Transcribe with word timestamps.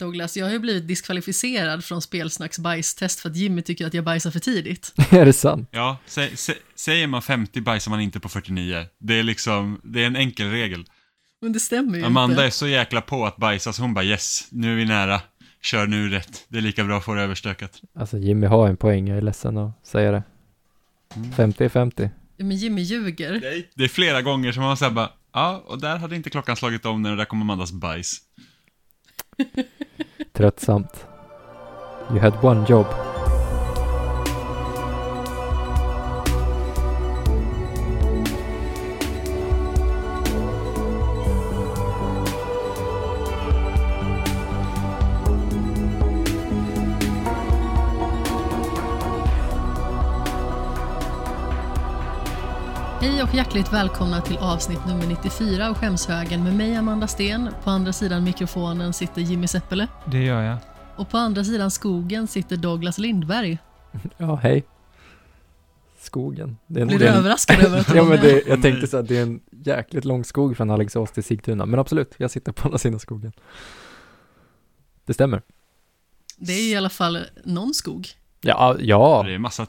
Douglas, 0.00 0.36
jag 0.36 0.46
har 0.46 0.52
ju 0.52 0.58
blivit 0.58 0.88
diskvalificerad 0.88 1.84
från 1.84 2.02
Spelsnacks 2.02 2.58
bajstest 2.58 3.20
för 3.20 3.30
att 3.30 3.36
Jimmy 3.36 3.62
tycker 3.62 3.86
att 3.86 3.94
jag 3.94 4.04
bajsar 4.04 4.30
för 4.30 4.40
tidigt. 4.40 4.92
är 5.10 5.24
det 5.24 5.32
sant? 5.32 5.68
Ja, 5.72 5.96
sä, 6.06 6.28
sä, 6.34 6.54
säger 6.74 7.06
man 7.06 7.22
50 7.22 7.60
bajsar 7.60 7.90
man 7.90 8.00
inte 8.00 8.20
på 8.20 8.28
49. 8.28 8.84
Det 8.98 9.18
är 9.18 9.22
liksom, 9.22 9.80
det 9.84 10.02
är 10.02 10.06
en 10.06 10.16
enkel 10.16 10.50
regel. 10.50 10.84
Men 11.42 11.52
det 11.52 11.60
stämmer 11.60 11.98
ju 11.98 12.04
Amanda 12.04 12.34
inte. 12.34 12.44
är 12.44 12.50
så 12.50 12.66
jäkla 12.66 13.00
på 13.00 13.26
att 13.26 13.36
bajsa 13.36 13.72
så 13.72 13.82
hon 13.82 13.94
bara 13.94 14.04
yes, 14.04 14.48
nu 14.50 14.72
är 14.72 14.76
vi 14.76 14.84
nära. 14.84 15.20
Kör 15.62 15.86
nu 15.86 16.08
rätt. 16.08 16.44
Det 16.48 16.58
är 16.58 16.62
lika 16.62 16.84
bra 16.84 16.98
att 16.98 17.04
få 17.04 17.14
det 17.14 17.22
överstökat. 17.22 17.80
Alltså 17.94 18.18
Jimmy 18.18 18.46
har 18.46 18.68
en 18.68 18.76
poäng, 18.76 19.08
jag 19.08 19.18
är 19.18 19.22
ledsen 19.22 19.58
att 19.58 19.86
säga 19.86 20.12
det. 20.12 20.22
50 21.36 21.64
är 21.64 21.68
50. 21.68 22.10
Ja, 22.36 22.44
Men 22.44 22.56
Jimmy 22.56 22.82
ljuger. 22.82 23.40
Nej. 23.42 23.70
Det 23.74 23.84
är 23.84 23.88
flera 23.88 24.22
gånger 24.22 24.52
som 24.52 24.62
man 24.62 24.76
säger 24.76 24.92
bara, 24.92 25.10
ja, 25.32 25.64
och 25.66 25.80
där 25.80 25.96
hade 25.96 26.16
inte 26.16 26.30
klockan 26.30 26.56
slagit 26.56 26.86
om 26.86 27.02
när 27.02 27.10
och 27.10 27.16
där 27.16 27.24
kom 27.24 27.42
Amandas 27.42 27.72
bajs. 27.72 28.20
Tröttsamt. 30.32 31.06
You 32.10 32.20
had 32.20 32.42
one 32.42 32.64
job. 32.66 33.09
Och 53.30 53.36
hjärtligt 53.36 53.72
välkomna 53.72 54.20
till 54.20 54.36
avsnitt 54.38 54.86
nummer 54.86 55.06
94 55.06 55.68
av 55.68 55.74
Skämshögen 55.74 56.44
med 56.44 56.54
mig 56.56 56.76
Amanda 56.76 57.06
Sten. 57.06 57.48
På 57.64 57.70
andra 57.70 57.92
sidan 57.92 58.24
mikrofonen 58.24 58.92
sitter 58.92 59.20
Jimmy 59.22 59.46
Seppele. 59.46 59.88
Det 60.06 60.22
gör 60.24 60.42
jag. 60.42 60.58
Och 60.96 61.08
på 61.08 61.16
andra 61.18 61.44
sidan 61.44 61.70
skogen 61.70 62.26
sitter 62.26 62.56
Douglas 62.56 62.98
Lindberg. 62.98 63.58
Ja, 64.16 64.34
hej. 64.34 64.64
Skogen. 65.98 66.56
Det 66.66 66.80
är 66.80 66.82
en- 66.82 66.88
Blir 66.88 66.98
det 66.98 67.04
du 67.04 67.08
är 67.08 67.12
en- 67.12 67.18
överraskad 67.18 67.60
över 67.60 67.78
att 67.80 67.86
han 67.88 67.96
Ja 67.96 68.04
men 68.04 68.20
det, 68.20 68.42
jag 68.46 68.62
tänkte 68.62 68.86
så 68.86 68.96
att 68.96 69.08
det 69.08 69.18
är 69.18 69.22
en 69.22 69.40
jäkligt 69.50 70.04
lång 70.04 70.24
skog 70.24 70.56
från 70.56 70.70
Alingsås 70.70 71.10
till 71.12 71.24
Sigtuna. 71.24 71.66
Men 71.66 71.80
absolut, 71.80 72.14
jag 72.16 72.30
sitter 72.30 72.52
på 72.52 72.68
andra 72.68 72.78
sidan 72.78 73.00
skogen. 73.00 73.32
Det 75.06 75.14
stämmer. 75.14 75.42
Det 76.36 76.52
är 76.52 76.72
i 76.72 76.76
alla 76.76 76.90
fall 76.90 77.18
någon 77.44 77.74
skog. 77.74 78.08
Ja, 78.40 78.76
ja, 78.80 79.22
Det 79.26 79.34
är 79.34 79.38
massa, 79.38 79.66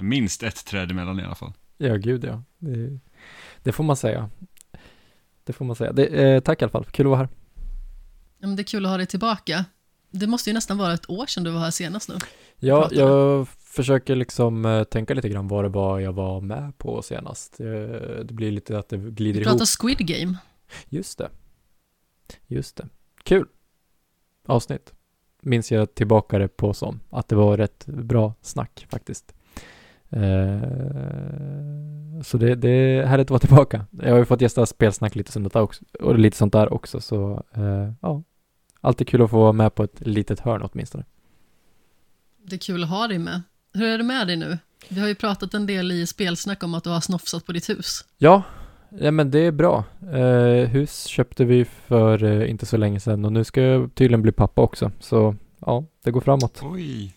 minst 0.00 0.42
ett 0.42 0.64
träd 0.66 0.90
emellan 0.90 1.20
i 1.20 1.24
alla 1.24 1.34
fall. 1.34 1.52
Ja 1.76 1.96
gud 1.96 2.24
ja. 2.24 2.42
Det, 2.58 2.98
det 3.62 3.72
får 3.72 3.84
man 3.84 3.96
säga. 3.96 4.30
Det 5.44 5.52
får 5.52 5.64
man 5.64 5.76
säga. 5.76 5.92
Det, 5.92 6.06
eh, 6.06 6.40
tack 6.40 6.62
i 6.62 6.64
alla 6.64 6.72
fall, 6.72 6.84
kul 6.84 7.06
att 7.06 7.10
vara 7.10 7.18
här. 7.18 7.28
Ja, 8.38 8.46
men 8.46 8.56
det 8.56 8.62
är 8.62 8.64
kul 8.64 8.84
att 8.86 8.90
ha 8.90 8.96
dig 8.96 9.06
tillbaka. 9.06 9.64
Det 10.10 10.26
måste 10.26 10.50
ju 10.50 10.54
nästan 10.54 10.78
vara 10.78 10.94
ett 10.94 11.10
år 11.10 11.26
sedan 11.26 11.44
du 11.44 11.50
var 11.50 11.60
här 11.60 11.70
senast 11.70 12.08
nu. 12.08 12.14
Ja, 12.58 12.80
Pratar 12.80 12.96
jag 12.96 13.48
försöker 13.48 14.16
liksom 14.16 14.64
eh, 14.64 14.84
tänka 14.84 15.14
lite 15.14 15.28
grann 15.28 15.48
vad 15.48 15.64
det 15.64 15.68
var 15.68 16.00
jag 16.00 16.12
var 16.12 16.40
med 16.40 16.78
på 16.78 17.02
senast. 17.02 17.60
Eh, 17.60 17.66
det 18.24 18.30
blir 18.34 18.50
lite 18.50 18.78
att 18.78 18.88
det 18.88 18.96
glider 18.96 19.38
Vi 19.40 19.44
ihop. 19.44 19.52
pratar 19.52 19.66
Squid 19.80 19.98
Game. 19.98 20.36
Just 20.88 21.18
det. 21.18 21.30
Just 22.46 22.76
det. 22.76 22.88
Kul. 23.22 23.46
Avsnitt. 24.46 24.92
Minns 25.42 25.72
jag 25.72 25.94
tillbaka 25.94 26.38
det 26.38 26.48
på 26.48 26.74
som. 26.74 27.00
Att 27.10 27.28
det 27.28 27.36
var 27.36 27.56
rätt 27.56 27.86
bra 27.86 28.34
snack 28.42 28.86
faktiskt. 28.90 29.34
Eh, 30.10 30.62
så 32.22 32.38
det, 32.38 32.54
det 32.54 32.68
är 32.68 33.06
härligt 33.06 33.26
att 33.26 33.30
vara 33.30 33.40
tillbaka. 33.40 33.86
Jag 33.90 34.10
har 34.10 34.18
ju 34.18 34.24
fått 34.24 34.40
gästa 34.40 34.66
spelsnack 34.66 35.14
lite 35.14 35.32
sånt 35.32 35.52
där 35.52 35.60
också. 35.60 35.84
Och 36.00 36.18
lite 36.18 36.36
sånt 36.36 36.52
där 36.52 36.72
också. 36.72 37.00
Så 37.00 37.44
eh, 37.54 37.92
ja. 38.00 38.22
Alltid 38.80 39.08
kul 39.08 39.22
att 39.22 39.30
få 39.30 39.38
vara 39.38 39.52
med 39.52 39.74
på 39.74 39.82
ett 39.84 40.00
litet 40.06 40.40
hörn 40.40 40.62
åtminstone. 40.62 41.04
Det 42.42 42.56
är 42.56 42.60
kul 42.60 42.82
att 42.82 42.90
ha 42.90 43.06
dig 43.06 43.18
med. 43.18 43.42
Hur 43.74 43.84
är 43.84 43.98
det 43.98 44.04
med 44.04 44.26
dig 44.26 44.36
nu? 44.36 44.58
Vi 44.88 45.00
har 45.00 45.08
ju 45.08 45.14
pratat 45.14 45.54
en 45.54 45.66
del 45.66 45.92
i 45.92 46.06
spelsnack 46.06 46.62
om 46.62 46.74
att 46.74 46.84
du 46.84 46.90
har 46.90 47.00
snofsat 47.00 47.46
på 47.46 47.52
ditt 47.52 47.68
hus. 47.68 48.04
Ja, 48.18 48.42
ja 48.90 49.10
men 49.10 49.30
det 49.30 49.38
är 49.38 49.52
bra. 49.52 49.84
Eh, 50.12 50.68
hus 50.68 51.04
köpte 51.04 51.44
vi 51.44 51.64
för 51.64 52.24
eh, 52.24 52.50
inte 52.50 52.66
så 52.66 52.76
länge 52.76 53.00
sedan 53.00 53.24
och 53.24 53.32
nu 53.32 53.44
ska 53.44 53.60
jag 53.62 53.94
tydligen 53.94 54.22
bli 54.22 54.32
pappa 54.32 54.62
också. 54.62 54.90
Så 55.00 55.36
ja, 55.58 55.84
det 56.04 56.10
går 56.10 56.20
framåt. 56.20 56.60
Oj. 56.62 57.15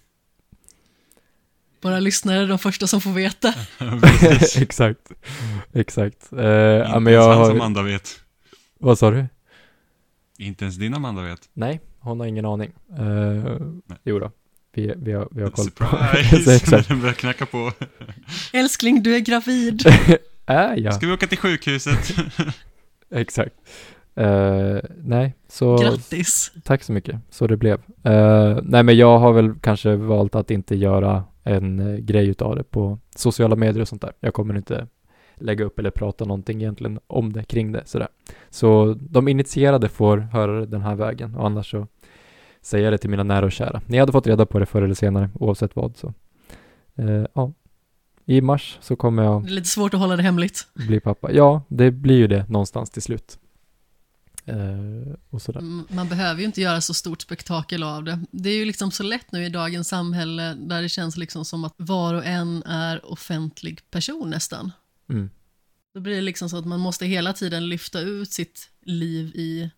Våra 1.81 1.99
lyssnare 1.99 2.41
är 2.43 2.47
de 2.47 2.59
första 2.59 2.87
som 2.87 3.01
får 3.01 3.11
veta. 3.11 3.53
Exakt, 4.61 5.11
exakt. 5.73 6.33
Eh, 6.33 6.37
Inte 6.37 6.43
ja, 6.89 6.99
men 6.99 7.13
ens 7.13 7.25
jag 7.25 7.35
hans 7.35 7.47
har, 7.47 7.55
Amanda 7.55 7.81
vet. 7.81 8.19
vad 8.79 8.99
sa 8.99 9.11
du? 9.11 9.25
Inte 10.37 10.65
ens 10.65 10.75
din 10.75 10.93
Amanda 10.93 11.21
vet. 11.21 11.49
Nej, 11.53 11.79
hon 11.99 12.19
har 12.19 12.27
ingen 12.27 12.45
aning. 12.45 12.71
Uh, 12.99 13.57
jo 14.03 14.19
då, 14.19 14.31
vi, 14.73 14.93
vi, 14.97 15.11
har, 15.11 15.27
vi 15.31 15.41
har 15.41 15.49
koll 15.49 15.71
på 15.71 15.85
Surprise! 15.85 16.55
exakt. 16.55 16.87
Den 16.87 17.01
börjar 17.01 17.13
knacka 17.13 17.45
på. 17.45 17.71
Älskling, 18.53 19.03
du 19.03 19.15
är 19.15 19.19
gravid. 19.19 19.81
Är 20.45 20.77
jag? 20.77 20.93
Ska 20.93 21.07
vi 21.07 21.13
åka 21.13 21.27
till 21.27 21.37
sjukhuset? 21.37 22.15
Exakt. 23.11 23.55
Eh, 24.15 24.77
nej, 25.03 25.35
så 25.47 25.77
Grattis. 25.77 26.51
tack 26.63 26.83
så 26.83 26.91
mycket. 26.91 27.15
Så 27.29 27.47
det 27.47 27.57
blev. 27.57 27.81
Eh, 28.03 28.57
nej, 28.63 28.83
men 28.83 28.97
jag 28.97 29.19
har 29.19 29.33
väl 29.33 29.53
kanske 29.61 29.95
valt 29.95 30.35
att 30.35 30.51
inte 30.51 30.75
göra 30.75 31.23
en 31.49 31.79
eh, 31.79 31.97
grej 31.97 32.27
utav 32.27 32.55
det 32.55 32.63
på 32.63 32.99
sociala 33.15 33.55
medier 33.55 33.81
och 33.81 33.87
sånt 33.87 34.01
där. 34.01 34.13
Jag 34.19 34.33
kommer 34.33 34.57
inte 34.57 34.87
lägga 35.35 35.65
upp 35.65 35.79
eller 35.79 35.89
prata 35.91 36.25
någonting 36.25 36.61
egentligen 36.61 36.99
om 37.07 37.33
det, 37.33 37.43
kring 37.43 37.71
det, 37.71 37.81
sådär. 37.85 38.07
Så 38.49 38.95
de 38.99 39.27
initierade 39.27 39.89
får 39.89 40.17
höra 40.17 40.59
det 40.59 40.65
den 40.65 40.81
här 40.81 40.95
vägen 40.95 41.35
och 41.35 41.45
annars 41.45 41.71
så 41.71 41.87
säger 42.61 42.83
jag 42.83 42.93
det 42.93 42.97
till 42.97 43.09
mina 43.09 43.23
nära 43.23 43.45
och 43.45 43.51
kära. 43.51 43.81
Ni 43.85 43.97
hade 43.97 44.11
fått 44.11 44.27
reda 44.27 44.45
på 44.45 44.59
det 44.59 44.65
förr 44.65 44.81
eller 44.81 44.93
senare, 44.93 45.29
oavsett 45.39 45.75
vad. 45.75 45.97
Så. 45.97 46.13
Eh, 46.95 47.25
ja. 47.33 47.51
I 48.25 48.41
mars 48.41 48.77
så 48.81 48.95
kommer 48.95 49.23
jag 49.23 49.43
Det 49.43 49.49
är 49.49 49.51
lite 49.51 49.67
svårt 49.67 49.93
att 49.93 49.99
hålla 49.99 50.15
det 50.15 50.23
hemligt. 50.23 50.67
bli 50.87 50.99
pappa. 50.99 51.31
Ja, 51.31 51.61
det 51.67 51.91
blir 51.91 52.17
ju 52.17 52.27
det 52.27 52.49
någonstans 52.49 52.89
till 52.89 53.01
slut. 53.01 53.39
Eh, 54.38 54.38
och 54.38 54.38
sådär. 54.38 54.38
Mm, 54.38 54.38
Man 55.89 56.09
behöver 56.09 56.39
ju 56.39 56.45
inte 56.45 56.61
göra 56.61 56.81
så 56.81 56.93
stort 56.93 57.21
spektakel 57.21 57.83
av 57.83 58.03
det. 58.03 58.19
Det 58.31 58.49
är 58.49 58.55
ju 58.55 58.65
liksom 58.65 58.91
så 58.91 59.03
lätt 59.03 59.31
nu 59.31 59.45
i 59.45 59.49
dagens 59.49 59.87
samhälle 59.87 60.53
där 60.53 60.81
det 60.81 60.89
känns 60.89 61.17
liksom 61.17 61.45
som 61.45 61.63
att 61.63 61.73
var 61.77 62.13
och 62.13 62.25
en 62.25 62.63
är 62.63 63.05
offentlig 63.05 63.91
person 63.91 64.29
nästan. 64.29 64.71
Mm. 65.09 65.29
Då 65.93 65.99
blir 65.99 66.15
det 66.15 66.21
liksom 66.21 66.49
så 66.49 66.57
att 66.57 66.65
man 66.65 66.79
måste 66.79 67.05
hela 67.05 67.33
tiden 67.33 67.69
lyfta 67.69 67.99
ut 67.99 68.31
sitt 68.31 68.69
liv 68.85 69.31
i 69.35 69.69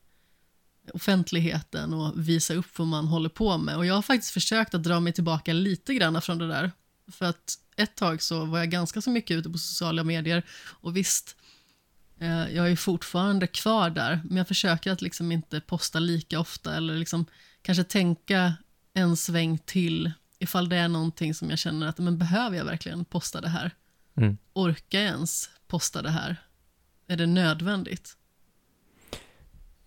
offentligheten 0.94 1.94
och 1.94 2.28
visa 2.28 2.54
upp 2.54 2.78
vad 2.80 2.88
man 2.88 3.08
håller 3.08 3.30
på 3.30 3.58
med. 3.58 3.78
Och 3.78 3.86
jag 3.86 3.96
har 3.96 4.02
faktiskt 4.02 4.34
försökt 4.34 4.74
att 4.74 4.84
dra 4.84 5.00
mig 5.00 5.14
tillbaka 5.14 5.54
lite 5.54 5.94
grann 5.94 6.22
från 6.22 6.38
det 6.38 6.48
där. 6.48 6.72
För 7.12 7.26
att 7.26 7.58
ett 7.76 7.96
tag 7.96 8.22
så 8.22 8.46
var 8.46 8.60
jag 8.60 8.70
ganska 8.70 9.02
så 9.02 9.10
mycket 9.10 9.38
ute 9.38 9.50
på 9.50 9.58
sociala 9.58 10.04
medier 10.04 10.46
och 10.64 10.98
visst, 10.98 11.36
eh, 11.36 11.41
jag 12.28 12.72
är 12.72 12.76
fortfarande 12.76 13.48
kvar 13.48 13.90
där, 13.90 14.22
men 14.24 14.38
jag 14.38 14.48
försöker 14.48 14.92
att 14.92 15.02
liksom 15.02 15.32
inte 15.32 15.62
posta 15.62 16.00
lika 16.00 16.40
ofta 16.40 16.76
eller 16.76 16.96
liksom 16.96 17.26
kanske 17.62 17.84
tänka 17.84 18.54
en 18.94 19.18
sväng 19.18 19.58
till 19.58 20.12
ifall 20.40 20.70
det 20.70 20.76
är 20.76 20.88
någonting 20.88 21.34
som 21.34 21.50
jag 21.50 21.60
känner 21.60 21.88
att, 21.88 21.98
men 21.98 22.18
behöver 22.18 22.58
jag 22.58 22.66
verkligen 22.66 23.06
posta 23.06 23.42
det 23.42 23.50
här? 23.50 23.72
Mm. 24.18 24.38
Orkar 24.54 25.00
jag 25.00 25.08
ens 25.08 25.50
posta 25.68 26.02
det 26.02 26.10
här? 26.10 26.38
Är 27.08 27.18
det 27.18 27.26
nödvändigt? 27.26 28.18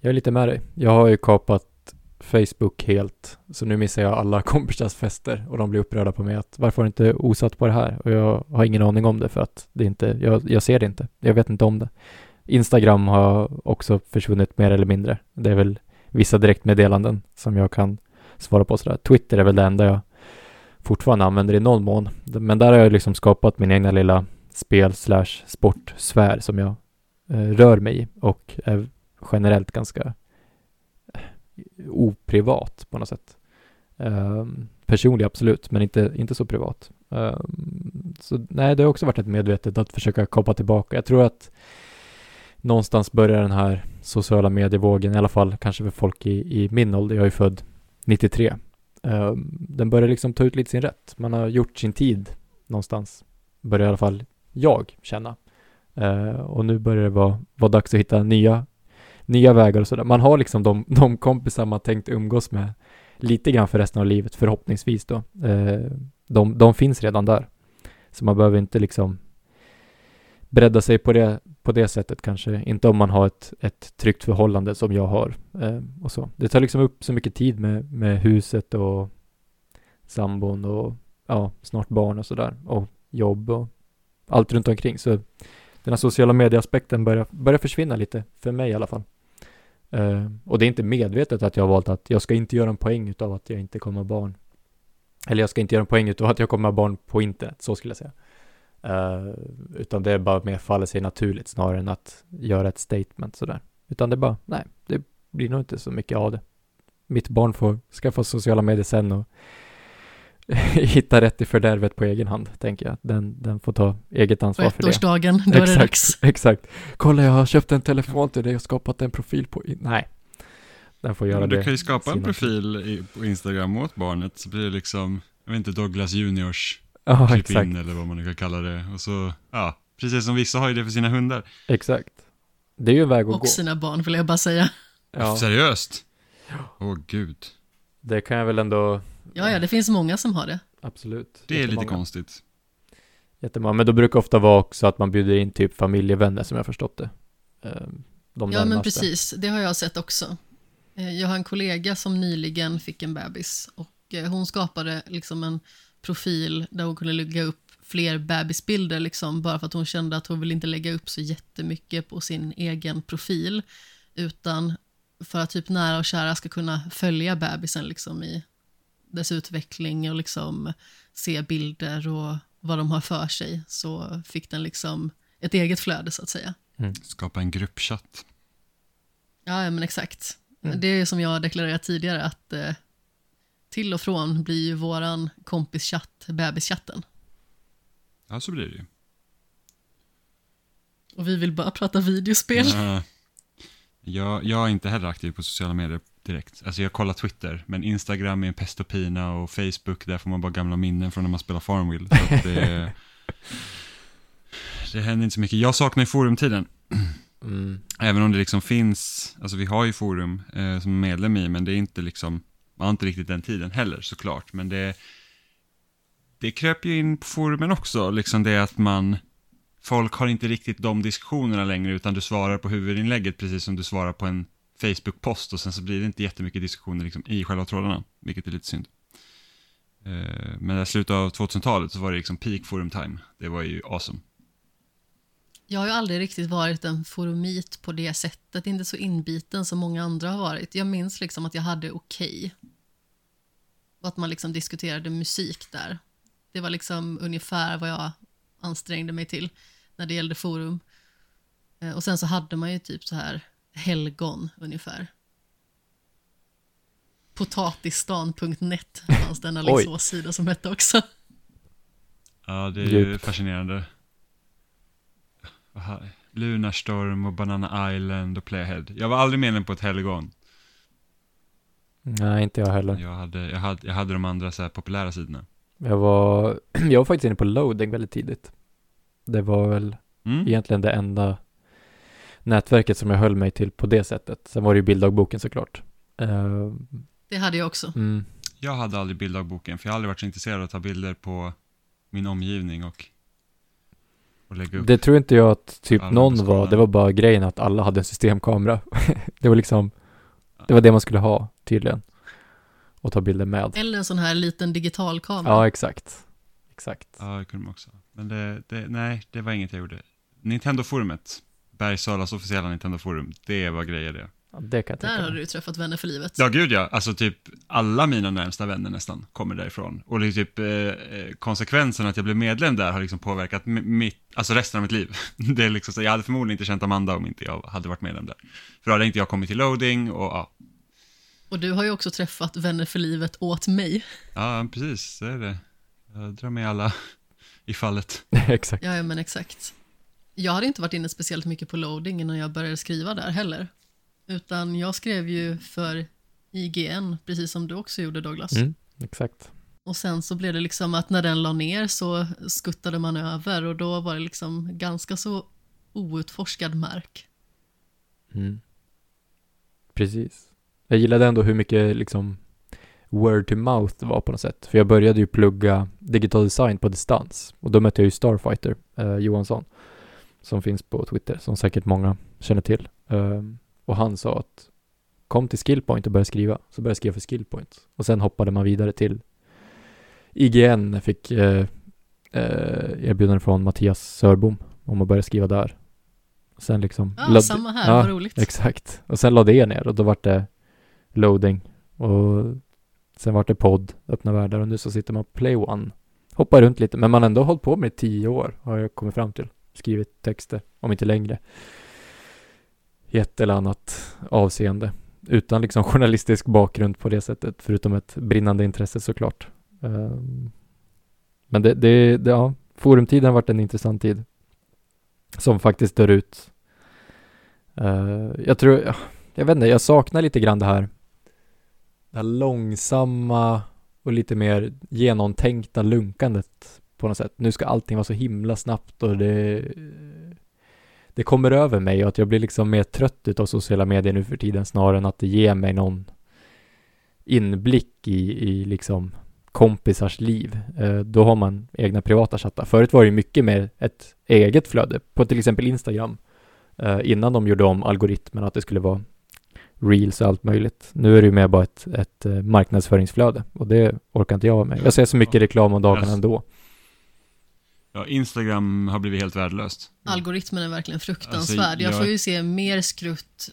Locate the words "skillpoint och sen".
377.21-378.21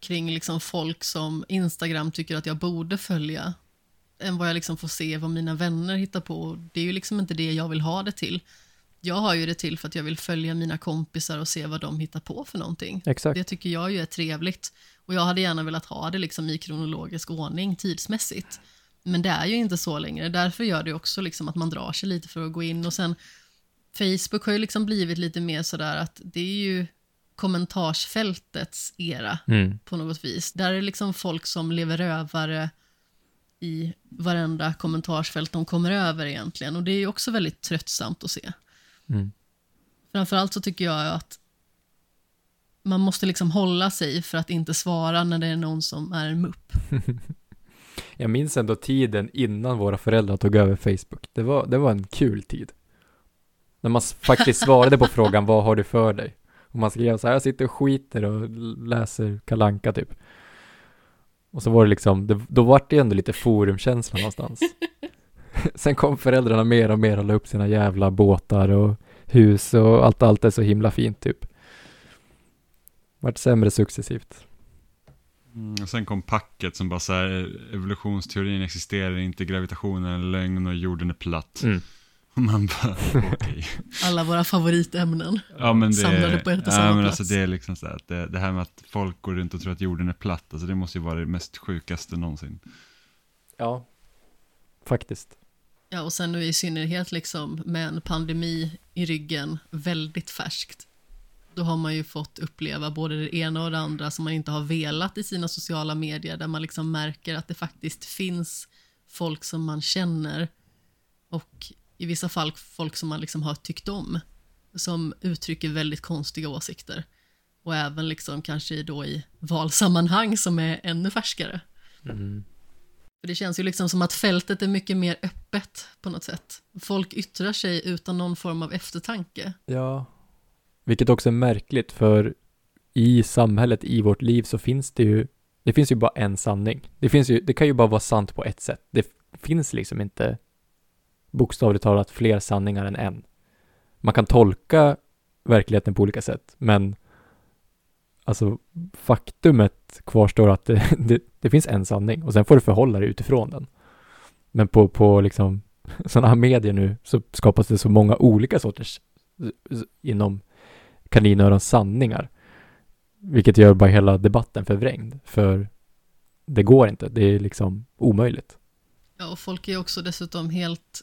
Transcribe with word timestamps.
kring 0.00 0.30
liksom 0.30 0.60
folk 0.60 1.04
som 1.04 1.44
Instagram 1.48 2.12
tycker 2.12 2.36
att 2.36 2.46
jag 2.46 2.56
borde 2.56 2.98
följa 2.98 3.54
än 4.18 4.38
vad 4.38 4.48
jag 4.48 4.54
liksom 4.54 4.76
får 4.76 4.88
se 4.88 5.16
vad 5.18 5.30
mina 5.30 5.54
vänner 5.54 5.96
hittar 5.96 6.20
på. 6.20 6.68
Det 6.72 6.80
är 6.80 6.84
ju 6.84 6.92
liksom 6.92 7.20
inte 7.20 7.34
det 7.34 7.52
jag 7.52 7.68
vill 7.68 7.80
ha 7.80 8.02
det 8.02 8.12
till. 8.12 8.40
Jag 9.00 9.14
har 9.14 9.34
ju 9.34 9.46
det 9.46 9.54
till 9.54 9.78
för 9.78 9.88
att 9.88 9.94
jag 9.94 10.02
vill 10.02 10.18
följa 10.18 10.54
mina 10.54 10.78
kompisar 10.78 11.38
och 11.38 11.48
se 11.48 11.66
vad 11.66 11.80
de 11.80 12.00
hittar 12.00 12.20
på 12.20 12.44
för 12.44 12.58
någonting. 12.58 13.02
Exakt. 13.06 13.34
Det 13.34 13.44
tycker 13.44 13.70
jag 13.70 13.92
ju 13.92 13.98
är 13.98 14.06
trevligt. 14.06 14.72
Och 15.06 15.14
jag 15.14 15.24
hade 15.24 15.40
gärna 15.40 15.62
velat 15.62 15.86
ha 15.86 16.10
det 16.10 16.18
liksom 16.18 16.48
i 16.50 16.58
kronologisk 16.58 17.30
ordning 17.30 17.76
tidsmässigt. 17.76 18.60
Men 19.02 19.22
det 19.22 19.28
är 19.28 19.46
ju 19.46 19.54
inte 19.54 19.76
så 19.76 19.98
längre. 19.98 20.28
Därför 20.28 20.64
gör 20.64 20.82
det 20.82 20.92
också 20.92 21.20
liksom 21.20 21.48
att 21.48 21.54
man 21.54 21.70
drar 21.70 21.92
sig 21.92 22.08
lite 22.08 22.28
för 22.28 22.46
att 22.46 22.52
gå 22.52 22.62
in. 22.62 22.86
Och 22.86 22.92
sen 22.92 23.14
Facebook 23.98 24.44
har 24.44 24.52
ju 24.52 24.58
liksom 24.58 24.86
blivit 24.86 25.18
lite 25.18 25.40
mer 25.40 25.62
sådär 25.62 25.96
att 25.96 26.20
det 26.24 26.40
är 26.40 26.64
ju 26.64 26.86
kommentarsfältets 27.36 28.94
era 28.96 29.38
mm. 29.46 29.78
på 29.84 29.96
något 29.96 30.24
vis. 30.24 30.52
Där 30.52 30.70
är 30.70 30.74
det 30.74 30.82
liksom 30.82 31.14
folk 31.14 31.46
som 31.46 31.72
lever 31.72 31.96
rövare 31.96 32.70
i 33.60 33.94
varenda 34.08 34.74
kommentarsfält 34.74 35.52
de 35.52 35.64
kommer 35.64 35.90
över 35.90 36.26
egentligen. 36.26 36.76
Och 36.76 36.82
det 36.82 36.92
är 36.92 36.98
ju 36.98 37.06
också 37.06 37.30
väldigt 37.30 37.60
tröttsamt 37.60 38.24
att 38.24 38.30
se. 38.30 38.52
Mm. 39.08 39.32
Framförallt 40.12 40.52
så 40.52 40.60
tycker 40.60 40.84
jag 40.84 41.06
att 41.06 41.38
man 42.82 43.00
måste 43.00 43.26
liksom 43.26 43.50
hålla 43.50 43.90
sig 43.90 44.22
för 44.22 44.38
att 44.38 44.50
inte 44.50 44.74
svara 44.74 45.24
när 45.24 45.38
det 45.38 45.46
är 45.46 45.56
någon 45.56 45.82
som 45.82 46.12
är 46.12 46.26
en 46.26 46.40
mupp. 46.40 46.72
Jag 48.22 48.30
minns 48.30 48.56
ändå 48.56 48.74
tiden 48.74 49.30
innan 49.32 49.78
våra 49.78 49.98
föräldrar 49.98 50.36
tog 50.36 50.56
över 50.56 50.76
Facebook. 50.76 51.28
Det 51.32 51.42
var, 51.42 51.66
det 51.66 51.78
var 51.78 51.90
en 51.90 52.04
kul 52.04 52.42
tid. 52.42 52.72
När 53.80 53.90
man 53.90 54.02
faktiskt 54.02 54.60
svarade 54.64 54.98
på 54.98 55.06
frågan, 55.06 55.46
vad 55.46 55.64
har 55.64 55.76
du 55.76 55.84
för 55.84 56.12
dig? 56.12 56.36
Och 56.54 56.78
man 56.78 56.90
skrev 56.90 57.16
så 57.16 57.26
här, 57.26 57.34
jag 57.34 57.42
sitter 57.42 57.64
och 57.64 57.70
skiter 57.70 58.24
och 58.24 58.50
läser 58.88 59.40
kalanka 59.44 59.92
typ. 59.92 60.14
Och 61.50 61.62
så 61.62 61.70
var 61.70 61.84
det 61.84 61.90
liksom, 61.90 62.26
det, 62.26 62.40
då 62.48 62.62
var 62.62 62.82
det 62.88 62.98
ändå 62.98 63.14
lite 63.14 63.32
forumkänsla 63.32 64.18
någonstans. 64.18 64.60
Sen 65.74 65.94
kom 65.94 66.16
föräldrarna 66.16 66.64
mer 66.64 66.90
och 66.90 66.98
mer 66.98 67.18
och 67.18 67.24
la 67.24 67.34
upp 67.34 67.48
sina 67.48 67.68
jävla 67.68 68.10
båtar 68.10 68.68
och 68.68 68.94
hus 69.26 69.74
och 69.74 70.06
allt, 70.06 70.22
allt 70.22 70.44
är 70.44 70.50
så 70.50 70.62
himla 70.62 70.90
fint 70.90 71.20
typ. 71.20 71.46
Vart 73.18 73.38
sämre 73.38 73.70
successivt. 73.70 74.46
Mm, 75.54 75.74
och 75.82 75.88
sen 75.88 76.04
kom 76.06 76.22
packet 76.22 76.76
som 76.76 76.88
bara 76.88 77.00
så 77.00 77.12
här, 77.12 77.58
evolutionsteorin 77.74 78.62
existerar 78.62 79.18
inte, 79.18 79.44
gravitationen 79.44 80.20
är 80.20 80.30
lögn 80.30 80.66
och 80.66 80.74
jorden 80.74 81.10
är 81.10 81.14
platt. 81.14 81.62
Mm. 81.62 81.80
Och 82.34 82.42
man 82.42 82.66
bara, 82.66 82.96
okej. 83.14 83.32
Okay. 83.32 83.64
Alla 84.04 84.24
våra 84.24 84.44
favoritämnen 84.44 85.40
ja, 85.58 85.72
men 85.72 85.90
det, 85.90 85.96
samlade 85.96 86.38
på 86.38 86.50
ett 86.50 86.66
och 86.66 86.72
samma 86.72 86.86
ja, 86.86 86.94
men 86.94 87.04
plats. 87.04 87.20
Alltså 87.20 87.34
det 87.34 87.40
är 87.40 87.46
liksom 87.46 87.76
så 87.76 87.86
här, 87.86 87.94
att 87.94 88.08
det, 88.08 88.26
det, 88.26 88.38
här 88.38 88.52
med 88.52 88.62
att 88.62 88.84
folk 88.88 89.22
går 89.22 89.34
runt 89.34 89.54
och 89.54 89.60
tror 89.60 89.72
att 89.72 89.80
jorden 89.80 90.08
är 90.08 90.12
platt, 90.12 90.44
alltså 90.52 90.66
det 90.66 90.74
måste 90.74 90.98
ju 90.98 91.04
vara 91.04 91.20
det 91.20 91.26
mest 91.26 91.56
sjukaste 91.56 92.16
någonsin. 92.16 92.58
Ja, 93.56 93.86
faktiskt. 94.86 95.28
Ja, 95.88 96.02
och 96.02 96.12
sen 96.12 96.32
nu 96.32 96.44
i 96.44 96.52
synnerhet 96.52 97.12
liksom 97.12 97.62
med 97.66 97.88
en 97.88 98.00
pandemi 98.00 98.78
i 98.94 99.04
ryggen, 99.04 99.58
väldigt 99.70 100.30
färskt 100.30 100.86
då 101.54 101.62
har 101.62 101.76
man 101.76 101.94
ju 101.94 102.04
fått 102.04 102.38
uppleva 102.38 102.90
både 102.90 103.16
det 103.16 103.36
ena 103.36 103.64
och 103.64 103.70
det 103.70 103.78
andra 103.78 104.10
som 104.10 104.24
man 104.24 104.32
inte 104.32 104.50
har 104.50 104.60
velat 104.60 105.18
i 105.18 105.22
sina 105.22 105.48
sociala 105.48 105.94
medier, 105.94 106.36
där 106.36 106.46
man 106.46 106.62
liksom 106.62 106.90
märker 106.90 107.34
att 107.34 107.48
det 107.48 107.54
faktiskt 107.54 108.04
finns 108.04 108.68
folk 109.08 109.44
som 109.44 109.64
man 109.64 109.82
känner 109.82 110.48
och 111.28 111.72
i 111.98 112.06
vissa 112.06 112.28
fall 112.28 112.52
folk 112.56 112.96
som 112.96 113.08
man 113.08 113.20
liksom 113.20 113.42
har 113.42 113.54
tyckt 113.54 113.88
om, 113.88 114.20
som 114.74 115.14
uttrycker 115.20 115.68
väldigt 115.68 116.00
konstiga 116.00 116.48
åsikter. 116.48 117.04
Och 117.64 117.76
även 117.76 118.08
liksom 118.08 118.42
kanske 118.42 118.82
då 118.82 119.04
i 119.04 119.24
valsammanhang 119.38 120.36
som 120.36 120.58
är 120.58 120.80
ännu 120.82 121.10
färskare. 121.10 121.60
Mm. 122.04 122.44
För 123.20 123.28
det 123.28 123.34
känns 123.34 123.58
ju 123.58 123.62
liksom 123.62 123.88
som 123.88 124.02
att 124.02 124.12
fältet 124.12 124.62
är 124.62 124.68
mycket 124.68 124.96
mer 124.96 125.16
öppet 125.22 125.86
på 126.00 126.10
något 126.10 126.24
sätt. 126.24 126.62
Folk 126.80 127.14
yttrar 127.14 127.52
sig 127.52 127.88
utan 127.88 128.18
någon 128.18 128.36
form 128.36 128.62
av 128.62 128.72
eftertanke. 128.72 129.52
Ja, 129.66 130.06
vilket 130.84 131.08
också 131.08 131.28
är 131.28 131.32
märkligt 131.32 131.92
för 131.92 132.34
i 132.94 133.22
samhället, 133.22 133.84
i 133.84 134.02
vårt 134.02 134.22
liv 134.22 134.42
så 134.42 134.58
finns 134.58 134.92
det 134.92 135.02
ju, 135.02 135.26
det 135.62 135.72
finns 135.72 135.92
ju 135.92 135.96
bara 135.96 136.12
en 136.14 136.36
sanning. 136.36 136.90
Det 136.98 137.08
finns 137.08 137.30
ju, 137.30 137.40
det 137.40 137.52
kan 137.52 137.66
ju 137.66 137.72
bara 137.72 137.86
vara 137.86 138.00
sant 138.00 138.34
på 138.34 138.44
ett 138.44 138.60
sätt. 138.60 138.80
Det 138.90 139.06
finns 139.32 139.72
liksom 139.72 140.00
inte 140.00 140.38
bokstavligt 141.30 141.82
talat 141.82 142.10
fler 142.10 142.38
sanningar 142.38 142.84
än 142.84 142.96
en. 142.96 143.22
Man 144.00 144.14
kan 144.14 144.26
tolka 144.26 144.96
verkligheten 145.44 145.94
på 145.94 146.02
olika 146.02 146.22
sätt, 146.22 146.54
men 146.58 146.96
alltså 148.24 148.58
faktumet 148.92 150.00
kvarstår 150.04 150.48
att 150.48 150.64
det, 150.64 150.82
det, 150.98 151.22
det 151.40 151.50
finns 151.50 151.66
en 151.66 151.86
sanning 151.86 152.22
och 152.22 152.32
sen 152.32 152.44
får 152.44 152.54
du 152.54 152.60
förhålla 152.60 152.98
dig 153.00 153.08
utifrån 153.08 153.50
den. 153.50 153.66
Men 154.50 154.68
på, 154.68 154.88
på 154.88 155.20
liksom 155.20 155.62
sådana 156.06 156.28
här 156.28 156.36
medier 156.36 156.72
nu 156.72 156.96
så 157.02 157.22
skapas 157.32 157.68
det 157.68 157.78
så 157.78 157.88
många 157.88 158.16
olika 158.16 158.58
sorters 158.58 159.00
inom 160.02 160.40
kaninörons 161.12 161.68
sanningar. 161.68 162.30
Vilket 163.20 163.58
gör 163.58 163.74
bara 163.74 163.90
hela 163.90 164.18
debatten 164.18 164.64
förvrängd. 164.64 165.18
För 165.24 165.68
det 166.46 166.62
går 166.62 166.88
inte. 166.88 167.08
Det 167.08 167.24
är 167.24 167.40
liksom 167.40 167.86
omöjligt. 167.96 168.56
Ja, 169.18 169.26
och 169.26 169.38
folk 169.38 169.68
är 169.68 169.76
också 169.76 170.02
dessutom 170.02 170.50
helt 170.50 171.02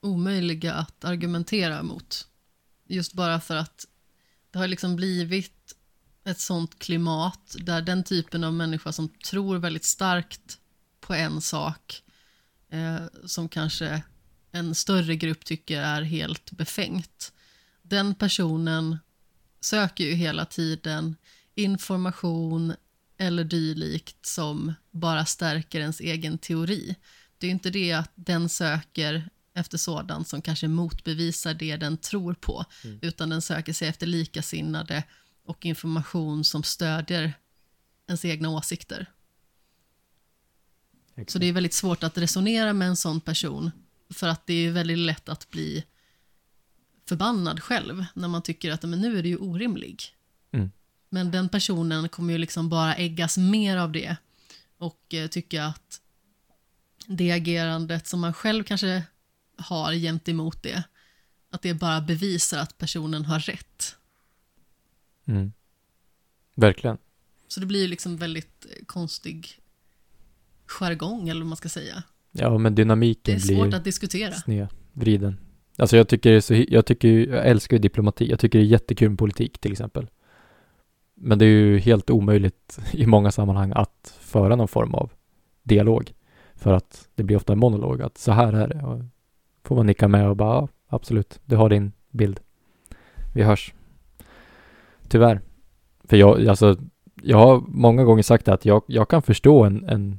omöjliga 0.00 0.74
att 0.74 1.04
argumentera 1.04 1.82
mot. 1.82 2.28
Just 2.86 3.12
bara 3.12 3.40
för 3.40 3.56
att 3.56 3.86
det 4.50 4.58
har 4.58 4.68
liksom 4.68 4.96
blivit 4.96 5.76
ett 6.24 6.40
sånt 6.40 6.78
klimat 6.78 7.56
där 7.58 7.82
den 7.82 8.04
typen 8.04 8.44
av 8.44 8.54
människa 8.54 8.92
som 8.92 9.08
tror 9.08 9.58
väldigt 9.58 9.84
starkt 9.84 10.58
på 11.00 11.14
en 11.14 11.40
sak 11.40 12.02
eh, 12.70 12.96
som 13.24 13.48
kanske 13.48 14.02
en 14.50 14.74
större 14.74 15.16
grupp 15.16 15.44
tycker 15.44 15.80
är 15.80 16.02
helt 16.02 16.52
befängt. 16.52 17.32
Den 17.82 18.14
personen 18.14 18.98
söker 19.66 20.04
ju 20.04 20.14
hela 20.14 20.44
tiden 20.44 21.16
information 21.54 22.74
eller 23.18 23.44
dylikt 23.44 24.26
som 24.26 24.74
bara 24.90 25.24
stärker 25.24 25.80
ens 25.80 26.00
egen 26.00 26.38
teori. 26.38 26.96
Det 27.38 27.46
är 27.46 27.48
ju 27.48 27.52
inte 27.52 27.70
det 27.70 27.92
att 27.92 28.10
den 28.14 28.48
söker 28.48 29.28
efter 29.54 29.78
sådant 29.78 30.28
som 30.28 30.42
kanske 30.42 30.68
motbevisar 30.68 31.54
det 31.54 31.76
den 31.76 31.96
tror 31.96 32.34
på, 32.34 32.64
Mm. 32.84 32.98
utan 33.02 33.28
den 33.28 33.42
söker 33.42 33.72
sig 33.72 33.88
efter 33.88 34.06
likasinnade 34.06 35.02
och 35.46 35.66
information 35.66 36.44
som 36.44 36.62
stödjer 36.62 37.32
ens 38.08 38.24
egna 38.24 38.50
åsikter. 38.50 39.06
Så 41.26 41.38
det 41.38 41.46
är 41.46 41.52
väldigt 41.52 41.74
svårt 41.74 42.02
att 42.02 42.18
resonera 42.18 42.72
med 42.72 42.88
en 42.88 42.96
sån 42.96 43.20
person, 43.20 43.70
för 44.10 44.28
att 44.28 44.46
det 44.46 44.54
är 44.54 44.70
väldigt 44.70 44.98
lätt 44.98 45.28
att 45.28 45.50
bli 45.50 45.84
förbannad 47.08 47.62
själv 47.62 48.04
när 48.14 48.28
man 48.28 48.42
tycker 48.42 48.72
att 48.72 48.82
men 48.82 49.00
nu 49.00 49.18
är 49.18 49.22
det 49.22 49.28
ju 49.28 49.36
orimlig. 49.36 50.02
Mm. 50.52 50.70
Men 51.08 51.30
den 51.30 51.48
personen 51.48 52.08
kommer 52.08 52.32
ju 52.32 52.38
liksom 52.38 52.68
bara 52.68 52.94
äggas 52.94 53.38
mer 53.38 53.76
av 53.76 53.92
det 53.92 54.16
och 54.78 55.14
eh, 55.14 55.26
tycka 55.26 55.64
att 55.64 56.00
det 57.06 57.32
agerandet 57.32 58.06
som 58.06 58.20
man 58.20 58.32
själv 58.32 58.64
kanske 58.64 59.02
har 59.56 59.92
gentemot 59.92 60.62
det, 60.62 60.84
att 61.50 61.62
det 61.62 61.74
bara 61.74 62.00
bevisar 62.00 62.58
att 62.58 62.78
personen 62.78 63.24
har 63.24 63.38
rätt. 63.40 63.96
Mm. 65.24 65.52
Verkligen. 66.54 66.98
Så 67.48 67.60
det 67.60 67.66
blir 67.66 67.80
ju 67.80 67.88
liksom 67.88 68.16
väldigt 68.16 68.66
eh, 68.70 68.84
konstig 68.86 69.60
jargong, 70.66 71.28
eller 71.28 71.40
vad 71.40 71.48
man 71.48 71.56
ska 71.56 71.68
säga. 71.68 72.02
Ja, 72.32 72.58
men 72.58 72.74
Det 72.74 72.82
dynamiken 72.82 73.34
är 73.34 73.38
svårt 73.38 73.66
blir 73.66 73.74
att 73.74 73.84
diskutera. 73.84 74.34
snedvriden. 74.34 75.36
Alltså 75.78 75.96
jag 75.96 76.08
tycker 76.08 76.30
det 76.30 76.36
är 76.36 76.40
så, 76.40 76.64
jag 76.68 76.86
tycker 76.86 77.08
ju- 77.08 77.28
jag 77.28 77.46
älskar 77.46 77.76
ju 77.76 77.80
diplomati. 77.80 78.30
Jag 78.30 78.40
tycker 78.40 78.58
det 78.58 78.64
är 78.64 78.66
jättekul 78.66 79.08
med 79.10 79.18
politik 79.18 79.58
till 79.58 79.72
exempel. 79.72 80.06
Men 81.14 81.38
det 81.38 81.44
är 81.44 81.48
ju 81.48 81.78
helt 81.78 82.10
omöjligt 82.10 82.78
i 82.92 83.06
många 83.06 83.30
sammanhang 83.30 83.72
att 83.74 84.14
föra 84.20 84.56
någon 84.56 84.68
form 84.68 84.94
av 84.94 85.10
dialog. 85.62 86.12
För 86.54 86.72
att 86.72 87.08
det 87.14 87.22
blir 87.22 87.36
ofta 87.36 87.52
en 87.52 87.58
monolog, 87.58 88.02
att 88.02 88.18
så 88.18 88.32
här 88.32 88.52
är 88.52 88.68
det. 88.68 88.82
Och 88.82 89.02
får 89.64 89.76
man 89.76 89.86
nicka 89.86 90.08
med 90.08 90.28
och 90.28 90.36
bara, 90.36 90.54
ja, 90.54 90.68
absolut, 90.88 91.40
du 91.44 91.56
har 91.56 91.68
din 91.70 91.92
bild. 92.10 92.40
Vi 93.34 93.42
hörs. 93.42 93.74
Tyvärr. 95.08 95.40
För 96.04 96.16
jag, 96.16 96.46
alltså, 96.48 96.76
jag 97.22 97.38
har 97.38 97.62
många 97.68 98.04
gånger 98.04 98.22
sagt 98.22 98.48
att 98.48 98.64
jag, 98.64 98.82
jag 98.86 99.08
kan 99.08 99.22
förstå 99.22 99.64
en, 99.64 99.84
en, 99.84 100.18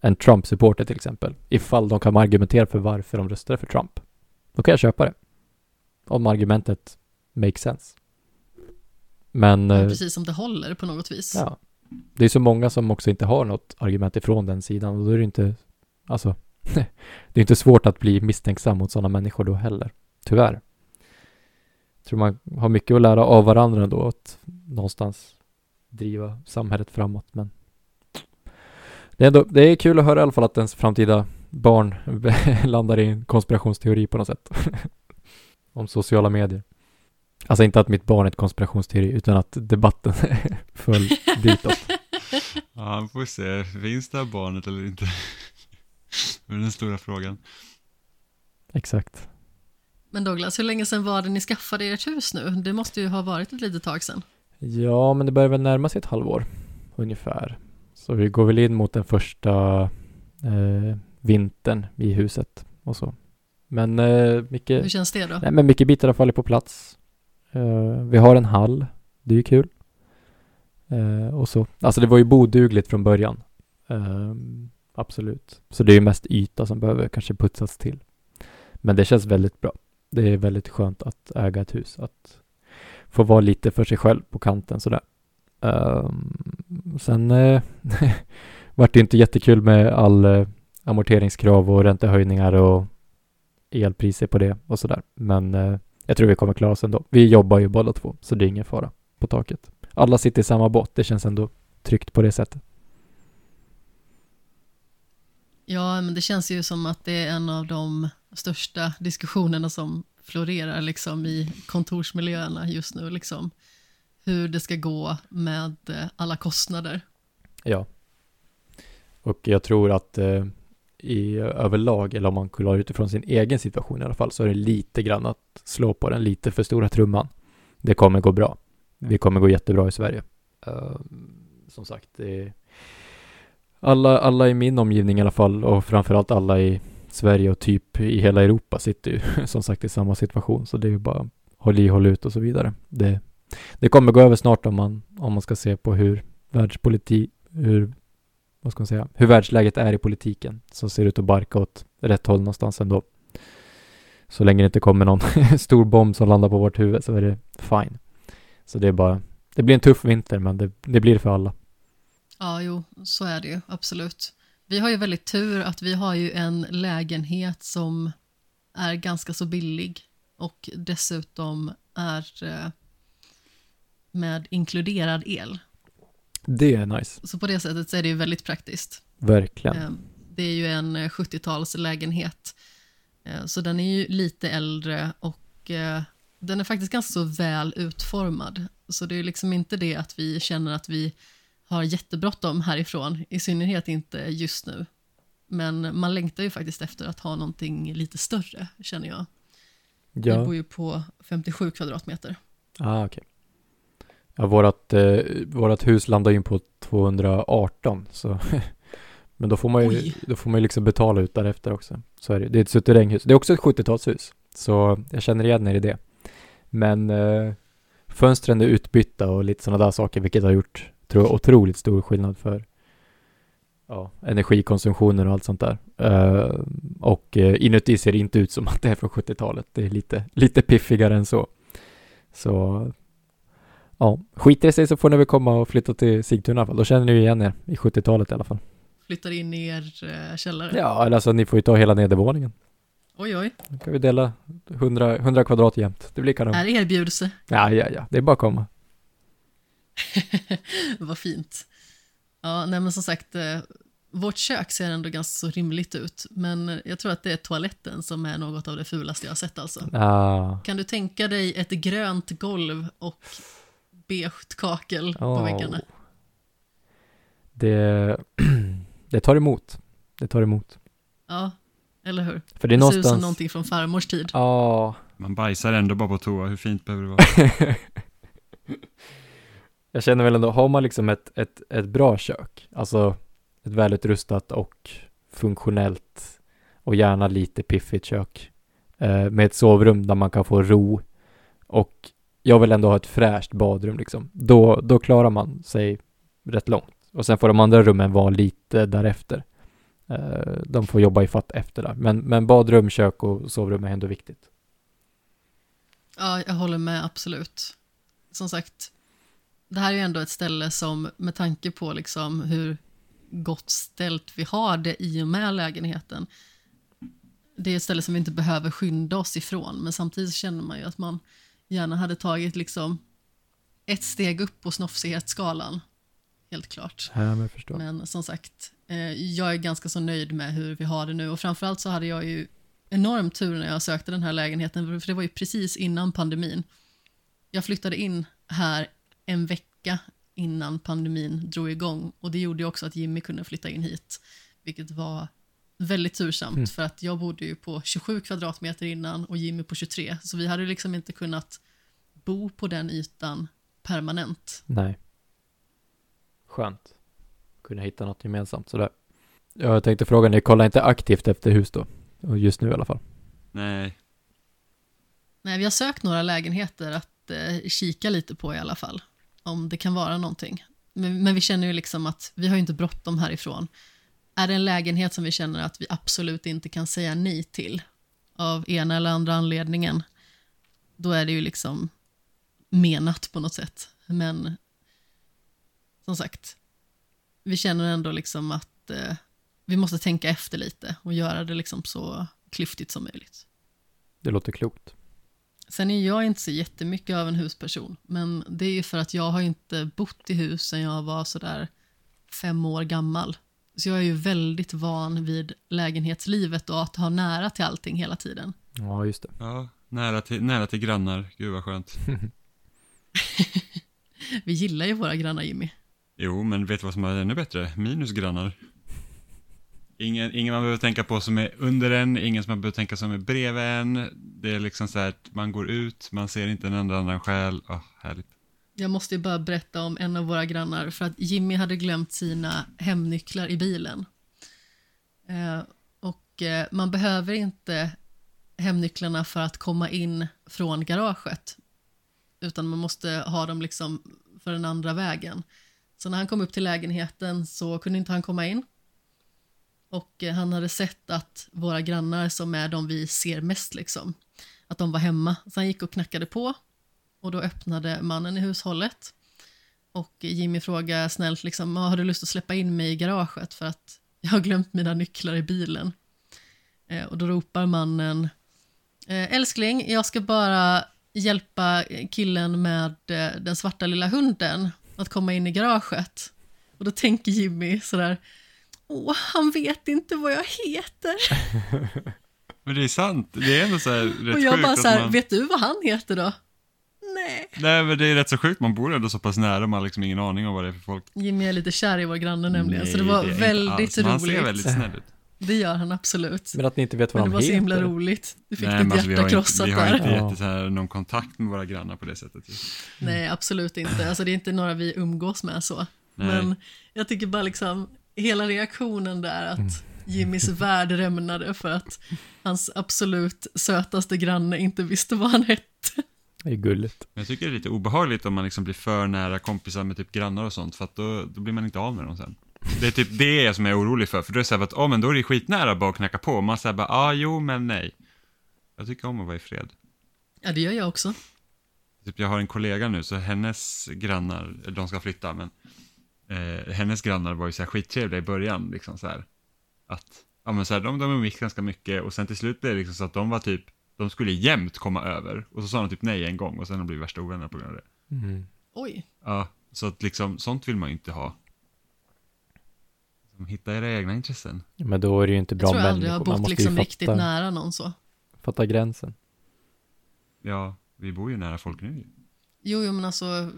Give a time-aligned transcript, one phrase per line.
[0.00, 1.34] en Trump-supporter till exempel.
[1.48, 4.00] Ifall de kan argumentera för varför de röstade för Trump.
[4.54, 5.14] Då kan jag köpa det.
[6.08, 6.98] Om argumentet
[7.32, 7.96] makes sense.
[9.30, 11.34] Men, Men eh, precis som det håller på något vis.
[11.34, 11.58] ja.
[12.14, 15.10] Det är så många som också inte har något argument ifrån den sidan och då
[15.10, 15.54] är det inte,
[16.06, 16.34] alltså,
[17.32, 19.92] det är inte svårt att bli misstänksam mot sådana människor då heller.
[20.24, 20.60] Tyvärr.
[21.96, 25.34] Jag tror man har mycket att lära av varandra ändå, att någonstans
[25.88, 27.50] driva samhället framåt, men
[29.16, 31.94] det är, ändå, det är kul att höra i alla fall att ens framtida barn
[32.64, 34.48] landar i en konspirationsteori på något sätt.
[35.72, 36.62] Om sociala medier.
[37.46, 40.12] Alltså inte att mitt barn är ett konspirationsteori, utan att debatten
[40.74, 41.08] föll
[41.42, 41.78] ditåt.
[42.72, 43.64] Ja, vi får se.
[43.64, 45.04] Finns det här barnet eller inte?
[46.46, 47.38] Det är den stora frågan.
[48.72, 49.28] Exakt.
[50.10, 52.50] Men Douglas, hur länge sedan var det ni skaffade ert hus nu?
[52.50, 54.22] Det måste ju ha varit ett litet tag sedan.
[54.58, 56.46] Ja, men det börjar väl närma sig ett halvår
[56.96, 57.58] ungefär.
[57.94, 59.82] Så vi går väl in mot den första
[60.42, 63.14] eh, vintern i huset och så.
[63.68, 65.38] Men eh, Hur mycket, känns det då?
[65.42, 66.98] nej, men mycket bitar har fallit på plats.
[67.52, 68.86] Eh, vi har en hall,
[69.22, 69.68] det är ju kul.
[70.88, 71.66] Eh, och så.
[71.80, 73.42] Alltså det var ju bodugligt från början.
[73.88, 74.34] Eh,
[74.94, 75.60] absolut.
[75.70, 78.02] Så det är ju mest yta som behöver kanske putsas till.
[78.74, 79.72] Men det känns väldigt bra.
[80.10, 81.98] Det är väldigt skönt att äga ett hus.
[81.98, 82.38] Att
[83.08, 85.00] få vara lite för sig själv på kanten sådär.
[85.60, 87.62] Um, sen uh,
[88.74, 90.48] vart det inte jättekul med all uh,
[90.84, 92.84] amorteringskrav och räntehöjningar och
[93.70, 95.02] elpriser på det och sådär.
[95.14, 97.04] Men uh, jag tror vi kommer klara oss ändå.
[97.10, 99.70] Vi jobbar ju båda två, så det är ingen fara på taket.
[99.94, 100.90] Alla sitter i samma båt.
[100.94, 101.50] Det känns ändå
[101.82, 102.62] tryggt på det sättet.
[105.66, 110.02] Ja, men det känns ju som att det är en av de största diskussionerna som
[110.22, 113.10] florerar liksom i kontorsmiljöerna just nu.
[113.10, 113.50] Liksom.
[114.24, 117.00] Hur det ska gå med eh, alla kostnader.
[117.64, 117.86] Ja.
[119.22, 120.46] Och jag tror att eh,
[121.04, 124.48] i överlag, eller om man kollar utifrån sin egen situation i alla fall, så är
[124.48, 127.28] det lite grann att slå på den lite för stora trumman.
[127.80, 128.56] Det kommer gå bra.
[128.98, 130.22] Vi kommer gå jättebra i Sverige.
[130.66, 130.96] Uh,
[131.68, 132.52] som sagt, det
[133.80, 138.00] alla, alla i min omgivning i alla fall och framförallt alla i Sverige och typ
[138.00, 140.66] i hela Europa sitter ju som sagt i samma situation.
[140.66, 142.72] Så det är ju bara håll i, håll ut och så vidare.
[142.88, 143.20] Det,
[143.74, 147.94] det kommer gå över snart om man, om man ska se på hur världspolitik, hur,
[148.64, 151.84] vad ska man säga, hur världsläget är i politiken som ser ut att barka åt
[152.00, 153.02] rätt håll någonstans ändå.
[154.28, 155.20] Så länge det inte kommer någon
[155.58, 157.98] stor bomb som landar på vårt huvud så är det fine.
[158.64, 159.22] Så det är bara,
[159.54, 161.52] det blir en tuff vinter men det, det blir det för alla.
[162.38, 164.32] Ja, jo, så är det ju, absolut.
[164.66, 168.12] Vi har ju väldigt tur att vi har ju en lägenhet som
[168.74, 170.00] är ganska så billig
[170.36, 172.70] och dessutom är eh,
[174.10, 175.58] med inkluderad el.
[176.46, 177.26] Det är nice.
[177.26, 179.02] Så på det sättet så är det ju väldigt praktiskt.
[179.18, 179.76] Verkligen.
[179.76, 179.90] Eh,
[180.36, 182.54] Det är ju en eh, 70-talslägenhet.
[183.24, 186.02] Eh, Så den är ju lite äldre och eh,
[186.38, 188.66] den är faktiskt ganska så väl utformad.
[188.88, 191.12] Så det är ju liksom inte det att vi känner att vi
[191.66, 194.86] har jättebråttom härifrån, i synnerhet inte just nu.
[195.46, 199.26] Men man längtar ju faktiskt efter att ha någonting lite större, känner jag.
[200.12, 202.36] Ja, bor ju på 57 kvadratmeter.
[202.78, 203.24] ah, okej.
[204.36, 208.38] Ja, vårat, eh, vårat hus landar ju på 218 så
[209.36, 210.14] Men då får man ju, Oj.
[210.26, 212.00] då får man ju liksom betala ut därefter också.
[212.20, 212.48] Så är det.
[212.48, 213.22] Det är ett suterränghus.
[213.22, 214.32] Det är också ett 70-talshus.
[214.54, 215.96] Så jag känner igen er i det.
[216.70, 217.52] Men eh,
[218.08, 222.02] fönstren är utbytta och lite sådana där saker, vilket har gjort tror jag otroligt stor
[222.02, 222.64] skillnad för
[223.86, 225.78] ja, energikonsumtionen och allt sånt där.
[226.02, 226.60] Uh,
[227.00, 229.66] och uh, inuti ser det inte ut som att det är från 70-talet.
[229.72, 231.46] Det är lite, lite piffigare än så.
[232.32, 232.86] Så
[234.04, 236.66] ja, skiter det sig så får ni väl komma och flytta till Sigtuna i alla
[236.66, 236.76] fall.
[236.76, 238.58] Då känner ni igen er i 70-talet i alla fall.
[239.06, 240.78] Flyttar in i er uh, källare?
[240.78, 242.52] Ja, eller alltså ni får ju ta hela nedervåningen.
[243.16, 243.50] Oj, oj.
[243.68, 244.32] Då kan vi dela
[244.70, 246.10] 100, 100 kvadrat jämt.
[246.14, 246.54] Det blir kanon.
[246.54, 247.30] Är erbjudelse?
[247.48, 248.06] Ja, ja, ja.
[248.10, 248.66] Det är bara att komma.
[250.98, 251.66] Vad fint.
[252.42, 253.58] Ja, nej men som sagt, eh,
[254.10, 258.02] vårt kök ser ändå ganska så rimligt ut, men jag tror att det är toaletten
[258.02, 259.88] som är något av det fulaste jag har sett alltså.
[259.92, 260.58] Ah.
[260.64, 263.24] Kan du tänka dig ett grönt golv och
[264.08, 265.44] beige kakel på Oh.
[265.44, 265.80] väggarna?
[267.52, 268.16] Det,
[269.10, 269.78] det tar emot.
[270.18, 270.78] Det tar emot.
[271.28, 271.50] Ja,
[272.04, 272.40] eller hur?
[272.54, 273.20] För det är Det ser ut som någonstans...
[273.22, 274.30] någonting från farmors tid.
[274.32, 277.74] Ja, Man bajsar ändå bara på toa, hur fint behöver det vara?
[279.92, 283.16] jag känner väl ändå, har man liksom ett, ett, ett bra kök, alltså
[283.64, 284.90] ett välutrustat och
[285.32, 286.40] funktionellt
[286.76, 288.50] och gärna lite piffigt kök
[288.98, 291.00] eh, med ett sovrum där man kan få ro
[291.66, 292.10] och
[292.46, 295.98] jag vill ändå ha ett fräscht badrum liksom, då, då klarar man sig
[296.44, 296.94] rätt långt.
[297.12, 299.44] Och sen får de andra rummen vara lite därefter.
[300.06, 301.94] Eh, de får jobba i fatt efter där.
[301.94, 304.48] Men, men badrum, kök och sovrum är ändå viktigt.
[306.16, 307.76] Ja, jag håller med absolut.
[308.32, 308.92] Som sagt,
[309.68, 312.76] det här är ju ändå ett ställe som med tanke på liksom hur
[313.30, 316.26] gott ställt vi har det i och med lägenheten.
[317.56, 320.78] Det är ett ställe som vi inte behöver skynda oss ifrån, men samtidigt känner man
[320.78, 321.18] ju att man
[321.74, 322.98] gärna hade tagit liksom
[323.86, 325.80] ett steg upp på snofsighetsskalan.
[326.50, 327.10] Helt klart.
[327.14, 327.48] Ja, men.
[327.68, 331.28] Men som sagt, eh, jag är ganska så nöjd med hur vi har det nu
[331.28, 332.46] och framförallt så hade jag ju
[332.90, 336.62] enorm tur när jag sökte den här lägenheten för det var ju precis innan pandemin.
[337.50, 338.86] Jag flyttade in här
[339.26, 339.98] en vecka
[340.34, 344.20] innan pandemin drog igång och det gjorde ju också att Jimmy kunde flytta in hit,
[344.62, 345.28] vilket var
[345.78, 346.66] väldigt tursamt Mm.
[346.66, 350.46] för att jag bodde ju på 27 kvadratmeter innan och Jimmy på 23 så vi
[350.46, 351.60] hade liksom inte kunnat
[352.12, 353.48] bo på den ytan
[353.82, 354.62] permanent.
[354.66, 354.98] Nej.
[356.46, 356.94] Skönt.
[357.62, 358.88] Kunna hitta något gemensamt sådär.
[359.52, 361.86] Ja, jag tänkte fråga, ni kollar inte aktivt efter hus då?
[362.20, 362.98] Och Just nu i alla fall.
[363.52, 363.98] Nej,
[365.42, 369.02] Nej, vi har sökt några lägenheter att eh, kika lite på i alla fall.
[369.42, 370.64] Om det kan vara någonting.
[370.92, 373.68] Men, men vi känner ju liksom att vi har ju inte bråttom härifrån.
[374.34, 377.82] Är det en lägenhet som vi känner att vi absolut inte kan säga nej till
[378.36, 380.02] av ena eller andra anledningen,
[380.96, 381.88] då är det ju liksom
[382.70, 383.88] menat på något sätt.
[384.06, 384.56] Men
[386.04, 386.56] som sagt,
[387.42, 389.16] vi känner ändå liksom att eh,
[389.64, 393.46] vi måste tänka efter lite och göra det liksom så klyftigt som möjligt.
[394.20, 394.94] Det låter klokt.
[395.68, 399.14] Sen är jag inte så jättemycket av en husperson, men det är ju för att
[399.14, 401.68] jag har inte bott i hus sen jag var sådär
[402.40, 403.36] fem år gammal.
[403.76, 408.16] Så jag är ju väldigt van vid lägenhetslivet och att ha nära till allting hela
[408.16, 408.52] tiden.
[408.72, 409.28] Ja, just det.
[409.38, 411.98] ja, nära till, nära till grannar, gud vad skönt.
[414.44, 415.70] Vi gillar ju våra grannar Jimmy.
[416.16, 417.72] Jo, men vet du vad som är ännu bättre?
[417.76, 418.52] Minusgrannar.
[419.98, 422.96] Ingen, ingen man behöver tänka på som är under en, ingen som man behöver tänka
[422.96, 424.10] som är bredvid en.
[424.14, 427.20] Det är liksom så här att man går ut, man ser inte en enda annan
[427.20, 427.62] själ.
[427.68, 428.26] Åh, härligt.
[428.76, 432.12] Jag måste ju bara berätta om en av våra grannar för att Jimmy hade glömt
[432.12, 434.06] sina hemnycklar i bilen.
[435.28, 435.62] Eh,
[436.00, 437.96] och eh, man behöver inte
[438.58, 441.56] hemnycklarna för att komma in från garaget
[442.40, 444.02] utan man måste ha dem liksom
[444.44, 445.42] för den andra vägen.
[445.96, 448.62] Så när han kom upp till lägenheten så kunde inte han komma in.
[449.90, 454.14] Och eh, han hade sett att våra grannar som är de vi ser mest liksom,
[454.66, 455.36] att de var hemma.
[455.44, 456.54] Så han gick och knackade på
[457.24, 459.14] och då öppnade mannen i hushållet.
[459.92, 463.54] Och Jimmy frågade snällt liksom, "Ja, har du lust att släppa in mig i garaget
[463.54, 465.92] för att jag har glömt mina nycklar i bilen.
[466.88, 468.28] Eh, och då ropar mannen,
[469.06, 475.32] eh, älskling, jag ska bara hjälpa killen med eh, den svarta lilla hunden att komma
[475.32, 476.32] in i garaget.
[476.78, 478.20] Och då tänker Jimmy sådär,
[478.88, 481.14] åh, han vet inte vad jag heter.
[482.64, 484.82] Men det är sant, det är ändå så här rätt och jag sjukt bara att
[484.82, 485.10] så här, man...
[485.10, 486.32] vet du vad han heter då?
[487.14, 487.46] Nej.
[487.56, 489.84] Nej, men det är rätt så sjukt, man bor ändå så pass nära, man har
[489.84, 491.04] liksom ingen aning om vad det är för folk.
[491.14, 494.06] Jimmy är lite kär i vår granne nämligen, så det Nej, var inte väldigt men
[494.06, 494.42] Han ser roligt.
[494.42, 495.02] väldigt snäll ut.
[495.38, 496.52] Det gör han absolut.
[496.56, 497.54] Men att ni inte vet vad Men det de var så heter.
[497.54, 498.36] himla roligt.
[498.48, 499.94] Du fick Nej, ditt alltså, vi hjärta har inte, krossat vi har där.
[499.96, 500.24] inte Ja.
[500.24, 502.48] jätte, så här, någon kontakt med våra grannar på det sättet.
[502.48, 502.52] ju.
[502.98, 504.08] Nej, absolut inte.
[504.08, 505.76] Alltså det är inte några vi umgås med så.
[505.76, 506.26] Nej.
[506.26, 506.56] Men
[506.94, 511.98] jag tycker bara liksom, hela reaktionen där att Jimmys värld rämnade för att
[512.42, 515.62] hans absolut sötaste granne inte visste vad han hette.
[516.44, 517.08] Det är gulligt.
[517.14, 519.96] Men jag tycker det är lite obehagligt om man liksom blir för nära kompisar med
[519.96, 522.36] typ grannar och sånt, för att då, då blir man inte av med dem sen.
[522.80, 524.62] Det är typ det som jag är orolig för, för då är det så här
[524.62, 526.86] att, ja men då är det skitnära bara att knacka på, och man säger bara,
[526.88, 527.90] ja ah, jo men nej.
[528.76, 529.72] Jag tycker om att vara i fred.
[530.40, 531.14] Ja, det gör jag också.
[532.04, 535.50] Typ jag har en kollega nu, så hennes grannar, eller de ska flytta, men
[536.28, 539.24] eh, hennes grannar var ju så här skittrevliga i början, liksom så här.
[539.86, 540.06] Att,
[540.44, 542.78] ja men så här, de, de umgicks ganska mycket och sen till slut blev det
[542.78, 543.64] liksom så att de var typ,
[543.96, 546.74] de skulle jämt komma över och så sa de typ nej en gång och sen
[546.74, 548.14] har de blivit värsta ovänner på grund av det.
[548.16, 548.46] Mm.
[548.74, 549.06] Oj.
[549.24, 551.36] Ja, så att liksom, sånt vill man ju inte ha.
[553.30, 554.62] Liksom, hitta era egna intressen.
[554.76, 556.12] Men då är det ju inte Jag bra tror jag aldrig människor.
[556.12, 557.92] jag har Man bott måste liksom ju riktigt fatta, nära någon så.
[558.42, 559.14] fatta gränsen.
[560.42, 562.04] Ja, vi bor ju nära folk nu ju.
[562.62, 563.50] Jo, jo, men alltså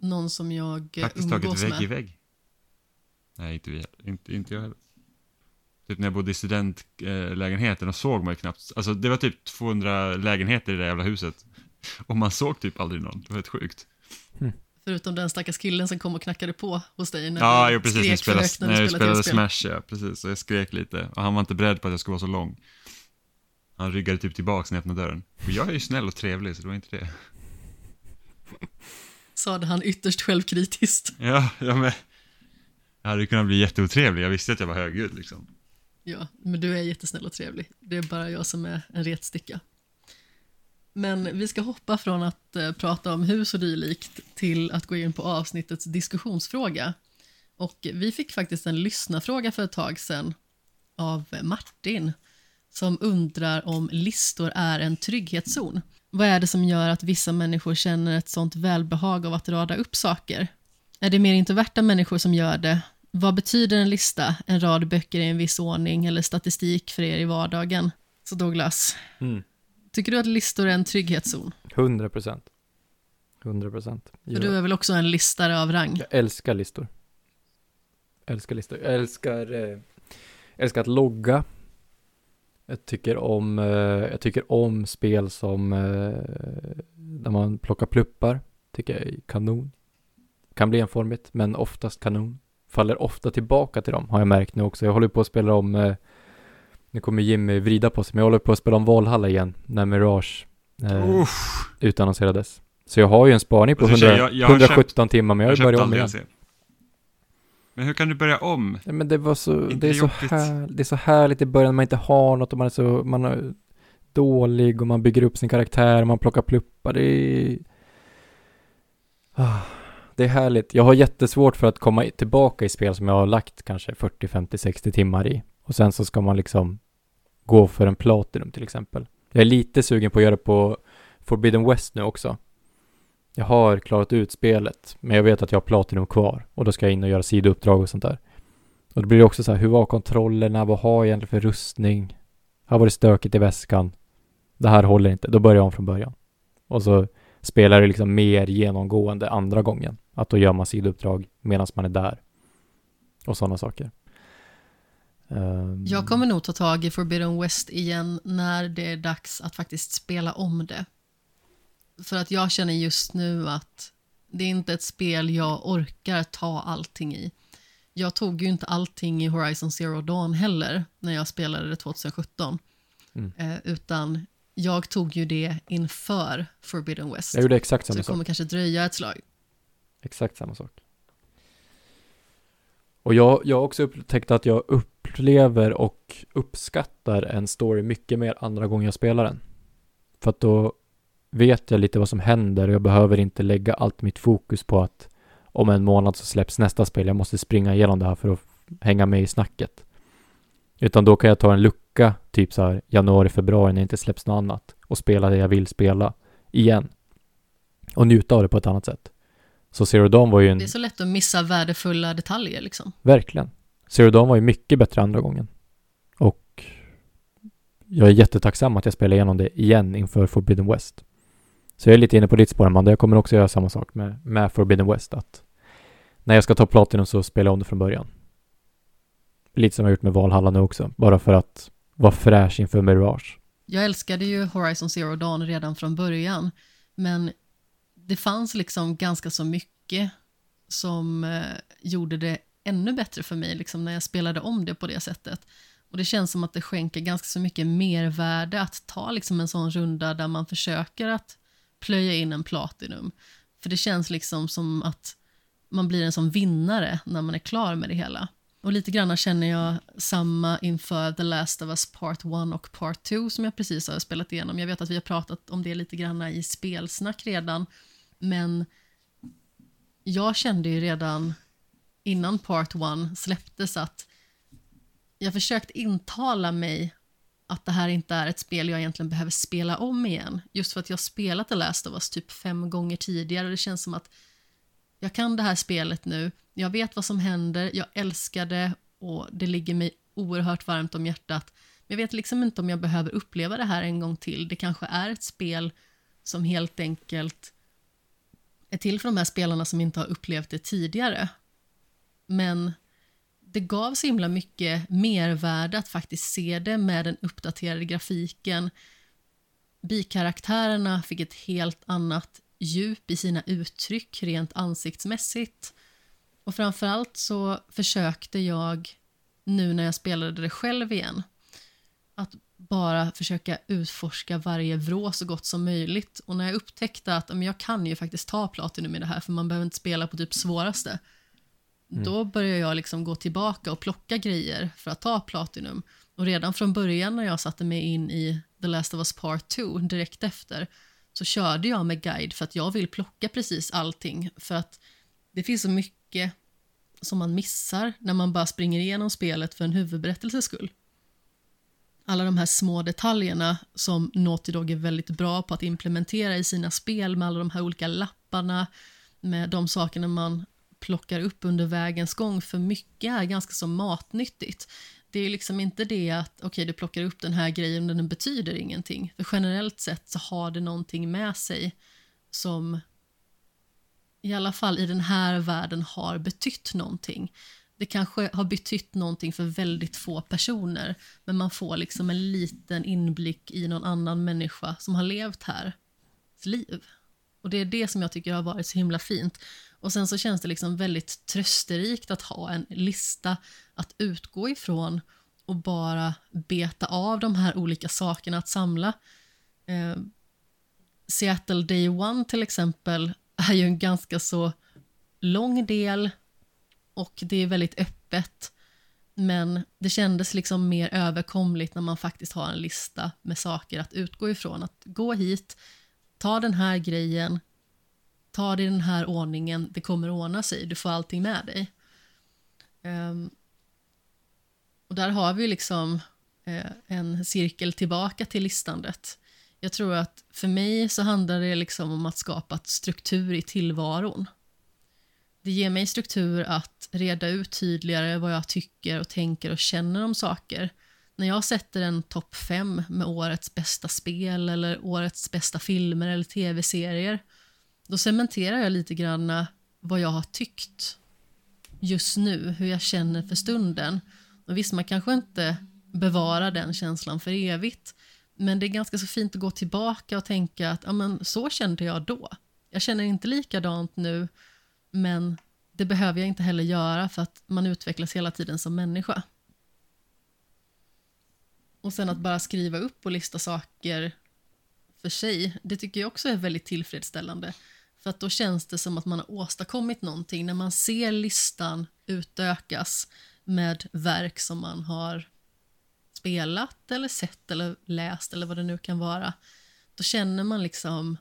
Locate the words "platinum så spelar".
226.66-227.48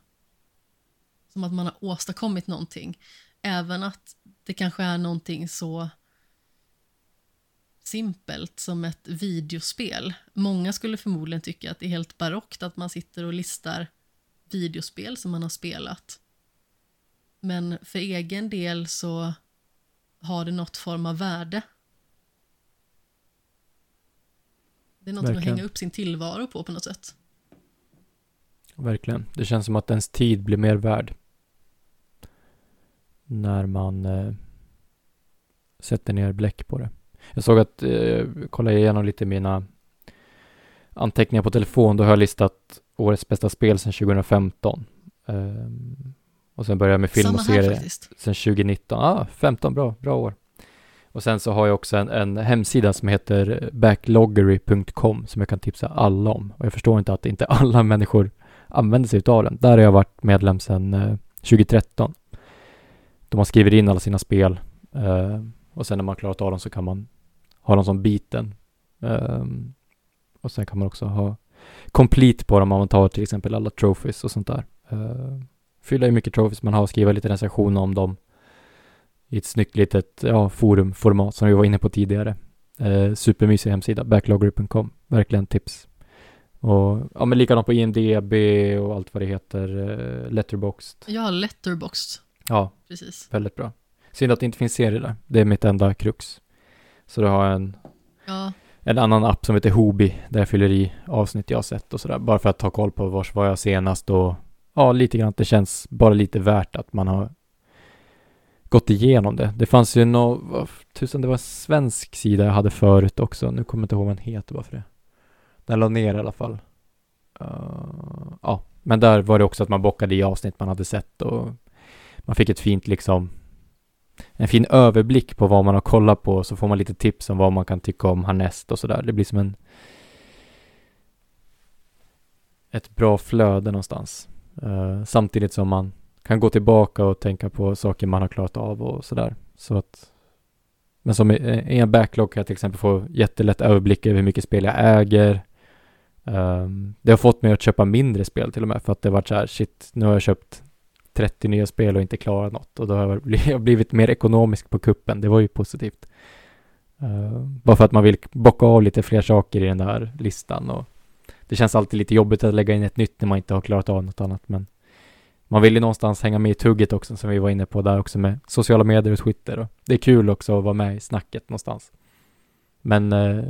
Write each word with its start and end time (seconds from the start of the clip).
som 1.35 1.43
att 1.43 1.53
man 1.53 1.65
har 1.65 1.83
åstadkommit 1.83 2.47
någonting. 2.47 2.97
Även 3.47 3.83
att 3.83 4.15
det 4.43 4.53
kanske 4.53 4.83
är 4.83 4.97
någonting 4.97 5.49
så 5.49 5.89
simpelt 7.83 8.59
som 8.59 8.85
ett 8.85 9.07
videospel. 9.07 10.13
Många 10.33 10.73
skulle 10.73 10.97
förmodligen 10.97 11.41
tycka 11.41 11.71
att 11.71 11.79
det 11.79 11.85
är 11.85 11.89
helt 11.89 12.17
barockt 12.17 12.63
att 12.63 12.77
man 12.77 12.89
sitter 12.89 13.23
och 13.23 13.33
listar 13.33 13.87
videospel 14.51 15.17
som 15.17 15.31
man 15.31 15.41
har 15.41 15.49
spelat. 15.49 16.19
Men 17.39 17.77
för 17.81 17.99
egen 17.99 18.49
del 18.49 18.87
så 18.87 19.33
har 20.19 20.45
det 20.45 20.51
något 20.51 20.77
form 20.77 21.05
av 21.05 21.17
värde. 21.17 21.61
Det 24.99 25.09
är 25.09 25.13
något 25.13 25.23
Verkligen. 25.23 25.37
att 25.37 25.43
hänga 25.43 25.63
upp 25.63 25.77
sin 25.77 25.91
tillvaro 25.91 26.47
på 26.47 26.63
på 26.63 26.71
något 26.71 26.83
sätt. 26.83 27.15
Verkligen. 28.75 29.25
Det 29.33 29.45
känns 29.45 29.65
som 29.65 29.75
att 29.75 29.89
ens 29.89 30.09
tid 30.09 30.43
blir 30.43 30.57
mer 30.57 30.75
värd. 30.75 31.15
När 33.25 33.65
man 33.65 34.05
eh, 34.05 34.33
sätter 35.79 36.13
ner 36.13 36.31
bläck 36.31 36.67
på 36.67 36.77
det. 36.77 36.89
Jag 37.33 37.43
såg 37.43 37.59
att, 37.59 37.83
eh, 37.83 38.25
kollade 38.49 38.77
igenom 38.77 39.05
lite 39.05 39.25
mina 39.25 39.63
anteckningar 40.93 41.43
på 41.43 41.51
telefon. 41.51 41.97
Då 41.97 42.03
har 42.03 42.09
jag 42.09 42.19
listat 42.19 42.53
årets 42.95 43.27
bästa 43.27 43.49
spel 43.49 43.79
sedan 43.79 43.93
2015. 43.93 44.85
Um, 45.25 46.13
och 46.55 46.65
sen 46.65 46.77
började 46.77 46.93
jag 46.93 47.01
med 47.01 47.09
film 47.09 47.25
Samma 47.25 47.37
och 47.37 47.45
serie 47.45 47.81
sen 48.17 48.33
2019. 48.33 48.99
Ah, 48.99 49.25
15, 49.25 49.73
bra, 49.73 49.95
bra 49.99 50.15
år. 50.15 50.33
Och 51.11 51.23
sen 51.23 51.39
så 51.39 51.51
har 51.51 51.67
jag 51.67 51.75
också 51.75 51.97
en, 51.97 52.09
en 52.09 52.37
hemsida 52.37 52.93
som 52.93 53.07
heter 53.07 53.69
backloggery.com 53.73 55.27
som 55.27 55.41
jag 55.41 55.49
kan 55.49 55.59
tipsa 55.59 55.87
alla 55.87 56.31
om. 56.31 56.53
Och 56.57 56.65
jag 56.65 56.73
förstår 56.73 56.99
inte 56.99 57.13
att 57.13 57.25
inte 57.25 57.45
alla 57.45 57.83
människor 57.93 58.31
använder 58.67 59.09
sig 59.09 59.17
utav 59.17 59.43
den. 59.43 59.57
Där 59.61 59.69
har 59.69 59.77
jag 59.77 59.91
varit 59.91 60.23
medlem 60.23 60.59
sedan 60.59 60.93
eh, 60.93 61.15
2013. 61.35 62.13
Där 63.35 63.37
man 63.37 63.45
skriver 63.45 63.73
in 63.73 63.89
alla 63.89 63.99
sina 63.99 64.19
spel 64.19 64.59
eh, 64.95 65.41
och 65.73 65.87
sen 65.87 65.97
när 65.97 66.03
man 66.03 66.15
klarat 66.15 66.41
av 66.41 66.51
dem 66.51 66.59
så 66.59 66.69
kan 66.69 66.83
man 66.83 67.07
ha 67.61 67.75
dem 67.75 67.85
som 67.85 68.01
biten. 68.01 68.55
Eh, 69.01 69.45
och 70.41 70.51
sen 70.51 70.65
kan 70.65 70.79
man 70.79 70.87
också 70.87 71.05
ha 71.05 71.35
complete 71.91 72.45
på 72.45 72.59
dem 72.59 72.71
om 72.71 72.79
man 72.79 72.87
tar 72.87 73.07
till 73.07 73.23
exempel 73.23 73.55
alla 73.55 73.69
trophies 73.69 74.23
och 74.23 74.31
sånt 74.31 74.47
där. 74.47 74.65
Eh, 74.89 75.39
fylla 75.81 76.07
i 76.07 76.11
mycket 76.11 76.33
trophies 76.33 76.63
man 76.63 76.73
har, 76.73 76.87
skriva 76.87 77.11
lite 77.11 77.29
recensioner 77.29 77.81
om 77.81 77.95
dem 77.95 78.17
i 79.27 79.37
ett 79.37 79.45
snyggt 79.45 79.75
litet 79.75 80.23
ja, 80.23 80.49
forumformat 80.49 81.35
som 81.35 81.47
vi 81.47 81.53
var 81.53 81.65
inne 81.65 81.79
på 81.79 81.89
tidigare. 81.89 82.35
Eh, 82.79 83.13
supermysig 83.13 83.69
hemsida, 83.69 84.03
backlogger.com, 84.03 84.93
verkligen 85.07 85.47
tips. 85.47 85.87
Och 86.59 87.09
ja, 87.15 87.25
men 87.25 87.37
likadant 87.37 87.65
på 87.65 87.73
IMDB 87.73 88.33
och 88.79 88.95
allt 88.95 89.13
vad 89.13 89.21
det 89.21 89.27
heter, 89.27 89.89
eh, 89.89 90.31
Letterboxd. 90.31 91.03
Ja, 91.07 91.29
Letterboxd. 91.29 92.24
Ja, 92.49 92.71
Precis. 92.87 93.27
väldigt 93.31 93.55
bra. 93.55 93.71
Synd 94.11 94.31
att 94.31 94.39
det 94.39 94.45
inte 94.45 94.57
finns 94.57 94.73
serier 94.73 95.01
där. 95.01 95.15
Det 95.25 95.41
är 95.41 95.45
mitt 95.45 95.65
enda 95.65 95.93
krux. 95.93 96.41
Så 97.05 97.21
då 97.21 97.27
har 97.27 97.45
jag 97.45 97.55
en 97.55 97.77
Ja, 98.25 98.51
en 98.79 98.97
annan 98.97 99.25
app 99.25 99.45
som 99.45 99.55
heter 99.55 99.69
Hobi 99.69 100.15
där 100.29 100.39
jag 100.39 100.49
fyller 100.49 100.71
i 100.71 100.93
avsnitt 101.07 101.49
jag 101.49 101.57
har 101.57 101.63
sett 101.63 101.93
och 101.93 102.01
sådär. 102.01 102.19
Bara 102.19 102.39
för 102.39 102.49
att 102.49 102.57
ta 102.57 102.69
koll 102.69 102.91
på 102.91 103.07
vars 103.07 103.35
var 103.35 103.45
jag 103.45 103.59
senast 103.59 104.09
och 104.09 104.35
ja, 104.73 104.91
lite 104.91 105.17
grann. 105.17 105.33
Det 105.37 105.45
känns 105.45 105.87
bara 105.89 106.13
lite 106.13 106.39
värt 106.39 106.75
att 106.75 106.93
man 106.93 107.07
har 107.07 107.29
gått 108.69 108.89
igenom 108.89 109.35
det. 109.35 109.53
Det 109.57 109.65
fanns 109.65 109.97
ju 109.97 110.05
nå, 110.05 110.35
vad 110.35 110.69
tusan, 110.93 111.21
det 111.21 111.27
var 111.27 111.35
en 111.35 111.39
svensk 111.39 112.15
sida 112.15 112.45
jag 112.45 112.51
hade 112.51 112.69
förut 112.69 113.19
också. 113.19 113.51
Nu 113.51 113.63
kommer 113.63 113.81
jag 113.81 113.85
inte 113.85 113.95
ihåg 113.95 114.05
vad 114.05 114.15
den 114.17 114.23
heter 114.23 114.53
bara 114.53 114.63
för 114.63 114.75
det. 114.75 114.83
Den 115.65 115.79
la 115.79 115.89
ner 115.89 116.15
i 116.15 116.19
alla 116.19 116.31
fall. 116.31 116.57
Uh, 117.41 118.33
ja, 118.41 118.61
men 118.83 118.99
där 118.99 119.21
var 119.21 119.39
det 119.39 119.45
också 119.45 119.63
att 119.63 119.69
man 119.69 119.81
bockade 119.81 120.15
i 120.15 120.23
avsnitt 120.23 120.59
man 120.59 120.67
hade 120.67 120.85
sett 120.85 121.21
och 121.21 121.49
man 122.25 122.35
fick 122.35 122.49
ett 122.49 122.59
fint 122.59 122.87
liksom 122.87 123.29
en 124.33 124.47
fin 124.47 124.65
överblick 124.69 125.37
på 125.37 125.47
vad 125.47 125.65
man 125.65 125.73
har 125.73 125.81
kollat 125.81 126.23
på 126.23 126.43
så 126.43 126.55
får 126.55 126.67
man 126.67 126.77
lite 126.77 126.93
tips 126.93 127.29
om 127.29 127.37
vad 127.37 127.53
man 127.53 127.65
kan 127.65 127.79
tycka 127.79 128.07
om 128.07 128.25
härnäst 128.25 128.71
och 128.71 128.79
sådär. 128.79 129.01
Det 129.01 129.13
blir 129.13 129.25
som 129.25 129.37
en 129.37 129.55
ett 132.71 132.95
bra 132.95 133.17
flöde 133.17 133.71
någonstans. 133.71 134.29
Uh, 134.63 135.03
samtidigt 135.03 135.53
som 135.53 135.67
man 135.67 135.93
kan 136.23 136.39
gå 136.39 136.49
tillbaka 136.49 137.05
och 137.05 137.19
tänka 137.19 137.49
på 137.49 137.75
saker 137.75 138.07
man 138.07 138.21
har 138.21 138.29
klarat 138.29 138.57
av 138.57 138.81
och 138.81 139.05
sådär. 139.05 139.35
Så 139.55 139.77
att 139.77 140.11
men 141.01 141.15
som 141.15 141.31
i, 141.31 141.79
en 141.79 141.91
backlog 141.91 142.31
kan 142.31 142.39
jag 142.39 142.47
till 142.47 142.53
exempel 142.53 142.79
få 142.79 143.05
jättelätt 143.09 143.61
överblick 143.61 144.05
över 144.05 144.15
hur 144.15 144.23
mycket 144.23 144.43
spel 144.43 144.63
jag 144.63 144.75
äger. 144.77 145.41
Um, 146.23 146.95
det 147.01 147.11
har 147.11 147.17
fått 147.17 147.41
mig 147.41 147.53
att 147.53 147.61
köpa 147.61 147.85
mindre 147.85 148.25
spel 148.25 148.51
till 148.51 148.61
och 148.61 148.67
med 148.67 148.81
för 148.83 148.91
att 148.91 149.01
det 149.01 149.09
varit 149.09 149.27
så 149.27 149.35
här 149.35 149.47
shit, 149.47 149.89
nu 149.93 150.05
har 150.05 150.13
jag 150.13 150.21
köpt 150.21 150.63
30 151.15 151.47
nya 151.47 151.65
spel 151.65 151.95
och 151.95 152.01
inte 152.01 152.17
klarat 152.17 152.53
något 152.53 152.79
och 152.79 152.87
då 152.87 152.95
har 152.95 153.21
jag 153.47 153.61
blivit 153.61 153.91
mer 153.91 154.09
ekonomisk 154.09 154.69
på 154.69 154.79
kuppen. 154.79 155.21
Det 155.21 155.29
var 155.29 155.39
ju 155.39 155.47
positivt. 155.47 156.07
Uh, 157.03 157.39
bara 157.63 157.75
för 157.75 157.85
att 157.85 157.91
man 157.91 158.03
vill 158.03 158.17
bocka 158.31 158.65
av 158.65 158.83
lite 158.83 159.03
fler 159.03 159.21
saker 159.21 159.63
i 159.63 159.67
den 159.67 159.77
där 159.77 160.11
listan 160.19 160.69
och 160.69 160.85
det 161.47 161.55
känns 161.55 161.75
alltid 161.75 161.97
lite 161.97 162.15
jobbigt 162.15 162.43
att 162.43 162.53
lägga 162.53 162.73
in 162.73 162.83
ett 162.83 162.97
nytt 162.97 163.21
när 163.21 163.27
man 163.27 163.37
inte 163.37 163.53
har 163.53 163.61
klarat 163.61 163.89
av 163.89 164.03
något 164.03 164.21
annat 164.21 164.41
men 164.45 164.67
man 165.47 165.61
vill 165.61 165.73
ju 165.73 165.79
någonstans 165.79 166.23
hänga 166.23 166.39
med 166.39 166.51
i 166.51 166.55
tugget 166.55 166.93
också 166.93 167.17
som 167.17 167.29
vi 167.29 167.39
var 167.39 167.49
inne 167.49 167.65
på 167.65 167.81
där 167.81 167.99
också 167.99 168.19
med 168.19 168.39
sociala 168.47 168.83
medier 168.83 169.13
och 169.13 169.19
Twitter 169.19 169.59
och 169.59 169.67
det 169.85 169.93
är 169.93 169.97
kul 169.97 170.29
också 170.29 170.57
att 170.57 170.63
vara 170.63 170.73
med 170.73 170.95
i 170.95 170.99
snacket 170.99 171.49
någonstans. 171.49 171.91
Men 172.81 173.13
uh, 173.13 173.43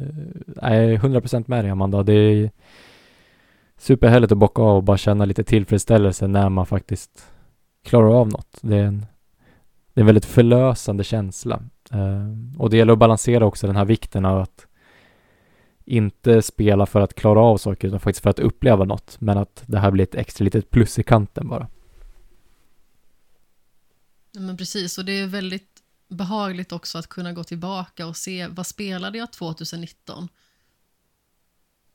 jag 0.62 0.76
är 0.76 0.98
100% 0.98 1.44
med 1.48 1.64
dig 1.64 1.72
Amanda. 1.72 2.04
Det 2.04 2.14
är 2.14 2.52
superhärligt 3.78 4.32
att 4.32 4.38
bocka 4.38 4.62
av 4.62 4.78
och 4.78 4.84
bara 4.84 4.98
känna 4.98 5.26
lite 5.26 5.44
tillfredsställelse 5.44 6.28
när 6.28 6.50
man 6.50 6.66
faktiskt 6.66 7.32
klarar 7.86 8.20
av 8.20 8.28
något. 8.28 8.58
Det 8.62 8.78
är 8.78 8.84
en, 8.84 9.06
det 9.94 10.00
är 10.00 10.02
en 10.02 10.06
väldigt 10.06 10.26
förlösande 10.26 11.04
känsla. 11.04 11.64
Uh, 11.94 12.62
och 12.62 12.70
det 12.70 12.78
gäller 12.78 12.94
att 12.94 13.00
balansera 13.00 13.46
också 13.46 13.68
den 13.68 13.76
här 13.76 13.86
vikten 13.86 14.26
av 14.26 14.42
att 14.42 14.68
inte 15.86 16.42
spela 16.42 16.86
för 16.86 17.02
att 17.02 17.14
klara 17.14 17.40
av 17.40 17.58
saker 17.58 17.88
utan 17.88 18.00
faktiskt 18.00 18.24
för 18.24 18.30
att 18.30 18.40
uppleva 18.40 18.86
något. 18.86 19.22
Men 19.22 19.38
att 19.38 19.64
det 19.66 19.80
här 19.80 19.92
blir 19.92 20.04
ett 20.04 20.16
extra 20.16 20.44
litet 20.44 20.70
plus 20.70 21.00
i 21.00 21.04
kanten 21.04 21.48
bara. 21.48 21.68
Ja, 24.32 24.42
men 24.42 24.58
precis, 24.58 24.98
och 24.98 25.06
det 25.06 25.12
är 25.12 25.28
väldigt 25.28 25.82
behagligt 26.08 26.72
också 26.72 26.98
att 26.98 27.08
kunna 27.08 27.34
gå 27.34 27.44
tillbaka 27.44 28.08
och 28.08 28.18
se 28.18 28.48
vad 28.48 28.68
spelade 28.68 29.18
jag 29.18 29.34
2019? 29.34 30.30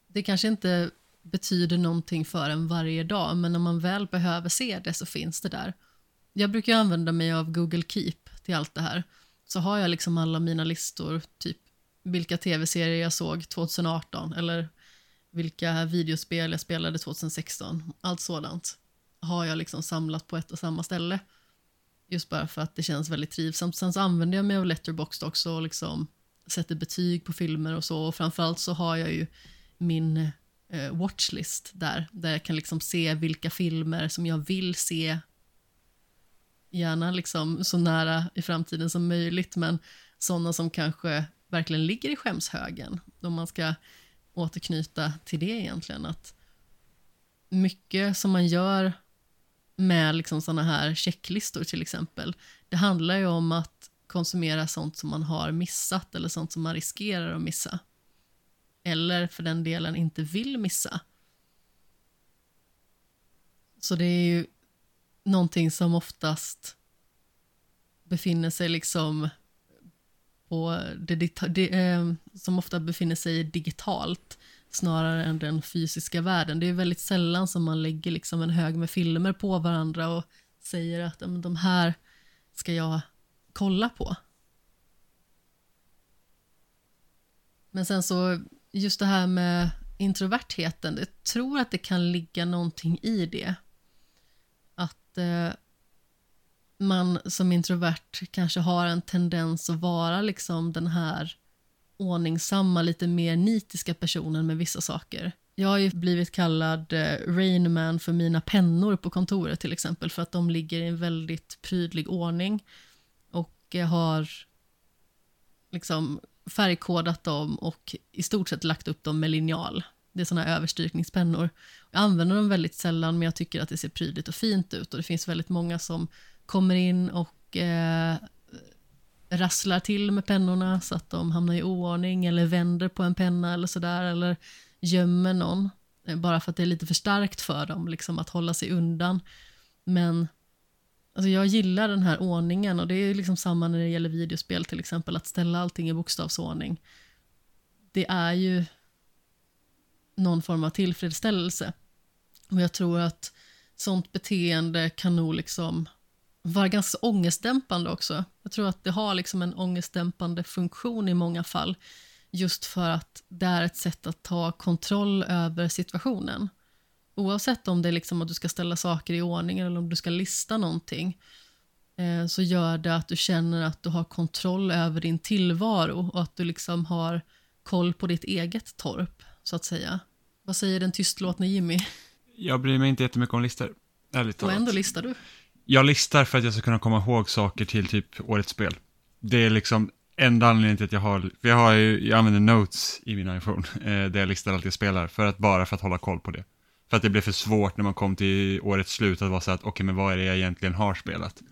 Det 0.07 0.23
kanske 0.23 0.49
inte 0.49 0.91
betyder 1.23 1.79
någonting 1.79 2.25
för 2.25 2.51
en 2.51 2.69
varje 2.69 3.05
dag, 3.05 3.37
men 3.37 3.53
när 3.53 3.59
man 3.59 3.81
väl 3.81 4.07
behöver 4.07 4.49
se 4.49 4.81
det 4.85 4.95
så 4.95 5.07
finns 5.07 5.41
det 5.41 5.49
där. 5.49 5.75
Jag 6.33 6.51
brukar 6.51 6.77
använda 6.77 7.13
mig 7.13 7.33
av 7.33 7.53
Google 7.53 7.83
Keep 7.89 8.17
till 8.43 8.55
allt 8.55 8.75
det 8.75 8.81
här. 8.81 9.03
Så 9.47 9.61
har 9.61 9.79
jag 9.79 9.91
liksom 9.91 10.19
alla 10.19 10.41
mina 10.41 10.65
listor, 10.65 11.23
typ 11.39 11.57
vilka 12.03 12.37
tv-serier 12.37 13.03
jag 13.03 13.13
såg 13.13 13.49
2018 13.49 14.33
eller 14.33 14.69
vilka 15.31 15.85
videospel 15.85 16.51
jag 16.51 16.61
spelade 16.61 16.99
2016. 16.99 17.93
Allt 18.01 18.21
sådant 18.21 18.79
har 19.21 19.45
jag 19.45 19.59
liksom 19.59 19.83
samlat 19.83 20.27
på 20.27 20.37
ett 20.37 20.51
och 20.51 20.59
samma 20.59 20.83
ställe. 20.83 21.19
Just 22.09 22.29
bara 22.29 22.47
för 22.47 22.63
att 22.63 22.77
det 22.77 22.83
känns 22.83 23.09
väldigt 23.09 23.31
trivsamt. 23.31 23.77
Sen 23.77 23.93
så 23.93 24.01
använder 24.01 24.39
jag 24.39 24.45
mig 24.45 24.57
av 24.57 24.67
Letterboxd 24.67 25.23
också 25.23 25.53
och 25.53 25.63
liksom 25.63 26.07
sätter 26.47 26.75
betyg 26.75 27.25
på 27.25 27.33
filmer 27.33 27.75
och 27.75 27.85
så. 27.85 28.03
Och 28.03 28.15
framförallt 28.15 28.59
så 28.59 28.73
har 28.73 28.97
jag 28.97 29.13
ju 29.13 29.27
min 29.79 30.31
eh, 30.71 30.97
watchlist 30.97 31.71
där, 31.75 32.09
där 32.13 32.33
jag 32.33 32.43
kan 32.43 32.57
liksom 32.57 32.81
se 32.81 33.15
vilka 33.15 33.51
filmer 33.51 34.09
som 34.09 34.27
jag 34.27 34.39
vill 34.39 34.75
se 34.75 35.19
gärna 36.71 37.11
liksom 37.11 37.65
så 37.65 37.79
nära 37.79 38.25
i 38.35 38.43
framtiden 38.43 38.91
som 38.91 39.09
möjligt, 39.09 39.57
men 39.57 39.79
sådana 40.19 40.53
som 40.53 40.71
kanske 40.71 41.25
verkligen 41.49 41.87
ligger 41.87 42.11
i 42.11 42.17
skämshögen. 42.17 43.01
Om 43.21 43.33
man 43.33 43.47
ska 43.47 43.75
återknyta 44.35 45.13
till 45.25 45.41
det 45.41 45.51
egentligen, 45.51 46.07
att 46.07 46.35
mycket 47.49 48.17
som 48.19 48.31
man 48.31 48.47
gör 48.47 48.93
med 49.77 50.15
liksom 50.15 50.43
sådana 50.43 50.63
här 50.63 50.95
checklistor 50.95 51.65
till 51.65 51.83
exempel, 51.83 52.35
det 52.69 52.77
handlar 52.77 53.17
ju 53.17 53.27
om 53.27 53.53
att 53.53 53.91
konsumera 54.07 54.67
sånt 54.67 54.97
som 54.97 55.11
man 55.11 55.23
har 55.23 55.53
missat 55.53 56.15
eller 56.15 56.29
sånt 56.29 56.53
som 56.53 56.63
man 56.63 56.75
riskerar 56.75 57.35
att 57.35 57.43
missa. 57.43 57.79
Eller 58.91 59.27
för 59.27 59.43
den 59.43 59.65
delen 59.65 59.97
inte 59.97 60.23
vill 60.23 60.59
missa. 60.59 61.01
Så 63.81 63.97
det 63.97 64.05
är 64.05 64.25
ju 64.25 64.47
någonting 65.25 65.71
som 65.71 65.95
oftast 65.95 66.77
befinner 68.05 68.51
sig 68.51 68.69
liksom 68.69 69.29
på 70.49 70.81
det, 70.99 71.15
det, 71.49 71.75
eh, 71.75 72.13
som 72.35 72.59
ofta 72.59 72.81
befinner 72.81 73.15
sig 73.15 73.45
digitalt 73.45 74.39
snarare 74.71 75.25
än 75.25 75.39
den 75.39 75.63
fysiska 75.63 76.21
världen. 76.21 76.61
Det 76.61 76.67
är 76.67 76.73
väldigt 76.73 77.01
sällan 77.01 77.49
som 77.49 77.65
man 77.65 77.83
lägger 77.83 78.11
liksom 78.11 78.43
en 78.43 78.51
hög 78.51 78.77
med 78.77 78.91
filmer 78.91 79.33
på 79.33 79.59
varandra 79.59 80.09
och 80.09 80.25
säger 80.61 81.01
att 81.01 81.19
de 81.19 81.57
här 81.57 81.95
ska 82.53 82.73
jag 82.73 83.01
kolla 83.53 83.89
på. 83.89 84.17
Men 87.71 87.87
sen 87.87 88.03
så, 88.03 88.41
just 88.73 88.99
det 88.99 89.07
här 89.07 89.27
med 89.27 89.71
introvertheten, 89.99 90.97
jag 90.99 91.23
tror 91.23 91.59
att 91.59 91.71
det 91.71 91.79
kan 91.79 92.13
ligga 92.13 92.45
någonting 92.45 92.99
i 93.03 93.27
det. 93.27 93.55
Att 94.75 95.19
eh, 95.19 95.51
man 96.79 97.19
som 97.27 97.53
introvert 97.53 98.27
kanske 98.31 98.61
har 98.61 98.87
en 98.87 99.03
tendens 99.03 99.71
att 99.71 99.81
vara 99.81 100.23
liksom 100.23 100.73
den 100.73 100.87
här 100.87 101.37
ordningsamma, 101.97 102.83
lite 102.83 103.07
mer 103.07 103.37
nitiska 103.37 103.95
personen 103.95 104.47
med 104.47 104.57
vissa 104.57 104.81
saker. 104.81 105.33
Jag 105.55 105.69
har 105.69 105.79
ju 105.79 105.91
blivit 105.91 106.31
kallad 106.31 106.93
eh, 106.93 107.17
Rainman 107.27 108.01
för 108.01 108.13
mina 108.13 108.41
pennor 108.41 108.97
på 108.97 109.11
kontoret 109.11 109.61
till 109.61 109.73
exempel 109.73 110.11
för 110.11 110.23
att 110.23 110.33
de 110.33 110.51
ligger 110.51 110.81
i 110.81 110.87
en 110.87 110.97
väldigt 110.97 111.59
prydlig 111.63 112.09
ordning 112.09 112.65
och 113.31 113.75
eh, 113.75 113.87
har 113.87 114.29
liksom 115.71 116.21
färgkodat 116.51 117.25
dem 117.25 117.57
och 117.57 117.97
i 118.13 118.23
stort 118.23 118.49
sett 118.49 118.65
lagt 118.65 118.89
upp 118.89 119.05
dem 119.05 119.21
med 119.21 119.31
linjal. 119.31 119.85
Det 120.13 120.21
är 120.21 120.25
såna 120.25 120.57
överstrykningspennor. 120.57 121.51
Jag 121.91 122.01
använder 122.01 122.37
dem 122.37 122.49
väldigt 122.49 122.75
sällan 122.75 123.19
men 123.19 123.27
jag 123.27 123.35
tycker 123.35 123.61
att 123.61 123.69
det 123.69 123.77
ser 123.77 123.89
prydligt 123.89 124.29
och 124.29 124.35
fint 124.35 124.75
ut 124.75 124.95
och 124.95 124.99
det 124.99 125.03
finns 125.03 125.29
väldigt 125.29 125.49
många 125.49 125.79
som 125.79 126.09
kommer 126.47 126.75
in 126.75 127.11
och 127.11 127.57
eh, 127.57 128.17
rasslar 129.31 129.81
till 129.81 130.11
med 130.11 130.27
pennorna 130.27 130.81
så 130.81 130.95
att 130.95 131.11
de 131.11 131.31
hamnar 131.31 131.55
i 131.55 131.63
oordning 131.63 132.27
eller 132.27 132.47
vänder 132.47 132.89
på 132.89 133.03
en 133.03 133.15
penna 133.15 133.55
eller 133.55 133.67
sådär 133.67 134.03
eller 134.03 134.37
gömmer 134.81 135.35
någon 135.35 135.71
eh, 136.07 136.17
bara 136.17 136.41
för 136.41 136.51
att 136.51 136.57
det 136.57 136.63
är 136.63 136.67
lite 136.67 136.87
för 136.87 136.95
starkt 136.95 137.41
för 137.41 137.67
dem 137.67 137.89
liksom, 137.89 138.19
att 138.19 138.29
hålla 138.29 138.55
sig 138.55 138.71
undan. 138.71 139.21
Men 139.85 140.29
alltså, 141.21 141.29
jag 141.29 141.47
gillar 141.47 141.89
den 141.89 142.03
här 142.03 142.23
ordningen 142.23 142.81
och 142.81 142.87
det 142.87 142.95
är 142.95 143.15
liksom 143.15 143.37
samma 143.37 143.69
när 143.69 143.79
det 143.79 143.89
gäller 143.89 144.09
videospel 144.09 144.65
till 144.65 144.81
exempel, 144.81 145.17
att 145.17 145.27
ställa 145.27 145.61
allting 145.61 145.89
i 145.89 145.93
bokstavsordning. 145.93 146.81
Det 147.93 148.07
är 148.09 148.33
ju 148.33 148.65
någon 150.17 150.43
form 150.43 150.65
av 150.65 150.71
tillfredsställelse. 150.71 151.73
Och 152.51 152.61
jag 152.61 152.73
tror 152.73 153.01
att 153.01 153.33
sånt 153.77 154.13
beteende 154.13 154.91
kan 154.91 155.17
nog 155.17 155.35
liksom 155.35 155.89
vara 156.43 156.69
ganska 156.69 156.99
ångestdämpande 156.99 157.91
också. 157.91 158.25
Jag 158.43 158.53
tror 158.53 158.69
att 158.69 158.85
det 158.85 158.91
har 158.91 159.15
liksom 159.15 159.43
en 159.43 159.55
ångestdämpande 159.55 160.45
funktion 160.45 161.09
i 161.09 161.15
många 161.15 161.45
fall 161.45 161.77
just 162.31 162.65
för 162.65 162.91
att 162.91 163.23
det 163.29 163.47
är 163.47 163.63
ett 163.63 163.77
sätt 163.77 164.07
att 164.07 164.23
ta 164.23 164.53
kontroll 164.53 165.23
över 165.23 165.69
situationen. 165.69 166.49
Oavsett 167.21 167.69
om 167.69 167.83
det 167.83 167.89
är 167.89 167.93
liksom 167.93 168.23
att 168.23 168.29
du 168.29 168.35
ska 168.35 168.49
ställa 168.49 168.77
saker 168.77 169.15
i 169.15 169.23
ordning 169.23 169.59
eller 169.59 169.79
om 169.79 169.89
du 169.89 169.97
ska 169.97 170.11
lista 170.11 170.59
någonting 170.59 171.19
eh, 171.97 172.27
så 172.27 172.43
gör 172.43 172.79
det 172.79 172.97
att 172.97 173.09
du 173.09 173.17
känner 173.17 173.63
att 173.63 173.83
du 173.83 173.89
har 173.89 174.05
kontroll 174.05 174.71
över 174.71 175.01
din 175.01 175.19
tillvaro 175.19 176.11
och 176.13 176.23
att 176.23 176.37
du 176.37 176.45
liksom 176.45 176.85
har 176.85 177.21
koll 177.63 177.95
på 177.95 178.07
ditt 178.07 178.25
eget 178.25 178.77
torp, 178.77 179.23
så 179.43 179.57
att 179.57 179.65
säga. 179.65 180.01
Vad 180.43 180.57
säger 180.57 180.81
den 180.81 180.93
tystlåtne 180.93 181.49
Jimmy? 181.49 181.79
Jag 182.37 182.61
bryr 182.61 182.79
mig 182.79 182.89
inte 182.89 183.03
jättemycket 183.03 183.35
om 183.35 183.43
listor, 183.43 183.75
ärligt 184.15 184.37
Och 184.37 184.41
talat. 184.41 184.57
ändå 184.57 184.73
listar 184.73 185.03
du. 185.03 185.15
Jag 185.65 185.87
listar 185.87 186.25
för 186.25 186.39
att 186.39 186.45
jag 186.45 186.53
ska 186.53 186.63
kunna 186.63 186.79
komma 186.79 186.99
ihåg 186.99 187.31
saker 187.31 187.65
till 187.65 187.87
typ 187.87 188.31
årets 188.31 188.51
spel. 188.51 188.77
Det 189.21 189.37
är 189.37 189.51
liksom 189.51 189.91
enda 190.17 190.47
anledningen 190.47 190.77
till 190.77 190.87
att 190.87 190.93
jag 190.93 191.01
har, 191.01 191.21
för 191.21 191.49
jag 191.49 191.57
har 191.57 191.73
ju, 191.73 192.09
jag 192.09 192.19
använder 192.19 192.55
notes 192.55 193.01
i 193.03 193.17
min 193.17 193.37
iPhone, 193.37 193.63
eh, 193.75 194.11
där 194.11 194.21
jag 194.21 194.29
listar 194.29 194.53
allt 194.53 194.65
jag 194.65 194.75
spelar, 194.75 195.07
för 195.07 195.27
att 195.27 195.39
bara 195.39 195.67
för 195.67 195.77
att 195.77 195.83
hålla 195.83 195.99
koll 195.99 196.21
på 196.21 196.31
det. 196.31 196.45
För 196.91 196.97
att 196.97 197.03
det 197.03 197.11
blev 197.11 197.21
för 197.21 197.33
svårt 197.33 197.77
när 197.77 197.85
man 197.85 197.95
kom 197.95 198.17
till 198.17 198.61
årets 198.63 198.93
slut 198.93 199.23
att 199.23 199.31
vara 199.31 199.41
så 199.41 199.51
att, 199.51 199.65
okej 199.65 199.87
men 199.87 199.97
vad 199.97 200.13
är 200.13 200.17
det 200.17 200.25
jag 200.25 200.37
egentligen 200.37 200.75
har 200.75 200.95
spelat? 200.95 201.43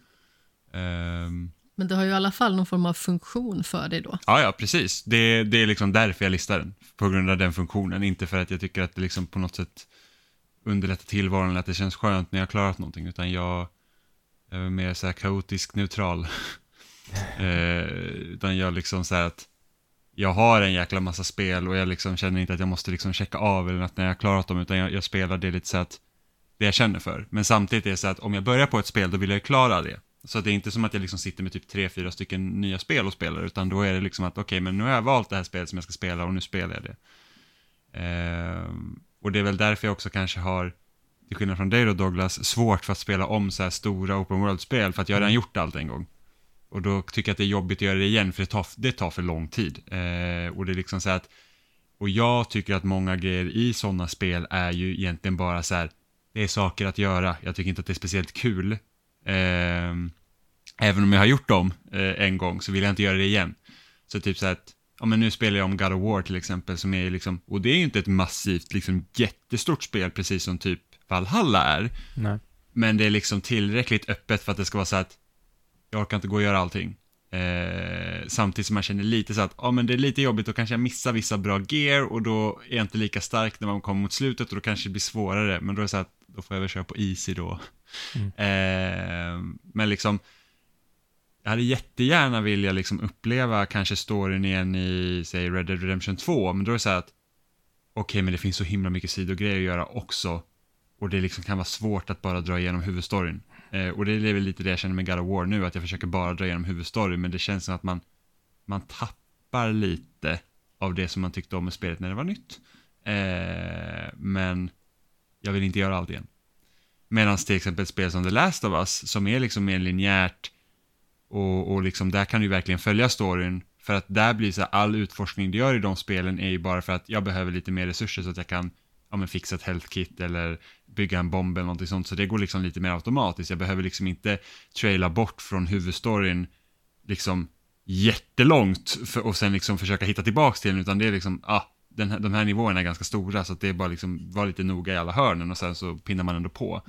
Ehm, 0.73 1.51
Men 1.77 1.89
det 1.89 1.95
har 1.95 2.05
ju 2.05 2.11
i 2.11 2.15
alla 2.15 2.33
fall 2.33 2.57
någon 2.57 2.67
form 2.67 2.87
av 2.87 2.95
funktion 2.95 3.65
för 3.65 3.89
dig 3.89 4.01
då. 4.01 4.19
ja, 4.27 4.41
ja, 4.41 4.53
precis. 4.53 5.03
Det, 5.03 5.45
det 5.45 5.63
är 5.63 5.67
liksom 5.67 5.93
därför 5.93 6.25
jag 6.25 6.33
listar 6.33 6.59
den, 6.59 6.75
på 6.97 7.09
grund 7.09 7.31
av 7.31 7.39
den 7.39 7.53
funktionen, 7.53 8.03
inte 8.03 8.27
för 8.27 8.37
att 8.37 8.51
jag 8.51 8.61
tycker 8.61 8.83
att 8.83 8.95
det 8.95 9.01
liksom 9.01 9.27
på 9.27 9.39
något 9.39 9.55
sätt 9.55 9.87
underlättar 10.65 11.05
tillvaron 11.05 11.51
eller 11.51 11.61
att 11.61 11.67
det 11.67 11.75
känns 11.75 11.95
skönt 11.97 12.33
när 12.33 12.39
jag 12.39 12.47
har 12.47 12.51
klarat 12.51 12.79
någonting, 12.79 13.07
utan 13.07 13.33
jag 13.33 13.69
jag 14.51 14.61
är 14.61 14.71
mer 14.71 14.95
så 14.95 15.07
här 15.07 15.13
kaotisk 15.13 15.75
neutral. 15.75 16.27
eh, 17.39 17.83
utan 18.33 18.57
jag 18.57 18.73
liksom 18.75 19.05
så 19.05 19.15
här 19.15 19.23
att 19.23 19.49
jag 20.21 20.33
har 20.33 20.63
en 20.63 20.73
jäkla 20.73 21.01
massa 21.01 21.25
spel 21.25 21.69
och 21.69 21.77
jag 21.77 21.89
liksom 21.89 22.17
känner 22.17 22.41
inte 22.41 22.55
att 22.55 22.61
jag 22.61 22.69
måste 22.69 22.91
liksom 22.91 23.13
checka 23.13 23.39
av 23.39 23.69
eller 23.69 23.81
att 23.81 23.97
när 23.97 24.05
jag 24.05 24.11
har 24.11 24.15
klarat 24.15 24.49
dem, 24.49 24.59
utan 24.59 24.77
jag, 24.77 24.93
jag 24.93 25.05
spelar 25.05 25.39
det 25.39 25.51
lite 25.51 25.69
så 25.69 25.77
att 25.77 26.01
det 26.59 26.65
jag 26.65 26.75
känner 26.75 26.99
för. 26.99 27.27
Men 27.31 27.45
samtidigt 27.45 27.87
är 27.87 27.91
det 27.91 27.97
så 27.97 28.09
att 28.09 28.19
om 28.19 28.35
jag 28.35 28.43
börjar 28.43 28.67
på 28.67 28.79
ett 28.79 28.87
spel, 28.87 29.11
då 29.11 29.17
vill 29.17 29.31
jag 29.31 29.43
klara 29.43 29.83
det. 29.83 30.01
Så 30.25 30.39
att 30.39 30.45
det 30.45 30.51
är 30.51 30.53
inte 30.53 30.71
som 30.71 30.85
att 30.85 30.95
jag 30.95 31.01
liksom 31.01 31.19
sitter 31.19 31.43
med 31.43 31.53
typ 31.53 31.69
tre, 31.69 31.89
fyra 31.89 32.11
stycken 32.11 32.61
nya 32.61 32.79
spel 32.79 33.07
och 33.07 33.13
spelar, 33.13 33.43
utan 33.43 33.69
då 33.69 33.83
är 33.83 33.93
det 33.93 34.01
liksom 34.01 34.25
att 34.25 34.39
okej, 34.39 34.61
men 34.61 34.79
nu 34.79 34.85
har 34.85 34.91
jag 34.91 35.03
valt 35.03 35.31
det 35.31 35.37
här 35.37 35.43
spelet 35.43 35.69
som 35.69 35.77
jag 35.77 35.85
ska 35.85 35.93
spela 35.93 36.25
och 36.25 36.35
nu 36.35 36.41
spelar 36.41 36.75
jag 36.75 36.83
det. 36.83 36.97
Ehm, 37.99 39.01
och 39.23 39.33
det 39.33 39.39
är 39.39 39.43
väl 39.43 39.57
därför 39.57 39.87
jag 39.87 39.93
också 39.93 40.11
kanske 40.11 40.41
har, 40.41 40.73
till 41.29 41.37
skillnad 41.37 41.57
från 41.57 41.71
dig 41.71 41.85
då 41.85 41.93
Douglas, 41.93 42.45
svårt 42.45 42.85
för 42.85 42.93
att 42.93 42.99
spela 42.99 43.27
om 43.27 43.51
så 43.51 43.63
här 43.63 43.71
stora 43.71 44.17
open 44.17 44.41
world-spel, 44.41 44.93
för 44.93 45.03
att 45.03 45.09
jag 45.09 45.17
har 45.17 45.21
redan 45.21 45.35
gjort 45.35 45.57
allt 45.57 45.77
en 45.77 45.89
gång. 45.89 46.07
Och 46.71 46.83
då 46.83 47.03
tycker 47.03 47.29
jag 47.29 47.35
att 47.35 47.39
det 47.39 47.45
är 47.45 47.49
jobbigt 47.49 47.79
att 47.79 47.83
göra 47.83 47.99
det 47.99 48.05
igen, 48.05 48.33
för 48.33 48.43
det 48.43 48.47
tar, 48.47 48.67
det 48.77 48.93
tar 48.93 49.11
för 49.11 49.23
lång 49.23 49.49
tid. 49.49 49.79
Eh, 49.87 50.57
och 50.57 50.67
det 50.67 50.73
är 50.73 50.75
liksom 50.75 51.01
så 51.01 51.11
att, 51.11 51.29
och 51.99 52.09
jag 52.09 52.51
tycker 52.51 52.75
att 52.75 52.85
många 52.85 53.17
grejer 53.17 53.45
i 53.45 53.73
sådana 53.73 54.09
spel 54.09 54.47
är 54.51 54.73
ju 54.73 54.95
egentligen 54.95 55.37
bara 55.37 55.63
så 55.63 55.75
här, 55.75 55.91
det 56.33 56.43
är 56.43 56.49
saker 56.49 56.87
att 56.87 56.99
göra. 56.99 57.37
Jag 57.43 57.57
tycker 57.57 57.69
inte 57.69 57.81
att 57.81 57.87
det 57.87 57.93
är 57.93 57.95
speciellt 57.95 58.33
kul. 58.33 58.73
Eh, 59.25 59.95
även 60.81 61.03
om 61.03 61.13
jag 61.13 61.21
har 61.21 61.27
gjort 61.27 61.49
dem 61.49 61.73
eh, 61.93 62.25
en 62.25 62.39
gång 62.39 62.61
så 62.61 62.73
vill 62.73 62.83
jag 62.83 62.91
inte 62.91 63.03
göra 63.03 63.17
det 63.17 63.25
igen. 63.25 63.55
Så 64.07 64.21
typ 64.21 64.39
så 64.39 64.47
att, 64.47 64.73
ja 65.01 65.07
men 65.07 65.21
nu 65.21 65.31
spelar 65.31 65.59
jag 65.59 65.65
om 65.65 65.77
God 65.77 65.93
of 65.93 66.03
War 66.03 66.23
till 66.23 66.37
exempel 66.37 66.79
som 66.79 66.95
är 66.95 67.11
liksom, 67.11 67.41
och 67.47 67.61
det 67.61 67.71
är 67.71 67.77
ju 67.77 67.83
inte 67.83 67.99
ett 67.99 68.07
massivt, 68.07 68.73
liksom 68.73 69.07
jättestort 69.17 69.83
spel 69.83 70.11
precis 70.11 70.43
som 70.43 70.59
typ 70.59 70.81
Valhalla 71.09 71.65
är. 71.65 71.91
Nej. 72.17 72.39
Men 72.73 72.97
det 72.97 73.05
är 73.05 73.11
liksom 73.11 73.41
tillräckligt 73.41 74.09
öppet 74.09 74.43
för 74.43 74.53
att 74.53 74.59
det 74.59 74.65
ska 74.65 74.79
vara 74.79 74.87
så 74.87 74.97
att 74.97 75.17
jag 75.91 76.01
orkar 76.01 76.17
inte 76.17 76.29
gå 76.29 76.37
och 76.37 76.43
göra 76.43 76.59
allting. 76.59 76.97
Eh, 77.31 78.27
samtidigt 78.27 78.67
som 78.67 78.75
man 78.75 78.83
känner 78.83 79.03
lite 79.03 79.35
så 79.35 79.41
att, 79.41 79.55
ja 79.59 79.71
men 79.71 79.87
det 79.87 79.95
är 79.95 79.99
lite 79.99 80.23
jobbigt, 80.23 80.47
då 80.47 80.53
kanske 80.53 80.73
jag 80.73 80.81
missar 80.81 81.13
vissa 81.13 81.39
bra 81.39 81.61
gear 81.69 82.13
och 82.13 82.23
då 82.23 82.61
är 82.69 82.77
jag 82.77 82.85
inte 82.85 82.99
lika 82.99 83.21
stark 83.21 83.61
när 83.61 83.69
man 83.69 83.81
kommer 83.81 84.01
mot 84.01 84.13
slutet 84.13 84.49
och 84.49 84.55
då 84.55 84.61
kanske 84.61 84.89
det 84.89 84.93
blir 84.93 85.01
svårare, 85.01 85.61
men 85.61 85.75
då 85.75 85.81
är 85.81 85.85
det 85.85 85.89
så 85.89 85.97
att 85.97 86.13
då 86.27 86.43
får 86.43 86.55
jag 86.55 86.61
väl 86.61 86.69
köra 86.69 86.85
på 86.85 86.97
easy 86.97 87.35
då. 87.35 87.61
Eh, 88.15 89.41
men 89.75 89.89
liksom, 89.89 90.19
jag 91.43 91.51
hade 91.51 91.63
jättegärna 91.63 92.41
vilja 92.41 92.73
liksom 92.73 93.01
uppleva 93.01 93.67
kanske 93.67 93.97
storyn 93.97 94.45
igen 94.45 94.75
i, 94.75 95.23
säg 95.27 95.51
Red 95.51 95.67
Dead 95.67 95.83
Redemption 95.83 96.17
2, 96.17 96.53
men 96.53 96.65
då 96.65 96.71
är 96.71 96.73
det 96.73 96.79
så 96.79 96.89
här 96.89 96.97
att 96.97 97.13
okej, 97.95 98.23
men 98.23 98.33
det 98.33 98.39
finns 98.39 98.57
så 98.57 98.65
himla 98.65 98.91
mycket 98.91 99.11
sidogrejer 99.11 99.57
att 99.57 99.63
göra 99.63 99.87
också. 99.87 100.43
Och 101.01 101.09
det 101.09 101.21
liksom 101.21 101.45
kan 101.45 101.57
vara 101.57 101.65
svårt 101.65 102.11
att 102.11 102.23
bara 102.23 102.41
dra 102.41 102.59
igenom 102.59 102.83
huvudstoryn. 102.83 103.43
Eh, 103.71 103.89
och 103.89 104.05
det 104.05 104.13
är 104.13 104.35
väl 104.35 104.43
lite 104.43 104.63
det 104.63 104.71
jag 104.71 104.79
känner 104.79 104.95
med 104.95 105.07
God 105.07 105.19
of 105.19 105.29
War 105.29 105.47
nu, 105.47 105.67
att 105.67 105.75
jag 105.75 105.83
försöker 105.83 106.07
bara 106.07 106.35
dra 106.35 106.45
igenom 106.45 106.65
huvudstoryn, 106.65 107.21
men 107.21 107.31
det 107.31 107.39
känns 107.39 107.65
som 107.65 107.75
att 107.75 107.83
man, 107.83 108.01
man 108.65 108.81
tappar 108.81 109.73
lite 109.73 110.41
av 110.79 110.95
det 110.95 111.09
som 111.09 111.23
man 111.23 111.33
tyckte 111.33 111.57
om 111.57 111.65
med 111.65 111.73
spelet 111.73 112.01
när 112.01 112.09
det 112.09 112.15
var 112.15 112.25
nytt. 112.25 112.61
Eh, 113.05 114.13
men 114.17 114.71
jag 115.41 115.53
vill 115.53 115.63
inte 115.63 115.79
göra 115.79 115.97
allt 115.97 116.11
igen. 116.11 116.27
Medan 117.09 117.37
till 117.37 117.57
exempel 117.57 117.83
ett 117.83 117.89
spel 117.89 118.11
som 118.11 118.25
The 118.25 118.31
Last 118.31 118.65
of 118.65 118.73
Us, 118.73 119.11
som 119.11 119.27
är 119.27 119.41
liksom 119.41 119.65
mer 119.65 119.79
linjärt, 119.79 120.51
och, 121.29 121.73
och 121.73 121.83
liksom 121.83 122.11
där 122.11 122.25
kan 122.25 122.41
du 122.41 122.49
verkligen 122.49 122.79
följa 122.79 123.09
storyn, 123.09 123.63
för 123.79 123.95
att 123.95 124.05
där 124.09 124.35
blir 124.35 124.53
så 124.53 124.61
här, 124.61 124.69
all 124.73 124.95
utforskning 124.95 125.51
du 125.51 125.59
gör 125.59 125.75
i 125.75 125.79
de 125.79 125.97
spelen 125.97 126.41
är 126.41 126.49
ju 126.49 126.59
bara 126.59 126.83
för 126.83 126.93
att 126.93 127.09
jag 127.09 127.25
behöver 127.25 127.53
lite 127.53 127.71
mer 127.71 127.87
resurser 127.87 128.23
så 128.23 128.31
att 128.31 128.37
jag 128.37 128.47
kan 128.47 128.71
ja, 129.11 129.17
men 129.17 129.29
fixa 129.29 129.55
ett 129.55 129.63
health 129.63 129.89
kit 129.89 130.21
eller 130.21 130.59
bygga 130.99 131.19
en 131.19 131.31
bomb 131.31 131.59
eller 131.59 131.67
någonting 131.67 131.87
sånt. 131.87 132.07
Så 132.07 132.15
det 132.15 132.27
går 132.27 132.39
liksom 132.39 132.63
lite 132.63 132.81
mer 132.81 132.91
automatiskt. 132.91 133.51
Jag 133.51 133.59
behöver 133.59 133.83
liksom 133.83 134.07
inte 134.07 134.39
traila 134.81 135.11
bort 135.11 135.43
från 135.43 135.67
huvudstoryn 135.67 136.47
liksom 137.07 137.49
jättelångt 137.85 138.99
för, 139.07 139.27
och 139.27 139.37
sen 139.37 139.53
liksom 139.53 139.79
försöka 139.79 140.05
hitta 140.05 140.23
tillbaks 140.23 140.61
till 140.61 140.71
den, 140.71 140.81
utan 140.81 140.99
det 140.99 141.07
är 141.07 141.13
liksom, 141.13 141.41
ah, 141.43 141.63
den 141.89 142.11
här, 142.11 142.19
de 142.19 142.35
här 142.35 142.45
nivåerna 142.45 142.81
är 142.81 142.85
ganska 142.85 143.05
stora 143.05 143.45
så 143.45 143.53
att 143.53 143.61
det 143.61 143.69
är 143.69 143.73
bara 143.73 143.89
liksom, 143.89 144.31
var 144.31 144.47
lite 144.47 144.65
noga 144.65 144.93
i 144.93 144.97
alla 144.97 145.13
hörnen 145.13 145.51
och 145.51 145.59
sen 145.59 145.75
så 145.75 145.97
pinnar 145.97 146.25
man 146.25 146.37
ändå 146.37 146.49
på. 146.49 146.83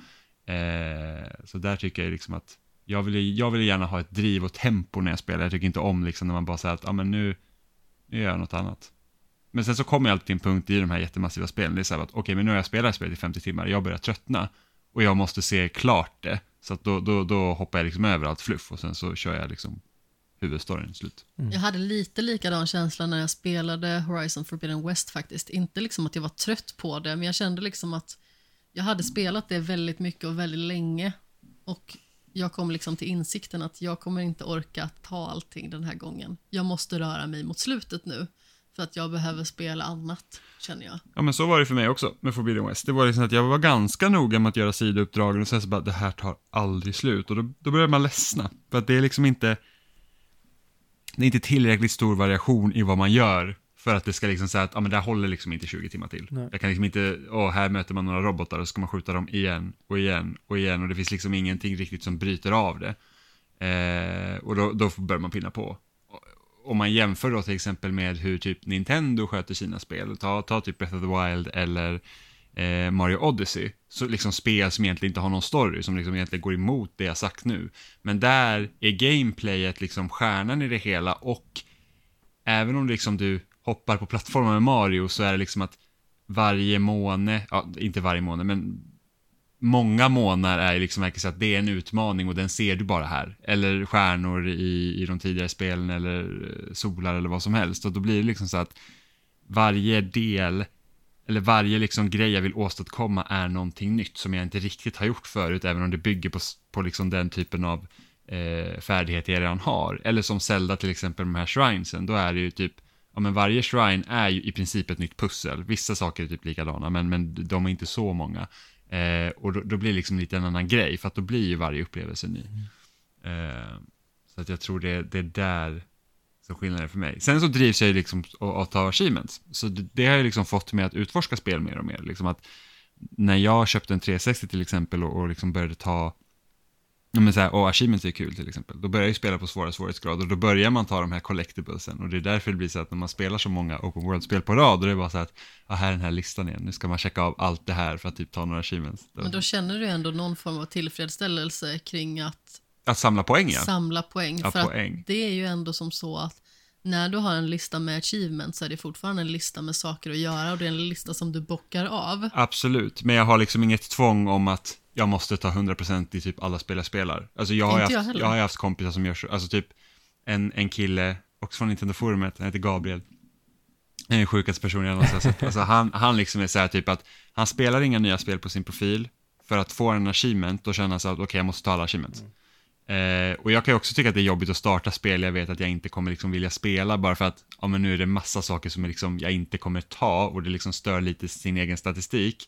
Eh, 0.46 1.30
så 1.44 1.58
där 1.58 1.76
tycker 1.76 2.02
jag 2.02 2.10
liksom 2.10 2.34
att 2.34 2.58
jag 2.84 3.02
vill, 3.02 3.38
jag 3.38 3.50
vill 3.50 3.62
gärna 3.62 3.86
ha 3.86 4.00
ett 4.00 4.10
driv 4.10 4.44
och 4.44 4.52
tempo 4.52 5.00
när 5.00 5.12
jag 5.12 5.18
spelar. 5.18 5.42
Jag 5.42 5.50
tycker 5.50 5.66
inte 5.66 5.80
om 5.80 6.04
liksom 6.04 6.28
när 6.28 6.34
man 6.34 6.44
bara 6.44 6.58
säger 6.58 6.74
att, 6.74 6.84
ja 6.84 6.90
ah, 6.90 6.92
men 6.92 7.10
nu, 7.10 7.36
nu 8.06 8.20
gör 8.22 8.30
jag 8.30 8.38
något 8.38 8.54
annat. 8.54 8.92
Men 9.50 9.64
sen 9.64 9.76
så 9.76 9.84
kommer 9.84 10.08
jag 10.08 10.14
alltid 10.14 10.26
till 10.26 10.34
en 10.34 10.40
punkt 10.40 10.70
i 10.70 10.80
de 10.80 10.90
här 10.90 10.98
jättemassiva 10.98 11.46
spelen, 11.46 11.74
det 11.74 11.80
är 11.80 11.84
så 11.84 11.94
här 11.94 12.02
att 12.02 12.10
okej, 12.10 12.20
okay, 12.20 12.34
men 12.34 12.44
nu 12.44 12.50
har 12.50 12.56
jag 12.56 12.66
spelat 12.66 12.94
spelet 12.94 13.12
i 13.12 13.16
50 13.16 13.40
timmar, 13.40 13.66
jag 13.66 13.82
börjar 13.82 13.98
tröttna 13.98 14.48
och 14.94 15.02
jag 15.02 15.16
måste 15.16 15.42
se 15.42 15.68
klart 15.68 16.22
det. 16.22 16.40
Så 16.60 16.74
att 16.74 16.84
då, 16.84 17.00
då, 17.00 17.24
då 17.24 17.54
hoppar 17.54 17.78
jag 17.78 17.84
liksom 17.84 18.04
över 18.04 18.26
allt 18.26 18.40
fluff 18.40 18.72
och 18.72 18.80
sen 18.80 18.94
så 18.94 19.14
kör 19.14 19.34
jag 19.34 19.50
liksom 19.50 19.80
huvudstoryn 20.40 20.94
slut. 20.94 21.24
Mm. 21.38 21.52
Jag 21.52 21.60
hade 21.60 21.78
lite 21.78 22.22
likadan 22.22 22.66
känsla 22.66 23.06
när 23.06 23.18
jag 23.20 23.30
spelade 23.30 24.00
Horizon 24.00 24.44
Forbidden 24.44 24.86
West 24.86 25.10
faktiskt. 25.10 25.50
Inte 25.50 25.80
liksom 25.80 26.06
att 26.06 26.14
jag 26.14 26.22
var 26.22 26.28
trött 26.28 26.74
på 26.76 26.98
det, 26.98 27.16
men 27.16 27.26
jag 27.26 27.34
kände 27.34 27.62
liksom 27.62 27.94
att 27.94 28.18
jag 28.72 28.84
hade 28.84 29.02
spelat 29.02 29.48
det 29.48 29.58
väldigt 29.58 29.98
mycket 29.98 30.24
och 30.24 30.38
väldigt 30.38 30.60
länge. 30.60 31.12
Och 31.64 31.96
jag 32.32 32.52
kom 32.52 32.70
liksom 32.70 32.96
till 32.96 33.08
insikten 33.08 33.62
att 33.62 33.82
jag 33.82 34.00
kommer 34.00 34.20
inte 34.20 34.44
orka 34.44 34.90
ta 35.02 35.30
allting 35.30 35.70
den 35.70 35.84
här 35.84 35.94
gången. 35.94 36.36
Jag 36.50 36.66
måste 36.66 36.98
röra 36.98 37.26
mig 37.26 37.42
mot 37.42 37.58
slutet 37.58 38.06
nu. 38.06 38.26
För 38.76 38.82
att 38.82 38.96
jag 38.96 39.10
behöver 39.10 39.44
spela 39.44 39.84
annat, 39.84 40.40
känner 40.58 40.86
jag. 40.86 40.98
Ja, 41.14 41.22
men 41.22 41.34
så 41.34 41.46
var 41.46 41.58
det 41.58 41.66
för 41.66 41.74
mig 41.74 41.88
också 41.88 42.14
med 42.20 42.34
Forbidden 42.34 42.66
West. 42.66 42.86
Det 42.86 42.92
var 42.92 43.06
liksom 43.06 43.24
att 43.24 43.32
jag 43.32 43.42
var 43.42 43.58
ganska 43.58 44.08
noga 44.08 44.38
med 44.38 44.50
att 44.50 44.56
göra 44.56 44.72
sidouppdragen 44.72 45.40
och 45.40 45.48
sen 45.48 45.62
så 45.62 45.68
bara, 45.68 45.80
det 45.80 45.92
här 45.92 46.10
tar 46.10 46.36
aldrig 46.50 46.94
slut. 46.94 47.30
Och 47.30 47.36
då, 47.36 47.52
då 47.58 47.70
börjar 47.70 47.88
man 47.88 48.02
ledsna. 48.02 48.50
För 48.70 48.78
att 48.78 48.86
det 48.86 48.94
är 48.94 49.00
liksom 49.00 49.24
inte, 49.24 49.56
det 51.16 51.22
är 51.22 51.26
inte 51.26 51.40
tillräckligt 51.40 51.92
stor 51.92 52.16
variation 52.16 52.72
i 52.72 52.82
vad 52.82 52.98
man 52.98 53.12
gör 53.12 53.56
för 53.76 53.94
att 53.94 54.04
det 54.04 54.12
ska 54.12 54.26
liksom 54.26 54.48
säga 54.48 54.64
att, 54.64 54.70
ja 54.74 54.80
men 54.80 54.90
det 54.90 54.96
här 54.96 55.04
håller 55.04 55.28
liksom 55.28 55.52
inte 55.52 55.66
20 55.66 55.88
timmar 55.88 56.08
till. 56.08 56.28
Nej. 56.30 56.48
Jag 56.52 56.60
kan 56.60 56.70
liksom 56.70 56.84
inte, 56.84 57.18
åh, 57.30 57.50
här 57.50 57.68
möter 57.68 57.94
man 57.94 58.04
några 58.04 58.22
robotar 58.22 58.58
och 58.58 58.68
så 58.68 58.70
ska 58.70 58.80
man 58.80 58.88
skjuta 58.88 59.12
dem 59.12 59.28
igen 59.28 59.72
och 59.88 59.98
igen 59.98 60.36
och 60.46 60.58
igen 60.58 60.82
och 60.82 60.88
det 60.88 60.94
finns 60.94 61.10
liksom 61.10 61.34
ingenting 61.34 61.76
riktigt 61.76 62.02
som 62.02 62.18
bryter 62.18 62.52
av 62.52 62.78
det. 62.78 62.94
Eh, 63.66 64.36
och 64.38 64.56
då, 64.56 64.72
då 64.72 64.90
börjar 64.96 65.20
man 65.20 65.30
pinna 65.30 65.50
på. 65.50 65.78
Om 66.64 66.76
man 66.76 66.92
jämför 66.92 67.30
då 67.30 67.42
till 67.42 67.54
exempel 67.54 67.92
med 67.92 68.16
hur 68.16 68.38
typ 68.38 68.66
Nintendo 68.66 69.26
sköter 69.26 69.54
sina 69.54 69.78
spel, 69.78 70.16
ta, 70.16 70.42
ta 70.42 70.60
typ 70.60 70.78
Breath 70.78 70.94
of 70.94 71.00
the 71.00 71.06
Wild 71.06 71.48
eller 71.54 72.00
eh, 72.54 72.90
Mario 72.90 73.16
Odyssey, 73.16 73.72
så 73.88 74.06
liksom 74.06 74.32
spel 74.32 74.70
som 74.70 74.84
egentligen 74.84 75.10
inte 75.10 75.20
har 75.20 75.28
någon 75.28 75.42
story, 75.42 75.82
som 75.82 75.96
liksom 75.96 76.14
egentligen 76.14 76.40
går 76.40 76.54
emot 76.54 76.92
det 76.96 77.04
jag 77.04 77.16
sagt 77.16 77.44
nu. 77.44 77.70
Men 78.02 78.20
där 78.20 78.70
är 78.80 78.90
gameplayet 78.90 79.80
liksom 79.80 80.08
stjärnan 80.08 80.62
i 80.62 80.68
det 80.68 80.76
hela 80.76 81.12
och 81.12 81.60
även 82.44 82.76
om 82.76 82.88
liksom 82.88 83.16
du 83.16 83.40
hoppar 83.62 83.96
på 83.96 84.06
plattformar 84.06 84.52
med 84.52 84.62
Mario 84.62 85.08
så 85.08 85.22
är 85.22 85.32
det 85.32 85.38
liksom 85.38 85.62
att 85.62 85.78
varje 86.26 86.78
måne, 86.78 87.46
ja 87.50 87.68
inte 87.76 88.00
varje 88.00 88.20
måne 88.20 88.44
men 88.44 88.82
många 89.60 90.08
månar 90.08 90.58
är 90.58 90.78
liksom 90.78 91.00
verkligen 91.00 91.20
så 91.20 91.28
att 91.28 91.40
det 91.40 91.54
är 91.54 91.58
en 91.58 91.68
utmaning 91.68 92.28
och 92.28 92.34
den 92.34 92.48
ser 92.48 92.76
du 92.76 92.84
bara 92.84 93.04
här. 93.04 93.36
Eller 93.42 93.86
stjärnor 93.86 94.48
i, 94.48 95.02
i 95.02 95.06
de 95.06 95.18
tidigare 95.18 95.48
spelen 95.48 95.90
eller 95.90 96.20
eh, 96.22 96.72
solar 96.72 97.14
eller 97.14 97.28
vad 97.28 97.42
som 97.42 97.54
helst. 97.54 97.84
Och 97.84 97.92
då 97.92 98.00
blir 98.00 98.16
det 98.16 98.22
liksom 98.22 98.48
så 98.48 98.56
att 98.56 98.78
varje 99.46 100.00
del 100.00 100.64
eller 101.30 101.40
varje 101.40 101.78
liksom 101.78 102.10
grej 102.10 102.30
jag 102.30 102.42
vill 102.42 102.54
åstadkomma 102.54 103.26
är 103.28 103.48
någonting 103.48 103.96
nytt 103.96 104.16
som 104.16 104.34
jag 104.34 104.42
inte 104.42 104.58
riktigt 104.58 104.96
har 104.96 105.06
gjort 105.06 105.26
förut, 105.26 105.64
även 105.64 105.82
om 105.82 105.90
det 105.90 105.98
bygger 105.98 106.30
på, 106.30 106.38
på 106.72 106.82
liksom 106.82 107.10
den 107.10 107.30
typen 107.30 107.64
av 107.64 107.86
eh, 108.26 108.80
färdigheter 108.80 109.32
jag 109.32 109.40
redan 109.40 109.58
har. 109.58 110.00
Eller 110.04 110.22
som 110.22 110.40
Zelda 110.40 110.76
till 110.76 110.90
exempel, 110.90 111.26
de 111.26 111.34
här 111.34 111.46
shrinesen, 111.46 112.06
då 112.06 112.14
är 112.14 112.34
det 112.34 112.40
ju 112.40 112.50
typ, 112.50 112.72
ja 113.14 113.20
men 113.20 113.34
varje 113.34 113.62
shrine 113.62 114.04
är 114.08 114.28
ju 114.28 114.42
i 114.42 114.52
princip 114.52 114.90
ett 114.90 114.98
nytt 114.98 115.16
pussel. 115.16 115.64
Vissa 115.64 115.94
saker 115.94 116.22
är 116.22 116.28
typ 116.28 116.44
likadana, 116.44 116.90
men, 116.90 117.08
men 117.08 117.46
de 117.48 117.66
är 117.66 117.70
inte 117.70 117.86
så 117.86 118.12
många. 118.12 118.48
Eh, 118.90 119.28
och 119.36 119.52
då, 119.52 119.60
då, 119.60 119.76
blir 119.76 119.90
det 119.90 119.96
liksom 119.96 120.18
lite 120.18 120.36
en 120.36 120.44
annan 120.44 120.68
grej, 120.68 120.98
för 120.98 121.08
att 121.08 121.14
då 121.14 121.22
blir 121.22 121.48
ju 121.48 121.56
varje 121.56 121.82
upplevelse 121.82 122.28
ny. 122.28 122.44
Mm. 123.24 123.50
Eh, 123.50 123.78
så 124.34 124.40
att 124.40 124.48
jag 124.48 124.60
tror 124.60 124.80
det, 124.80 125.02
det 125.02 125.18
är 125.18 125.22
där 125.22 125.82
som 126.46 126.56
skillnaden 126.56 126.88
för 126.88 126.98
mig. 126.98 127.20
Sen 127.20 127.40
så 127.40 127.46
drivs 127.46 127.82
jag 127.82 127.88
ju 127.88 127.94
liksom 127.94 128.24
att 128.40 128.70
ta 128.70 128.88
achievements. 128.88 129.40
Så 129.50 129.68
det, 129.68 129.88
det, 129.92 130.06
har 130.06 130.16
ju 130.16 130.22
liksom 130.22 130.46
fått 130.46 130.72
mig 130.72 130.84
att 130.84 130.94
utforska 130.94 131.36
spel 131.36 131.60
mer 131.60 131.78
och 131.78 131.84
mer. 131.84 131.98
Liksom 132.02 132.26
att 132.26 132.46
när 133.10 133.36
jag 133.36 133.68
köpte 133.68 133.94
en 133.94 134.00
360 134.00 134.48
till 134.48 134.60
exempel 134.60 135.04
och, 135.04 135.20
och 135.20 135.28
liksom 135.28 135.52
började 135.52 135.74
ta 135.74 136.16
Ja, 137.12 137.20
men 137.20 137.32
så 137.32 137.40
här, 137.40 137.54
och 137.54 137.68
achievements 137.68 138.04
är 138.04 138.10
kul 138.10 138.34
till 138.34 138.48
exempel. 138.48 138.80
Då 138.80 138.88
börjar 138.88 139.04
jag 139.04 139.08
ju 139.08 139.14
spela 139.14 139.38
på 139.38 139.46
svåra 139.46 139.72
svårighetsgrader 139.72 140.22
och 140.22 140.28
då 140.28 140.36
börjar 140.36 140.70
man 140.70 140.86
ta 140.86 141.00
de 141.00 141.12
här 141.12 141.20
collectiblesen. 141.20 142.00
Och 142.00 142.08
det 142.08 142.16
är 142.16 142.20
därför 142.20 142.50
det 142.50 142.56
blir 142.56 142.68
så 142.68 142.78
att 142.78 142.90
när 142.90 142.98
man 142.98 143.08
spelar 143.08 143.38
så 143.38 143.48
många 143.48 143.78
open 143.78 144.02
world-spel 144.02 144.42
på 144.42 144.54
rad, 144.54 144.80
då 144.80 144.84
är 144.84 144.90
det 144.90 144.96
bara 144.96 145.10
så 145.10 145.18
att, 145.18 145.32
ja, 145.68 145.74
här 145.74 145.88
är 145.88 145.92
den 145.92 146.00
här 146.00 146.10
listan 146.10 146.48
igen, 146.48 146.62
nu 146.64 146.72
ska 146.72 146.88
man 146.88 146.98
checka 146.98 147.22
av 147.22 147.34
allt 147.38 147.66
det 147.66 147.72
här 147.72 147.96
för 147.96 148.08
att 148.08 148.16
typ 148.16 148.32
ta 148.32 148.44
några 148.44 148.60
achievements. 148.60 149.02
Men 149.12 149.30
då 149.30 149.40
känner 149.40 149.80
du 149.80 149.86
ändå 149.86 150.10
någon 150.10 150.36
form 150.36 150.58
av 150.58 150.64
tillfredsställelse 150.64 151.78
kring 151.78 152.20
att 152.20 152.60
att 152.84 152.98
samla 152.98 153.22
poäng, 153.22 153.50
ja. 153.50 153.60
Samla 153.60 154.02
poäng. 154.02 154.40
Ja, 154.44 154.50
för 154.50 154.64
poäng. 154.64 155.04
det 155.06 155.24
är 155.24 155.30
ju 155.30 155.46
ändå 155.46 155.72
som 155.72 155.92
så 155.92 156.18
att 156.18 156.36
när 156.82 157.08
du 157.08 157.18
har 157.18 157.34
en 157.34 157.50
lista 157.50 157.78
med 157.78 157.98
achievements 157.98 158.58
så 158.58 158.64
är 158.64 158.68
det 158.68 158.76
fortfarande 158.76 159.22
en 159.22 159.32
lista 159.32 159.62
med 159.62 159.76
saker 159.76 160.10
att 160.10 160.16
göra 160.16 160.52
och 160.52 160.58
det 160.58 160.64
är 160.64 160.68
en 160.68 160.88
lista 160.88 161.14
som 161.14 161.32
du 161.32 161.40
bockar 161.40 161.86
av. 161.86 162.28
Absolut, 162.32 163.02
men 163.02 163.16
jag 163.16 163.24
har 163.24 163.38
liksom 163.38 163.64
inget 163.64 163.90
tvång 163.90 164.28
om 164.28 164.48
att 164.48 164.76
jag 164.94 165.08
måste 165.08 165.36
ta 165.36 165.50
100% 165.50 166.16
i 166.16 166.20
typ 166.20 166.42
alla 166.42 166.58
spel 166.58 166.76
jag 166.76 166.86
spelar. 166.86 167.28
Alltså 167.36 167.54
jag 167.54 167.66
har, 167.66 167.82
Inte 167.82 167.96
haft, 167.96 168.08
jag 168.08 168.16
jag, 168.16 168.26
har 168.26 168.38
haft 168.38 168.56
kompisar 168.56 168.90
som 168.90 169.06
gör 169.06 169.14
så, 169.14 169.28
alltså 169.28 169.48
typ 169.48 169.66
en, 170.24 170.52
en 170.54 170.68
kille, 170.68 171.16
också 171.40 171.58
från 171.58 171.68
Nintendo-forumet, 171.68 172.34
han 172.38 172.46
heter 172.46 172.58
Gabriel. 172.58 173.00
Han 174.08 174.14
är 174.14 174.18
den 174.18 174.26
sjukaste 174.26 174.62
personen 174.62 174.86
jag 174.86 174.94
någonsin 174.94 175.14
har 175.14 175.20
sett. 175.20 175.42
Alltså 175.42 175.60
han, 175.60 175.90
han 175.94 176.16
liksom 176.16 176.40
är 176.40 176.46
så 176.46 176.58
här 176.58 176.68
typ 176.68 176.88
att 176.88 177.04
han 177.32 177.46
spelar 177.46 177.80
inga 177.80 177.98
nya 177.98 178.18
spel 178.18 178.38
på 178.38 178.48
sin 178.48 178.64
profil 178.64 179.08
för 179.48 179.58
att 179.58 179.72
få 179.72 179.88
en 179.88 180.06
achievement, 180.06 180.74
känner 180.74 180.88
han 180.88 181.00
så 181.00 181.08
att 181.08 181.14
okej, 181.14 181.24
okay, 181.24 181.38
jag 181.38 181.46
måste 181.46 181.64
ta 181.64 181.72
alla 181.72 181.84
achievements. 181.84 182.22
Eh, 182.90 183.32
och 183.32 183.52
jag 183.52 183.64
kan 183.64 183.72
ju 183.72 183.76
också 183.76 183.94
tycka 183.94 184.08
att 184.08 184.14
det 184.14 184.20
är 184.20 184.22
jobbigt 184.22 184.50
att 184.50 184.56
starta 184.56 184.90
spel 184.90 185.22
jag 185.22 185.32
vet 185.32 185.50
att 185.50 185.60
jag 185.60 185.68
inte 185.68 185.88
kommer 185.88 186.10
liksom 186.10 186.30
vilja 186.30 186.50
spela 186.50 186.98
bara 186.98 187.16
för 187.16 187.24
att 187.24 187.44
ja, 187.60 187.68
men 187.68 187.82
nu 187.82 187.94
är 187.94 187.98
det 187.98 188.06
massa 188.06 188.42
saker 188.42 188.70
som 188.70 188.84
jag, 188.84 188.88
liksom, 188.88 189.18
jag 189.18 189.32
inte 189.32 189.58
kommer 189.58 189.80
ta 189.80 190.26
och 190.26 190.42
det 190.42 190.50
liksom 190.50 190.72
stör 190.72 191.00
lite 191.00 191.28
sin 191.28 191.56
egen 191.56 191.76
statistik. 191.76 192.46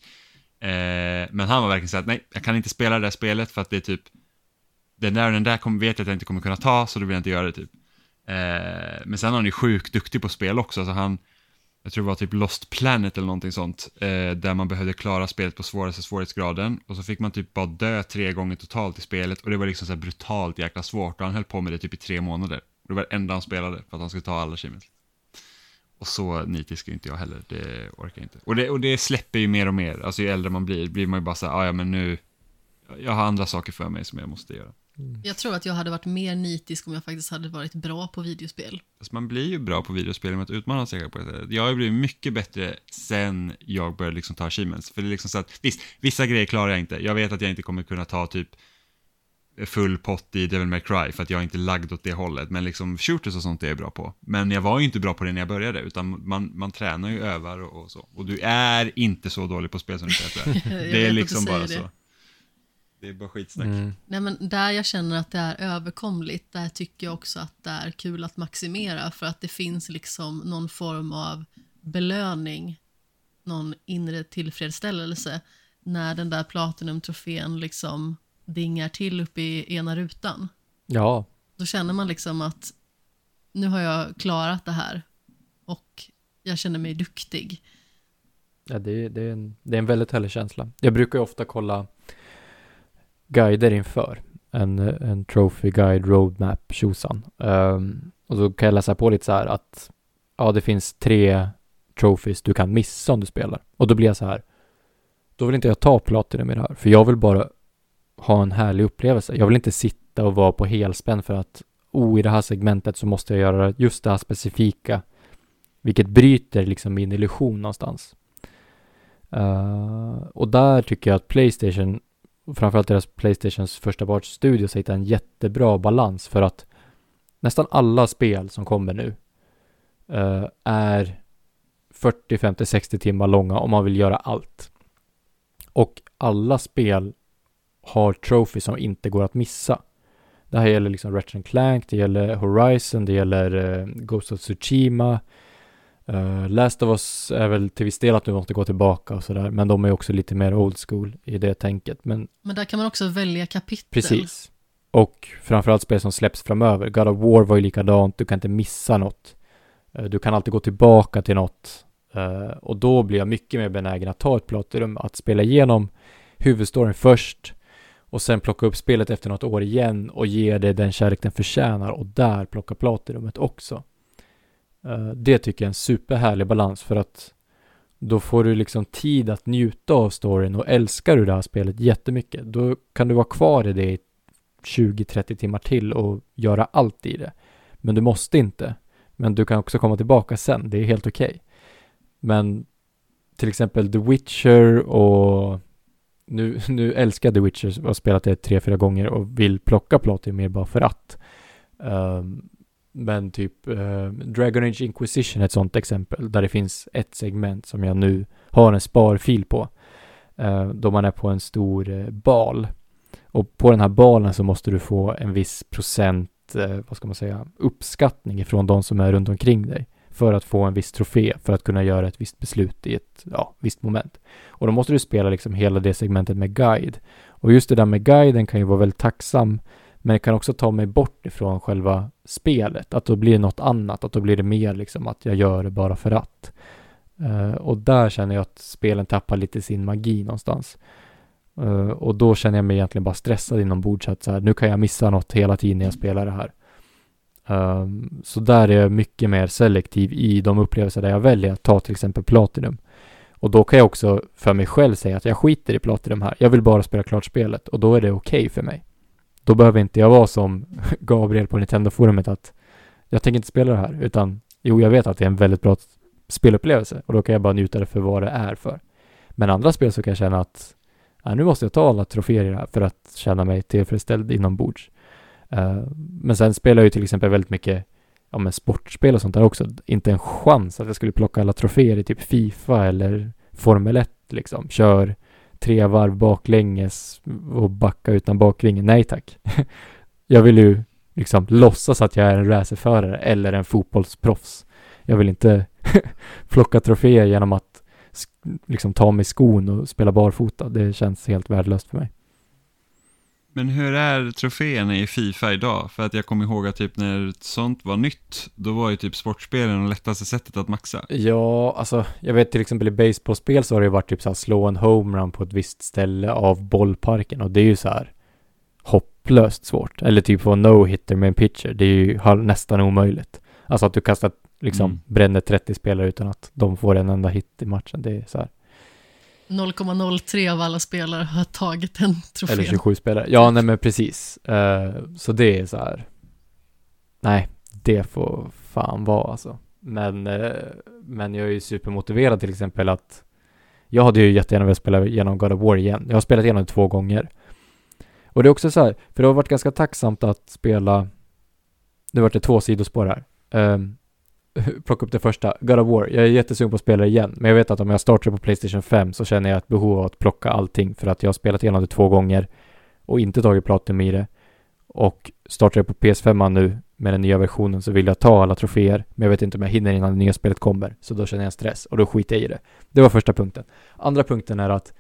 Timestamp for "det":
2.98-3.06, 3.70-3.76, 7.46-7.52, 12.04-12.08, 19.50-19.56, 21.72-21.78, 22.88-22.94, 23.10-23.16, 27.48-27.90, 28.57-28.70, 28.80-28.98, 41.18-41.24, 45.03-45.09, 52.03-52.12, 55.24-55.32, 60.92-61.07, 61.59-61.68, 63.00-63.09, 65.30-65.38, 67.62-67.70, 69.40-69.48, 84.64-84.72, 88.78-89.09, 89.09-89.22, 89.62-89.76, 100.53-100.61, 106.55-106.61, 112.23-112.31, 114.05-114.11, 140.49-140.59, 141.89-141.97, 143.05-143.12, 151.39-151.55, 170.58-170.72, 175.08-175.38, 181.24-181.32, 183.72-183.92, 187.16-187.32, 190.70-190.78, 198.22-198.37, 206.43-206.49, 225.80-225.94, 227.68-227.74, 230.14-230.18, 233.32-233.38, 234.36-234.42, 235.64-235.70, 246.26-246.32, 258.01-258.11, 263.72-263.78, 265.18-265.24, 267.78-267.86, 268.22-268.28, 272.49-272.57, 300.68-300.92, 309.82-309.88, 313.80-313.84, 317.50-317.61, 321.74-321.84, 328.03-328.11, 335.32-335.61, 337.82-338.03, 346.62-346.72, 348.42-348.48, 349.22-349.26, 352.32-352.40, 355.12-355.18, 357.03-357.09, 361.80-361.86, 364.12-364.26, 370.12-370.18, 372.48-372.59, 372.90-373.00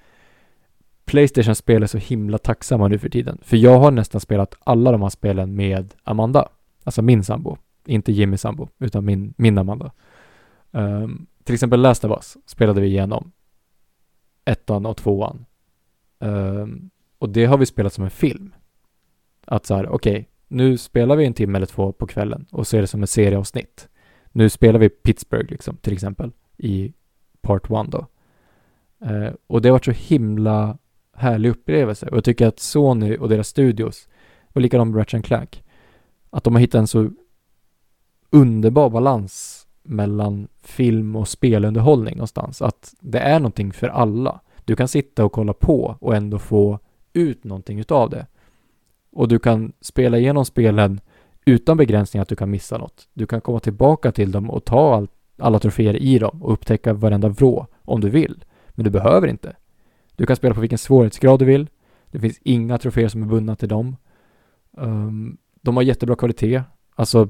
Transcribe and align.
Playstation-spel 1.04 1.82
är 1.82 1.86
så 1.86 1.98
himla 1.98 2.38
tacksamma 2.38 2.88
nu 2.88 2.98
för 2.98 3.08
tiden, 3.08 3.38
för 3.42 3.56
jag 3.56 3.78
har 3.78 3.90
nästan 3.90 4.20
spelat 4.20 4.54
alla 4.64 4.92
de 4.92 5.02
här 5.02 5.08
spelen 5.08 5.56
med 5.56 5.94
Amanda, 6.04 6.48
alltså 6.84 7.02
min 7.02 7.24
sambo 7.24 7.58
inte 7.86 8.12
Jimmy 8.12 8.36
sambo, 8.36 8.68
utan 8.78 9.04
min, 9.04 9.34
min 9.36 9.58
Amanda. 9.58 9.92
Um, 10.70 11.26
till 11.44 11.54
exempel 11.54 11.80
Last 11.80 12.04
of 12.04 12.10
Us 12.10 12.36
spelade 12.46 12.80
vi 12.80 12.86
igenom. 12.86 13.32
Ettan 14.44 14.86
och 14.86 14.96
tvåan. 14.96 15.44
Um, 16.18 16.90
och 17.18 17.28
det 17.28 17.44
har 17.44 17.58
vi 17.58 17.66
spelat 17.66 17.92
som 17.92 18.04
en 18.04 18.10
film. 18.10 18.54
Att 19.44 19.66
så 19.66 19.74
här, 19.74 19.88
okej, 19.88 20.12
okay, 20.12 20.24
nu 20.48 20.78
spelar 20.78 21.16
vi 21.16 21.26
en 21.26 21.34
timme 21.34 21.58
eller 21.58 21.66
två 21.66 21.92
på 21.92 22.06
kvällen 22.06 22.46
och 22.50 22.66
ser 22.66 22.80
det 22.80 22.86
som 22.86 23.02
en 23.02 23.06
serieavsnitt. 23.06 23.88
Nu 24.32 24.48
spelar 24.48 24.78
vi 24.78 24.88
Pittsburgh 24.88 25.50
liksom, 25.50 25.76
till 25.76 25.92
exempel, 25.92 26.32
i 26.56 26.92
Part 27.40 27.64
1 27.64 27.70
då. 27.90 28.06
Uh, 29.06 29.32
och 29.46 29.62
det 29.62 29.68
har 29.68 29.72
varit 29.74 29.84
så 29.84 29.90
himla 29.90 30.78
härlig 31.16 31.50
upplevelse. 31.50 32.06
Och 32.06 32.16
jag 32.16 32.24
tycker 32.24 32.46
att 32.46 32.60
Sony 32.60 33.16
och 33.16 33.28
deras 33.28 33.48
studios, 33.48 34.08
och 34.52 34.60
likadant 34.60 34.90
med 34.90 35.00
Ratchet 35.00 35.24
Clank, 35.24 35.64
att 36.30 36.44
de 36.44 36.54
har 36.54 36.60
hittat 36.60 36.78
en 36.78 36.86
så 36.86 37.10
underbar 38.32 38.90
balans 38.90 39.66
mellan 39.82 40.48
film 40.62 41.16
och 41.16 41.28
spelunderhållning 41.28 42.16
någonstans. 42.16 42.62
Att 42.62 42.94
det 43.00 43.18
är 43.18 43.38
någonting 43.38 43.72
för 43.72 43.88
alla. 43.88 44.40
Du 44.64 44.76
kan 44.76 44.88
sitta 44.88 45.24
och 45.24 45.32
kolla 45.32 45.52
på 45.52 45.96
och 46.00 46.16
ändå 46.16 46.38
få 46.38 46.78
ut 47.12 47.44
någonting 47.44 47.78
utav 47.78 48.10
det. 48.10 48.26
Och 49.12 49.28
du 49.28 49.38
kan 49.38 49.72
spela 49.80 50.18
igenom 50.18 50.44
spelen 50.44 51.00
utan 51.44 51.76
begränsning 51.76 52.20
att 52.20 52.28
du 52.28 52.36
kan 52.36 52.50
missa 52.50 52.78
något. 52.78 53.08
Du 53.14 53.26
kan 53.26 53.40
komma 53.40 53.60
tillbaka 53.60 54.12
till 54.12 54.32
dem 54.32 54.50
och 54.50 54.64
ta 54.64 54.94
all, 54.94 55.08
alla 55.38 55.58
troféer 55.58 55.96
i 55.96 56.18
dem 56.18 56.42
och 56.42 56.52
upptäcka 56.52 56.92
varenda 56.92 57.28
vrå 57.28 57.66
om 57.82 58.00
du 58.00 58.10
vill. 58.10 58.44
Men 58.70 58.84
du 58.84 58.90
behöver 58.90 59.28
inte. 59.28 59.56
Du 60.16 60.26
kan 60.26 60.36
spela 60.36 60.54
på 60.54 60.60
vilken 60.60 60.78
svårighetsgrad 60.78 61.38
du 61.38 61.44
vill. 61.44 61.68
Det 62.10 62.18
finns 62.18 62.38
inga 62.42 62.78
troféer 62.78 63.08
som 63.08 63.22
är 63.22 63.26
bundna 63.26 63.56
till 63.56 63.68
dem. 63.68 63.96
Um, 64.70 65.38
de 65.60 65.76
har 65.76 65.82
jättebra 65.82 66.16
kvalitet. 66.16 66.62
Alltså 66.94 67.28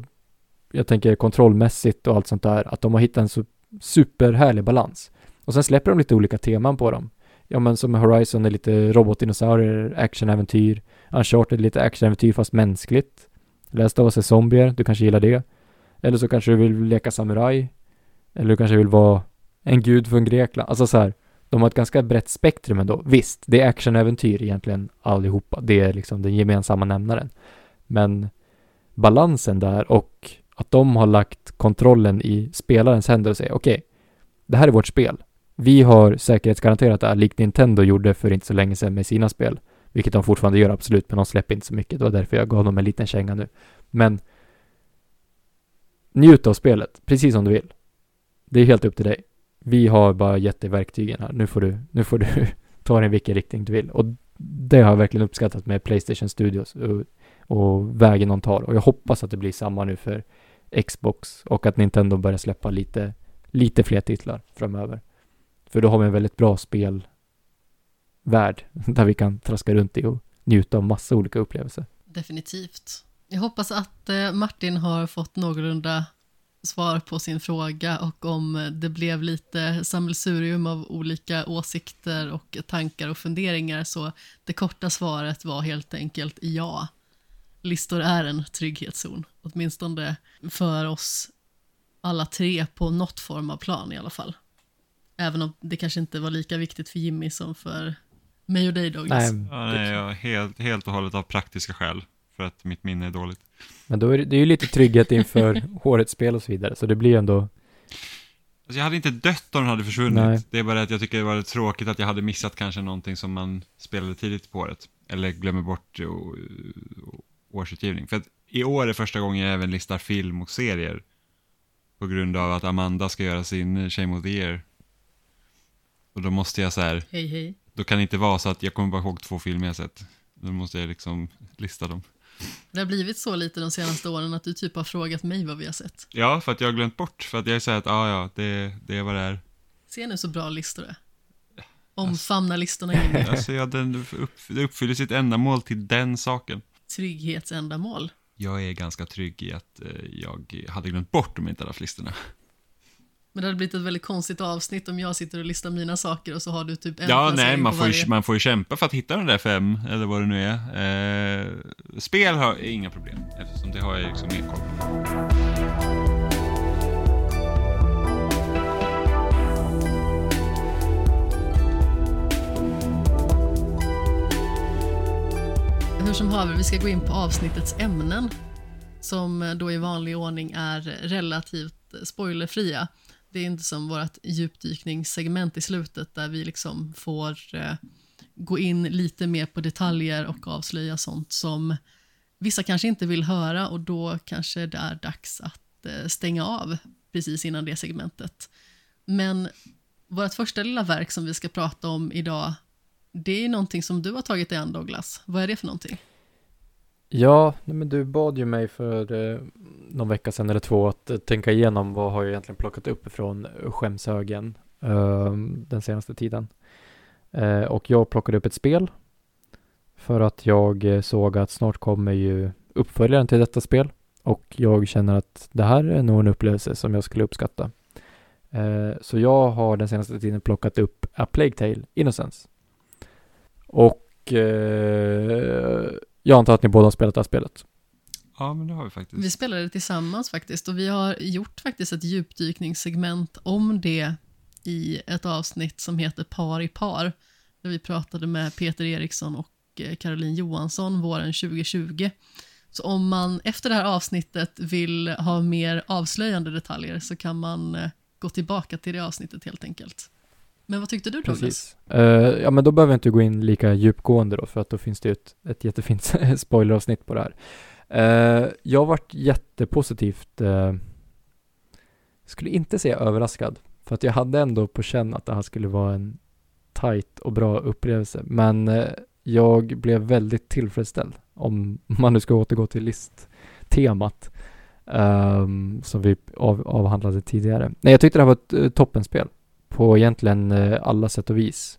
jag 0.73 0.87
tänker 0.87 1.15
kontrollmässigt 1.15 2.07
och 2.07 2.17
allt 2.17 2.27
sånt 2.27 2.43
där, 2.43 2.75
att 2.75 2.81
de 2.81 2.95
har 2.95 3.01
hittat 3.01 3.23
en 3.23 3.29
så 3.29 3.45
superhärlig 3.81 4.65
balans. 4.65 5.11
Och 5.45 5.55
sen 5.55 5.63
släpper 5.63 5.91
de 5.91 5.99
lite 5.99 6.15
olika 6.15 6.39
teman 6.39 6.77
på 6.77 6.91
dem. 6.91 7.11
Ja 7.49 7.59
men 7.59 7.77
som 7.77 7.95
Horizon 7.95 8.45
är 8.45 8.51
lite 8.51 8.93
robotdinosaurier, 8.93 9.95
actionäventyr. 9.97 10.83
Uncharted 11.11 11.59
är 11.59 11.63
lite 11.63 11.83
actionäventyr 11.83 12.33
fast 12.33 12.53
mänskligt. 12.53 13.29
Last 13.71 13.99
of 13.99 14.05
Us 14.05 14.17
är 14.17 14.23
zombier, 14.23 14.71
du 14.77 14.85
kanske 14.85 15.05
gillar 15.05 15.21
det. 15.21 15.43
Eller 16.03 16.19
så 16.19 16.29
kanske 16.29 16.51
du 16.51 16.57
vill 16.57 16.85
leka 16.85 17.11
samuraj. 17.11 17.73
Eller 18.35 18.49
du 18.49 18.57
kanske 18.57 18.77
vill 18.77 18.89
vara 18.89 19.23
en 19.63 19.83
gud 19.83 20.07
från 20.07 20.25
Grekland. 20.25 20.69
Alltså 20.69 20.87
så 20.87 20.99
här, 20.99 21.15
de 21.49 21.61
har 21.61 21.69
ett 21.69 21.75
ganska 21.75 22.03
brett 22.03 22.29
spektrum 22.29 22.79
ändå. 22.79 23.03
Visst, 23.07 23.45
det 23.47 23.61
är 23.61 23.69
actionäventyr 23.69 24.43
egentligen 24.43 24.89
allihopa. 25.03 25.61
Det 25.61 25.81
är 25.81 25.93
liksom 25.93 26.23
den 26.23 26.35
gemensamma 26.35 26.85
nämnaren. 26.85 27.31
Men 27.87 28.29
balansen 28.95 29.59
där 29.59 29.93
och 29.93 30.31
att 30.55 30.71
de 30.71 30.97
har 30.97 31.07
lagt 31.07 31.53
kontrollen 31.57 32.23
i 32.23 32.51
spelarens 32.53 33.09
händer 33.09 33.31
och 33.31 33.37
säger 33.37 33.53
okej, 33.53 33.73
okay, 33.73 33.83
det 34.47 34.57
här 34.57 34.69
är 34.69 34.73
vårt 34.73 34.87
spel. 34.87 35.23
Vi 35.57 35.83
har 35.83 36.17
säkerhetsgaranterat 36.17 37.01
det 37.01 37.07
här, 37.07 37.15
likt 37.15 37.39
Nintendo 37.39 37.83
gjorde 37.83 38.15
för 38.15 38.33
inte 38.33 38.47
så 38.47 38.53
länge 38.53 38.77
sedan 38.77 38.95
med 38.95 39.07
sina 39.07 39.29
spel. 39.29 39.61
Vilket 39.93 40.13
de 40.13 40.23
fortfarande 40.23 40.59
gör 40.59 40.71
absolut, 40.71 41.09
men 41.09 41.17
de 41.17 41.27
släpper 41.27 41.55
inte 41.55 41.67
så 41.67 41.75
mycket. 41.75 41.99
Det 41.99 42.05
var 42.05 42.11
därför 42.13 42.37
jag 42.37 42.49
gav 42.49 42.65
dem 42.65 42.79
en 42.79 42.85
liten 42.85 43.07
känga 43.07 43.35
nu. 43.35 43.49
Men 43.91 44.21
njut 46.13 46.47
av 46.47 46.55
spelet, 46.55 47.01
precis 47.05 47.35
som 47.35 47.45
du 47.45 47.51
vill. 47.51 47.73
Det 48.45 48.61
är 48.61 48.65
helt 48.65 48.85
upp 48.85 48.97
till 48.97 49.05
dig. 49.05 49.23
Vi 49.59 49.87
har 49.87 50.13
bara 50.13 50.39
gett 50.39 50.61
dig 50.61 50.71
verktygen 50.71 51.21
här. 51.21 51.33
Nu 51.33 51.47
får 51.47 51.61
du, 51.61 51.79
nu 51.91 52.05
får 52.05 52.19
du 52.19 52.27
ta 52.83 52.95
den 52.95 53.05
i 53.05 53.09
vilken 53.09 53.35
riktning 53.35 53.65
du 53.65 53.73
vill. 53.73 53.91
Och 53.91 54.05
det 54.45 54.81
har 54.81 54.91
jag 54.91 54.97
verkligen 54.97 55.25
uppskattat 55.25 55.67
med 55.67 55.85
Playstation 55.85 56.29
Studios 56.29 56.75
och, 56.75 57.05
och 57.41 58.03
vägen 58.03 58.29
de 58.29 58.41
tar. 58.41 58.63
Och 58.63 58.75
jag 58.75 58.81
hoppas 58.81 59.25
att 59.25 59.31
det 59.31 59.37
blir 59.37 59.53
samma 59.53 59.85
nu 59.85 59.97
för 59.97 60.25
Xbox 60.87 61.43
och 61.45 61.67
att 61.67 61.77
Nintendo 61.77 62.17
börjar 62.17 62.39
släppa 62.39 62.71
lite, 62.71 63.15
lite 63.51 63.83
fler 63.83 64.01
titlar 64.01 64.43
framöver. 64.55 65.01
För 65.67 65.81
då 65.81 65.89
har 65.89 65.99
vi 65.99 66.07
en 66.07 66.13
väldigt 66.13 66.37
bra 66.37 66.57
spelvärld 66.57 67.07
där 68.73 69.05
vi 69.05 69.15
kan 69.15 69.39
traska 69.39 69.75
runt 69.75 69.97
i 69.97 70.05
och 70.05 70.19
njuta 70.45 70.77
av 70.77 70.85
massa 70.85 71.17
olika 71.17 71.39
upplevelser. 71.39 71.87
Definitivt. 72.05 73.05
Jag 73.29 73.41
hoppas 73.41 73.73
att 73.73 74.09
eh, 74.09 74.33
Martin 74.33 74.77
har 74.77 75.07
fått 75.07 75.37
någorlunda 75.37 76.05
svar 76.63 77.01
på 77.01 77.19
sin 77.19 77.41
fråga 77.41 77.99
och 77.99 78.25
om 78.25 78.71
det 78.73 78.89
blev 78.89 79.23
lite 79.23 79.85
sammelsurium 79.85 80.67
av 80.67 80.87
olika 80.91 81.47
åsikter 81.47 82.33
och 82.33 82.59
tankar 82.67 83.09
och 83.09 83.19
funderingar 83.19 83.85
så 83.85 84.13
det 84.45 84.53
korta 84.53 84.91
svaret 84.91 85.45
var 85.45 85.61
helt 85.61 85.95
enkelt 85.95 86.39
ja. 86.43 86.89
Listor 87.63 88.01
är 88.01 88.25
en 88.25 88.45
trygghetszon, 88.53 89.25
åtminstone 89.43 90.17
för 90.51 90.87
oss 90.87 91.31
alla 92.01 92.27
tre 92.27 92.67
på 92.75 92.91
något 92.91 93.21
form 93.21 93.51
av 93.51 93.57
plan 93.57 93.93
i 93.93 93.97
alla 93.97 94.11
fall. 94.11 94.35
Även 95.17 95.43
om 95.43 95.53
det 95.61 95.77
kanske 95.77 96.01
inte 96.01 96.21
var 96.21 96.31
lika 96.31 96.57
viktigt 96.57 96.89
för 96.89 96.99
Jimmy 96.99 97.31
som 97.31 97.55
för 97.55 97.95
mig 98.47 98.69
och 98.69 98.75
dig 98.75 98.91
Douglas. 98.91 99.33
Nej, 99.33 99.47
Ja, 99.51 99.67
nej, 99.67 99.91
jag, 99.91 100.11
helt, 100.13 100.59
helt 100.59 100.87
och 100.87 100.93
hållet 100.93 101.15
av 101.15 101.23
praktiska 101.23 101.75
skäl. 101.75 102.05
För 102.37 102.43
att 102.45 102.65
mitt 102.65 102.85
minne 102.85 103.07
är 103.07 103.11
dåligt. 103.11 103.41
men 103.87 103.99
då 103.99 104.11
är 104.11 104.19
det, 104.19 104.25
det 104.25 104.37
är 104.37 104.41
ju 104.41 104.47
lite 104.47 104.67
trygghet 104.67 105.13
inför 105.13 105.63
årets 105.85 106.13
spel 106.13 106.35
och 106.35 106.43
så 106.43 106.53
vidare, 106.53 106.77
så 106.77 106.87
det 106.87 106.95
blir 106.95 107.11
ju 107.11 107.17
ändå, 107.17 107.49
Alltså 108.67 108.79
jag 108.79 108.85
hade 108.85 108.97
inte 108.97 109.11
dött 109.11 109.55
om 109.55 109.61
den 109.63 109.71
hade 109.71 109.85
försvunnit. 109.85 110.25
Nej. 110.25 110.43
Det 110.51 110.59
är 110.59 110.63
bara 110.63 110.83
att 110.83 110.91
jag 110.91 111.01
tycker 111.01 111.19
det 111.19 111.25
var 111.25 111.43
tråkigt 111.43 111.89
att 111.89 111.99
jag 111.99 112.07
hade 112.07 112.23
missat 112.23 112.57
kanske 112.57 112.83
någonting 112.83 113.17
som 113.17 113.33
man 113.33 113.65
spelade 113.79 114.15
tidigt 114.15 114.51
på 114.51 114.59
året. 114.59 114.89
Eller 115.09 115.31
glömmer 115.31 115.63
bort 115.63 116.01
i 116.01 116.07
å- 116.07 116.37
årsutgivning. 117.53 118.07
För 118.07 118.17
att 118.17 118.29
i 118.49 118.65
år 118.65 118.87
är 118.89 118.93
första 118.93 119.21
gången 119.21 119.47
jag 119.47 119.55
även 119.55 119.71
listar 119.71 119.99
film 119.99 120.43
och 120.43 120.51
serier. 120.51 121.03
På 121.99 122.07
grund 122.07 122.37
av 122.37 122.53
att 122.53 122.65
Amanda 122.65 123.09
ska 123.09 123.25
göra 123.25 123.45
sin 123.45 123.91
Shame 123.91 124.17
of 124.17 124.23
the 124.23 124.29
Year. 124.29 124.63
Och 126.13 126.23
då 126.23 126.31
måste 126.31 126.63
jag 126.63 126.73
så 126.73 126.81
här, 126.81 127.05
Hej 127.11 127.27
hej. 127.27 127.55
då 127.73 127.85
kan 127.85 127.99
det 127.99 128.03
inte 128.03 128.17
vara 128.17 128.39
så 128.39 128.49
att 128.49 128.63
jag 128.63 128.75
kommer 128.75 128.89
bara 128.89 129.03
ihåg 129.03 129.23
två 129.23 129.39
filmer 129.39 129.67
jag 129.67 129.77
sett. 129.77 130.05
Då 130.35 130.53
måste 130.53 130.79
jag 130.81 130.89
liksom 130.89 131.29
lista 131.57 131.89
dem. 131.89 132.03
Det 132.71 132.79
har 132.79 132.87
blivit 132.87 133.19
så 133.19 133.37
lite 133.37 133.61
de 133.61 133.71
senaste 133.71 134.09
åren 134.09 134.35
att 134.35 134.45
du 134.45 134.53
typ 134.53 134.77
har 134.77 134.85
frågat 134.85 135.23
mig 135.23 135.45
vad 135.45 135.59
vi 135.59 135.67
har 135.67 135.73
sett. 135.73 136.07
Ja, 136.11 136.41
för 136.41 136.53
att 136.53 136.61
jag 136.61 136.69
har 136.69 136.73
glömt 136.73 136.97
bort. 136.97 137.23
För 137.23 137.39
att 137.39 137.47
jag 137.47 137.63
säger 137.63 137.79
att, 137.79 137.87
ja, 137.87 138.09
ja, 138.09 138.31
det, 138.35 138.77
det 138.87 138.97
är 138.97 139.03
vad 139.03 139.15
det 139.15 139.21
är. 139.21 139.41
Se 139.89 140.07
nu 140.07 140.17
så 140.17 140.29
bra 140.29 140.49
listor 140.49 140.83
det 140.83 140.89
är. 140.89 140.97
Omfamna 141.95 142.57
listorna 142.57 142.95
i 142.95 143.27
Alltså, 143.29 143.53
ja, 143.53 143.67
den 143.67 144.07
upp, 144.19 144.31
det 144.49 144.65
uppfyller 144.65 144.95
sitt 144.95 145.11
ändamål 145.11 145.63
till 145.63 145.87
den 145.87 146.17
saken. 146.17 146.63
Trygghetsändamål. 146.97 148.13
Jag 148.37 148.65
är 148.65 148.73
ganska 148.73 149.07
trygg 149.07 149.43
i 149.43 149.53
att 149.53 149.81
eh, 149.81 149.89
jag 150.11 150.65
hade 150.69 150.91
glömt 150.91 151.11
bort 151.11 151.39
hade 151.39 151.67
haft 151.67 151.81
listorna. 151.81 152.15
Men 153.33 153.43
det 153.43 153.49
hade 153.49 153.57
blivit 153.57 153.75
ett 153.75 153.81
väldigt 153.81 154.03
konstigt 154.03 154.41
avsnitt 154.41 154.89
om 154.89 154.99
jag 154.99 155.17
sitter 155.17 155.39
och 155.39 155.45
listar 155.45 155.71
mina 155.71 155.97
saker 155.97 156.35
och 156.35 156.43
så 156.43 156.51
har 156.51 156.65
du 156.65 156.77
typ 156.77 157.01
en 157.01 157.09
Ja, 157.09 157.33
nej, 157.37 157.57
man 157.57 157.75
får, 157.75 157.89
ju, 157.89 158.07
man 158.07 158.23
får 158.23 158.35
ju 158.35 158.41
kämpa 158.41 158.77
för 158.77 158.87
att 158.87 158.95
hitta 158.95 159.17
de 159.17 159.27
där 159.27 159.39
fem, 159.39 159.79
eller 159.91 160.07
vad 160.07 160.23
det 160.23 160.27
nu 160.27 160.43
är. 160.43 161.41
Eh, 161.41 161.47
spel 161.99 162.35
har 162.35 162.57
inga 162.65 162.91
problem, 162.91 163.19
eftersom 163.39 163.71
det 163.71 163.81
har 163.81 163.99
jag 163.99 164.09
liksom 164.09 164.29
mer 164.29 164.49
koll 164.49 164.61
på. 164.79 166.02
Hur 176.13 176.17
som 176.17 176.29
haver, 176.29 176.57
vi 176.57 176.65
ska 176.65 176.77
gå 176.77 176.89
in 176.89 177.01
på 177.01 177.13
avsnittets 177.13 177.75
ämnen 177.79 178.31
som 179.01 179.43
eh, 179.43 179.55
då 179.55 179.73
i 179.73 179.77
vanlig 179.77 180.17
ordning 180.17 180.53
är 180.57 180.81
relativt 180.81 181.95
eh, 181.95 182.03
spoilerfria. 182.03 182.89
Det 183.29 183.39
är 183.39 183.45
inte 183.45 183.63
som 183.63 183.89
vårt 183.89 184.19
djupdykningssegment 184.23 185.57
i 185.57 185.61
slutet 185.61 186.15
där 186.15 186.29
vi 186.29 186.45
liksom 186.45 186.93
får 186.97 187.39
eh, 187.55 187.75
gå 188.35 188.59
in 188.59 188.83
lite 188.83 189.27
mer 189.27 189.47
på 189.47 189.61
detaljer 189.61 190.27
och 190.27 190.49
avslöja 190.49 190.97
sånt 190.97 191.33
som 191.33 191.77
vissa 192.39 192.63
kanske 192.63 192.89
inte 192.89 193.07
vill 193.07 193.25
höra 193.25 193.69
och 193.69 193.81
då 193.81 194.19
kanske 194.25 194.67
det 194.67 194.79
är 194.79 194.95
dags 194.95 195.41
att 195.41 195.87
stänga 196.07 196.47
av 196.47 196.77
precis 197.13 197.45
innan 197.45 197.65
det 197.65 197.77
segmentet. 197.77 198.51
Men 199.05 199.49
vårt 200.09 200.35
första 200.35 200.63
lilla 200.63 200.83
verk 200.83 201.11
som 201.11 201.25
vi 201.25 201.35
ska 201.35 201.49
prata 201.49 201.89
om 201.89 202.13
idag 202.13 202.55
det 203.13 203.45
är 203.45 203.49
någonting 203.49 203.83
som 203.83 204.03
du 204.03 204.13
har 204.13 204.23
tagit 204.23 204.49
dig 204.49 204.59
an 204.59 204.73
Douglas. 204.73 205.23
Vad 205.27 205.43
är 205.43 205.47
det 205.47 205.57
för 205.57 205.67
någonting? 205.67 205.99
Ja, 207.09 207.55
men 207.65 207.89
du 207.89 208.05
bad 208.05 208.39
ju 208.39 208.45
mig 208.45 208.69
för 208.69 209.13
eh, 209.13 209.41
någon 209.91 210.09
vecka 210.09 210.33
sedan 210.33 210.51
eller 210.51 210.61
två 210.61 210.89
att 210.89 211.11
eh, 211.11 211.17
tänka 211.17 211.53
igenom 211.53 211.95
vad 211.95 212.13
har 212.13 212.23
jag 212.23 212.31
egentligen 212.31 212.57
plockat 212.57 212.87
upp 212.87 213.13
från 213.13 213.47
skämshögen 213.65 214.59
eh, 214.81 215.33
den 215.69 215.83
senaste 215.83 216.15
tiden. 216.15 216.49
Eh, 217.31 217.63
och 217.63 217.91
jag 217.91 218.11
plockade 218.11 218.39
upp 218.39 218.47
ett 218.47 218.55
spel 218.55 218.91
för 219.97 220.21
att 220.21 220.47
jag 220.47 220.85
eh, 220.85 221.01
såg 221.01 221.39
att 221.39 221.51
snart 221.51 221.79
kommer 221.79 222.13
ju 222.13 222.51
uppföljaren 222.75 223.27
till 223.27 223.39
detta 223.39 223.61
spel 223.61 223.93
och 224.23 224.55
jag 224.57 224.89
känner 224.89 225.19
att 225.19 225.49
det 225.53 225.65
här 225.65 225.85
är 225.85 226.03
nog 226.03 226.21
en 226.21 226.27
upplevelse 226.27 226.75
som 226.75 226.95
jag 226.95 227.05
skulle 227.05 227.25
uppskatta. 227.25 227.71
Eh, 228.51 228.93
så 229.01 229.19
jag 229.19 229.51
har 229.51 229.77
den 229.77 229.89
senaste 229.89 230.21
tiden 230.21 230.41
plockat 230.41 230.79
upp 230.79 231.07
A 231.15 231.27
Plague 231.33 231.53
Tale 231.53 231.83
Innocence. 231.95 232.49
Och 233.73 234.33
eh, 234.33 235.91
jag 236.23 236.39
antar 236.39 236.55
att 236.55 236.63
ni 236.63 236.69
båda 236.69 236.87
har 236.87 236.91
spelat 236.91 237.15
det 237.15 237.19
här 237.19 237.25
spelet. 237.25 237.65
Ja, 238.39 238.55
men 238.55 238.67
det 238.67 238.75
har 238.75 238.83
vi 238.83 238.89
Vi 238.89 238.91
faktiskt. 238.91 239.33
spelade 239.33 239.69
tillsammans 239.69 240.31
faktiskt 240.31 240.69
och 240.69 240.79
vi 240.79 240.89
har 240.89 241.17
gjort 241.21 241.61
faktiskt 241.61 241.93
ett 241.93 242.05
djupdykningssegment 242.05 243.39
om 243.43 243.81
det 243.81 244.15
i 244.65 245.03
ett 245.07 245.27
avsnitt 245.27 245.81
som 245.81 245.99
heter 245.99 246.25
Par 246.25 246.61
i 246.61 246.69
par. 246.69 247.13
Där 247.63 247.71
vi 247.71 247.79
pratade 247.79 248.27
med 248.27 248.57
Peter 248.57 248.85
Eriksson 248.85 249.37
och 249.37 249.51
eh, 249.81 249.97
Caroline 249.97 250.35
Johansson 250.35 251.01
våren 251.01 251.33
2020. 251.33 252.11
Så 252.71 252.83
om 252.83 253.09
man 253.09 253.41
efter 253.45 253.69
det 253.69 253.75
här 253.75 253.85
avsnittet 253.85 254.61
vill 254.61 255.09
ha 255.09 255.41
mer 255.41 255.85
avslöjande 255.87 256.51
detaljer 256.51 256.99
så 257.01 257.17
kan 257.17 257.37
man 257.39 257.75
eh, 257.75 257.91
gå 258.19 258.29
tillbaka 258.29 258.79
till 258.79 258.93
det 258.93 259.01
avsnittet 259.01 259.45
helt 259.45 259.65
enkelt. 259.65 260.11
Men 260.67 260.81
vad 260.81 260.89
tyckte 260.89 261.11
du 261.11 261.21
Douglas? 261.21 261.41
Precis. 261.41 261.77
Eh, 261.91 262.03
ja, 262.43 262.51
men 262.51 262.65
då 262.65 262.73
behöver 262.73 262.93
jag 262.93 262.97
inte 262.97 263.11
gå 263.11 263.21
in 263.21 263.47
lika 263.47 263.75
djupgående 263.75 264.37
då, 264.37 264.47
för 264.47 264.61
att 264.61 264.71
då 264.71 264.79
finns 264.79 265.01
det 265.01 265.09
ju 265.09 265.13
ett, 265.13 265.37
ett 265.49 265.65
jättefint 265.65 266.15
spoileravsnitt 266.37 267.07
på 267.07 267.15
det 267.15 267.21
här. 267.21 267.35
Uh, 267.95 268.49
jag 268.63 268.87
varit 268.87 269.15
jättepositivt, 269.15 270.41
uh, 270.41 270.75
skulle 272.27 272.51
inte 272.51 272.79
säga 272.79 272.97
överraskad, 272.97 273.59
för 273.85 273.95
att 273.95 274.03
jag 274.03 274.13
hade 274.13 274.41
ändå 274.41 274.67
på 274.67 274.83
känn 274.83 275.15
att 275.15 275.27
det 275.27 275.35
här 275.35 275.43
skulle 275.43 275.69
vara 275.69 275.95
en 275.95 276.19
tight 276.73 277.19
och 277.19 277.33
bra 277.33 277.59
upplevelse, 277.59 278.21
men 278.25 278.69
uh, 278.69 278.85
jag 279.23 279.67
blev 279.67 280.01
väldigt 280.01 280.49
tillfredsställd, 280.49 281.15
om 281.35 281.79
man 281.87 282.13
nu 282.13 282.21
ska 282.21 282.35
återgå 282.35 282.67
till 282.67 282.85
listtemat, 282.85 284.31
ehm, 284.87 285.81
som 285.85 286.03
vi 286.03 286.17
av, 286.37 286.69
avhandlade 286.69 287.21
tidigare. 287.21 287.73
Nej, 287.81 287.93
jag 287.93 288.01
tyckte 288.01 288.19
det 288.19 288.23
här 288.23 288.27
var 288.27 288.33
ett 288.33 288.55
uh, 288.55 288.69
toppenspel 288.69 289.29
på 289.73 289.99
egentligen 289.99 290.53
eh, 290.53 290.79
alla 290.83 291.09
sätt 291.09 291.31
och 291.31 291.39
vis. 291.39 291.79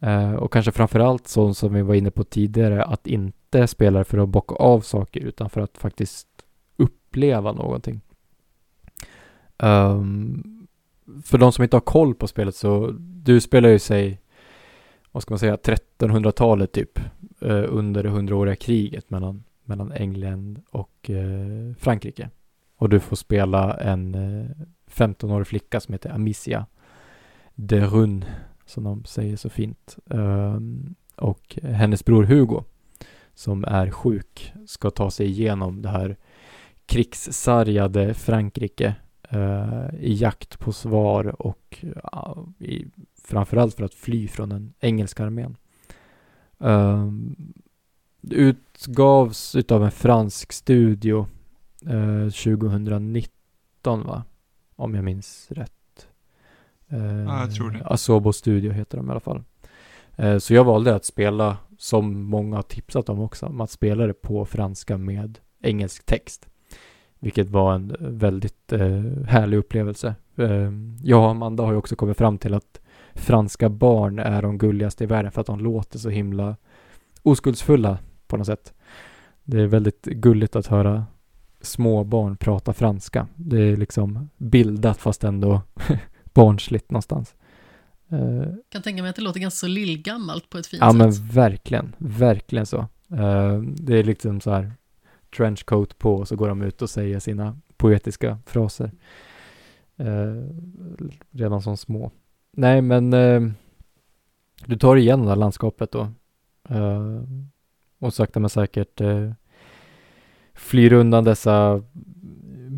Eh, 0.00 0.32
och 0.32 0.52
kanske 0.52 0.72
framförallt 0.72 1.28
så 1.28 1.54
som 1.54 1.74
vi 1.74 1.82
var 1.82 1.94
inne 1.94 2.10
på 2.10 2.24
tidigare, 2.24 2.84
att 2.84 3.06
inte 3.06 3.66
spela 3.66 4.04
för 4.04 4.18
att 4.18 4.28
bocka 4.28 4.54
av 4.54 4.80
saker 4.80 5.20
utan 5.20 5.50
för 5.50 5.60
att 5.60 5.78
faktiskt 5.78 6.28
uppleva 6.76 7.52
någonting. 7.52 8.00
Um, 9.58 10.66
för 11.24 11.38
de 11.38 11.52
som 11.52 11.62
inte 11.62 11.76
har 11.76 11.80
koll 11.80 12.14
på 12.14 12.26
spelet 12.26 12.54
så, 12.54 12.94
du 12.98 13.40
spelar 13.40 13.68
ju 13.68 13.78
sig, 13.78 14.20
vad 15.12 15.22
ska 15.22 15.32
man 15.32 15.38
säga, 15.38 15.56
1300-talet 15.56 16.72
typ, 16.72 16.98
eh, 17.40 17.64
under 17.68 18.02
det 18.02 18.08
hundraåriga 18.08 18.56
kriget 18.56 19.10
mellan, 19.10 19.44
mellan 19.64 19.92
England 19.92 20.62
och 20.70 21.10
eh, 21.10 21.74
Frankrike. 21.78 22.30
Och 22.76 22.88
du 22.88 23.00
får 23.00 23.16
spela 23.16 23.74
en 23.74 24.14
eh, 24.14 24.50
15-årig 24.90 25.46
flicka 25.46 25.80
som 25.80 25.92
heter 25.92 26.10
Amicia 26.10 26.66
de 27.54 27.80
Run, 27.80 28.24
som 28.66 28.84
de 28.84 29.04
säger 29.04 29.36
så 29.36 29.48
fint. 29.48 29.98
Ehm, 30.10 30.94
och 31.16 31.58
hennes 31.62 32.04
bror 32.04 32.24
Hugo, 32.24 32.64
som 33.34 33.64
är 33.64 33.90
sjuk, 33.90 34.52
ska 34.66 34.90
ta 34.90 35.10
sig 35.10 35.26
igenom 35.26 35.82
det 35.82 35.88
här 35.88 36.16
krigssargade 36.86 38.14
Frankrike 38.14 38.94
eh, 39.28 39.94
i 40.00 40.14
jakt 40.14 40.58
på 40.58 40.72
svar 40.72 41.42
och 41.42 41.84
i, 42.58 42.86
framförallt 43.24 43.74
för 43.74 43.84
att 43.84 43.94
fly 43.94 44.28
från 44.28 44.48
den 44.48 44.74
engelska 44.80 45.24
armén. 45.24 45.56
Det 48.20 48.36
utgavs 48.36 49.54
utav 49.54 49.84
en 49.84 49.90
fransk 49.90 50.52
studio 50.52 51.26
eh, 51.86 52.30
2019 52.30 54.06
va? 54.06 54.24
Om 54.76 54.94
jag 54.94 55.04
minns 55.04 55.46
rätt. 55.50 55.83
Ja, 56.88 57.40
jag 57.40 57.54
tror 57.54 57.70
det. 57.70 57.78
Eh, 57.78 57.86
Asobo 57.92 58.32
Studio 58.32 58.72
heter 58.72 58.98
de 58.98 59.08
i 59.08 59.10
alla 59.10 59.20
fall. 59.20 59.42
Eh, 60.16 60.38
Så 60.38 60.54
jag 60.54 60.64
valde 60.64 60.94
att 60.94 61.04
spela, 61.04 61.56
som 61.78 62.22
många 62.24 62.56
har 62.56 62.62
tipsat 62.62 63.08
om 63.08 63.20
också, 63.20 63.46
om 63.46 63.60
att 63.60 63.70
spela 63.70 64.06
det 64.06 64.14
på 64.14 64.44
franska 64.44 64.98
med 64.98 65.38
engelsk 65.62 66.06
text. 66.06 66.46
vilket 67.18 67.48
var 67.50 67.74
en 67.74 67.96
väldigt 68.00 68.72
eh, 68.72 69.02
härlig 69.26 69.56
upplevelse. 69.56 70.14
Eh, 70.36 70.70
jag 71.02 71.22
och 71.22 71.30
Amanda 71.30 71.62
har 71.64 71.72
ju 71.72 71.78
också 71.78 71.96
kommit 71.96 72.16
fram 72.18 72.38
till 72.38 72.54
att 72.54 72.80
franska 73.14 73.68
barn 73.68 74.18
är 74.18 74.42
de 74.42 74.58
gulligaste 74.58 75.04
i 75.04 75.06
världen 75.06 75.32
för 75.32 75.40
att 75.40 75.46
de 75.46 75.60
låter 75.60 75.98
så 75.98 76.08
himla 76.10 76.56
oskuldsfulla 77.22 77.98
på 78.26 78.36
något 78.36 78.46
sätt. 78.46 78.74
Det 79.44 79.60
är 79.60 79.66
väldigt 79.66 80.04
gulligt 80.04 80.56
att 80.56 80.66
höra 80.66 81.06
små 81.60 82.04
barn 82.04 82.36
prata 82.36 82.72
franska. 82.72 83.28
Det 83.36 83.60
är 83.62 83.76
liksom 83.76 84.28
bildat 84.36 84.98
fast 84.98 85.24
ändå 85.24 85.62
barnsligt 86.34 86.90
någonstans. 86.90 87.34
Uh, 88.12 88.54
kan 88.68 88.82
tänka 88.82 89.02
mig 89.02 89.10
att 89.10 89.16
det 89.16 89.22
låter 89.22 89.40
ganska 89.40 89.56
så 89.56 89.66
lillgammalt 89.66 90.50
på 90.50 90.58
ett 90.58 90.66
fint 90.66 90.80
ja, 90.80 90.92
sätt. 90.92 90.98
Ja 90.98 91.06
men 91.06 91.28
verkligen, 91.28 91.94
verkligen 91.98 92.66
så. 92.66 92.78
Uh, 93.12 93.60
det 93.60 93.98
är 93.98 94.04
liksom 94.04 94.40
så 94.40 94.50
här 94.50 94.72
trenchcoat 95.36 95.98
på 95.98 96.14
och 96.14 96.28
så 96.28 96.36
går 96.36 96.48
de 96.48 96.62
ut 96.62 96.82
och 96.82 96.90
säger 96.90 97.18
sina 97.20 97.58
poetiska 97.76 98.38
fraser. 98.46 98.92
Uh, 100.00 100.48
redan 101.30 101.62
som 101.62 101.76
små. 101.76 102.10
Nej 102.52 102.82
men 102.82 103.10
du 104.66 104.76
tar 104.76 104.96
igen 104.96 105.22
det 105.22 105.28
här 105.28 105.36
landskapet 105.36 105.92
då. 105.92 106.08
och 107.98 108.14
sakta 108.14 108.40
men 108.40 108.50
säkert 108.50 109.00
flyr 110.54 110.92
undan 110.92 111.24
dessa 111.24 111.82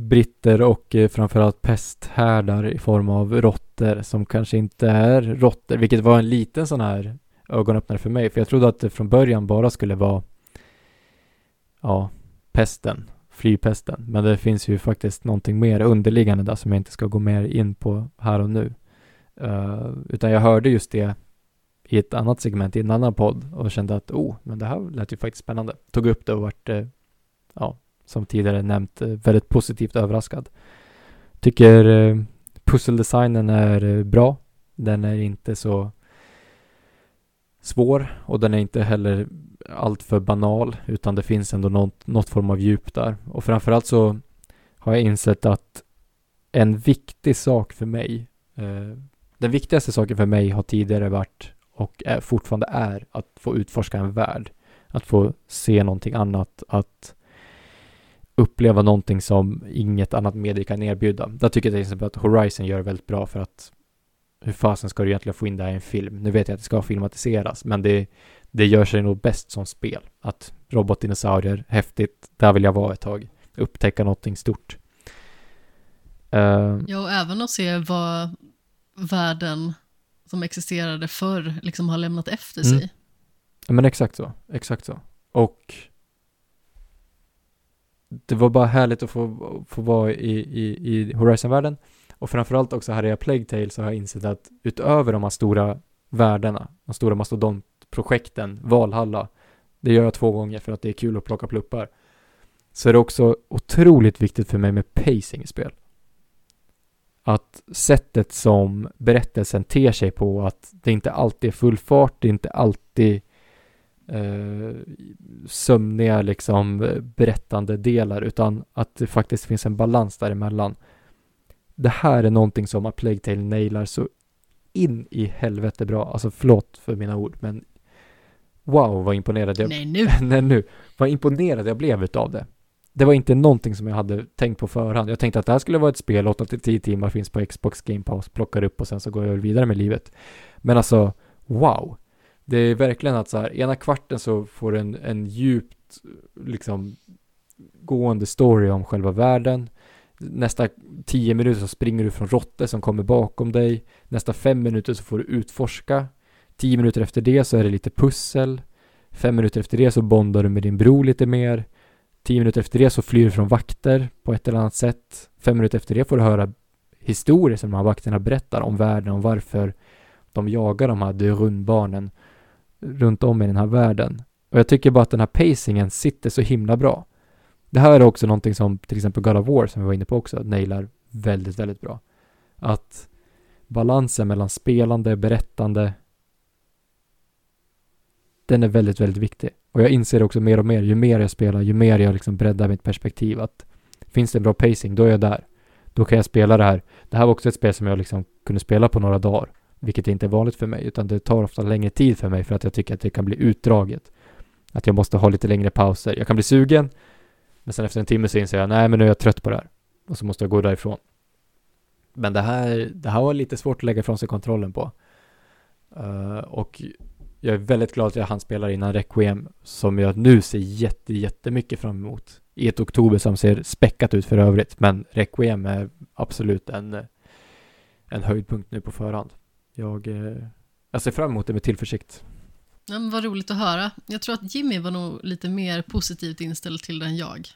britter 0.09 0.63
och 0.63 0.95
eh, 0.95 1.09
framförallt 1.09 1.63
pesthärdar 1.63 2.67
i 2.67 2.79
form 2.79 3.09
av 3.09 3.41
råttor 3.41 4.03
som 4.03 4.27
kanske 4.27 4.57
inte 4.57 4.89
är 4.89 5.23
råttor, 5.23 5.77
vilket 5.77 6.01
var 6.01 6.19
en 6.19 6.29
liten 6.29 6.67
sån 6.67 6.81
här 6.81 7.19
ögonöppnare 7.49 7.99
för 7.99 8.11
mig, 8.11 8.31
för 8.31 8.41
jag 8.41 8.49
trodde 8.49 8.69
att 8.69 8.81
det 8.81 8.91
från 8.91 9.09
början 9.09 9.47
bara 9.47 9.71
skulle 9.71 9.95
vara 9.95 10.23
ja, 11.81 12.11
pesten, 12.53 13.11
flypesten, 13.31 14.05
men 14.09 14.25
det 14.25 14.37
finns 14.37 14.69
ju 14.69 14.79
faktiskt 14.79 15.25
någonting 15.25 15.59
mer 15.59 15.81
underliggande 15.81 16.45
där 16.45 16.55
som 16.55 16.73
jag 16.73 16.81
inte 16.81 16.93
ska 16.93 17.07
gå 17.07 17.19
mer 17.19 17.43
in 17.43 17.75
på 17.75 18.09
här 18.19 18.41
och 18.41 18.51
nu. 18.51 18.75
Uh, 19.43 19.93
utan 20.09 20.31
jag 20.31 20.41
hörde 20.41 20.69
just 20.69 20.91
det 20.91 21.15
i 21.89 21.99
ett 21.99 22.15
annat 22.15 22.41
segment 22.41 22.77
i 22.77 22.81
en 22.81 22.91
annan 22.91 23.15
podd 23.15 23.55
och 23.55 23.71
kände 23.71 23.97
att 23.97 24.11
oh, 24.11 24.37
men 24.43 24.59
det 24.59 24.67
här 24.67 24.91
lät 24.91 25.13
ju 25.13 25.17
faktiskt 25.17 25.45
spännande. 25.45 25.77
Tog 25.91 26.07
upp 26.07 26.27
det 26.27 26.33
och 26.33 26.41
vart 26.41 26.69
eh, 26.69 26.87
ja, 27.55 27.79
som 28.07 28.27
tidigare 28.27 28.63
nämnt, 28.63 29.03
eh, 29.03 29.09
väldigt 29.09 29.49
positivt 29.49 29.97
överraskad. 29.97 30.49
Tycker 31.41 31.85
eh, 31.85 32.17
pusseldesignen 32.65 33.51
är 33.51 33.85
eh, 33.85 34.05
bra. 34.05 34.37
Den 34.75 35.05
är 35.05 35.15
inte 35.15 35.57
så 35.57 35.91
svår 37.61 38.23
och 38.27 38.41
den 38.41 38.55
är 38.55 38.59
inte 38.59 38.83
heller 38.83 39.27
alltför 39.69 40.21
banal 40.21 40.77
utan 40.87 41.15
det 41.15 41.23
finns 41.23 41.55
ändå 41.55 41.69
något, 41.69 42.07
något 42.07 42.29
form 42.29 42.51
av 42.51 42.61
djup 42.61 42.95
där. 42.95 43.17
Och 43.31 43.45
framförallt 43.45 43.87
så 43.87 44.21
har 44.79 44.93
jag 44.93 45.03
insett 45.03 45.47
att 45.47 45.83
en 46.53 46.79
viktig 46.79 47.37
sak 47.37 47.73
för 47.73 47.87
mig, 47.87 48.29
eh, 48.55 48.99
den 49.39 49.51
viktigaste 49.51 49.93
saken 49.93 50.17
för 50.17 50.27
mig 50.27 50.51
har 50.51 50.63
tidigare 50.63 51.09
varit 51.09 51.53
och 51.73 52.03
är, 52.07 52.21
fortfarande 52.21 52.67
är 52.71 53.07
att 53.11 53.27
få 53.37 53.57
utforska 53.57 53.99
en 53.99 54.13
värld. 54.13 54.51
Att 54.89 55.07
få 55.07 55.33
se 55.47 55.85
någonting 55.85 56.15
annat, 56.15 56.63
att 56.69 57.15
uppleva 58.37 58.83
någonting 58.83 59.21
som 59.21 59.65
inget 59.71 60.15
annat 60.15 60.35
medie 60.35 60.65
kan 60.65 60.83
erbjuda. 60.83 61.27
Där 61.27 61.49
tycker 61.49 61.69
jag 61.69 61.75
till 61.75 61.83
exempel 61.83 62.07
att 62.07 62.17
Horizon 62.17 62.67
gör 62.67 62.81
väldigt 62.81 63.07
bra 63.07 63.27
för 63.27 63.41
att 63.41 63.73
hur 64.41 64.53
fasen 64.53 64.91
ska 64.91 65.03
du 65.03 65.09
egentligen 65.09 65.35
få 65.35 65.47
in 65.47 65.57
det 65.57 65.65
här 65.65 65.71
i 65.71 65.75
en 65.75 65.81
film? 65.81 66.17
Nu 66.17 66.31
vet 66.31 66.49
jag 66.49 66.55
att 66.55 66.61
det 66.61 66.65
ska 66.65 66.83
filmatiseras, 66.83 67.65
men 67.65 67.83
det, 67.83 68.07
det 68.51 68.67
gör 68.67 68.85
sig 68.85 69.03
nog 69.03 69.21
bäst 69.21 69.51
som 69.51 69.67
spel. 69.67 70.03
Att 70.21 70.53
robotdinosaurier, 70.69 71.65
häftigt, 71.69 72.31
där 72.37 72.53
vill 72.53 72.65
jag 72.65 72.73
vara 72.73 72.93
ett 72.93 73.01
tag. 73.01 73.29
Upptäcka 73.57 74.05
någonting 74.05 74.37
stort. 74.37 74.79
Uh, 76.35 76.81
ja, 76.87 77.01
och 77.01 77.11
även 77.11 77.43
att 77.43 77.51
se 77.51 77.79
vad 77.79 78.37
världen 79.11 79.73
som 80.31 80.43
existerade 80.43 81.09
förr 81.09 81.55
liksom 81.63 81.89
har 81.89 81.99
lämnat 81.99 82.29
efter 82.29 82.67
mm. 82.67 82.79
sig. 82.79 82.93
Ja, 83.67 83.75
men 83.75 83.85
exakt 83.85 84.17
så, 84.17 84.33
exakt 84.53 84.85
så. 84.85 85.01
Och 85.33 85.75
det 88.09 88.35
var 88.35 88.49
bara 88.49 88.67
härligt 88.67 89.03
att 89.03 89.11
få, 89.11 89.65
få 89.69 89.83
vara 89.83 90.13
i, 90.13 90.39
i, 90.39 90.93
i 90.93 91.13
Horizon-världen. 91.15 91.77
Och 92.19 92.31
framförallt 92.31 92.73
också 92.73 92.93
här 92.93 93.07
i 93.07 93.17
Plague 93.17 93.45
Tale 93.45 93.71
så 93.71 93.83
har 93.83 93.89
jag 93.89 93.97
insett 93.97 94.25
att 94.25 94.51
utöver 94.63 95.13
de 95.13 95.23
här 95.23 95.31
stora 95.31 95.81
värdena, 96.09 96.69
de 96.85 96.95
stora 96.95 97.15
mastodontprojekten, 97.15 98.61
Valhalla, 98.63 99.29
det 99.81 99.93
gör 99.93 100.05
jag 100.05 100.15
två 100.15 100.33
gånger 100.33 100.59
för 100.59 100.73
att 100.73 100.83
det 100.83 100.89
är 100.89 100.93
kul 100.93 101.17
att 101.17 101.25
plocka 101.25 101.47
pluppar. 101.47 101.89
Så 102.73 102.89
är 102.89 102.93
det 102.93 102.99
också 102.99 103.37
otroligt 103.49 104.23
viktigt 104.23 104.51
för 104.51 104.59
mig 104.59 104.73
med 104.73 104.95
pacing 104.95 105.43
i 105.43 105.47
spel. 105.47 105.73
Att 107.23 107.63
sättet 107.73 108.33
som 108.33 108.89
berättelsen 108.99 109.65
ter 109.65 109.93
sig 109.93 110.11
på, 110.11 110.47
att 110.47 110.73
det 110.73 110.93
inte 110.93 111.11
alltid 111.11 111.49
är 111.49 111.53
full 111.53 111.79
fart, 111.79 112.15
det 112.19 112.29
är 112.29 112.31
inte 112.31 112.51
alltid 112.51 113.23
eh, 114.09 114.71
sömniga 115.47 116.23
liksom 116.23 116.79
berättande 117.17 117.77
delar 117.77 118.23
utan 118.23 118.65
att 118.73 118.95
det 118.95 119.07
faktiskt 119.07 119.45
finns 119.45 119.67
en 119.67 119.77
balans 119.77 120.19
däremellan. 120.19 120.75
Det 121.75 121.89
här 121.89 122.25
är 122.25 122.31
någonting 122.31 122.67
som 122.67 122.87
A 122.87 122.93
Plague 122.97 123.19
Tale 123.19 123.43
nailar 123.43 123.85
så 123.85 124.09
in 124.73 125.07
i 125.11 125.25
helvete 125.25 125.87
bra. 125.87 126.13
Alltså 126.13 126.31
förlåt 126.31 126.79
för 126.79 126.97
mina 126.97 127.17
ord 127.17 127.37
men 127.41 127.65
wow 128.65 129.05
vad 129.05 129.15
imponerad 129.15 129.59
jag 129.59 129.69
Nej 129.69 129.87
nu! 129.87 130.09
Nej 130.23 130.43
nu! 130.43 130.63
Vad 130.99 131.09
imponerad 131.09 131.69
jag 131.69 131.77
blev 131.77 132.05
utav 132.05 132.31
det. 132.31 132.47
Det 132.93 133.05
var 133.05 133.13
inte 133.13 133.35
någonting 133.35 133.75
som 133.75 133.87
jag 133.87 133.95
hade 133.95 134.25
tänkt 134.25 134.59
på 134.59 134.69
förhand. 134.69 135.11
Jag 135.11 135.19
tänkte 135.19 135.39
att 135.39 135.47
det 135.47 135.53
här 135.53 135.59
skulle 135.59 135.79
vara 135.79 135.91
ett 135.91 135.97
spel, 135.97 136.27
8-10 136.27 136.79
timmar 136.79 137.11
finns 137.11 137.31
på 137.31 137.47
Xbox 137.47 137.83
Game 137.83 138.03
Pass, 138.03 138.29
plockar 138.29 138.65
upp 138.65 138.81
och 138.81 138.89
sen 138.89 139.01
så 139.01 139.11
går 139.11 139.27
jag 139.27 139.35
vidare 139.35 139.67
med 139.67 139.77
livet. 139.77 140.13
Men 140.57 140.77
alltså, 140.77 141.13
wow! 141.47 141.97
Det 142.47 142.57
är 142.59 142.75
verkligen 142.75 143.17
att 143.17 143.29
så 143.29 143.39
här, 143.39 143.57
ena 143.57 143.77
kvarten 143.77 144.19
så 144.19 144.47
får 144.47 144.73
du 144.73 144.79
en, 144.79 144.95
en 144.95 145.27
djupt 145.27 145.99
liksom 146.35 146.97
gående 147.73 148.27
story 148.27 148.71
om 148.71 148.85
själva 148.85 149.11
världen. 149.11 149.71
Nästa 150.19 150.69
tio 151.07 151.35
minuter 151.35 151.61
så 151.61 151.69
springer 151.69 152.05
du 152.05 152.11
från 152.11 152.29
råttor 152.29 152.67
som 152.67 152.81
kommer 152.81 153.03
bakom 153.03 153.53
dig. 153.53 153.85
Nästa 154.05 154.33
fem 154.33 154.63
minuter 154.63 154.95
så 154.95 155.03
får 155.03 155.19
du 155.19 155.25
utforska. 155.25 156.07
Tio 156.57 156.77
minuter 156.77 157.01
efter 157.01 157.21
det 157.21 157.45
så 157.45 157.57
är 157.57 157.65
det 157.65 157.71
lite 157.71 157.91
pussel. 157.91 158.63
Fem 159.11 159.37
minuter 159.37 159.61
efter 159.61 159.79
det 159.79 159.91
så 159.91 160.03
bondar 160.03 160.43
du 160.43 160.49
med 160.49 160.63
din 160.63 160.77
bror 160.77 161.05
lite 161.05 161.27
mer. 161.27 161.65
Tio 162.23 162.39
minuter 162.39 162.61
efter 162.61 162.79
det 162.79 162.91
så 162.91 163.03
flyr 163.03 163.25
du 163.25 163.31
från 163.31 163.49
vakter 163.49 164.09
på 164.23 164.35
ett 164.35 164.49
eller 164.49 164.59
annat 164.59 164.75
sätt. 164.75 165.31
Fem 165.39 165.57
minuter 165.57 165.79
efter 165.79 165.95
det 165.95 166.05
får 166.05 166.17
du 166.17 166.23
höra 166.23 166.53
historier 166.99 167.57
som 167.57 167.71
de 167.71 167.77
här 167.77 167.85
vakterna 167.85 168.19
berättar 168.19 168.61
om 168.61 168.77
världen 168.77 169.13
och 169.13 169.23
varför 169.23 169.75
de 170.33 170.49
jagar 170.49 170.89
de 170.89 171.03
här 171.03 171.13
rundbarnen 171.13 172.11
runt 172.81 173.23
om 173.23 173.43
i 173.43 173.47
den 173.47 173.57
här 173.57 173.67
världen. 173.67 174.23
Och 174.51 174.59
jag 174.59 174.69
tycker 174.69 174.91
bara 174.91 175.03
att 175.03 175.11
den 175.11 175.21
här 175.21 175.27
pacingen 175.27 175.91
sitter 175.91 176.31
så 176.31 176.41
himla 176.41 176.77
bra. 176.77 177.07
Det 177.71 177.81
här 177.81 177.93
är 177.93 178.03
också 178.03 178.27
någonting 178.27 178.55
som 178.55 178.79
till 178.79 178.99
exempel 178.99 179.23
God 179.23 179.37
of 179.37 179.49
War 179.49 179.67
som 179.67 179.83
vi 179.83 179.87
var 179.87 179.93
inne 179.93 180.05
på 180.05 180.17
också 180.17 180.43
nailar 180.43 180.89
väldigt, 181.11 181.59
väldigt 181.59 181.81
bra. 181.81 182.01
Att 182.57 183.09
balansen 183.67 184.29
mellan 184.29 184.49
spelande, 184.49 185.17
berättande 185.17 185.93
den 188.47 188.63
är 188.63 188.69
väldigt, 188.69 189.01
väldigt 189.01 189.23
viktig. 189.23 189.51
Och 189.73 189.83
jag 189.83 189.91
inser 189.91 190.23
också 190.23 190.41
mer 190.41 190.59
och 190.59 190.67
mer, 190.67 190.83
ju 190.83 190.95
mer 190.95 191.21
jag 191.21 191.31
spelar, 191.31 191.61
ju 191.61 191.73
mer 191.73 191.99
jag 191.99 192.13
liksom 192.13 192.37
breddar 192.37 192.69
mitt 192.69 192.83
perspektiv 192.83 193.41
att 193.41 193.67
finns 194.09 194.33
det 194.33 194.39
en 194.39 194.43
bra 194.43 194.55
pacing, 194.55 194.95
då 194.95 195.05
är 195.05 195.11
jag 195.11 195.21
där. 195.21 195.47
Då 195.87 196.05
kan 196.05 196.17
jag 196.17 196.25
spela 196.25 196.57
det 196.57 196.65
här. 196.65 196.83
Det 197.09 197.17
här 197.17 197.27
var 197.27 197.33
också 197.33 197.49
ett 197.49 197.55
spel 197.55 197.75
som 197.75 197.87
jag 197.87 197.99
liksom 197.99 198.25
kunde 198.47 198.61
spela 198.61 198.89
på 198.89 199.01
några 199.01 199.19
dagar. 199.19 199.51
Vilket 199.87 200.09
inte 200.09 200.27
är 200.27 200.31
vanligt 200.31 200.57
för 200.57 200.67
mig, 200.67 200.85
utan 200.85 201.07
det 201.07 201.19
tar 201.19 201.43
ofta 201.43 201.63
längre 201.63 201.91
tid 201.91 202.19
för 202.19 202.29
mig 202.29 202.45
för 202.45 202.55
att 202.55 202.65
jag 202.65 202.73
tycker 202.73 202.95
att 202.95 203.01
det 203.01 203.11
kan 203.11 203.25
bli 203.25 203.37
utdraget. 203.37 204.13
Att 204.73 204.87
jag 204.87 204.95
måste 204.95 205.17
ha 205.17 205.29
lite 205.29 205.49
längre 205.49 205.71
pauser. 205.71 206.17
Jag 206.17 206.27
kan 206.27 206.37
bli 206.37 206.43
sugen, 206.43 206.91
men 207.65 207.73
sen 207.73 207.85
efter 207.85 208.01
en 208.01 208.07
timme 208.07 208.29
så 208.29 208.39
inser 208.39 208.59
jag, 208.59 208.69
nej 208.69 208.89
men 208.89 208.99
nu 208.99 209.05
är 209.05 209.09
jag 209.09 209.19
trött 209.19 209.43
på 209.43 209.51
det 209.51 209.57
här. 209.57 209.69
Och 210.09 210.19
så 210.19 210.25
måste 210.25 210.45
jag 210.45 210.51
gå 210.51 210.61
därifrån. 210.61 210.99
Men 212.15 212.33
det 212.33 212.41
här, 212.41 212.91
det 212.95 213.11
här 213.11 213.23
var 213.23 213.35
lite 213.35 213.57
svårt 213.57 213.77
att 213.77 213.83
lägga 213.83 214.01
ifrån 214.01 214.19
sig 214.19 214.29
kontrollen 214.29 214.73
på. 214.73 214.93
Uh, 215.97 216.39
och 216.39 216.83
jag 217.41 217.55
är 217.55 217.59
väldigt 217.59 217.95
glad 217.95 218.07
att 218.07 218.17
jag 218.17 218.27
hann 218.27 218.41
spela 218.41 218.71
innan 218.71 218.93
Requiem, 218.93 219.49
som 219.63 219.99
jag 219.99 220.17
nu 220.17 220.41
ser 220.41 220.59
jätte, 220.59 221.15
jättemycket 221.15 221.79
fram 221.79 221.97
emot. 221.97 222.41
I 222.55 222.69
ett 222.69 222.81
oktober 222.81 223.19
som 223.19 223.37
ser 223.37 223.63
späckat 223.63 224.15
ut 224.15 224.27
för 224.27 224.39
övrigt, 224.39 224.81
men 224.81 225.05
Requiem 225.11 225.67
är 225.67 225.91
absolut 226.15 226.71
en, 226.71 226.97
en 228.11 228.23
höjdpunkt 228.23 228.71
nu 228.71 228.81
på 228.81 228.93
förhand 228.93 229.31
jag, 229.79 230.07
eh, 230.07 230.49
jag 230.91 231.03
ser 231.03 231.11
fram 231.11 231.31
emot 231.31 231.47
det 231.47 231.53
med 231.53 231.63
tillförsikt. 231.63 232.25
Ja, 232.87 232.99
men 232.99 233.11
vad 233.11 233.25
roligt 233.25 233.51
att 233.51 233.57
höra. 233.57 233.91
Jag 234.07 234.23
tror 234.23 234.35
att 234.35 234.55
Jimmy 234.55 234.79
var 234.79 234.91
nog 234.91 235.21
lite 235.25 235.49
mer 235.49 235.83
positivt 235.83 236.41
inställd 236.41 236.83
till 236.83 236.99
det 236.99 237.07
än 237.07 237.17
jag. 237.17 237.49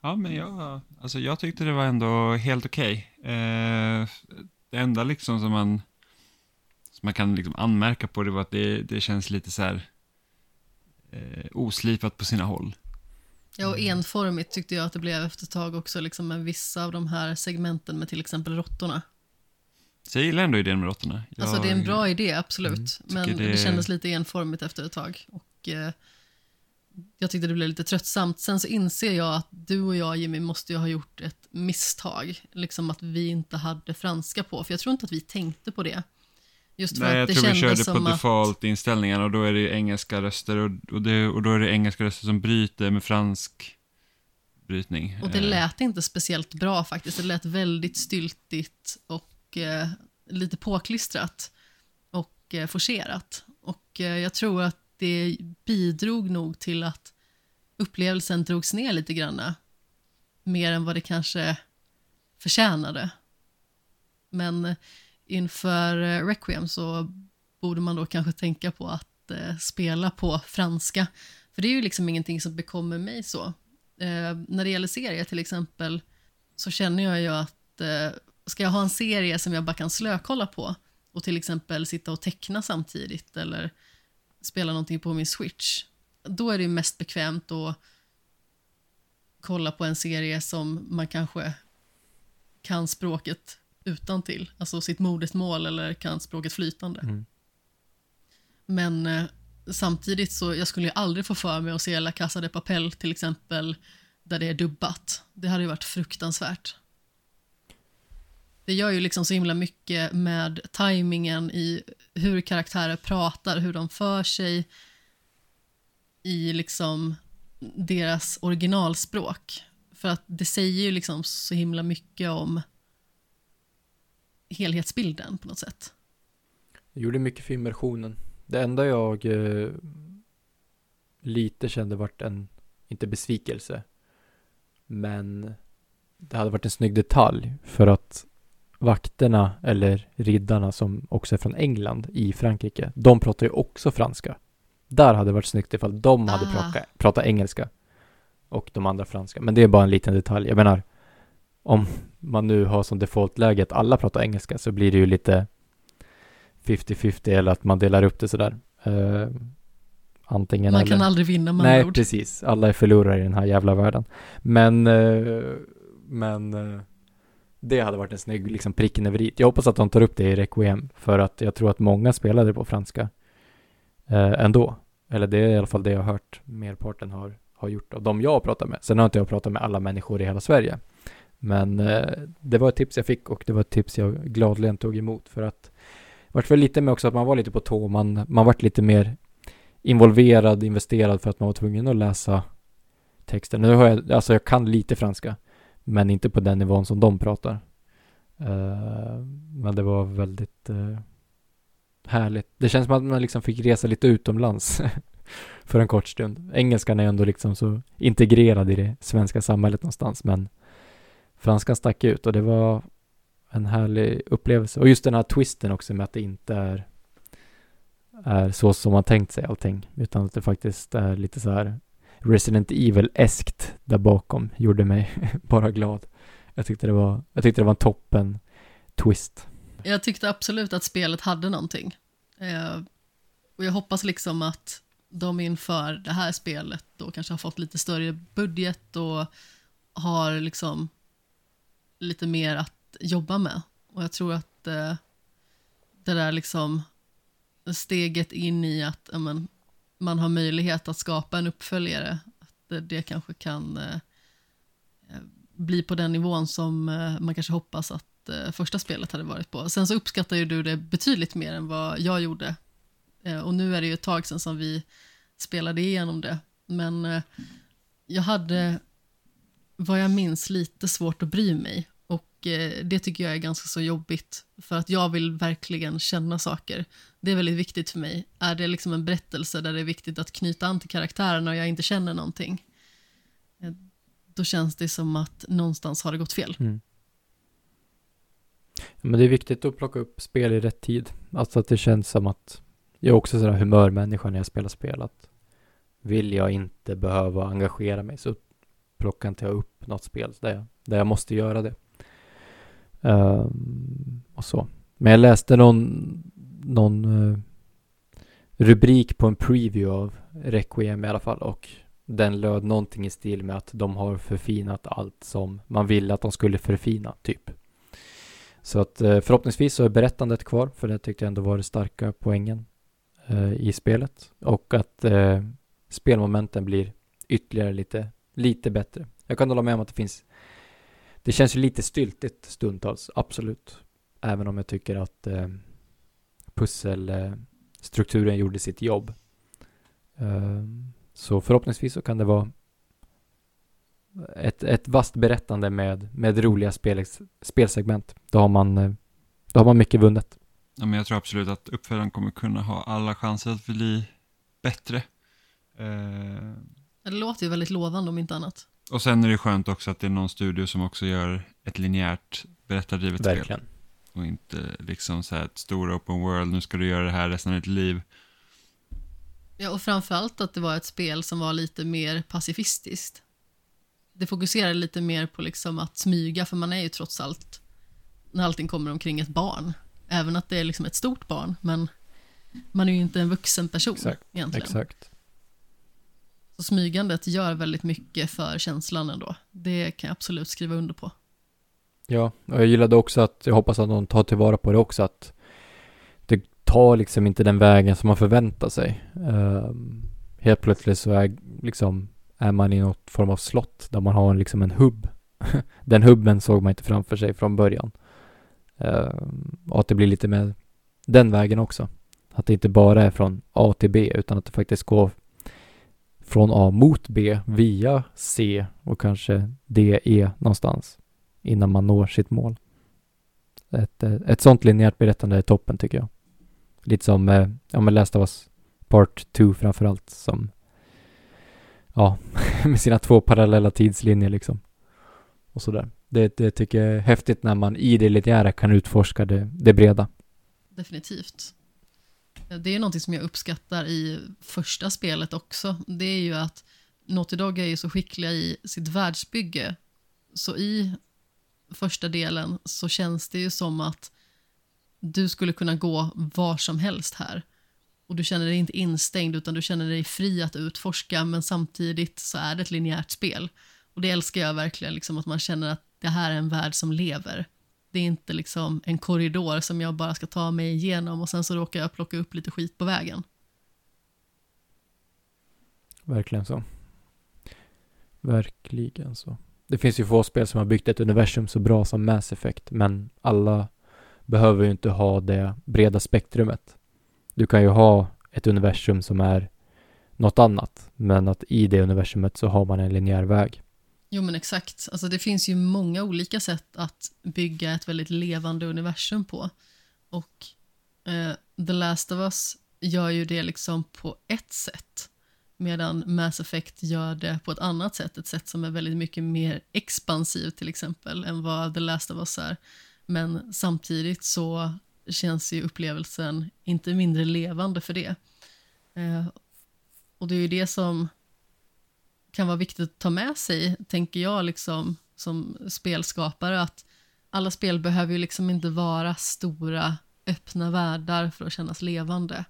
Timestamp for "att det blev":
14.86-15.24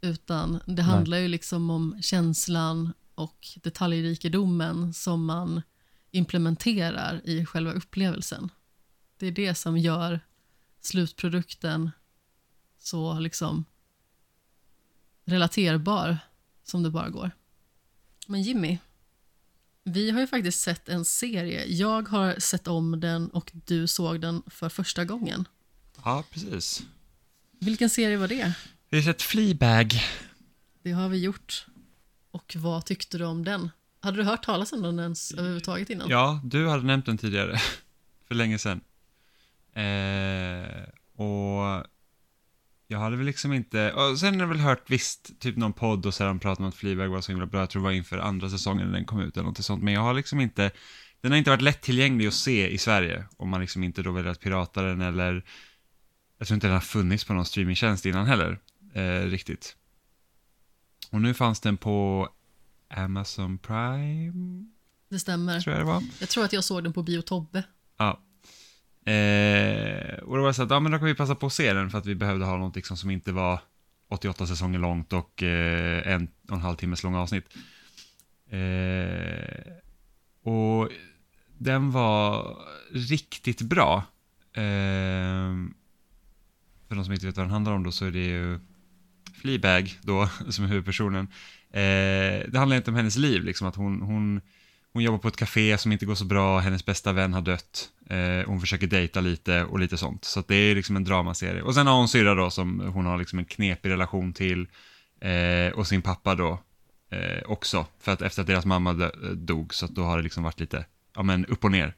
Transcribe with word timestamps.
Utan 0.00 0.60
det 0.66 0.82
handlar 0.82 1.18
ju 1.18 1.28
liksom 1.28 1.70
om 1.70 2.02
känslan 2.02 2.92
och 3.14 3.48
detaljrikedomen 3.62 4.94
som 4.94 5.24
man 5.24 5.62
implementerar 6.10 7.20
i 7.24 7.46
själva 7.46 7.72
upplevelsen. 7.72 8.50
Det 9.16 9.26
är 9.26 9.32
det 9.32 9.54
som 9.54 9.78
gör 9.78 10.20
slutprodukten 10.80 11.90
så 12.78 13.18
liksom 13.18 13.64
relaterbar 15.24 16.18
som 16.64 16.82
det 16.82 16.90
bara 16.90 17.08
går. 17.08 17.30
Men 18.26 18.42
Jimmy, 18.42 18.78
vi 19.84 20.10
har 20.10 20.20
ju 20.20 20.26
faktiskt 20.26 20.60
sett 20.60 20.88
en 20.88 21.04
serie. 21.04 21.64
Jag 21.66 22.08
har 22.08 22.40
sett 22.40 22.68
om 22.68 23.00
den 23.00 23.28
och 23.28 23.50
du 23.52 23.86
såg 23.86 24.20
den 24.20 24.42
för 24.46 24.68
första 24.68 25.04
gången. 25.04 25.48
Ja, 26.04 26.24
precis. 26.30 26.82
Vilken 27.58 27.90
serie 27.90 28.16
var 28.16 28.28
det? 28.28 28.52
Vi 28.88 28.96
har 28.98 29.04
sett 29.04 29.22
Fleabag. 29.22 30.00
Det 30.82 30.92
har 30.92 31.08
vi 31.08 31.18
gjort. 31.18 31.66
Och 32.30 32.56
vad 32.56 32.86
tyckte 32.86 33.18
du 33.18 33.24
om 33.24 33.44
den? 33.44 33.70
Hade 34.00 34.16
du 34.16 34.22
hört 34.22 34.44
talas 34.44 34.72
om 34.72 34.82
den 34.82 34.98
ens 34.98 35.32
överhuvudtaget 35.32 35.90
innan? 35.90 36.08
Ja, 36.10 36.40
du 36.44 36.68
hade 36.68 36.82
nämnt 36.82 37.06
den 37.06 37.18
tidigare. 37.18 37.58
För 38.28 38.34
länge 38.34 38.58
sedan. 38.58 38.80
Eh, 39.72 40.82
och 41.24 41.86
jag 42.92 42.98
hade 42.98 43.16
väl 43.16 43.26
liksom 43.26 43.52
inte, 43.52 43.92
och 43.92 44.18
sen 44.18 44.34
har 44.34 44.40
jag 44.40 44.48
väl 44.48 44.58
hört 44.58 44.90
visst, 44.90 45.40
typ 45.40 45.56
någon 45.56 45.72
podd 45.72 46.06
och 46.06 46.14
så 46.14 46.24
de 46.24 46.38
pratat 46.38 46.60
om 46.60 46.66
att 46.66 46.74
Fleabag 46.74 47.08
var 47.08 47.20
så 47.20 47.32
himla 47.32 47.46
bra, 47.46 47.60
jag 47.60 47.70
tror 47.70 47.82
det 47.82 47.84
var 47.84 47.92
inför 47.92 48.18
andra 48.18 48.50
säsongen 48.50 48.86
när 48.86 48.94
den 48.94 49.04
kom 49.04 49.20
ut 49.20 49.36
eller 49.36 49.46
något 49.48 49.64
sånt, 49.64 49.82
men 49.82 49.94
jag 49.94 50.00
har 50.00 50.14
liksom 50.14 50.40
inte, 50.40 50.70
den 51.20 51.30
har 51.32 51.38
inte 51.38 51.50
varit 51.50 51.62
lättillgänglig 51.62 52.26
att 52.26 52.34
se 52.34 52.68
i 52.68 52.78
Sverige, 52.78 53.24
om 53.36 53.48
man 53.48 53.60
liksom 53.60 53.84
inte 53.84 54.02
då 54.02 54.12
väljer 54.12 54.32
att 54.32 54.40
pirata 54.40 54.82
den 54.82 55.00
eller, 55.00 55.44
jag 56.38 56.48
tror 56.48 56.54
inte 56.54 56.66
den 56.66 56.74
har 56.74 56.80
funnits 56.80 57.24
på 57.24 57.32
någon 57.32 57.44
streamingtjänst 57.46 58.06
innan 58.06 58.26
heller, 58.26 58.58
eh, 58.94 59.26
riktigt. 59.26 59.76
Och 61.10 61.20
nu 61.20 61.34
fanns 61.34 61.60
den 61.60 61.76
på 61.76 62.28
Amazon 62.90 63.58
Prime, 63.58 64.64
Det 65.08 65.18
stämmer. 65.18 65.60
tror 65.60 65.76
jag 65.76 65.80
det 65.86 65.86
var. 65.92 66.02
Jag 66.20 66.28
tror 66.28 66.44
att 66.44 66.52
jag 66.52 66.64
såg 66.64 66.82
den 66.84 66.92
på 66.92 67.02
Bio 67.02 67.22
Tobbe. 67.22 67.62
Ja. 67.96 68.20
Eh, 69.12 69.91
och 70.32 70.38
då 70.38 70.42
var 70.42 70.48
det 70.48 70.54
så 70.54 70.62
att, 70.62 70.70
ja 70.70 70.80
men 70.80 70.92
då 70.92 70.98
kan 70.98 71.06
vi 71.06 71.14
passa 71.14 71.34
på 71.34 71.46
att 71.46 71.52
se 71.52 71.72
den 71.72 71.90
för 71.90 71.98
att 71.98 72.06
vi 72.06 72.14
behövde 72.14 72.44
ha 72.44 72.56
något 72.56 72.76
liksom 72.76 72.96
som 72.96 73.10
inte 73.10 73.32
var 73.32 73.60
88 74.08 74.46
säsonger 74.46 74.78
långt 74.78 75.12
och 75.12 75.42
eh, 75.42 76.12
en 76.12 76.28
och 76.48 76.56
en 76.56 76.60
halv 76.60 76.76
timmes 76.76 77.02
långa 77.02 77.20
avsnitt. 77.20 77.44
Eh, 78.50 79.72
och 80.42 80.88
den 81.58 81.90
var 81.90 82.56
riktigt 82.92 83.62
bra. 83.62 84.04
Eh, 84.52 85.52
för 86.88 86.94
de 86.94 87.04
som 87.04 87.12
inte 87.12 87.26
vet 87.26 87.36
vad 87.36 87.46
den 87.46 87.52
handlar 87.52 87.72
om 87.72 87.82
då 87.82 87.92
så 87.92 88.04
är 88.04 88.10
det 88.10 88.24
ju 88.24 88.60
Fleabag 89.40 89.98
då, 90.02 90.28
som 90.48 90.64
är 90.64 90.68
huvudpersonen. 90.68 91.28
Eh, 91.70 92.50
det 92.50 92.58
handlar 92.58 92.76
inte 92.76 92.90
om 92.90 92.96
hennes 92.96 93.16
liv, 93.16 93.44
liksom 93.44 93.66
att 93.66 93.76
hon, 93.76 94.02
hon, 94.02 94.40
hon 94.92 95.02
jobbar 95.02 95.18
på 95.18 95.28
ett 95.28 95.36
café 95.36 95.78
som 95.78 95.92
inte 95.92 96.06
går 96.06 96.14
så 96.14 96.24
bra, 96.24 96.58
hennes 96.58 96.84
bästa 96.84 97.12
vän 97.12 97.34
har 97.34 97.40
dött, 97.40 97.90
eh, 98.10 98.46
hon 98.46 98.60
försöker 98.60 98.86
dejta 98.86 99.20
lite 99.20 99.64
och 99.64 99.78
lite 99.78 99.96
sånt. 99.96 100.24
Så 100.24 100.44
det 100.48 100.54
är 100.54 100.74
liksom 100.74 100.96
en 100.96 101.04
dramaserie. 101.04 101.62
Och 101.62 101.74
sen 101.74 101.86
har 101.86 101.94
hon 101.94 102.08
syrra 102.08 102.34
då 102.34 102.50
som 102.50 102.80
hon 102.80 103.06
har 103.06 103.18
liksom 103.18 103.38
en 103.38 103.44
knepig 103.44 103.90
relation 103.90 104.32
till 104.32 104.66
eh, 105.20 105.72
och 105.74 105.86
sin 105.86 106.02
pappa 106.02 106.34
då 106.34 106.62
eh, 107.10 107.42
också. 107.46 107.86
För 108.00 108.12
att 108.12 108.22
efter 108.22 108.40
att 108.40 108.46
deras 108.46 108.64
mamma 108.64 108.92
dö- 108.92 109.34
dog 109.34 109.74
så 109.74 109.84
att 109.84 109.94
då 109.94 110.02
har 110.02 110.16
det 110.16 110.22
liksom 110.22 110.42
varit 110.42 110.60
lite, 110.60 110.84
ja 111.14 111.22
men 111.22 111.46
upp 111.46 111.64
och 111.64 111.72
ner. 111.72 111.94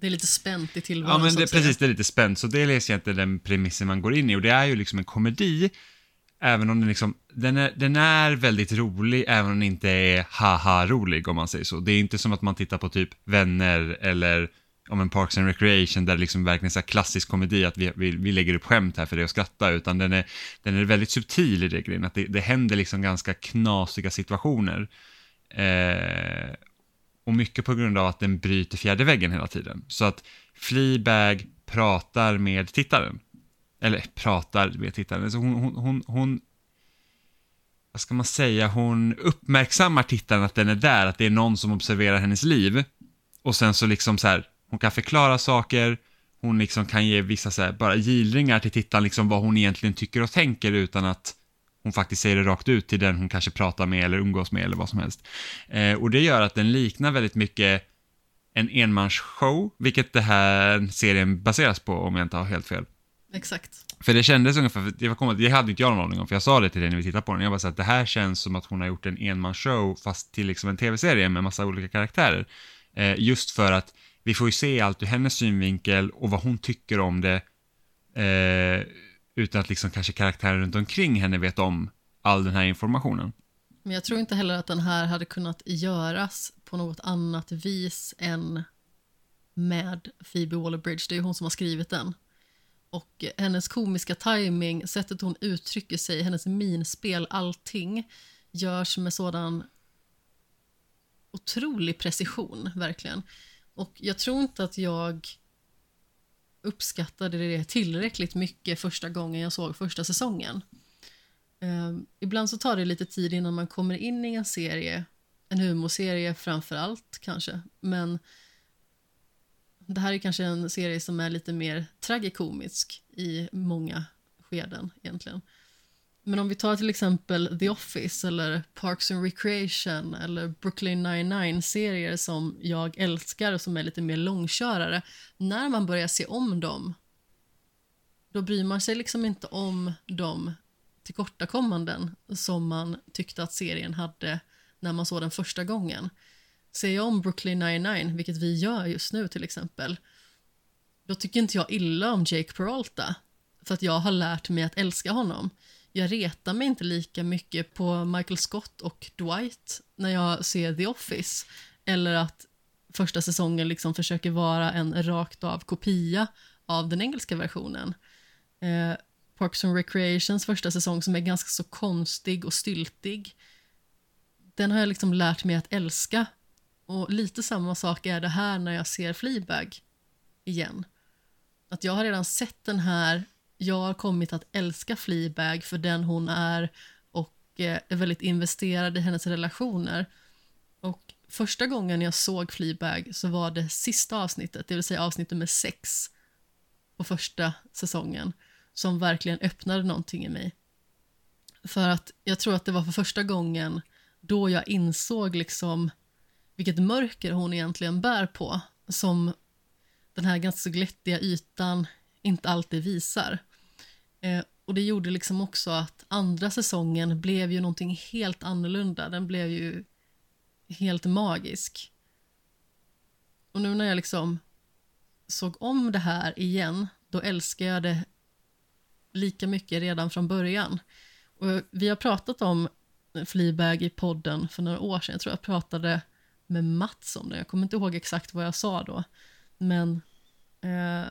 Det 0.00 0.06
är 0.06 0.10
lite 0.10 0.26
spänt 0.26 0.76
i 0.76 0.80
tillvaron. 0.80 1.20
Ja 1.20 1.24
men 1.24 1.34
det, 1.34 1.52
precis, 1.52 1.76
det 1.76 1.84
är 1.84 1.88
lite 1.88 2.04
spänt. 2.04 2.38
Så 2.38 2.46
det 2.46 2.60
är 2.62 2.70
egentligen 2.70 3.16
den 3.16 3.38
premissen 3.38 3.86
man 3.86 4.02
går 4.02 4.14
in 4.14 4.30
i 4.30 4.36
och 4.36 4.42
det 4.42 4.50
är 4.50 4.64
ju 4.64 4.76
liksom 4.76 4.98
en 4.98 5.04
komedi. 5.04 5.70
Även 6.44 6.70
om 6.70 6.80
den 6.80 6.88
liksom, 6.88 7.14
den 7.34 7.56
är, 7.56 7.72
den 7.76 7.96
är 7.96 8.32
väldigt 8.32 8.72
rolig 8.72 9.24
även 9.28 9.50
om 9.50 9.60
den 9.60 9.62
inte 9.62 9.88
är 9.88 10.26
haha-rolig 10.30 11.28
om 11.28 11.36
man 11.36 11.48
säger 11.48 11.64
så. 11.64 11.80
Det 11.80 11.92
är 11.92 12.00
inte 12.00 12.18
som 12.18 12.32
att 12.32 12.42
man 12.42 12.54
tittar 12.54 12.78
på 12.78 12.88
typ 12.88 13.08
Vänner 13.24 13.98
eller 14.00 14.48
om 14.88 15.00
en 15.00 15.10
Parks 15.10 15.38
and 15.38 15.46
Recreation 15.46 16.04
där 16.04 16.14
det 16.14 16.20
liksom 16.20 16.44
verkligen 16.44 16.66
är 16.66 16.70
så 16.70 16.82
klassisk 16.82 17.28
komedi 17.28 17.64
att 17.64 17.78
vi, 17.78 17.92
vi, 17.96 18.10
vi 18.10 18.32
lägger 18.32 18.54
upp 18.54 18.64
skämt 18.64 18.96
här 18.96 19.06
för 19.06 19.16
det 19.16 19.24
att 19.24 19.30
skratta 19.30 19.70
utan 19.70 19.98
den 19.98 20.12
är, 20.12 20.26
den 20.62 20.76
är 20.76 20.84
väldigt 20.84 21.10
subtil 21.10 21.62
i 21.62 21.68
det 21.68 21.82
grejen, 21.82 22.04
att 22.04 22.14
det, 22.14 22.24
det 22.24 22.40
händer 22.40 22.76
liksom 22.76 23.02
ganska 23.02 23.34
knasiga 23.34 24.10
situationer. 24.10 24.88
Eh, 25.54 26.54
och 27.24 27.34
mycket 27.34 27.64
på 27.64 27.74
grund 27.74 27.98
av 27.98 28.06
att 28.06 28.20
den 28.20 28.38
bryter 28.38 28.76
fjärde 28.76 29.04
väggen 29.04 29.32
hela 29.32 29.46
tiden. 29.46 29.84
Så 29.88 30.04
att 30.04 30.24
Fleabag 30.54 31.46
pratar 31.66 32.38
med 32.38 32.72
tittaren. 32.72 33.20
Eller 33.82 34.04
pratar 34.14 34.70
med 34.70 34.94
tittaren. 34.94 35.22
Alltså 35.22 35.38
hon, 35.38 35.54
hon, 35.54 35.76
hon, 35.76 36.02
hon, 36.06 36.40
vad 37.92 38.00
ska 38.00 38.14
man 38.14 38.24
säga, 38.24 38.68
hon 38.68 39.14
uppmärksammar 39.14 40.02
tittaren 40.02 40.42
att 40.42 40.54
den 40.54 40.68
är 40.68 40.74
där, 40.74 41.06
att 41.06 41.18
det 41.18 41.26
är 41.26 41.30
någon 41.30 41.56
som 41.56 41.72
observerar 41.72 42.18
hennes 42.18 42.42
liv. 42.42 42.84
Och 43.42 43.56
sen 43.56 43.74
så 43.74 43.86
liksom 43.86 44.18
så 44.18 44.28
här, 44.28 44.48
hon 44.70 44.78
kan 44.78 44.90
förklara 44.90 45.38
saker, 45.38 45.98
hon 46.40 46.58
liksom 46.58 46.86
kan 46.86 47.06
ge 47.06 47.22
vissa 47.22 47.50
så 47.50 47.62
här, 47.62 47.72
bara 47.72 47.94
gillringar 47.94 48.58
till 48.58 48.70
tittaren, 48.70 49.04
liksom 49.04 49.28
vad 49.28 49.40
hon 49.40 49.56
egentligen 49.56 49.94
tycker 49.94 50.22
och 50.22 50.32
tänker 50.32 50.72
utan 50.72 51.04
att 51.04 51.34
hon 51.82 51.92
faktiskt 51.92 52.22
säger 52.22 52.36
det 52.36 52.42
rakt 52.42 52.68
ut 52.68 52.86
till 52.86 53.00
den 53.00 53.16
hon 53.16 53.28
kanske 53.28 53.50
pratar 53.50 53.86
med 53.86 54.04
eller 54.04 54.18
umgås 54.18 54.52
med 54.52 54.64
eller 54.64 54.76
vad 54.76 54.88
som 54.88 54.98
helst. 54.98 55.28
Eh, 55.68 55.94
och 55.94 56.10
det 56.10 56.20
gör 56.20 56.40
att 56.40 56.54
den 56.54 56.72
liknar 56.72 57.10
väldigt 57.10 57.34
mycket 57.34 57.88
en 58.54 58.68
enmansshow, 58.68 59.70
vilket 59.78 60.12
det 60.12 60.20
här 60.20 60.86
serien 60.86 61.42
baseras 61.42 61.78
på 61.78 61.94
om 61.94 62.16
jag 62.16 62.24
inte 62.24 62.36
har 62.36 62.44
helt 62.44 62.68
fel. 62.68 62.84
Exakt. 63.32 63.94
För 64.00 64.14
det 64.14 64.22
kändes 64.22 64.56
ungefär, 64.56 64.82
för 64.82 64.90
det, 64.98 65.08
var 65.08 65.14
kommit, 65.14 65.38
det 65.38 65.48
hade 65.48 65.70
inte 65.70 65.82
jag 65.82 65.96
någon 65.96 66.04
aning 66.04 66.20
om, 66.20 66.28
för 66.28 66.34
jag 66.34 66.42
sa 66.42 66.60
det 66.60 66.68
till 66.68 66.80
dig 66.80 66.90
när 66.90 66.96
vi 66.96 67.02
tittade 67.02 67.22
på 67.22 67.32
den. 67.32 67.42
Jag 67.42 67.52
bara 67.52 67.58
så 67.58 67.68
att 67.68 67.76
det 67.76 67.82
här 67.82 68.06
känns 68.06 68.40
som 68.40 68.56
att 68.56 68.66
hon 68.66 68.80
har 68.80 68.88
gjort 68.88 69.06
en 69.06 69.18
enmansshow 69.18 69.96
fast 70.04 70.32
till 70.32 70.46
liksom 70.46 70.70
en 70.70 70.76
tv-serie 70.76 71.28
med 71.28 71.44
massa 71.44 71.66
olika 71.66 71.88
karaktärer. 71.88 72.46
Eh, 72.96 73.14
just 73.18 73.50
för 73.50 73.72
att 73.72 73.94
vi 74.22 74.34
får 74.34 74.48
ju 74.48 74.52
se 74.52 74.80
allt 74.80 75.02
ur 75.02 75.06
hennes 75.06 75.34
synvinkel 75.34 76.10
och 76.10 76.30
vad 76.30 76.42
hon 76.42 76.58
tycker 76.58 77.00
om 77.00 77.20
det. 77.20 77.42
Eh, 78.22 78.86
utan 79.34 79.60
att 79.60 79.68
liksom 79.68 79.90
kanske 79.90 80.12
karaktärer 80.12 80.58
runt 80.58 80.74
omkring 80.74 81.20
henne 81.20 81.38
vet 81.38 81.58
om 81.58 81.90
all 82.22 82.44
den 82.44 82.54
här 82.54 82.64
informationen. 82.64 83.32
Men 83.82 83.94
jag 83.94 84.04
tror 84.04 84.20
inte 84.20 84.34
heller 84.34 84.54
att 84.54 84.66
den 84.66 84.80
här 84.80 85.06
hade 85.06 85.24
kunnat 85.24 85.62
göras 85.66 86.52
på 86.64 86.76
något 86.76 87.00
annat 87.00 87.52
vis 87.52 88.14
än 88.18 88.62
med 89.54 90.08
Phoebe 90.32 90.56
Waller-Bridge. 90.56 91.06
Det 91.08 91.14
är 91.14 91.16
ju 91.16 91.22
hon 91.22 91.34
som 91.34 91.44
har 91.44 91.50
skrivit 91.50 91.88
den. 91.88 92.14
Och 92.92 93.24
hennes 93.38 93.68
komiska 93.68 94.14
timing, 94.14 94.86
sättet 94.86 95.20
hon 95.20 95.34
uttrycker 95.40 95.96
sig, 95.96 96.22
hennes 96.22 96.46
minspel, 96.46 97.26
allting 97.30 98.10
görs 98.50 98.98
med 98.98 99.14
sådan 99.14 99.64
otrolig 101.30 101.98
precision, 101.98 102.70
verkligen. 102.76 103.22
Och 103.74 103.92
jag 103.94 104.18
tror 104.18 104.40
inte 104.40 104.64
att 104.64 104.78
jag 104.78 105.28
uppskattade 106.62 107.38
det 107.38 107.64
tillräckligt 107.64 108.34
mycket 108.34 108.80
första 108.80 109.08
gången 109.08 109.40
jag 109.40 109.52
såg 109.52 109.76
första 109.76 110.04
säsongen. 110.04 110.62
Eh, 111.60 111.92
ibland 112.20 112.50
så 112.50 112.58
tar 112.58 112.76
det 112.76 112.84
lite 112.84 113.06
tid 113.06 113.32
innan 113.32 113.54
man 113.54 113.66
kommer 113.66 113.94
in 113.94 114.24
i 114.24 114.34
en 114.34 114.44
serie, 114.44 115.04
en 115.48 115.58
humorserie 115.58 116.34
framför 116.34 116.76
allt 116.76 117.18
kanske, 117.20 117.60
men 117.80 118.18
det 119.86 120.00
här 120.00 120.12
är 120.12 120.18
kanske 120.18 120.44
en 120.44 120.70
serie 120.70 121.00
som 121.00 121.20
är 121.20 121.30
lite 121.30 121.52
mer 121.52 121.86
tragikomisk 122.00 123.02
i 123.16 123.48
många 123.52 124.04
skeden 124.40 124.90
egentligen. 125.02 125.40
Men 126.24 126.38
om 126.38 126.48
vi 126.48 126.54
tar 126.54 126.76
till 126.76 126.90
exempel 126.90 127.58
The 127.58 127.68
Office 127.68 128.28
eller 128.28 128.62
Parks 128.74 129.10
and 129.10 129.24
Recreation 129.24 130.14
eller 130.14 130.48
Brooklyn 130.48 131.06
99-serier 131.06 132.16
som 132.16 132.58
jag 132.60 132.98
älskar 132.98 133.52
och 133.52 133.60
som 133.60 133.76
är 133.76 133.82
lite 133.82 134.02
mer 134.02 134.16
långkörare. 134.16 135.02
När 135.36 135.68
man 135.68 135.86
börjar 135.86 136.08
se 136.08 136.24
om 136.24 136.60
dem, 136.60 136.94
då 138.32 138.42
bryr 138.42 138.64
man 138.64 138.80
sig 138.80 138.94
liksom 138.94 139.24
inte 139.24 139.46
om 139.46 139.92
de 140.06 140.52
tillkortakommanden 141.02 142.16
som 142.34 142.68
man 142.68 142.96
tyckte 143.12 143.42
att 143.42 143.52
serien 143.52 143.94
hade 143.94 144.40
när 144.80 144.92
man 144.92 145.06
såg 145.06 145.20
den 145.20 145.30
första 145.30 145.64
gången. 145.64 146.10
Ser 146.72 146.94
jag 146.94 147.06
om 147.06 147.20
Brooklyn 147.20 147.58
99, 147.58 148.16
vilket 148.16 148.36
vi 148.36 148.54
gör 148.54 148.86
just 148.86 149.12
nu 149.12 149.28
till 149.28 149.44
exempel, 149.44 149.96
då 151.06 151.14
tycker 151.14 151.40
inte 151.40 151.56
jag 151.56 151.70
illa 151.70 152.12
om 152.12 152.24
Jake 152.26 152.52
Peralta 152.52 153.14
för 153.62 153.74
att 153.74 153.82
jag 153.82 153.98
har 153.98 154.10
lärt 154.10 154.48
mig 154.48 154.64
att 154.64 154.78
älska 154.78 155.12
honom. 155.12 155.50
Jag 155.92 156.12
retar 156.12 156.54
mig 156.54 156.66
inte 156.66 156.84
lika 156.84 157.22
mycket 157.22 157.74
på 157.74 158.04
Michael 158.04 158.38
Scott 158.38 158.80
och 158.80 159.10
Dwight 159.16 159.80
när 159.96 160.10
jag 160.10 160.44
ser 160.44 160.74
The 160.74 160.86
Office 160.86 161.46
eller 161.84 162.14
att 162.14 162.46
första 162.94 163.22
säsongen 163.22 163.68
liksom 163.68 163.94
försöker 163.94 164.30
vara 164.30 164.72
en 164.72 165.02
rakt 165.02 165.44
av 165.44 165.58
kopia 165.58 166.26
av 166.66 166.88
den 166.88 167.02
engelska 167.02 167.36
versionen. 167.36 167.94
Eh, 168.60 168.96
Parks 169.38 169.64
and 169.64 169.76
Recreations 169.76 170.46
första 170.46 170.70
säsong 170.70 171.02
som 171.02 171.16
är 171.16 171.20
ganska 171.20 171.48
så 171.48 171.64
konstig 171.64 172.44
och 172.44 172.54
styltig. 172.54 173.36
Den 174.54 174.70
har 174.70 174.78
jag 174.78 174.88
liksom 174.88 175.14
lärt 175.14 175.44
mig 175.44 175.56
att 175.56 175.72
älska. 175.72 176.26
Och 176.92 177.10
lite 177.10 177.42
samma 177.42 177.74
sak 177.74 178.06
är 178.06 178.20
det 178.20 178.28
här 178.28 178.58
när 178.58 178.72
jag 178.72 178.86
ser 178.86 179.12
Fleabag 179.12 179.78
igen. 180.44 180.84
Att 181.68 181.84
jag 181.84 181.92
har 181.92 182.04
redan 182.04 182.24
sett 182.24 182.64
den 182.64 182.78
här, 182.78 183.24
jag 183.58 183.80
har 183.80 183.94
kommit 183.94 184.32
att 184.32 184.44
älska 184.52 184.96
Fleabag 184.96 185.64
för 185.64 185.78
den 185.78 186.04
hon 186.04 186.28
är 186.28 186.72
och 187.10 187.34
eh, 187.56 187.78
är 187.88 187.96
väldigt 187.96 188.22
investerad 188.22 188.96
i 188.96 189.00
hennes 189.00 189.26
relationer. 189.26 190.06
Och 190.80 191.14
första 191.28 191.66
gången 191.66 192.02
jag 192.02 192.14
såg 192.14 192.52
Fleabag 192.52 193.08
så 193.12 193.28
var 193.28 193.50
det 193.50 193.68
sista 193.68 194.16
avsnittet, 194.16 194.68
det 194.68 194.74
vill 194.74 194.84
säga 194.84 195.02
avsnitt 195.02 195.30
nummer 195.30 195.46
sex 195.46 196.10
på 196.96 197.04
första 197.04 197.52
säsongen 197.72 198.32
som 198.74 198.98
verkligen 198.98 199.38
öppnade 199.38 199.82
någonting 199.82 200.24
i 200.24 200.28
mig. 200.28 200.54
För 201.64 201.88
att 201.88 202.10
jag 202.24 202.38
tror 202.38 202.54
att 202.54 202.64
det 202.64 202.72
var 202.72 202.84
för 202.84 202.92
första 202.92 203.22
gången 203.22 203.80
då 204.20 204.50
jag 204.50 204.68
insåg 204.68 205.36
liksom 205.36 205.90
vilket 206.64 206.84
mörker 206.84 207.32
hon 207.32 207.52
egentligen 207.52 208.00
bär 208.00 208.26
på 208.26 208.60
som 208.88 209.32
den 210.14 210.24
här 210.24 210.38
ganska 210.38 210.58
så 210.58 210.70
glättiga 210.70 211.20
ytan 211.20 211.86
inte 212.22 212.48
alltid 212.48 212.84
visar. 212.84 213.38
Eh, 214.20 214.44
och 214.64 214.74
det 214.74 214.82
gjorde 214.82 215.10
liksom 215.10 215.40
också 215.40 215.70
att 215.70 216.04
andra 216.08 216.50
säsongen 216.50 217.20
blev 217.20 217.52
ju 217.52 217.60
någonting 217.60 218.00
helt 218.12 218.42
annorlunda. 218.42 219.08
Den 219.08 219.26
blev 219.26 219.48
ju 219.48 219.84
helt 220.68 221.04
magisk. 221.04 221.92
Och 223.52 223.60
nu 223.60 223.74
när 223.74 223.84
jag 223.84 223.96
liksom 223.96 224.38
såg 225.26 225.62
om 225.62 225.92
det 225.92 225.98
här 225.98 226.38
igen, 226.38 226.86
då 227.08 227.20
älskar 227.20 227.66
jag 227.66 227.82
det 227.82 228.04
lika 229.12 229.46
mycket 229.46 229.80
redan 229.80 230.10
från 230.10 230.28
början. 230.28 230.80
Och 231.38 231.62
vi 231.70 231.88
har 231.88 231.96
pratat 231.96 232.42
om 232.42 232.68
Fleabag 233.26 233.82
i 233.82 233.90
podden 233.90 234.48
för 234.48 234.62
några 234.62 234.80
år 234.80 235.00
sedan. 235.00 235.12
Jag 235.12 235.20
tror 235.20 235.32
jag 235.32 235.42
pratade 235.42 236.00
med 236.52 236.64
Mats 236.64 237.16
om 237.16 237.28
det. 237.28 237.36
Jag 237.36 237.48
kommer 237.48 237.62
inte 237.62 237.76
ihåg 237.76 237.94
exakt 237.94 238.34
vad 238.34 238.44
jag 238.44 238.54
sa 238.54 238.82
då. 238.82 239.04
Men 239.58 240.02
eh, 240.60 241.04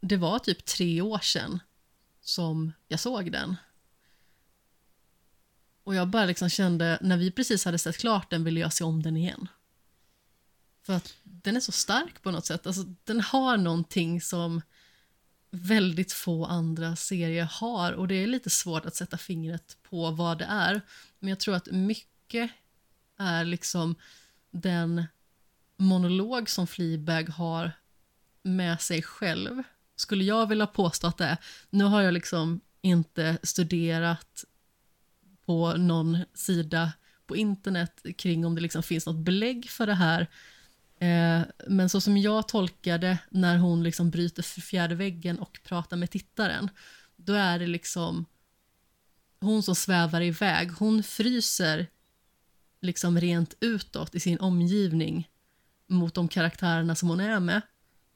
det 0.00 0.16
var 0.16 0.38
typ 0.38 0.64
tre 0.64 1.00
år 1.00 1.18
sedan 1.18 1.58
som 2.20 2.72
jag 2.88 3.00
såg 3.00 3.32
den. 3.32 3.56
Och 5.84 5.94
jag 5.94 6.08
bara 6.08 6.24
liksom 6.24 6.48
kände, 6.48 6.98
när 7.00 7.16
vi 7.16 7.30
precis 7.30 7.64
hade 7.64 7.78
sett 7.78 7.98
klart 7.98 8.30
den 8.30 8.44
ville 8.44 8.60
jag 8.60 8.72
se 8.72 8.84
om 8.84 9.02
den 9.02 9.16
igen. 9.16 9.48
För 10.82 10.92
att 10.92 11.14
den 11.22 11.56
är 11.56 11.60
så 11.60 11.72
stark 11.72 12.22
på 12.22 12.30
något 12.30 12.46
sätt. 12.46 12.66
Alltså, 12.66 12.82
den 13.04 13.20
har 13.20 13.56
någonting 13.56 14.20
som 14.20 14.62
väldigt 15.50 16.12
få 16.12 16.44
andra 16.44 16.96
serier 16.96 17.44
har 17.44 17.92
och 17.92 18.08
det 18.08 18.14
är 18.14 18.26
lite 18.26 18.50
svårt 18.50 18.86
att 18.86 18.96
sätta 18.96 19.18
fingret 19.18 19.76
på 19.82 20.10
vad 20.10 20.38
det 20.38 20.44
är. 20.44 20.80
Men 21.18 21.28
jag 21.28 21.40
tror 21.40 21.54
att 21.54 21.68
mycket 21.70 22.50
är 23.18 23.44
liksom 23.44 23.94
den 24.54 25.04
monolog 25.76 26.50
som 26.50 26.66
Fleabag 26.66 27.28
har 27.28 27.72
med 28.42 28.80
sig 28.80 29.02
själv. 29.02 29.62
Skulle 29.96 30.24
jag 30.24 30.48
vilja 30.48 30.66
påstå 30.66 31.06
att 31.06 31.18
det 31.18 31.24
är. 31.24 31.38
Nu 31.70 31.84
har 31.84 32.02
jag 32.02 32.14
liksom 32.14 32.60
inte 32.80 33.38
studerat 33.42 34.44
på 35.46 35.72
någon 35.76 36.18
sida 36.34 36.92
på 37.26 37.36
internet 37.36 38.06
kring 38.16 38.46
om 38.46 38.54
det 38.54 38.60
liksom 38.60 38.82
finns 38.82 39.06
något 39.06 39.24
belägg 39.24 39.70
för 39.70 39.86
det 39.86 39.94
här. 39.94 40.20
Eh, 40.98 41.42
men 41.68 41.88
så 41.88 42.00
som 42.00 42.16
jag 42.16 42.48
tolkade 42.48 43.18
när 43.30 43.58
hon 43.58 43.82
liksom 43.82 44.10
bryter 44.10 44.42
fjärde 44.42 44.94
väggen 44.94 45.38
och 45.38 45.60
pratar 45.64 45.96
med 45.96 46.10
tittaren, 46.10 46.70
då 47.16 47.32
är 47.32 47.58
det 47.58 47.66
liksom 47.66 48.26
hon 49.40 49.62
som 49.62 49.74
svävar 49.74 50.20
iväg. 50.20 50.70
Hon 50.72 51.02
fryser 51.02 51.86
liksom 52.84 53.20
rent 53.20 53.54
utåt 53.60 54.14
i 54.14 54.20
sin 54.20 54.40
omgivning 54.40 55.28
mot 55.86 56.14
de 56.14 56.28
karaktärerna 56.28 56.94
som 56.94 57.08
hon 57.08 57.20
är 57.20 57.40
med. 57.40 57.62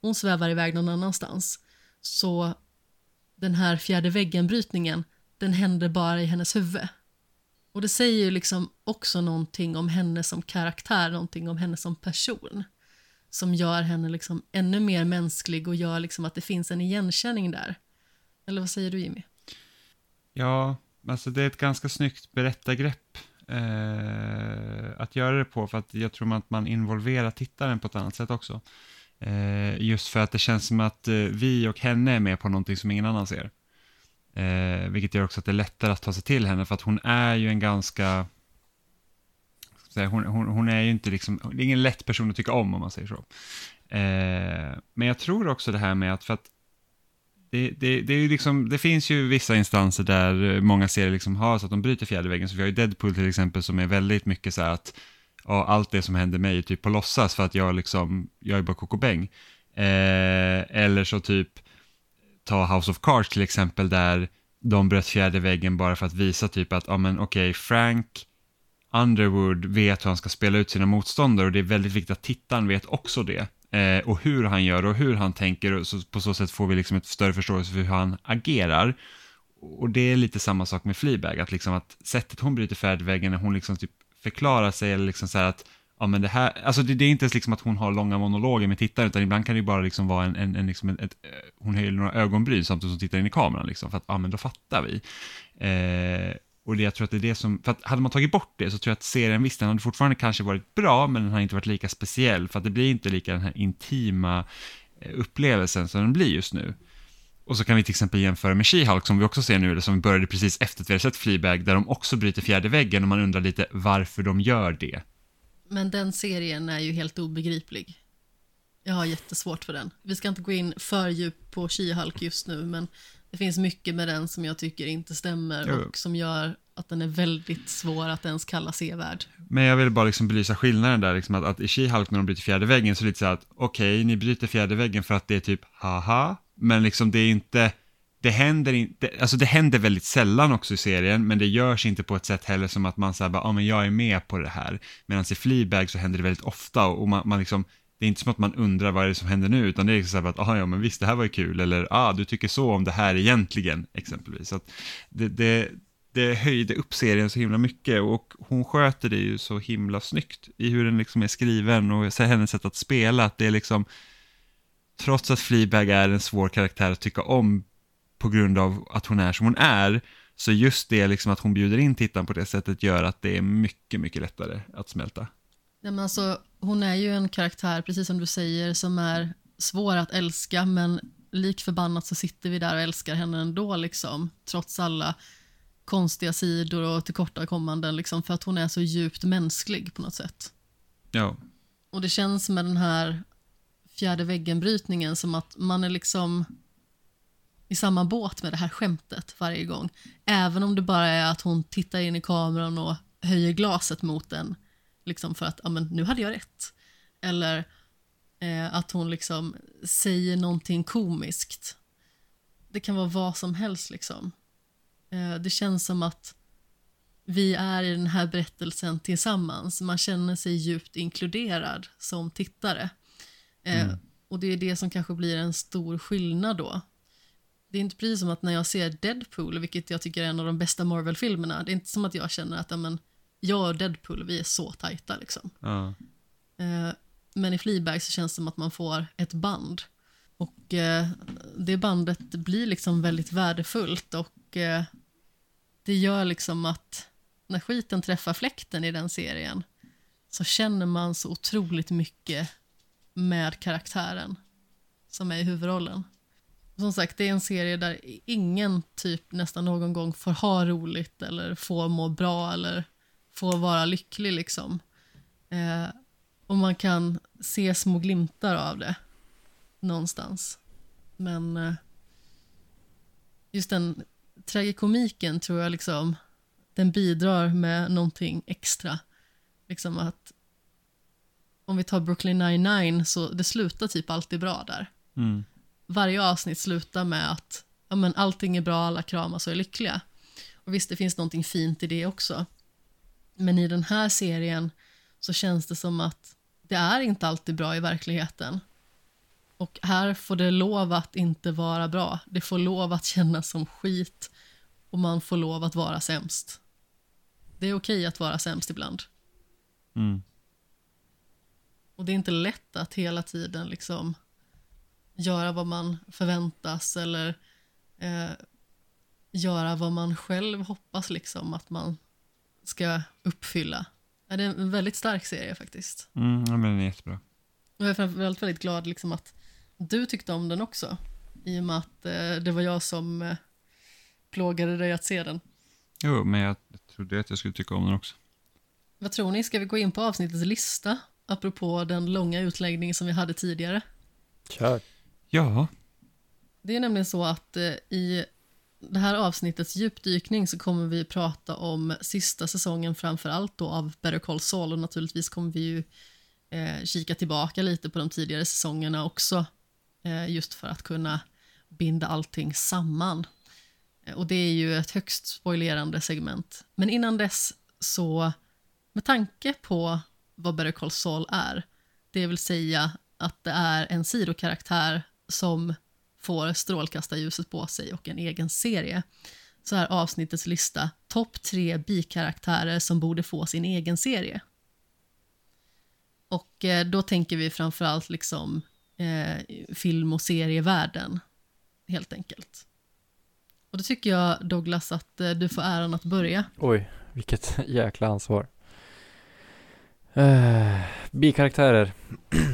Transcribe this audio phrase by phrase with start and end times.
[0.00, 1.58] Hon svävar iväg någon annanstans.
[2.00, 2.54] Så
[3.34, 5.04] den här fjärde väggen-brytningen,
[5.38, 6.88] den händer bara i hennes huvud.
[7.72, 11.96] Och det säger ju liksom också någonting om henne som karaktär, någonting om henne som
[11.96, 12.64] person.
[13.30, 17.50] Som gör henne liksom ännu mer mänsklig och gör liksom att det finns en igenkänning
[17.50, 17.74] där.
[18.46, 19.22] Eller vad säger du Jimmy?
[20.32, 20.76] Ja,
[21.08, 23.18] alltså det är ett ganska snyggt berättargrepp
[23.48, 27.96] eh, att göra det på för att jag tror att man involverar tittaren på ett
[27.96, 28.60] annat sätt också.
[29.18, 32.48] Eh, just för att det känns som att eh, vi och henne är med på
[32.48, 33.50] någonting som ingen annan ser.
[34.34, 36.82] Eh, vilket gör också att det är lättare att ta sig till henne för att
[36.82, 38.26] hon är ju en ganska
[39.94, 42.74] hon, hon, hon, är ju inte liksom, det är ingen lätt person att tycka om
[42.74, 43.24] om man säger så.
[43.96, 46.50] Eh, men jag tror också det här med att, för att
[47.50, 51.36] det, det, det, är liksom, det finns ju vissa instanser där eh, många serier liksom
[51.36, 52.48] har så att de bryter fjärde väggen.
[52.48, 54.94] Så vi har ju Deadpool till exempel som är väldigt mycket så här att
[55.44, 58.58] ja, allt det som händer mig är typ på låtsas för att jag liksom, jag
[58.58, 59.22] är bara kokobäng.
[59.74, 61.48] Eh, eller så typ
[62.44, 64.28] ta House of Cards till exempel där
[64.60, 68.06] de bröt fjärde väggen bara för att visa typ att, ja men okej, okay, Frank
[68.92, 72.22] Underwood vet hur han ska spela ut sina motståndare och det är väldigt viktigt att
[72.22, 73.48] tittaren vet också det.
[73.70, 76.66] Eh, och hur han gör och hur han tänker och så, på så sätt får
[76.66, 78.94] vi liksom ett större förståelse för hur han agerar.
[79.60, 83.32] Och det är lite samma sak med Fleabag, att liksom att sättet hon bryter färdväggen
[83.32, 83.90] när hon liksom typ
[84.22, 85.64] förklarar sig eller liksom så här att
[86.00, 88.18] ja men det här, alltså det, det, är inte ens liksom att hon har långa
[88.18, 90.88] monologer med tittaren, utan ibland kan det ju bara liksom vara en, en, en liksom
[90.88, 91.16] ett, ett,
[91.60, 94.30] hon höjer några ögonbryn samtidigt som tittar in i kameran liksom, för att ja men
[94.30, 95.00] då fattar vi.
[95.66, 96.36] Eh,
[96.68, 98.54] och det, jag tror att det är det som, för att hade man tagit bort
[98.56, 101.32] det så tror jag att serien, visst den hade fortfarande kanske varit bra, men den
[101.32, 104.44] har inte varit lika speciell, för att det blir inte lika den här intima
[105.00, 106.74] eh, upplevelsen som den blir just nu.
[107.44, 109.80] Och så kan vi till exempel jämföra med She-Hulk som vi också ser nu, eller
[109.80, 112.68] som vi började precis efter att vi hade sett Fleabag, där de också bryter fjärde
[112.68, 115.02] väggen och man undrar lite varför de gör det.
[115.68, 117.94] Men den serien är ju helt obegriplig.
[118.84, 119.90] Jag har jättesvårt för den.
[120.02, 122.88] Vi ska inte gå in för djupt på She-Hulk just nu, men
[123.30, 125.74] det finns mycket med den som jag tycker inte stämmer jo.
[125.74, 129.24] och som gör att den är väldigt svår att ens kalla sevärd.
[129.50, 132.26] Men jag vill bara liksom belysa skillnaden där, liksom att, att i She-Hulk när de
[132.26, 135.02] bryter fjärde väggen så är det lite så att okej, okay, ni bryter fjärde väggen
[135.02, 137.72] för att det är typ haha, men liksom det är inte,
[138.22, 142.02] det händer inte, alltså det händer väldigt sällan också i serien, men det görs inte
[142.02, 144.38] på ett sätt heller som att man säger bara, ja men jag är med på
[144.38, 144.78] det här.
[145.06, 147.64] Medan i Fleabag så händer det väldigt ofta och man, man liksom,
[147.98, 149.92] det är inte som att man undrar vad är det som händer nu, utan det
[149.92, 152.24] är så här att, ja men visst det här var ju kul, eller ah, du
[152.24, 154.48] tycker så om det här egentligen, exempelvis.
[154.48, 154.70] Så att
[155.10, 155.68] det, det,
[156.12, 160.48] det höjde upp serien så himla mycket och hon sköter det ju så himla snyggt
[160.56, 163.84] i hur den liksom är skriven och hennes sätt att spela, att det är liksom,
[165.00, 167.64] trots att Fleabag är en svår karaktär att tycka om
[168.18, 170.00] på grund av att hon är som hon är,
[170.36, 173.36] så just det liksom att hon bjuder in tittaren på det sättet gör att det
[173.36, 175.26] är mycket, mycket lättare att smälta.
[175.80, 179.96] Ja, men alltså, hon är ju en karaktär, precis som du säger, som är svår
[179.96, 181.00] att älska, men
[181.32, 185.14] lik förbannat så sitter vi där och älskar henne ändå, liksom, trots alla
[185.84, 190.52] konstiga sidor och tillkortakommanden, liksom, för att hon är så djupt mänsklig på något sätt.
[191.10, 191.36] Ja.
[191.90, 193.22] Och det känns med den här
[193.90, 196.44] fjärde väggen-brytningen som att man är liksom
[197.68, 199.88] i samma båt med det här skämtet varje gång.
[200.24, 204.30] Även om det bara är att hon tittar in i kameran och höjer glaset mot
[204.30, 204.54] den
[205.08, 206.72] liksom för att, ja men nu hade jag rätt.
[207.20, 207.64] Eller
[208.40, 211.76] eh, att hon liksom säger någonting komiskt.
[212.68, 214.32] Det kan vara vad som helst liksom.
[215.10, 216.34] Eh, det känns som att
[217.24, 219.80] vi är i den här berättelsen tillsammans.
[219.80, 222.90] Man känner sig djupt inkluderad som tittare.
[223.62, 223.96] Eh, mm.
[224.28, 226.80] Och det är det som kanske blir en stor skillnad då.
[227.68, 230.40] Det är inte precis som att när jag ser Deadpool, vilket jag tycker är en
[230.40, 232.98] av de bästa Marvel-filmerna, det är inte som att jag känner att amen,
[233.40, 235.50] jag och Deadpool, vi är så tajta liksom.
[235.60, 235.94] Ja.
[236.58, 236.92] Eh,
[237.34, 239.82] men i Fleabag så känns det som att man får ett band.
[240.36, 241.08] Och eh,
[241.56, 244.82] det bandet blir liksom väldigt värdefullt och eh,
[245.82, 247.08] det gör liksom att
[247.46, 249.62] när skiten träffar fläkten i den serien
[250.30, 252.50] så känner man så otroligt mycket
[253.14, 254.36] med karaktären
[255.08, 256.04] som är i huvudrollen.
[256.76, 261.22] Som sagt, det är en serie där ingen typ nästan någon gång får ha roligt
[261.22, 262.84] eller får må bra eller
[263.38, 264.80] får vara lycklig liksom.
[265.50, 265.88] Eh,
[266.46, 268.94] och man kan se små glimtar av det
[269.80, 270.58] någonstans.
[271.16, 271.74] Men eh,
[273.52, 274.02] just den
[274.44, 276.16] tragikomiken tror jag liksom,
[276.74, 278.98] den bidrar med någonting extra.
[279.68, 280.32] Liksom att
[281.64, 284.90] om vi tar Brooklyn 99 så det slutar typ alltid bra där.
[285.16, 285.44] Mm.
[285.86, 290.00] Varje avsnitt slutar med att ja, men allting är bra, alla kramas och är lyckliga.
[290.54, 292.46] Och visst, det finns någonting fint i det också.
[293.38, 294.70] Men i den här serien
[295.20, 298.60] så känns det som att det är inte alltid bra i verkligheten.
[299.56, 302.18] Och här får det lov att inte vara bra.
[302.26, 304.30] Det får lov att kännas som skit
[304.90, 306.60] och man får lov att vara sämst.
[307.58, 309.02] Det är okej att vara sämst ibland.
[309.96, 310.22] Mm.
[311.96, 314.14] Och det är inte lätt att hela tiden liksom
[315.14, 317.38] göra vad man förväntas eller
[317.98, 318.30] eh,
[319.32, 321.96] göra vad man själv hoppas liksom att man
[322.68, 323.86] ska uppfylla.
[324.28, 326.08] Ja, det är en väldigt stark serie faktiskt.
[326.16, 327.20] Mm, ja, men den är jättebra.
[327.76, 329.34] Och jag är framförallt väldigt glad liksom att
[329.76, 330.96] du tyckte om den också.
[331.44, 333.36] I och med att eh, det var jag som eh,
[334.30, 335.40] plågade dig att se den.
[336.02, 336.56] Jo, men jag
[336.96, 338.14] trodde att jag skulle tycka om den också.
[338.98, 339.44] Vad tror ni?
[339.44, 340.98] Ska vi gå in på avsnittets lista?
[341.26, 343.80] Apropå den långa utläggning som vi hade tidigare.
[344.50, 344.80] Kör.
[345.28, 345.66] Ja,
[346.62, 348.24] Det är nämligen så att eh, i
[348.80, 353.92] det här avsnittets djupdykning så kommer vi prata om sista säsongen framför allt då av
[354.00, 355.84] Better Call Saul och naturligtvis kommer vi ju
[356.50, 359.46] eh, kika tillbaka lite på de tidigare säsongerna också
[360.02, 361.20] eh, just för att kunna
[361.68, 363.26] binda allting samman.
[364.06, 366.64] Eh, och det är ju ett högst spoilerande segment.
[366.74, 368.32] Men innan dess så,
[368.92, 370.00] med tanke på
[370.34, 371.66] vad Better Call Saul är,
[372.10, 375.74] det vill säga att det är en sidokaraktär som
[376.28, 379.02] får strålkastarljuset på sig och en egen serie.
[379.64, 384.40] Så är avsnittets lista topp tre bikaraktärer som borde få sin egen serie.
[386.28, 388.62] Och eh, då tänker vi framförallt liksom
[388.96, 391.20] eh, film och serievärlden,
[391.86, 392.66] helt enkelt.
[393.70, 396.44] Och då tycker jag Douglas att eh, du får äran att börja.
[396.58, 398.46] Oj, vilket jäkla ansvar.
[400.16, 400.80] Uh,
[401.10, 401.92] bikaraktärer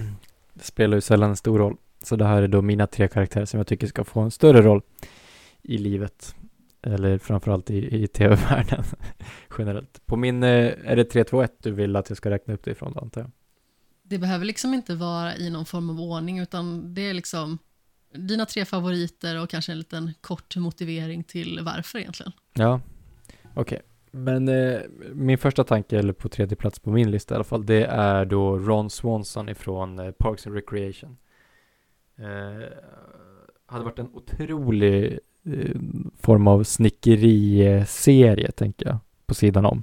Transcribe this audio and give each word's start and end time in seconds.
spelar 0.60 0.96
ju 0.96 1.00
sällan 1.00 1.30
en 1.30 1.36
stor 1.36 1.58
roll. 1.58 1.76
Så 2.06 2.16
det 2.16 2.24
här 2.24 2.42
är 2.42 2.48
då 2.48 2.62
mina 2.62 2.86
tre 2.86 3.08
karaktärer 3.08 3.44
som 3.44 3.58
jag 3.58 3.66
tycker 3.66 3.86
ska 3.86 4.04
få 4.04 4.20
en 4.20 4.30
större 4.30 4.62
roll 4.62 4.82
i 5.62 5.78
livet. 5.78 6.34
Eller 6.82 7.18
framförallt 7.18 7.70
i, 7.70 8.02
i 8.02 8.06
tv-världen 8.06 8.84
generellt. 9.58 10.06
På 10.06 10.16
min, 10.16 10.42
eh, 10.42 10.72
är 10.84 10.96
det 10.96 11.04
3, 11.04 11.24
2, 11.24 11.42
1 11.42 11.52
du 11.62 11.70
vill 11.70 11.96
att 11.96 12.08
jag 12.08 12.16
ska 12.16 12.30
räkna 12.30 12.54
upp 12.54 12.64
det 12.64 12.70
ifrån 12.70 12.92
då 12.92 13.00
antar 13.00 13.20
jag? 13.20 13.30
Det 14.02 14.18
behöver 14.18 14.44
liksom 14.44 14.74
inte 14.74 14.94
vara 14.94 15.36
i 15.36 15.50
någon 15.50 15.66
form 15.66 15.90
av 15.90 16.00
ordning 16.00 16.38
utan 16.38 16.94
det 16.94 17.08
är 17.08 17.14
liksom 17.14 17.58
dina 18.12 18.46
tre 18.46 18.64
favoriter 18.64 19.42
och 19.42 19.50
kanske 19.50 19.72
en 19.72 19.78
liten 19.78 20.14
kort 20.20 20.56
motivering 20.56 21.24
till 21.24 21.60
varför 21.62 21.98
egentligen. 21.98 22.32
Ja, 22.54 22.80
okej. 23.54 23.82
Men 24.10 24.48
eh, 24.48 24.80
min 25.12 25.38
första 25.38 25.64
tanke, 25.64 25.98
eller 25.98 26.12
på 26.12 26.28
tredje 26.28 26.56
plats 26.56 26.78
på 26.78 26.90
min 26.90 27.10
lista 27.10 27.34
i 27.34 27.36
alla 27.36 27.44
fall, 27.44 27.66
det 27.66 27.84
är 27.84 28.24
då 28.24 28.58
Ron 28.58 28.90
Swanson 28.90 29.48
ifrån 29.48 29.98
eh, 29.98 30.10
Parks 30.10 30.46
and 30.46 30.56
Recreation. 30.56 31.16
Eh, 32.18 32.68
hade 33.66 33.84
varit 33.84 33.98
en 33.98 34.10
otrolig 34.14 35.18
eh, 35.46 35.80
form 36.20 36.46
av 36.46 36.64
snickeriserie, 36.64 38.50
tänker 38.50 38.86
jag, 38.86 38.98
på 39.26 39.34
sidan 39.34 39.66
om. 39.66 39.82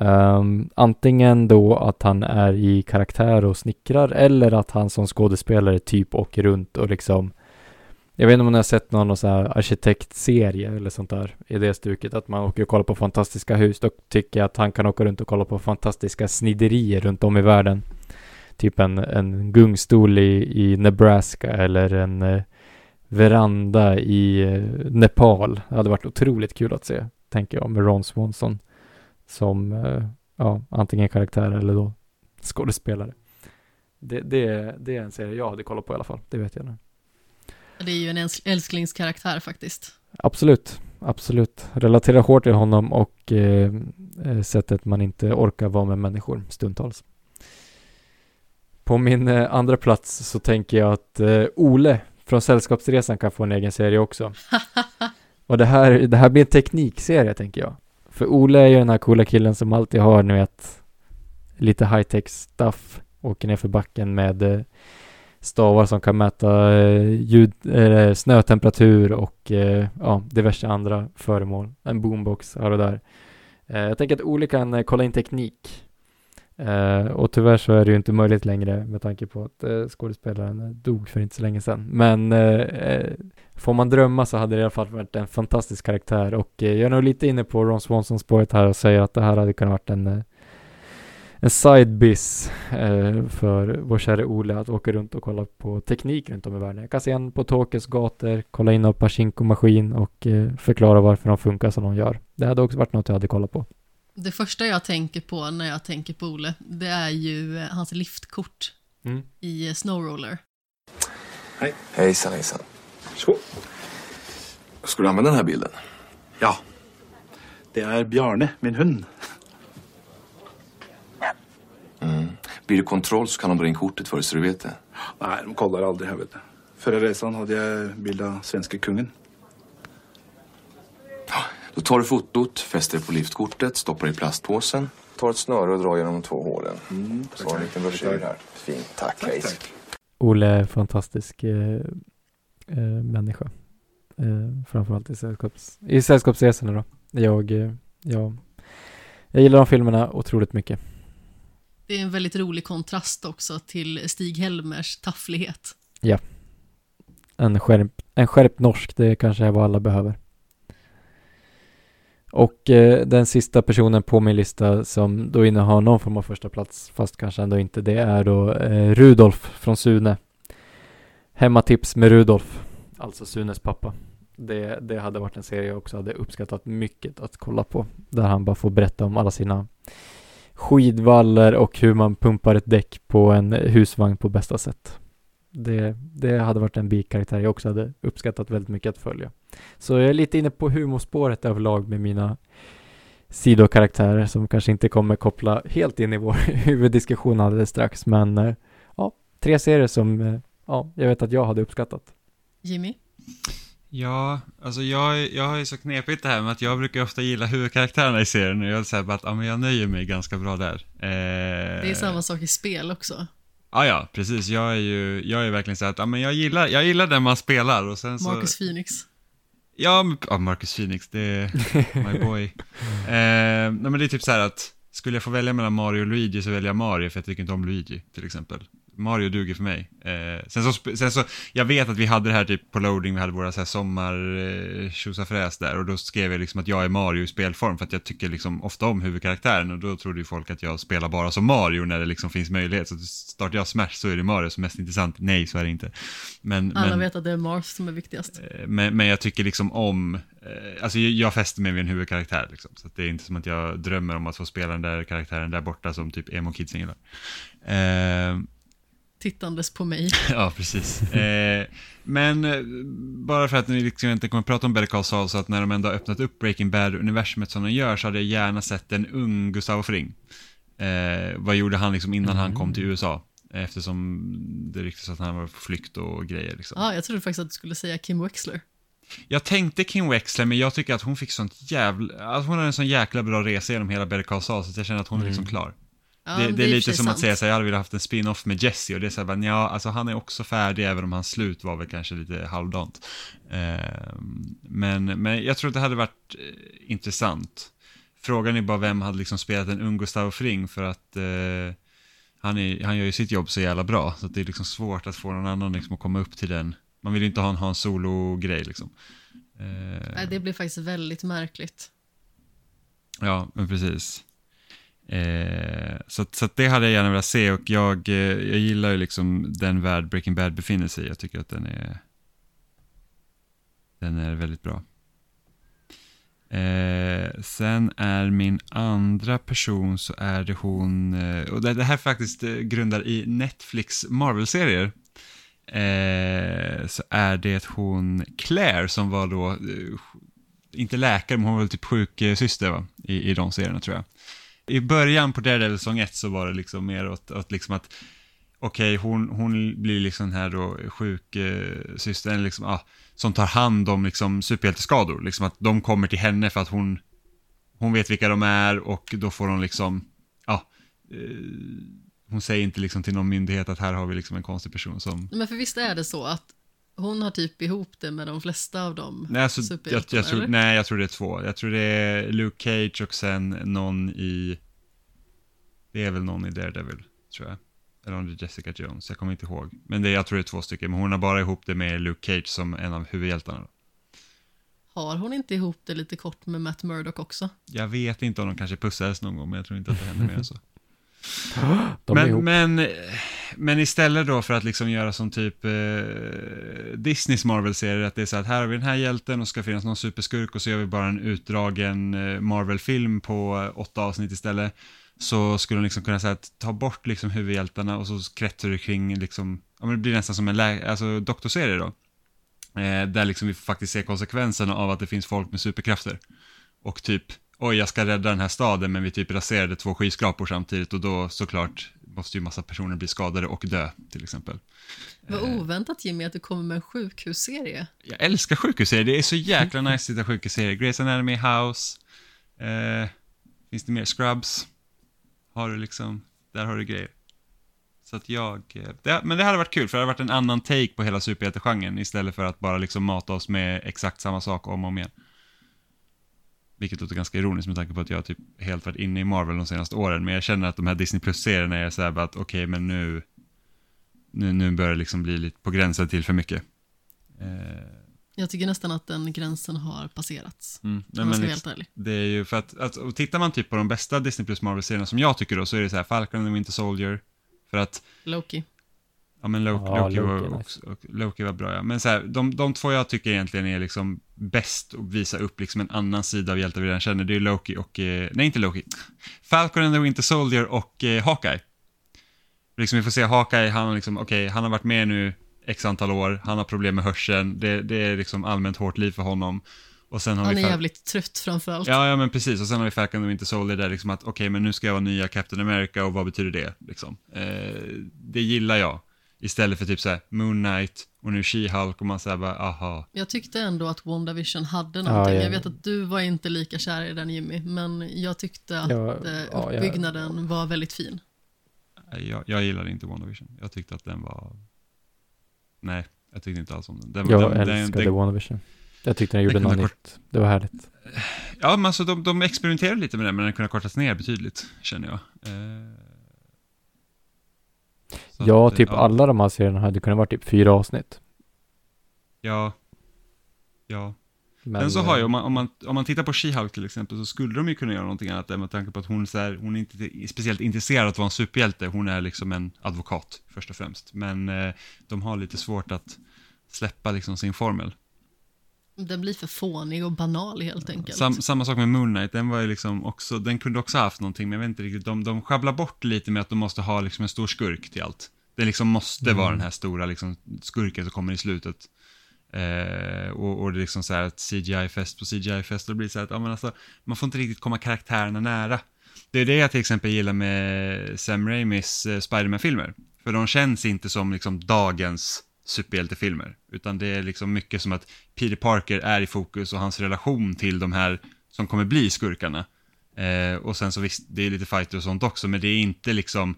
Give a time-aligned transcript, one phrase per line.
[0.00, 5.78] Um, antingen då att han är i karaktär och snickrar eller att han som skådespelare
[5.78, 7.32] typ åker runt och liksom
[8.16, 11.58] jag vet inte om ni har sett någon sån här arkitektserie eller sånt där i
[11.58, 13.80] det stuket, att man åker och kollar på fantastiska hus.
[13.80, 17.36] Då tycker jag att han kan åka runt och kolla på fantastiska sniderier runt om
[17.36, 17.82] i världen.
[18.56, 22.42] Typ en, en gungstol i, i Nebraska eller en eh,
[23.08, 25.60] veranda i eh, Nepal.
[25.68, 28.58] Det hade varit otroligt kul att se, tänker jag, med Ron Swanson
[29.26, 30.04] som eh,
[30.36, 31.92] ja, antingen karaktär eller då
[32.42, 33.12] skådespelare.
[33.98, 36.56] Det, det, det är en serie jag hade kollat på i alla fall, det vet
[36.56, 36.74] jag nu.
[37.78, 39.92] Det är ju en äls- älsklingskaraktär faktiskt.
[40.18, 41.66] Absolut, absolut.
[41.72, 43.72] Relaterar hårt till honom och eh,
[44.24, 47.04] eh, sättet man inte orkar vara med människor stundtals.
[48.84, 53.42] På min eh, andra plats så tänker jag att eh, Ole från Sällskapsresan kan få
[53.42, 54.32] en egen serie också.
[55.46, 57.76] och det här, det här blir en teknikserie tänker jag.
[58.10, 60.82] För Ole är ju den här coola killen som alltid har, ni vet,
[61.56, 63.00] lite high-tech stuff.
[63.20, 64.60] Åker ner för backen med eh,
[65.40, 66.72] stavar som kan mäta
[67.04, 69.52] ljud, eh, snötemperatur och
[70.00, 71.72] ja, diverse andra föremål.
[71.82, 73.00] En boombox här och där.
[73.66, 75.84] Jag tänker att Ole kan kolla in teknik.
[76.56, 79.88] Eh, och tyvärr så är det ju inte möjligt längre med tanke på att eh,
[79.88, 81.86] skådespelaren dog för inte så länge sedan.
[81.90, 83.12] Men eh, eh
[83.54, 86.72] får man drömma så hade det i alla fall varit en fantastisk karaktär och eh,
[86.72, 89.36] jag är nog lite inne på Ron Swanson spåret här och säger att det här
[89.36, 90.18] hade kunnat varit en eh,
[91.44, 96.46] en sidebiz eh, för vår kära Ole att åka runt och kolla på teknik runt
[96.46, 96.80] om i världen.
[96.82, 101.28] Jag kan se en på Tokyos gator, kolla in en Pachinko-maskin och eh, förklara varför
[101.28, 102.20] de funkar som de gör.
[102.34, 103.64] Det hade också varit något jag hade kollat på.
[104.14, 107.92] Det första jag tänker på när jag tänker på Ole, det är ju eh, hans
[107.92, 108.72] liftkort
[109.06, 109.22] Mm.
[109.40, 110.38] i eh, Snowroller.
[111.92, 112.58] Hejsan, hejsan.
[113.16, 113.36] Så.
[114.84, 115.70] Ska du använda den här bilden?
[116.38, 116.58] Ja.
[117.72, 119.04] Det är Bjarne, min hund.
[122.66, 124.74] Blir det kontroll så kan de dra in kortet för dig så du vet det.
[125.20, 126.38] Nej, de kollar aldrig här vet du.
[126.78, 129.10] Förra resan hade jag bild av svenska kungen.
[131.74, 134.90] Då tar du fotot, fäster det på liftkortet, stoppar i plastpåsen.
[135.18, 136.76] Tar ett snöre och drar genom de två hålen.
[136.90, 138.36] Mm, Så har du en liten broschyr här.
[138.54, 139.20] Fint, tack.
[139.20, 139.72] Tack, tack.
[140.18, 141.80] Olle är en fantastisk eh,
[142.66, 143.50] eh, människa.
[144.16, 146.84] Eh, framförallt i, sällskaps, i sällskapsresorna då.
[147.20, 147.72] Jag, eh,
[148.02, 148.36] jag,
[149.28, 150.80] jag gillar de filmerna otroligt mycket.
[151.86, 155.76] Det är en väldigt rolig kontrast också till Stig-Helmers tafflighet.
[157.36, 160.18] En skärp, en skärpt norsk, det kanske är vad alla behöver.
[162.36, 166.48] Och eh, den sista personen på min lista som då innehar någon form av första
[166.48, 170.16] plats, fast kanske ändå inte, det är då eh, Rudolf från Sune.
[171.32, 172.64] Hemmatips med Rudolf,
[172.98, 173.92] alltså Sunes pappa.
[174.36, 177.86] Det, det hade varit en serie jag också hade uppskattat mycket att kolla på.
[178.10, 179.66] Där han bara får berätta om alla sina
[180.54, 184.98] skidvaller och hur man pumpar ett däck på en husvagn på bästa sätt.
[185.56, 189.30] Det, det hade varit en bikaraktär jag också hade uppskattat väldigt mycket att följa.
[189.78, 192.36] Så jag är lite inne på humorspåret överlag med mina
[193.28, 198.06] sidokaraktärer som kanske inte kommer koppla helt in i vår huvuddiskussion alldeles strax.
[198.06, 198.54] Men eh,
[198.96, 202.02] ja, tre serier som eh, ja, jag vet att jag hade uppskattat.
[202.62, 202.94] Jimmy?
[203.88, 207.22] Ja, alltså jag, jag har ju så knepigt det här med att jag brukar ofta
[207.22, 210.38] gilla huvudkaraktärerna i serien och jag säger bara att ja, men jag nöjer mig ganska
[210.38, 210.74] bra där.
[210.96, 213.26] Eh, Det är samma sak i spel också.
[213.74, 214.48] Ja, ja, precis.
[214.48, 217.22] Jag är ju, jag är verkligen så att, ja men jag gillar, jag gillar den
[217.22, 218.28] man spelar och sen så...
[218.32, 218.90] Marcus Phoenix.
[219.76, 222.44] Ja, men- ja, Marcus Phoenix, det är my boy.
[222.44, 222.52] eh,
[223.06, 226.06] nej men det är typ så här att, skulle jag få välja mellan Mario och
[226.06, 228.64] Luigi så väljer jag Mario för jag tycker inte om Luigi, till exempel.
[228.96, 229.90] Mario duger för mig.
[230.04, 233.14] Eh, sen, så, sen så, jag vet att vi hade det här typ på loading,
[233.14, 236.68] vi hade våra så här sommar eh, tjosafräs där och då skrev jag liksom att
[236.68, 239.96] jag är Mario i spelform för att jag tycker liksom ofta om huvudkaraktären och då
[239.96, 242.88] trodde ju folk att jag spelar bara som Mario när det liksom finns möjlighet.
[242.88, 245.16] Så startar jag Smash så är det Mario som är mest intressant.
[245.18, 245.90] Nej, så är det inte.
[246.40, 248.40] Men, Alla men, vet att det är Marth som är viktigast.
[248.50, 252.48] Eh, Men, men jag tycker liksom om, eh, alltså jag, fäster mig vid en huvudkaraktär
[252.50, 252.70] liksom.
[252.76, 255.50] Så det är inte som att jag drömmer om att få spela den där karaktären
[255.50, 256.96] där borta som typ emo-kidsen gillar.
[257.66, 258.38] Eh,
[259.24, 260.10] Tittandes på mig.
[260.30, 261.02] ja, precis.
[261.02, 261.66] Eh,
[262.02, 262.60] men eh,
[263.26, 265.48] bara för att ni liksom inte kommer att prata om Better Call Saul så att
[265.48, 268.62] när de ändå har öppnat upp Breaking Bad-universumet som de gör så hade jag gärna
[268.62, 270.14] sett en ung Gustavo Fring.
[270.78, 273.24] Eh, vad gjorde han liksom innan han kom till USA?
[273.54, 274.22] Eftersom
[274.74, 276.80] det ryktas att han var på flykt och grejer liksom.
[276.80, 278.60] Ja, jag trodde faktiskt att du skulle säga Kim Wexler.
[279.28, 282.24] Jag tänkte Kim Wexler, men jag tycker att hon fick sånt jävla...
[282.24, 284.76] Alltså hon har en sån jäkla bra resa genom hela Better Call Saul, så att
[284.76, 285.74] jag känner att hon är liksom klar.
[286.26, 287.20] Ja, det, det är lite som att sant.
[287.20, 289.20] säga så här, jag hade velat haft en spin-off med Jesse och det är så
[289.20, 292.14] här, bara, ja, alltså han är också färdig även om hans slut var väl kanske
[292.14, 293.06] lite halvdant.
[293.50, 294.14] Eh,
[294.60, 297.70] men, men jag tror att det hade varit eh, intressant.
[298.20, 301.76] Frågan är bara vem hade liksom spelat en ung Gustavo Fring för att eh,
[302.38, 304.64] han, är, han gör ju sitt jobb så jävla bra så att det är liksom
[304.64, 306.74] svårt att få någon annan liksom att komma upp till den.
[307.00, 308.90] Man vill ju inte ha en, ha en solo-grej liksom.
[310.14, 311.90] Nej, det blir faktiskt väldigt märkligt.
[313.20, 314.23] Ja, men precis.
[315.08, 318.90] Eh, så så att det hade jag gärna velat se och jag, eh, jag gillar
[318.90, 321.08] ju liksom den värld Breaking Bad befinner sig i.
[321.08, 321.98] Jag tycker att den är,
[323.98, 324.82] den är väldigt bra.
[326.54, 331.96] Eh, sen är min andra person så är det hon, eh, och det, det här
[331.96, 334.92] faktiskt eh, grundar i Netflix Marvel-serier.
[335.66, 339.98] Eh, så är det hon Claire som var då, eh,
[340.72, 342.86] inte läkare men hon var väl typ sjuksyster eh, va?
[343.04, 344.04] I, i de serierna tror jag.
[344.66, 347.94] I början på Daredevil säsong 1 så var det liksom mer åt, åt liksom att
[348.58, 353.88] okej, hon, hon blir liksom den här då sjuksystern eh, liksom, ah, som tar hand
[353.88, 355.22] om liksom superhjälteskador.
[355.22, 356.98] Liksom att de kommer till henne för att hon,
[357.78, 360.04] hon vet vilka de är och då får hon liksom,
[360.46, 360.70] ja,
[361.10, 361.18] eh,
[362.28, 365.00] hon säger inte liksom till någon myndighet att här har vi liksom en konstig person
[365.00, 366.44] som Men för visst är det så att
[366.96, 370.46] hon har typ ihop det med de flesta av dem Nej, alltså, jag, jag tror,
[370.46, 371.42] nej, jag tror det är två.
[371.44, 374.58] Jag tror det är Luke Cage och sen någon i...
[375.92, 377.02] Det är väl någon i Daredevil,
[377.36, 377.56] tror jag.
[378.06, 379.70] Eller om det är Jessica Jones, jag kommer inte ihåg.
[379.84, 382.00] Men det, jag tror det är två stycken, men hon har bara ihop det med
[382.00, 383.66] Luke Cage som en av huvudhjältarna.
[384.94, 387.48] Har hon inte ihop det lite kort med Matt Murdock också?
[387.66, 390.04] Jag vet inte om de kanske pussades någon gång, men jag tror inte att det
[390.04, 390.54] händer mer än så.
[392.04, 392.44] De är men, ihop.
[392.44, 392.88] men,
[393.56, 395.70] men istället då för att liksom göra som typ eh,
[396.96, 399.62] Disneys Marvel-serier, att det är så att här har vi den här hjälten och ska
[399.62, 404.00] finnas någon superskurk och så gör vi bara en utdragen eh, Marvel-film på eh, åtta
[404.00, 404.74] avsnitt istället.
[405.18, 408.78] Så skulle de liksom kunna säga att ta bort liksom huvudhjältarna och så kretsar det
[408.78, 411.92] kring liksom, ja men det blir nästan som en lä- alltså doktorserie då.
[412.80, 416.18] Eh, där liksom vi faktiskt ser konsekvenserna av att det finns folk med superkrafter.
[416.84, 417.24] Och typ,
[417.58, 421.00] oj jag ska rädda den här staden men vi typ raserade två skyskrapor samtidigt och
[421.00, 424.58] då såklart måste ju massa personer bli skadade och dö, till exempel.
[425.20, 427.86] Vad oväntat Jimmy att du kommer med en sjukhusserie.
[428.02, 430.76] Jag älskar sjukhusserier, det är så jäkla nice att titta sjukhusserier.
[430.76, 431.98] Grey's Anatomy, House,
[432.58, 433.08] eh,
[433.70, 434.04] finns det mer?
[434.04, 434.66] Scrubs.
[435.52, 437.10] Har du liksom, där har du grejer.
[438.04, 440.30] Så att jag, eh, det, men det hade varit kul för det hade varit en
[440.30, 444.40] annan take på hela superhjältegenren istället för att bara liksom mata oss med exakt samma
[444.40, 445.10] sak om och om igen.
[446.76, 449.56] Vilket låter ganska ironiskt med tanke på att jag typ helt varit inne i Marvel
[449.56, 450.24] de senaste åren.
[450.24, 452.66] Men jag känner att de här Disney Plus-serierna är så här bara att okej, okay,
[452.66, 453.22] men nu,
[454.30, 456.62] nu, nu börjar det liksom bli lite på gränsen till för mycket.
[457.40, 457.48] Eh,
[458.36, 460.80] jag tycker nästan att den gränsen har passerats.
[460.84, 460.96] Mm.
[460.96, 461.86] Om jag ska vara helt ärlig.
[461.94, 464.62] Det är ju för att, att och tittar man typ på de bästa Disney Plus
[464.62, 467.20] Marvel-serierna som jag tycker då, så är det så här Falcon and the Winter Soldier.
[467.70, 468.02] För att...
[468.24, 468.64] Loki.
[469.44, 471.82] Ja, men Loki, Ja, Loki, var, Loki, också, och Loki var bra, ja.
[471.82, 475.60] Men så här, de, de två jag tycker egentligen är liksom bäst att visa upp
[475.60, 477.24] liksom en annan sida av hjältar vi redan känner.
[477.24, 478.82] Det är Loki och, eh, nej inte Loki,
[479.42, 481.60] Falcon and the Winter Soldier och eh, Hawkeye.
[482.76, 485.34] Liksom vi får se Hawkeye, han, liksom, okay, han har varit med nu
[485.66, 489.12] x antal år, han har problem med hörseln, det, det är liksom allmänt hårt liv
[489.12, 489.60] för honom.
[490.08, 491.88] Och sen har Han vi är Fal- jävligt trött framförallt.
[491.88, 492.60] Ja, ja men precis.
[492.60, 494.62] Och sen har vi Falcon and the Winter Soldier där liksom att okej, okay, men
[494.62, 496.74] nu ska jag vara nya Captain America och vad betyder det?
[496.88, 497.16] Liksom.
[497.32, 497.42] Eh,
[498.12, 499.00] det gillar jag.
[499.44, 503.08] Istället för typ såhär Moon Knight och nu She-Hulk och man säger bara aha.
[503.12, 505.34] Jag tyckte ändå att WandaVision hade någonting.
[505.34, 505.42] ja.
[505.42, 508.90] Jag vet att du var inte lika kär i den Jimmy, men jag tyckte att
[508.90, 511.20] Ja, eh, ja, jag- uppbyggnaden var väldigt fin.
[512.18, 513.48] Jag, jag gillade inte WandaVision.
[513.60, 514.56] Jag tyckte att den var...
[515.80, 517.12] Nej, jag tyckte inte alls om den.
[517.12, 518.60] den Jag den, älskade den, WandaVision.
[519.02, 520.18] Jag tyckte den gjorde något kort- nytt.
[520.30, 520.88] Det var härligt.
[521.60, 524.66] Ja, men alltså de, de experimenterade lite med den, men den kunde kortats ner betydligt,
[524.82, 525.14] känner jag.
[525.14, 526.13] Eh, så
[528.46, 531.20] Ja, att, typ ja, alla de här serierna hade kunnat vara typ fyra avsnitt.
[532.40, 532.72] Ja.
[533.86, 534.14] Ja.
[534.62, 536.68] Men, Men så har eh, ju, om man, om man, om man tittar på She-Hulk
[536.68, 539.06] till exempel, så skulle de ju kunna göra någonting annat där med tanke på att
[539.06, 542.20] hon, så här, hon är inte speciellt intresserad av att vara en superhjälte, hon är
[542.20, 544.14] liksom en advokat först och främst.
[544.14, 544.74] Men eh,
[545.08, 546.18] de har lite svårt att
[546.68, 547.94] släppa liksom sin formel.
[548.96, 551.18] Den blir för fånig och banal helt enkelt.
[551.18, 554.20] Sam, samma sak med Moon Knight, den var ju liksom också, den kunde också haft
[554.20, 556.82] någonting, men jag vet inte riktigt, de, de sjabblar bort lite med att de måste
[556.82, 558.30] ha liksom en stor skurk till allt.
[558.56, 559.36] Det liksom måste Mm.
[559.36, 561.76] vara den här stora liksom, skurken som kommer i slutet.
[562.52, 566.08] Eh, och, och det är liksom så här att CGI-fest på CGI-fest, och det blir
[566.08, 566.72] så här att, ja men alltså,
[567.04, 568.80] man får inte riktigt komma karaktärerna nära.
[569.30, 572.94] Det är det jag till exempel gillar med Sam Raimis eh, Spider-Man-filmer.
[573.24, 578.06] För de känns inte som liksom dagens superhjältefilmer, utan det är liksom mycket som att
[578.34, 581.20] Peter Parker är i fokus och hans relation till de här
[581.50, 582.64] som kommer bli skurkarna.
[583.16, 585.76] Eh, och sen så visst, det är lite fighter och sånt också, men det är
[585.78, 586.56] inte liksom,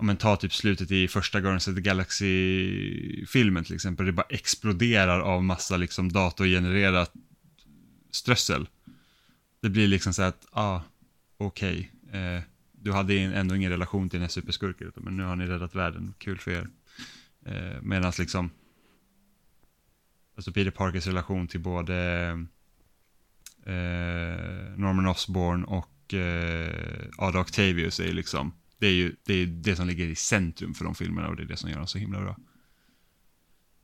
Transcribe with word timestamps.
om 0.00 0.06
man 0.06 0.16
tar 0.16 0.36
typ 0.36 0.52
slutet 0.52 0.90
i 0.90 1.08
första 1.08 1.40
Guardians 1.40 1.68
of 1.68 1.74
the 1.74 1.80
Galaxy-filmen 1.80 3.64
till 3.64 3.74
exempel, 3.74 4.06
det 4.06 4.12
bara 4.12 4.26
exploderar 4.28 5.20
av 5.20 5.44
massa 5.44 5.76
liksom 5.76 6.12
datorgenererat 6.12 7.12
strössel. 8.10 8.68
Det 9.60 9.68
blir 9.68 9.88
liksom 9.88 10.14
så 10.14 10.22
här 10.22 10.28
att, 10.28 10.46
ah, 10.50 10.80
okej, 11.36 11.92
eh, 12.12 12.42
du 12.72 12.92
hade 12.92 13.14
ändå 13.14 13.56
ingen 13.56 13.70
relation 13.70 14.10
till 14.10 14.16
den 14.16 14.22
här 14.24 14.28
superskurken, 14.28 14.92
men 14.94 15.16
nu 15.16 15.22
har 15.22 15.36
ni 15.36 15.46
räddat 15.46 15.74
världen, 15.74 16.14
kul 16.18 16.38
för 16.38 16.50
er. 16.50 16.68
Eh, 17.46 17.82
Medan 17.82 18.12
liksom, 18.18 18.50
alltså 20.36 20.52
Peter 20.52 20.70
Parkers 20.70 21.06
relation 21.06 21.48
till 21.48 21.60
både 21.60 21.96
eh, 23.66 24.76
Norman 24.76 25.06
Osborn 25.06 25.64
och 25.64 26.14
eh, 26.14 27.08
Ada 27.18 27.40
Octavius 27.40 28.00
är 28.00 28.04
ju 28.04 28.12
liksom, 28.12 28.52
det 28.80 28.86
är 28.86 28.92
ju 28.92 29.16
det, 29.24 29.34
är 29.34 29.46
det 29.46 29.76
som 29.76 29.86
ligger 29.86 30.06
i 30.06 30.16
centrum 30.16 30.74
för 30.74 30.84
de 30.84 30.94
filmerna 30.94 31.28
och 31.28 31.36
det 31.36 31.42
är 31.42 31.46
det 31.46 31.56
som 31.56 31.70
gör 31.70 31.76
dem 31.76 31.86
så 31.86 31.98
himla 31.98 32.20
bra. 32.20 32.36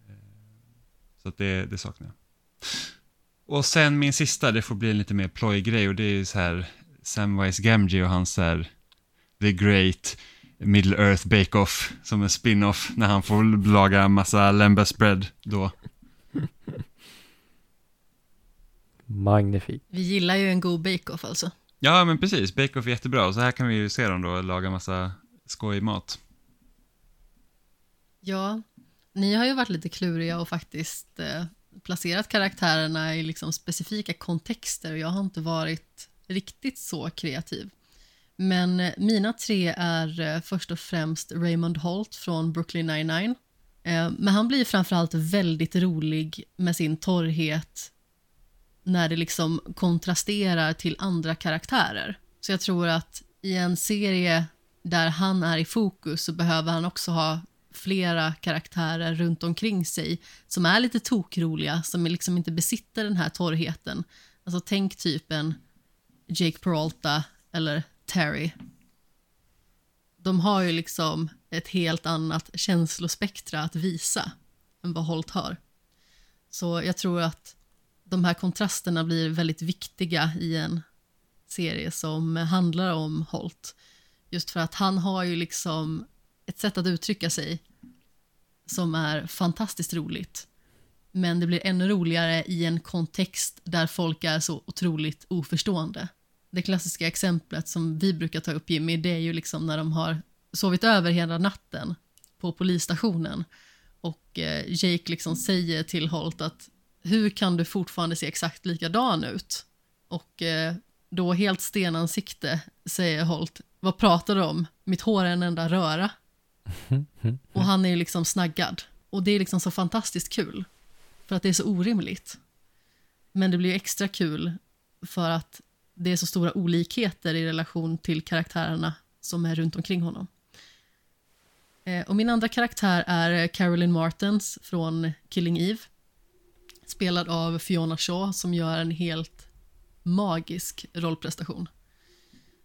Eh, 0.08 0.14
så 1.22 1.28
att 1.28 1.38
det, 1.38 1.66
det 1.66 1.78
saknar 1.78 2.06
jag. 2.06 2.14
Och 3.46 3.64
sen 3.64 3.98
min 3.98 4.12
sista, 4.12 4.52
det 4.52 4.62
får 4.62 4.74
bli 4.74 4.90
en 4.90 4.98
lite 4.98 5.14
mer 5.14 5.28
plojig 5.28 5.64
grej 5.64 5.88
och 5.88 5.94
det 5.94 6.02
är 6.02 6.12
ju 6.12 6.24
så 6.24 6.38
här 6.38 6.66
Samwise 7.02 7.62
Gamgee 7.62 8.02
och 8.02 8.08
hans 8.08 8.32
så 8.32 8.42
här 8.42 8.70
The 9.40 9.52
Great 9.52 10.18
Middle 10.58 10.96
Earth 10.96 11.28
Bake 11.28 11.58
Off 11.58 11.92
som 12.02 12.22
en 12.22 12.30
spin-off 12.30 12.90
när 12.96 13.06
han 13.06 13.22
får 13.22 13.66
laga 13.66 14.02
en 14.02 14.12
massa 14.12 14.52
lembas 14.52 14.98
bread 14.98 15.26
då. 15.42 15.70
Magnifik. 19.06 19.82
Vi 19.88 20.00
gillar 20.00 20.36
ju 20.36 20.48
en 20.48 20.60
god 20.60 20.80
bake-off 20.80 21.24
alltså. 21.24 21.50
Ja, 21.86 22.04
men 22.04 22.18
precis. 22.18 22.54
Bake 22.54 22.78
Off 22.78 22.86
är 22.86 22.90
jättebra. 22.90 23.26
Och 23.26 23.34
så 23.34 23.40
här 23.40 23.52
kan 23.52 23.68
vi 23.68 23.74
ju 23.74 23.88
se 23.88 24.08
dem 24.08 24.22
då 24.22 24.42
laga 24.42 24.70
massa 24.70 25.12
skojig 25.46 25.82
mat. 25.82 26.18
Ja, 28.20 28.62
ni 29.12 29.34
har 29.34 29.46
ju 29.46 29.54
varit 29.54 29.68
lite 29.68 29.88
kluriga 29.88 30.40
och 30.40 30.48
faktiskt 30.48 31.20
eh, 31.20 31.44
placerat 31.82 32.28
karaktärerna 32.28 33.16
i 33.16 33.22
liksom 33.22 33.52
specifika 33.52 34.12
kontexter 34.12 34.92
och 34.92 34.98
jag 34.98 35.08
har 35.08 35.20
inte 35.20 35.40
varit 35.40 36.08
riktigt 36.26 36.78
så 36.78 37.10
kreativ. 37.10 37.70
Men 38.36 38.80
eh, 38.80 38.92
mina 38.98 39.32
tre 39.32 39.74
är 39.76 40.20
eh, 40.20 40.40
först 40.40 40.70
och 40.70 40.78
främst 40.78 41.32
Raymond 41.32 41.76
Holt 41.76 42.14
från 42.14 42.52
Brooklyn 42.52 42.86
99. 42.86 43.34
Eh, 43.82 44.10
men 44.18 44.28
han 44.28 44.48
blir 44.48 44.64
framförallt 44.64 45.14
väldigt 45.14 45.76
rolig 45.76 46.44
med 46.56 46.76
sin 46.76 46.96
torrhet 46.96 47.92
när 48.86 49.08
det 49.08 49.16
liksom 49.16 49.60
kontrasterar 49.76 50.72
till 50.72 50.96
andra 50.98 51.34
karaktärer. 51.34 52.18
Så 52.40 52.52
jag 52.52 52.60
tror 52.60 52.88
att 52.88 53.22
i 53.42 53.56
en 53.56 53.76
serie 53.76 54.46
där 54.82 55.08
han 55.08 55.42
är 55.42 55.58
i 55.58 55.64
fokus 55.64 56.24
så 56.24 56.32
behöver 56.32 56.72
han 56.72 56.84
också 56.84 57.10
ha 57.10 57.40
flera 57.72 58.34
karaktärer 58.34 59.14
runt 59.14 59.42
omkring 59.42 59.86
sig 59.86 60.20
som 60.48 60.66
är 60.66 60.80
lite 60.80 61.00
tokroliga, 61.00 61.82
som 61.82 62.06
liksom 62.06 62.36
inte 62.36 62.52
besitter 62.52 63.04
den 63.04 63.16
här 63.16 63.28
torrheten. 63.28 64.04
Alltså 64.44 64.60
tänk 64.60 64.96
typ 64.96 65.32
en 65.32 65.54
Jake 66.26 66.58
Peralta 66.58 67.24
eller 67.52 67.82
Terry. 68.06 68.50
De 70.16 70.40
har 70.40 70.62
ju 70.62 70.72
liksom 70.72 71.28
ett 71.50 71.68
helt 71.68 72.06
annat 72.06 72.50
känslospektra 72.54 73.60
att 73.62 73.76
visa 73.76 74.32
än 74.84 74.92
vad 74.92 75.04
Holt 75.04 75.30
har. 75.30 75.56
Så 76.50 76.82
jag 76.82 76.96
tror 76.96 77.20
att 77.20 77.56
de 78.08 78.24
här 78.24 78.34
kontrasterna 78.34 79.04
blir 79.04 79.28
väldigt 79.28 79.62
viktiga 79.62 80.32
i 80.40 80.56
en 80.56 80.82
serie 81.46 81.90
som 81.90 82.36
handlar 82.36 82.92
om 82.92 83.24
Holt. 83.30 83.74
Just 84.30 84.50
för 84.50 84.60
att 84.60 84.74
han 84.74 84.98
har 84.98 85.24
ju 85.24 85.36
liksom 85.36 86.06
ett 86.46 86.58
sätt 86.58 86.78
att 86.78 86.86
uttrycka 86.86 87.30
sig 87.30 87.62
som 88.66 88.94
är 88.94 89.26
fantastiskt 89.26 89.94
roligt. 89.94 90.46
Men 91.12 91.40
det 91.40 91.46
blir 91.46 91.60
ännu 91.66 91.88
roligare 91.88 92.44
i 92.44 92.64
en 92.64 92.80
kontext 92.80 93.60
där 93.64 93.86
folk 93.86 94.24
är 94.24 94.40
så 94.40 94.62
otroligt 94.66 95.26
oförstående. 95.28 96.08
Det 96.50 96.62
klassiska 96.62 97.06
exemplet 97.06 97.68
som 97.68 97.98
vi 97.98 98.12
brukar 98.12 98.40
ta 98.40 98.52
upp 98.52 98.70
Jimmy, 98.70 98.96
det 98.96 99.08
är 99.08 99.18
ju 99.18 99.32
liksom 99.32 99.66
när 99.66 99.78
de 99.78 99.92
har 99.92 100.22
sovit 100.52 100.84
över 100.84 101.10
hela 101.10 101.38
natten 101.38 101.94
på 102.38 102.52
polisstationen 102.52 103.44
och 104.00 104.38
eh, 104.38 104.64
Jake 104.68 105.10
liksom 105.10 105.36
säger 105.36 105.82
till 105.82 106.08
Holt 106.08 106.40
att 106.40 106.68
hur 107.06 107.30
kan 107.30 107.56
du 107.56 107.64
fortfarande 107.64 108.16
se 108.16 108.26
exakt 108.26 108.66
likadan 108.66 109.24
ut? 109.24 109.66
Och 110.08 110.42
eh, 110.42 110.74
då 111.10 111.32
helt 111.32 111.60
stenansikte 111.60 112.60
säger 112.84 113.24
Holt, 113.24 113.60
vad 113.80 113.98
pratar 113.98 114.34
du 114.34 114.42
om? 114.42 114.66
Mitt 114.84 115.00
hår 115.00 115.24
är 115.24 115.30
en 115.30 115.42
enda 115.42 115.68
röra. 115.68 116.10
Och 117.52 117.62
han 117.62 117.84
är 117.84 117.88
ju 117.88 117.96
liksom 117.96 118.24
snaggad. 118.24 118.82
Och 119.10 119.22
det 119.22 119.30
är 119.30 119.38
liksom 119.38 119.60
så 119.60 119.70
fantastiskt 119.70 120.28
kul. 120.28 120.64
För 121.26 121.36
att 121.36 121.42
det 121.42 121.48
är 121.48 121.52
så 121.52 121.64
orimligt. 121.64 122.38
Men 123.32 123.50
det 123.50 123.58
blir 123.58 123.70
ju 123.70 123.76
extra 123.76 124.08
kul 124.08 124.52
för 125.06 125.30
att 125.30 125.60
det 125.94 126.10
är 126.10 126.16
så 126.16 126.26
stora 126.26 126.56
olikheter 126.56 127.34
i 127.34 127.46
relation 127.46 127.98
till 127.98 128.22
karaktärerna 128.22 128.94
som 129.20 129.46
är 129.46 129.54
runt 129.54 129.76
omkring 129.76 130.02
honom. 130.02 130.26
Eh, 131.84 132.06
och 132.06 132.16
min 132.16 132.30
andra 132.30 132.48
karaktär 132.48 133.04
är 133.06 133.46
Carolyn 133.46 133.92
Martens 133.92 134.58
från 134.62 135.12
Killing 135.28 135.58
Eve. 135.58 135.78
Spelad 136.86 137.28
av 137.28 137.58
Fiona 137.58 137.96
Shaw 137.96 138.32
som 138.32 138.54
gör 138.54 138.78
en 138.78 138.90
helt 138.90 139.48
magisk 140.02 140.86
rollprestation. 140.92 141.68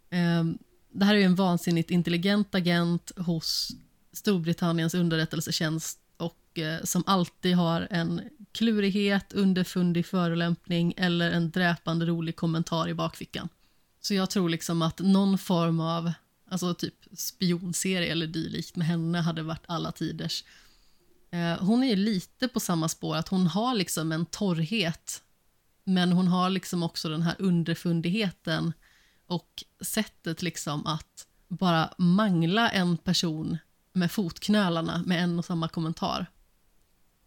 Ehm, 0.09 0.57
det 0.91 1.05
här 1.05 1.15
är 1.15 1.25
en 1.25 1.35
vansinnigt 1.35 1.91
intelligent 1.91 2.55
agent 2.55 3.11
hos 3.17 3.71
Storbritanniens 4.13 4.93
underrättelsetjänst 4.93 5.99
och 6.17 6.59
eh, 6.59 6.83
som 6.83 7.03
alltid 7.05 7.55
har 7.55 7.87
en 7.91 8.21
klurighet, 8.51 9.33
underfundig 9.33 10.05
förolämpning 10.05 10.93
eller 10.97 11.31
en 11.31 11.51
dräpande 11.51 12.05
rolig 12.05 12.35
kommentar 12.35 12.89
i 12.89 12.93
bakfickan. 12.93 13.49
Så 14.01 14.13
jag 14.13 14.29
tror 14.29 14.49
liksom 14.49 14.81
att 14.81 14.99
någon 14.99 15.37
form 15.37 15.79
av 15.79 16.11
alltså 16.49 16.73
typ 16.73 16.95
spionserie 17.13 18.11
eller 18.11 18.27
dylikt 18.27 18.75
med 18.75 18.87
henne 18.87 19.19
hade 19.19 19.43
varit 19.43 19.63
alla 19.65 19.91
tiders. 19.91 20.43
Eh, 21.31 21.63
hon 21.63 21.83
är 21.83 21.87
ju 21.87 21.95
lite 21.95 22.47
på 22.47 22.59
samma 22.59 22.89
spår, 22.89 23.15
att 23.15 23.27
hon 23.27 23.47
har 23.47 23.75
liksom 23.75 24.11
en 24.11 24.25
torrhet 24.25 25.23
men 25.83 26.11
hon 26.11 26.27
har 26.27 26.49
liksom 26.49 26.83
också 26.83 27.09
den 27.09 27.21
här 27.21 27.35
underfundigheten 27.39 28.73
och 29.25 29.63
sättet 29.81 30.41
liksom 30.41 30.85
att 30.85 31.27
bara 31.47 31.93
mangla 31.97 32.69
en 32.69 32.97
person 32.97 33.57
med 33.93 34.11
fotknölarna 34.11 35.03
med 35.05 35.23
en 35.23 35.39
och 35.39 35.45
samma 35.45 35.67
kommentar. 35.67 36.25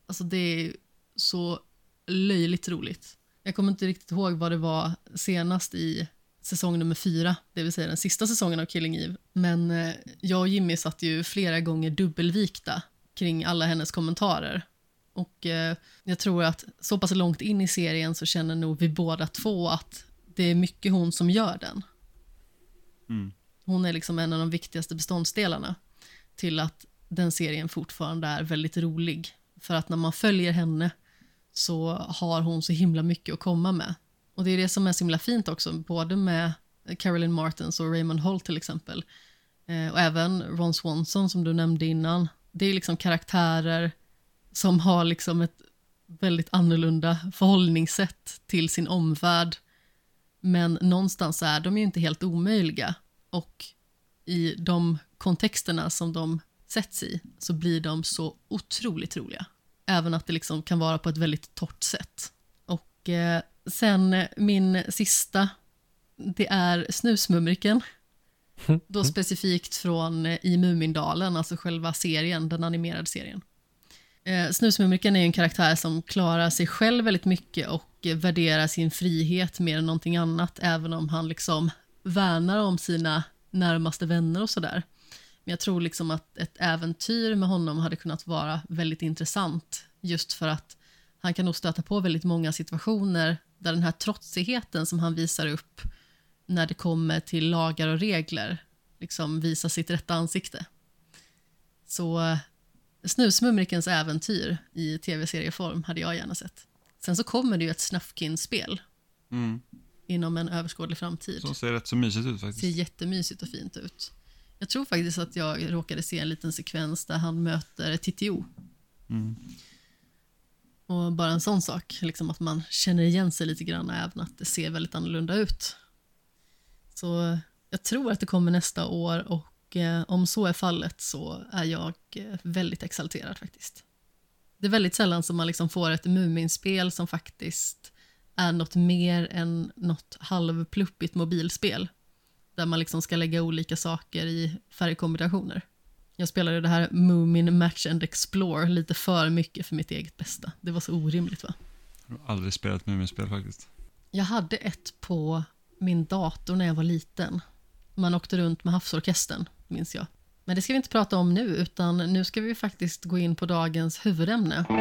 Alltså 0.07 0.25
det 0.25 0.37
är 0.37 0.77
så 1.17 1.61
löjligt 2.07 2.69
roligt. 2.69 3.19
Jag 3.43 3.55
kommer 3.55 3.73
inte 3.73 3.87
riktigt 3.87 4.11
ihåg 4.11 4.33
vad 4.33 4.53
det 4.53 4.57
var 4.57 4.93
senast 5.15 5.75
i 5.75 6.09
säsong 6.41 6.79
nummer 6.79 6.95
fyra, 6.95 7.37
det 7.53 7.63
vill 7.63 7.73
säga 7.73 7.87
den 7.89 7.97
sista 7.97 8.27
säsongen 8.27 8.61
av 8.61 8.67
Killing 8.67 8.97
Eve. 8.97 9.17
Men 9.33 9.71
eh, 9.71 9.95
jag 10.21 10.41
och 10.41 10.49
Jimmy 10.49 10.77
satt 10.77 11.03
ju 11.03 11.25
flera 11.25 11.61
gånger 11.61 11.91
dubbelvikta 11.91 12.83
kring 13.15 13.45
alla 13.45 13.67
hennes 13.67 13.91
kommentarer. 13.91 14.67
Och 15.13 15.47
eh, 15.47 15.77
jag 16.05 16.19
tror 16.19 16.45
att 16.45 16.65
så 16.81 16.99
pass 16.99 17.11
långt 17.11 17.41
in 17.41 17.61
i 17.61 17.69
serien 17.69 18.15
så 18.15 18.27
känner 18.27 18.55
nog 18.55 18.79
vi 18.79 18.89
båda 18.89 19.27
två 19.27 19.69
att 19.69 20.05
det 20.35 20.43
är 20.43 20.55
mycket 20.55 20.93
hon 20.93 21.13
som 21.13 21.31
gör 21.31 21.59
den. 21.61 21.83
Mm. 23.09 23.33
Hon 23.65 23.85
är 23.85 23.93
liksom 23.93 24.19
en 24.19 24.33
av 24.33 24.39
de 24.39 24.51
viktigaste 24.51 24.95
beståndsdelarna 24.95 25.75
till 26.37 26.61
att 26.61 26.85
den 27.09 27.33
serien 27.33 27.69
fortfarande 27.69 28.29
är 28.29 28.43
väldigt 28.43 28.77
rolig. 28.77 29.29
För 29.61 29.75
att 29.75 29.89
när 29.89 29.97
man 29.97 30.13
följer 30.13 30.53
henne 30.53 30.91
så 31.53 31.95
har 31.95 32.41
hon 32.41 32.63
så 32.63 32.73
himla 32.73 33.03
mycket 33.03 33.33
att 33.33 33.41
komma 33.41 33.73
med. 33.73 33.95
Och 34.35 34.45
det 34.45 34.51
är 34.51 34.57
det 34.57 34.69
som 34.69 34.87
är 34.87 34.93
så 34.93 35.05
himla 35.05 35.19
fint 35.19 35.49
också, 35.49 35.73
både 35.73 36.17
med 36.17 36.53
Carolyn 36.99 37.33
Martens 37.33 37.81
och 37.81 37.91
Raymond 37.91 38.21
Holt 38.21 38.45
till 38.45 38.57
exempel. 38.57 39.05
Eh, 39.67 39.93
och 39.93 40.01
även 40.01 40.43
Ron 40.43 40.75
Swanson 40.75 41.31
som 41.31 41.45
du 41.45 41.53
nämnde 41.53 41.87
innan. 41.87 42.29
Det 42.57 42.67
är 42.67 42.75
liksom 42.75 42.97
karaktärer 42.97 43.93
som 44.53 44.81
har 44.81 45.05
liksom 45.05 45.41
ett 45.41 45.63
väldigt 46.07 46.49
annorlunda 46.53 47.19
förhållningssätt 47.35 48.41
till 48.47 48.69
sin 48.69 48.89
omvärld. 48.89 49.57
Men 50.41 50.79
någonstans 50.81 51.43
är 51.43 51.61
de 51.61 51.79
ju 51.79 51.85
inte 51.85 52.01
helt 52.01 52.23
omöjliga. 52.23 52.95
Och 53.31 53.65
i 54.25 54.55
de 54.55 54.99
kontexterna 55.19 55.91
som 55.91 56.13
de 56.13 56.41
sätts 56.67 57.03
i 57.03 57.21
så 57.39 57.53
blir 57.53 57.81
de 57.81 58.05
så 58.05 58.37
otroligt 58.49 59.17
roliga. 59.17 59.47
Även 59.87 60.15
att 60.15 60.27
det 60.27 60.33
liksom 60.33 60.63
kan 60.63 60.79
vara 60.79 60.99
på 60.99 61.09
ett 61.09 61.19
väldigt 61.19 61.55
torrt 61.55 61.83
sätt. 61.83 62.33
Och 62.67 63.09
eh, 63.09 63.43
sen 63.67 64.27
min 64.37 64.83
sista, 64.89 65.49
det 66.17 66.47
är 66.51 66.87
Snusmumriken. 66.91 67.81
Då 68.87 69.05
specifikt 69.05 69.77
från 69.77 70.27
eh, 70.27 70.39
I 70.43 70.57
Mumindalen, 70.57 71.37
alltså 71.37 71.57
själva 71.57 71.93
serien, 71.93 72.49
den 72.49 72.65
animerade 72.65 73.07
serien. 73.07 73.41
Eh, 74.25 74.51
Snusmumriken 74.51 75.17
är 75.17 75.25
en 75.25 75.33
karaktär 75.33 75.75
som 75.75 76.03
klarar 76.03 76.51
sig 76.51 76.67
själv 76.67 77.05
väldigt 77.05 77.25
mycket 77.25 77.69
och 77.69 78.07
värderar 78.17 78.67
sin 78.67 78.91
frihet 78.91 79.61
mer 79.61 79.79
än 79.79 79.87
någonting 79.87 80.17
annat, 80.17 80.59
även 80.63 80.93
om 80.93 81.09
han 81.09 81.29
liksom 81.29 81.71
värnar 82.03 82.59
om 82.59 82.79
sina 82.79 83.25
närmaste 83.51 84.07
vänner 84.07 84.43
och 84.43 84.51
sådär. 84.51 84.83
Men 85.45 85.53
jag 85.53 85.61
tror 85.61 85.81
liksom 85.81 86.11
att 86.11 86.39
ett 86.39 86.57
äventyr 86.59 87.35
med 87.35 87.49
honom 87.49 87.79
hade 87.79 87.97
kunnat 87.97 88.27
vara 88.27 88.61
väldigt 88.69 89.03
intressant 89.03 89.85
just 90.01 90.33
för 90.33 90.49
att 90.49 90.77
han 91.21 91.35
kan 91.35 91.45
nog 91.45 91.57
stöta 91.57 91.83
på 91.83 92.01
väldigt 92.01 92.25
många 92.25 92.53
situationer 92.53 93.37
där 93.59 93.73
den 93.73 93.83
här 93.83 93.93
trotsigheten 93.93 94.87
som 94.87 94.99
han 94.99 95.15
visar 95.15 95.47
upp 95.47 95.81
när 96.47 96.67
det 96.67 96.75
kommer 96.75 97.21
till 97.21 97.51
lagar 97.51 97.89
och 97.89 97.99
regler 98.01 98.65
liksom 99.01 99.41
visar 99.41 99.69
sitt 99.69 99.91
rätta 99.91 100.15
ansikte. 100.15 100.67
Så 101.87 102.21
eh, 102.21 102.39
Snusmumrikens 103.05 103.87
äventyr 103.89 104.59
i 104.73 104.99
tv-serieform 104.99 105.83
hade 105.83 106.01
jag 106.01 106.17
gärna 106.17 106.35
sett. 106.35 106.67
Sen 107.05 107.17
så 107.17 107.25
kommer 107.25 107.59
det 107.59 107.65
ju 107.65 107.71
ett 107.71 107.81
Snufkin-spel 107.81 108.81
Mm. 109.31 109.61
inom 110.07 110.37
en 110.37 110.49
överskådlig 110.49 110.99
framtid. 110.99 111.41
Som 111.41 111.55
ser 111.55 111.73
rätt 111.73 111.87
så 111.87 111.97
mysigt 111.97 112.27
ut 112.27 112.41
ser 112.41 112.47
faktiskt. 112.47 112.77
jättemysigt 112.77 113.43
och 113.43 113.49
fint 113.49 113.77
ut. 113.77 114.13
Jag 114.59 114.69
tror 114.69 114.85
faktiskt 114.85 115.19
att 115.19 115.37
jag 115.37 115.73
råkade 115.73 116.03
se 116.03 116.19
en 116.19 116.29
liten 116.29 116.53
sekvens 116.53 117.05
där 117.07 117.19
han 117.19 117.43
möter 117.43 117.97
Titio. 117.97 118.45
Mm. 119.11 119.37
Och 120.87 121.13
bara 121.13 121.31
en 121.31 121.41
sån 121.41 121.63
sak, 121.63 121.99
liksom 122.03 122.31
att 122.31 122.41
man 122.41 122.63
känner 122.71 123.03
igen 123.03 123.33
sig 123.33 123.47
lite 123.47 123.65
grann 123.65 123.91
även 123.91 124.21
att 124.21 124.39
det 124.39 124.45
ser 124.45 124.71
väldigt 124.71 124.95
annorlunda 124.95 125.35
ut. 125.35 125.77
Så 126.95 127.39
jag 127.71 127.83
tror 127.83 128.13
att 128.13 128.21
det 128.21 128.27
kommer 128.27 128.51
nästa 128.51 128.87
år 128.87 129.33
och 129.33 129.77
eh, 129.77 130.05
om 130.09 130.27
så 130.27 130.47
är 130.47 130.53
fallet 130.53 131.01
så 131.01 131.45
är 131.53 131.65
jag 131.65 131.95
eh, 132.17 132.37
väldigt 132.43 132.83
exalterad 132.83 133.39
faktiskt. 133.39 133.85
Det 134.59 134.67
är 134.67 134.71
väldigt 134.71 134.95
sällan 134.95 135.23
som 135.23 135.37
man 135.37 135.47
liksom 135.47 135.69
får 135.69 135.91
ett 135.91 136.05
Muminspel 136.05 136.91
som 136.93 137.07
faktiskt 137.07 137.93
är 138.37 138.53
något 138.53 138.75
mer 138.75 139.29
än 139.31 139.73
något 139.77 140.17
halvpluppigt 140.21 141.15
mobilspel 141.15 141.89
där 142.55 142.67
man 142.67 142.79
liksom 142.79 143.03
ska 143.03 143.17
lägga 143.17 143.43
olika 143.43 143.77
saker 143.77 144.27
i 144.27 144.57
färgkombinationer. 144.71 145.63
Jag 146.17 146.29
spelade 146.29 146.61
det 146.61 146.69
här 146.69 146.89
Moomin 146.91 147.59
Match 147.59 147.87
and 147.87 148.03
Explore 148.03 148.69
lite 148.69 148.95
för 148.95 149.31
mycket 149.31 149.67
för 149.67 149.75
mitt 149.75 149.91
eget 149.91 150.17
bästa. 150.17 150.53
Det 150.61 150.71
var 150.71 150.81
så 150.81 150.93
orimligt 150.93 151.43
va? 151.43 151.55
Jag 152.07 152.19
har 152.19 152.35
aldrig 152.35 152.53
spelat 152.53 152.87
Muminspel 152.87 153.29
faktiskt. 153.29 153.69
Jag 154.11 154.25
hade 154.25 154.57
ett 154.57 155.01
på 155.01 155.45
min 155.79 156.05
dator 156.05 156.57
när 156.57 156.67
jag 156.67 156.75
var 156.75 156.83
liten. 156.83 157.41
Man 157.95 158.15
åkte 158.15 158.37
runt 158.37 158.65
med 158.65 158.75
havsorkestern, 158.75 159.49
minns 159.69 159.95
jag. 159.95 160.07
Men 160.45 160.57
det 160.57 160.63
ska 160.63 160.73
vi 160.73 160.77
inte 160.77 160.89
prata 160.89 161.17
om 161.17 161.35
nu, 161.35 161.57
utan 161.57 162.13
nu 162.13 162.25
ska 162.25 162.41
vi 162.41 162.55
faktiskt 162.55 163.05
gå 163.05 163.19
in 163.19 163.37
på 163.37 163.47
dagens 163.47 164.07
huvudämne. 164.07 164.65
Då 164.69 164.75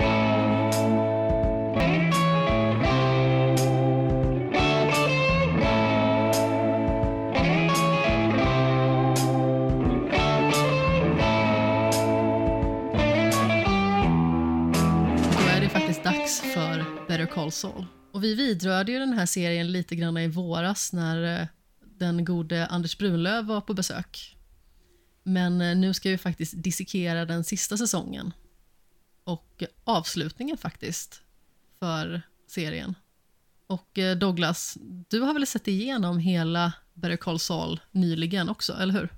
är 15.49 15.61
det 15.61 15.69
faktiskt 15.69 16.03
dags 16.03 16.41
för 16.41 16.85
Better 17.07 17.25
Call 17.25 17.51
Saul. 17.51 17.85
Och 18.13 18.23
vi 18.23 18.35
vidrörde 18.35 18.91
ju 18.91 18.99
den 18.99 19.13
här 19.13 19.25
serien 19.25 19.71
lite 19.71 19.95
grann 19.95 20.17
i 20.17 20.27
våras 20.27 20.93
när 20.93 21.41
eh, 21.41 21.47
den 21.99 22.25
gode 22.25 22.65
Anders 22.67 22.97
Brunlöv 22.97 23.45
var 23.45 23.61
på 23.61 23.73
besök. 23.73 24.37
Men 25.23 25.61
eh, 25.61 25.75
nu 25.75 25.93
ska 25.93 26.09
vi 26.09 26.17
faktiskt 26.17 26.53
dissekera 26.63 27.25
den 27.25 27.43
sista 27.43 27.77
säsongen. 27.77 28.33
Och 29.23 29.63
avslutningen 29.83 30.57
faktiskt 30.57 31.21
för 31.79 32.21
serien. 32.47 32.95
Och 33.67 33.99
eh, 33.99 34.17
Douglas, 34.17 34.77
du 35.09 35.19
har 35.19 35.33
väl 35.33 35.47
sett 35.47 35.67
igenom 35.67 36.17
hela 36.17 36.73
Better 36.93 37.17
Call 37.17 37.39
Saul 37.39 37.79
nyligen 37.91 38.49
också, 38.49 38.73
eller 38.73 38.93
hur? 38.93 39.09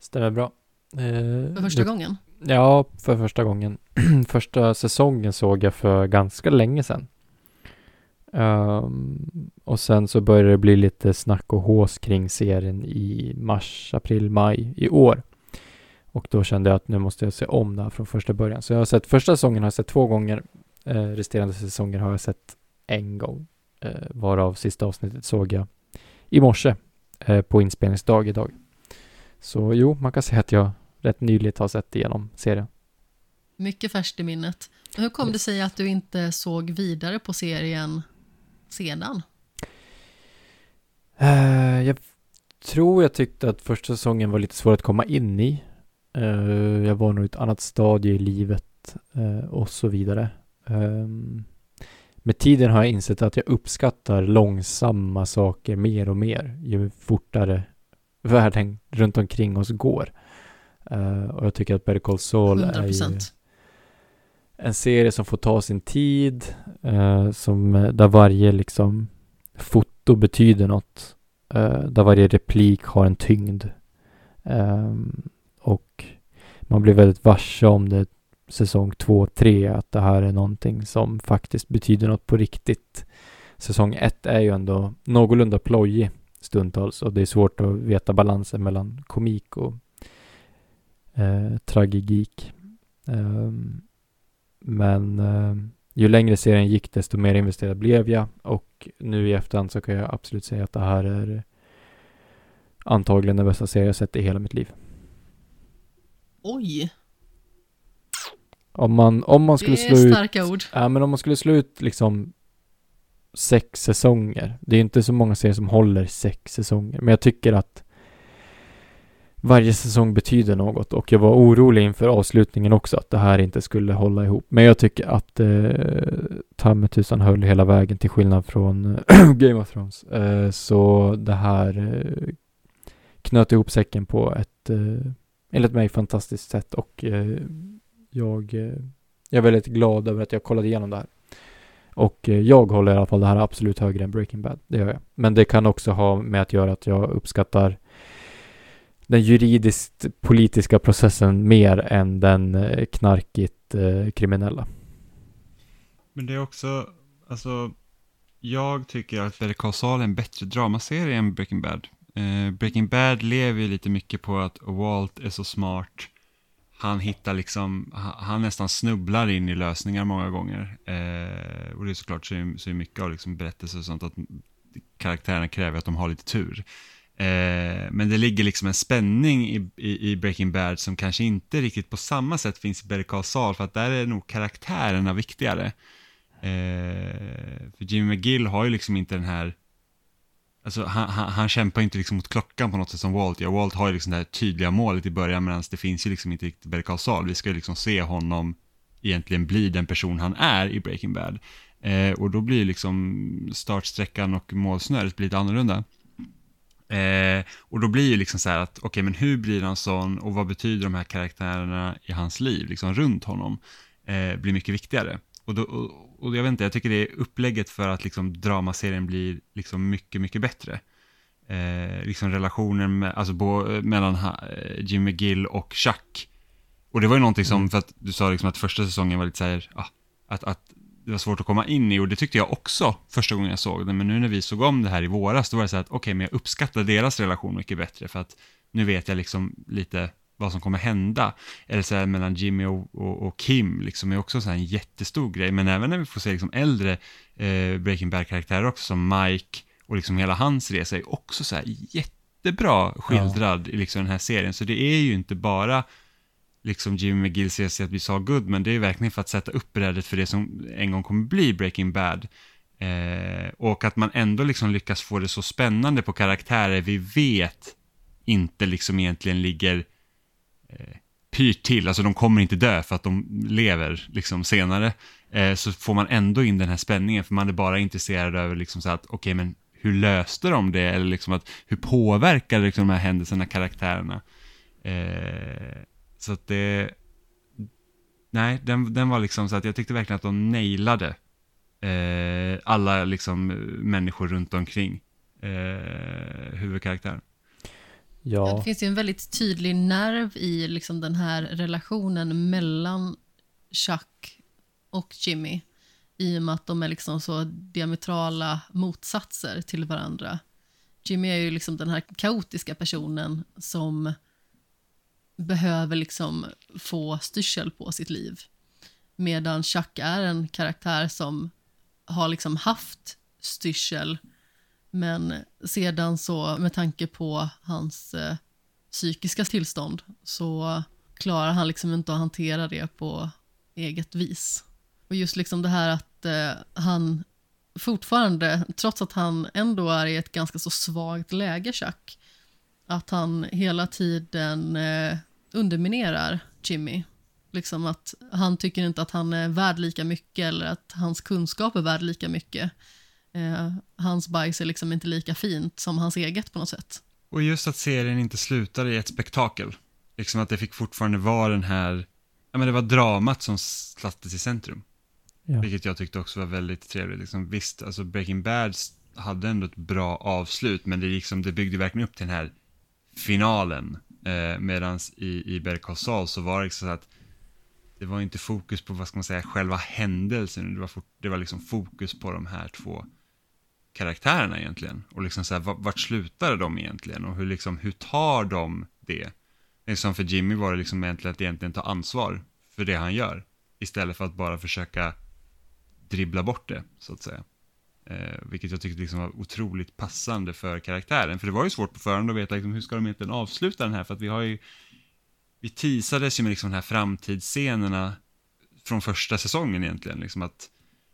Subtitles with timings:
[0.00, 0.52] Stämmer bra.
[0.92, 2.16] Eh, För första nu- gången.
[2.44, 3.78] Ja, för första gången.
[4.28, 7.08] första säsongen såg jag för ganska länge sedan.
[8.32, 9.30] Ehm,
[9.64, 14.30] och sen så började det bli lite snack och hås kring serien i mars, april,
[14.30, 15.22] maj i år.
[16.12, 18.62] och då kände jag att nu måste jag se om det här från första början.
[18.62, 20.42] Så jag har sett första säsongen har jag sett två gånger.
[20.84, 22.56] Eh, resterande säsonger har jag sett
[22.86, 23.46] en gång.
[23.80, 25.66] Eh, varav sista avsnittet såg jag
[26.30, 26.74] i morse
[27.20, 28.50] eh, på inspelningsdag idag.
[29.40, 32.66] Så jo, man kan säga att jag rätt nyligen har sett igenom serien.
[33.56, 34.70] Mycket färskt i minnet.
[34.96, 38.02] Hur kom det sig att du inte såg vidare på serien
[38.72, 39.22] sedan?
[41.18, 41.98] Eh, jag
[42.64, 45.64] tror jag tyckte att första säsongen var lite svår att komma in i.
[46.16, 50.28] Eh, jag var nog i ett annat stadie i livet eh, och så vidare.
[50.66, 51.44] Ehm,
[52.16, 57.62] med tiden har jag insett att jag uppskattar långsamma saker mer och mer ju fortare
[58.22, 60.12] världen runt omkring oss går.
[60.92, 62.82] Uh, och jag tycker att Better Call Saul 100%.
[62.82, 63.18] är ju
[64.58, 66.44] en serie som får ta sin tid,
[66.82, 69.08] eh, som, eh, där varje liksom
[69.54, 71.16] foto betyder något,
[71.54, 73.64] eh, där varje replik har en tyngd.
[74.42, 74.94] Eh,
[75.60, 76.04] och
[76.60, 78.06] man blir väldigt varse om det
[78.48, 83.06] säsong två, tre, att det här är någonting som faktiskt betyder något på riktigt.
[83.58, 86.10] Säsong ett är ju ändå någorlunda plojig
[86.40, 89.74] stundtals och det är svårt att veta balansen mellan komik och
[91.14, 92.52] eh, tragik.
[93.06, 93.80] Um,
[94.60, 95.56] men eh,
[95.94, 99.94] ju längre serien gick desto mer investerad blev jag och nu i efterhand så kan
[99.94, 101.44] jag absolut säga att det här är
[102.84, 104.72] antagligen den bästa serie jag sett i hela mitt liv.
[106.42, 106.90] Oj!
[108.72, 110.02] Om man, om man skulle slå ut...
[110.02, 110.62] Det är starka ord.
[110.72, 112.32] Ja, men om man skulle slå ut liksom
[113.34, 114.58] sex säsonger.
[114.60, 117.00] Det är inte så många serier som håller sex säsonger.
[117.00, 117.84] Men jag tycker att
[119.40, 123.60] varje säsong betyder något och jag var orolig inför avslutningen också att det här inte
[123.60, 124.46] skulle hålla ihop.
[124.48, 125.70] Men jag tycker att eh,
[126.56, 130.02] ta med tusan höll hela vägen till skillnad från eh, Game of Thrones.
[130.04, 132.34] Eh, så det här eh,
[133.22, 135.12] knöt ihop säcken på ett eh,
[135.50, 137.38] enligt mig fantastiskt sätt och eh,
[138.10, 138.72] jag, eh,
[139.30, 141.06] jag är väldigt glad över att jag kollade igenom det här.
[141.94, 144.58] Och eh, jag håller i alla fall det här absolut högre än Breaking Bad.
[144.66, 144.98] Det gör jag.
[145.14, 147.78] Men det kan också ha med att göra att jag uppskattar
[149.08, 154.66] den juridiskt politiska processen mer än den eh, knarkigt eh, kriminella.
[156.12, 156.86] Men det är också,
[157.28, 157.70] alltså,
[158.40, 161.88] jag tycker att Better Call Saul är en bättre dramaserie än Breaking Bad.
[162.14, 166.08] Eh, Breaking Bad lever ju lite mycket på att Walt är så smart
[166.80, 170.78] han hittar liksom, han nästan snubblar in i lösningar många gånger.
[170.84, 174.02] Eh, och det är såklart så är, så är mycket av liksom berättelser och sånt
[174.02, 174.12] att
[174.96, 176.64] karaktärerna kräver att de har lite tur.
[177.20, 181.60] Eh, men det ligger liksom en spänning i, i, i, Breaking Bad som kanske inte
[181.60, 185.12] riktigt på samma sätt finns i Better Call Saul, för att där är nog karaktärerna
[185.12, 185.66] viktigare.
[186.40, 189.54] Eh, för Jimmy McGill har ju liksom inte den här
[190.64, 193.50] Alltså han, han, han kämpar inte liksom mot klockan på något sätt som Walt gör.
[193.50, 196.32] Walt har ju liksom det här tydliga målet i början medan det finns ju liksom
[196.32, 198.54] inte riktigt Better Vi ska ju liksom se honom
[199.02, 201.38] egentligen bli den person han är i Breaking Bad.
[201.80, 205.84] Eh, och då blir liksom startsträckan och målsnöret lite annorlunda.
[206.88, 209.76] Eh, och då blir ju liksom så här att, okej okay, men hur blir han
[209.76, 213.58] sån och vad betyder de här karaktärerna i hans liv, liksom runt honom,
[214.06, 215.18] eh, blir mycket viktigare.
[215.44, 218.40] Och, då, och, och, jag vet inte, jag tycker det är upplägget för att liksom
[218.40, 220.80] dramaserien blir liksom mycket, mycket bättre.
[221.48, 226.28] Eh, liksom relationen med, alltså bo, mellan ha, eh, Jimmy Gill och Chuck.
[226.92, 227.70] Och det var ju någonting som, mm.
[227.70, 229.86] för att du sa liksom att första säsongen var lite så här, ah,
[230.28, 230.60] att, att
[231.08, 233.58] det var svårt att komma in i och det tyckte jag också första gången jag
[233.58, 233.92] såg det.
[233.92, 235.80] Men nu när vi såg om det här i våras, då var det så här
[235.80, 238.36] att okej, okay, men jag uppskattar deras relation mycket bättre för att
[238.70, 241.34] nu vet jag liksom lite vad som kommer hända.
[241.66, 245.30] Eller så här mellan Jimmy och, och, och Kim, liksom är också så en jättestor
[245.30, 245.52] grej.
[245.52, 246.92] Men även när vi får se liksom äldre
[247.36, 251.64] eh, Breaking Bad-karaktärer också, som Mike och liksom hela hans resa är också så här
[251.66, 253.72] jättebra skildrad ja.
[253.72, 254.52] i liksom den här serien.
[254.52, 255.84] Så det är ju inte bara
[256.62, 259.50] liksom Jimmy McGill ser sig att bli Saul Goodman, det är verkligen för att sätta
[259.50, 262.28] upp brädet för det som en gång kommer bli Breaking Bad.
[262.78, 267.74] Eh, och att man ändå liksom lyckas få det så spännande på karaktärer vi vet
[268.24, 269.84] inte liksom egentligen ligger
[270.68, 270.96] eh,
[271.30, 274.92] pyrt till, alltså de kommer inte dö för att de lever liksom senare,
[275.30, 278.56] eh, så får man ändå in den här spänningen för man är bara intresserad över
[278.56, 282.64] liksom så att okej okay, men hur löste de det eller liksom att hur påverkade
[282.64, 284.22] liksom de här händelserna karaktärerna?
[284.84, 285.82] Eh,
[286.18, 286.90] så att det,
[288.30, 291.16] nej den, den var liksom så att jag tyckte verkligen att de nailade
[291.80, 293.46] eh, alla liksom
[293.90, 295.00] människor runt omkring
[295.42, 297.20] eh, huvudkaraktären.
[298.22, 298.56] Ja.
[298.56, 303.16] Det finns ju en väldigt tydlig nerv i liksom den här relationen mellan
[303.70, 304.40] Chuck
[304.90, 305.60] och Jimmy
[306.18, 310.38] i och med att de är liksom så diametrala motsatser till varandra.
[311.04, 314.12] Jimmy är ju liksom den här kaotiska personen som
[315.38, 316.46] behöver liksom
[316.78, 318.40] få styrsel på sitt liv.
[319.16, 321.50] Medan Chuck är en karaktär som
[322.04, 324.18] har liksom haft styrsel
[324.90, 325.34] men
[325.64, 328.36] sedan så med tanke på hans eh,
[328.90, 330.82] psykiska tillstånd så
[331.14, 333.30] klarar han liksom inte att hantera det på
[333.74, 334.64] eget vis.
[335.08, 337.24] Och just liksom det här att eh, han
[337.78, 342.18] fortfarande, trots att han ändå är i ett ganska så svagt läge, Chuck,
[342.86, 345.16] att han hela tiden eh,
[345.52, 347.04] underminerar Jimmy.
[347.52, 351.76] Liksom att han tycker inte att han är värd lika mycket eller att hans kunskap
[351.76, 352.70] är värd lika mycket.
[353.32, 357.02] Eh, hans bajs är liksom inte lika fint som hans eget på något sätt.
[357.30, 359.76] Och just att serien inte slutade i ett spektakel.
[360.16, 362.06] Liksom att det fick fortfarande vara den här,
[362.52, 364.82] ja men det var dramat som sattes i centrum.
[365.44, 365.60] Ja.
[365.60, 367.18] Vilket jag tyckte också var väldigt trevligt.
[367.18, 368.74] Liksom, visst, alltså Breaking Bad
[369.14, 372.52] hade ändå ett bra avslut, men det, liksom, det byggde verkligen upp till den här
[373.16, 373.98] finalen.
[374.24, 377.08] Eh, Medan i, i Better så var det liksom så att
[377.98, 381.28] det var inte fokus på, vad ska man säga, själva händelsen, det var, fort, det
[381.28, 383.04] var liksom fokus på de här två
[383.92, 385.04] karaktärerna egentligen.
[385.14, 387.24] Och liksom så här, vart slutade de egentligen?
[387.24, 389.32] Och hur, liksom, hur tar de det?
[389.86, 393.44] Liksom för Jimmy var det liksom egentligen att egentligen ta ansvar för det han gör.
[393.78, 395.14] Istället för att bara försöka
[396.08, 397.44] dribbla bort det, så att säga.
[398.10, 401.38] Eh, vilket jag tyckte liksom var otroligt passande för karaktären.
[401.38, 403.84] För det var ju svårt på förhand att veta liksom, hur ska de egentligen avsluta
[403.84, 404.04] den här.
[404.04, 404.58] För att vi har ju,
[405.60, 408.16] vi teasades ju med liksom de här framtidsscenerna
[408.84, 410.20] från första säsongen egentligen.
[410.20, 410.68] Liksom att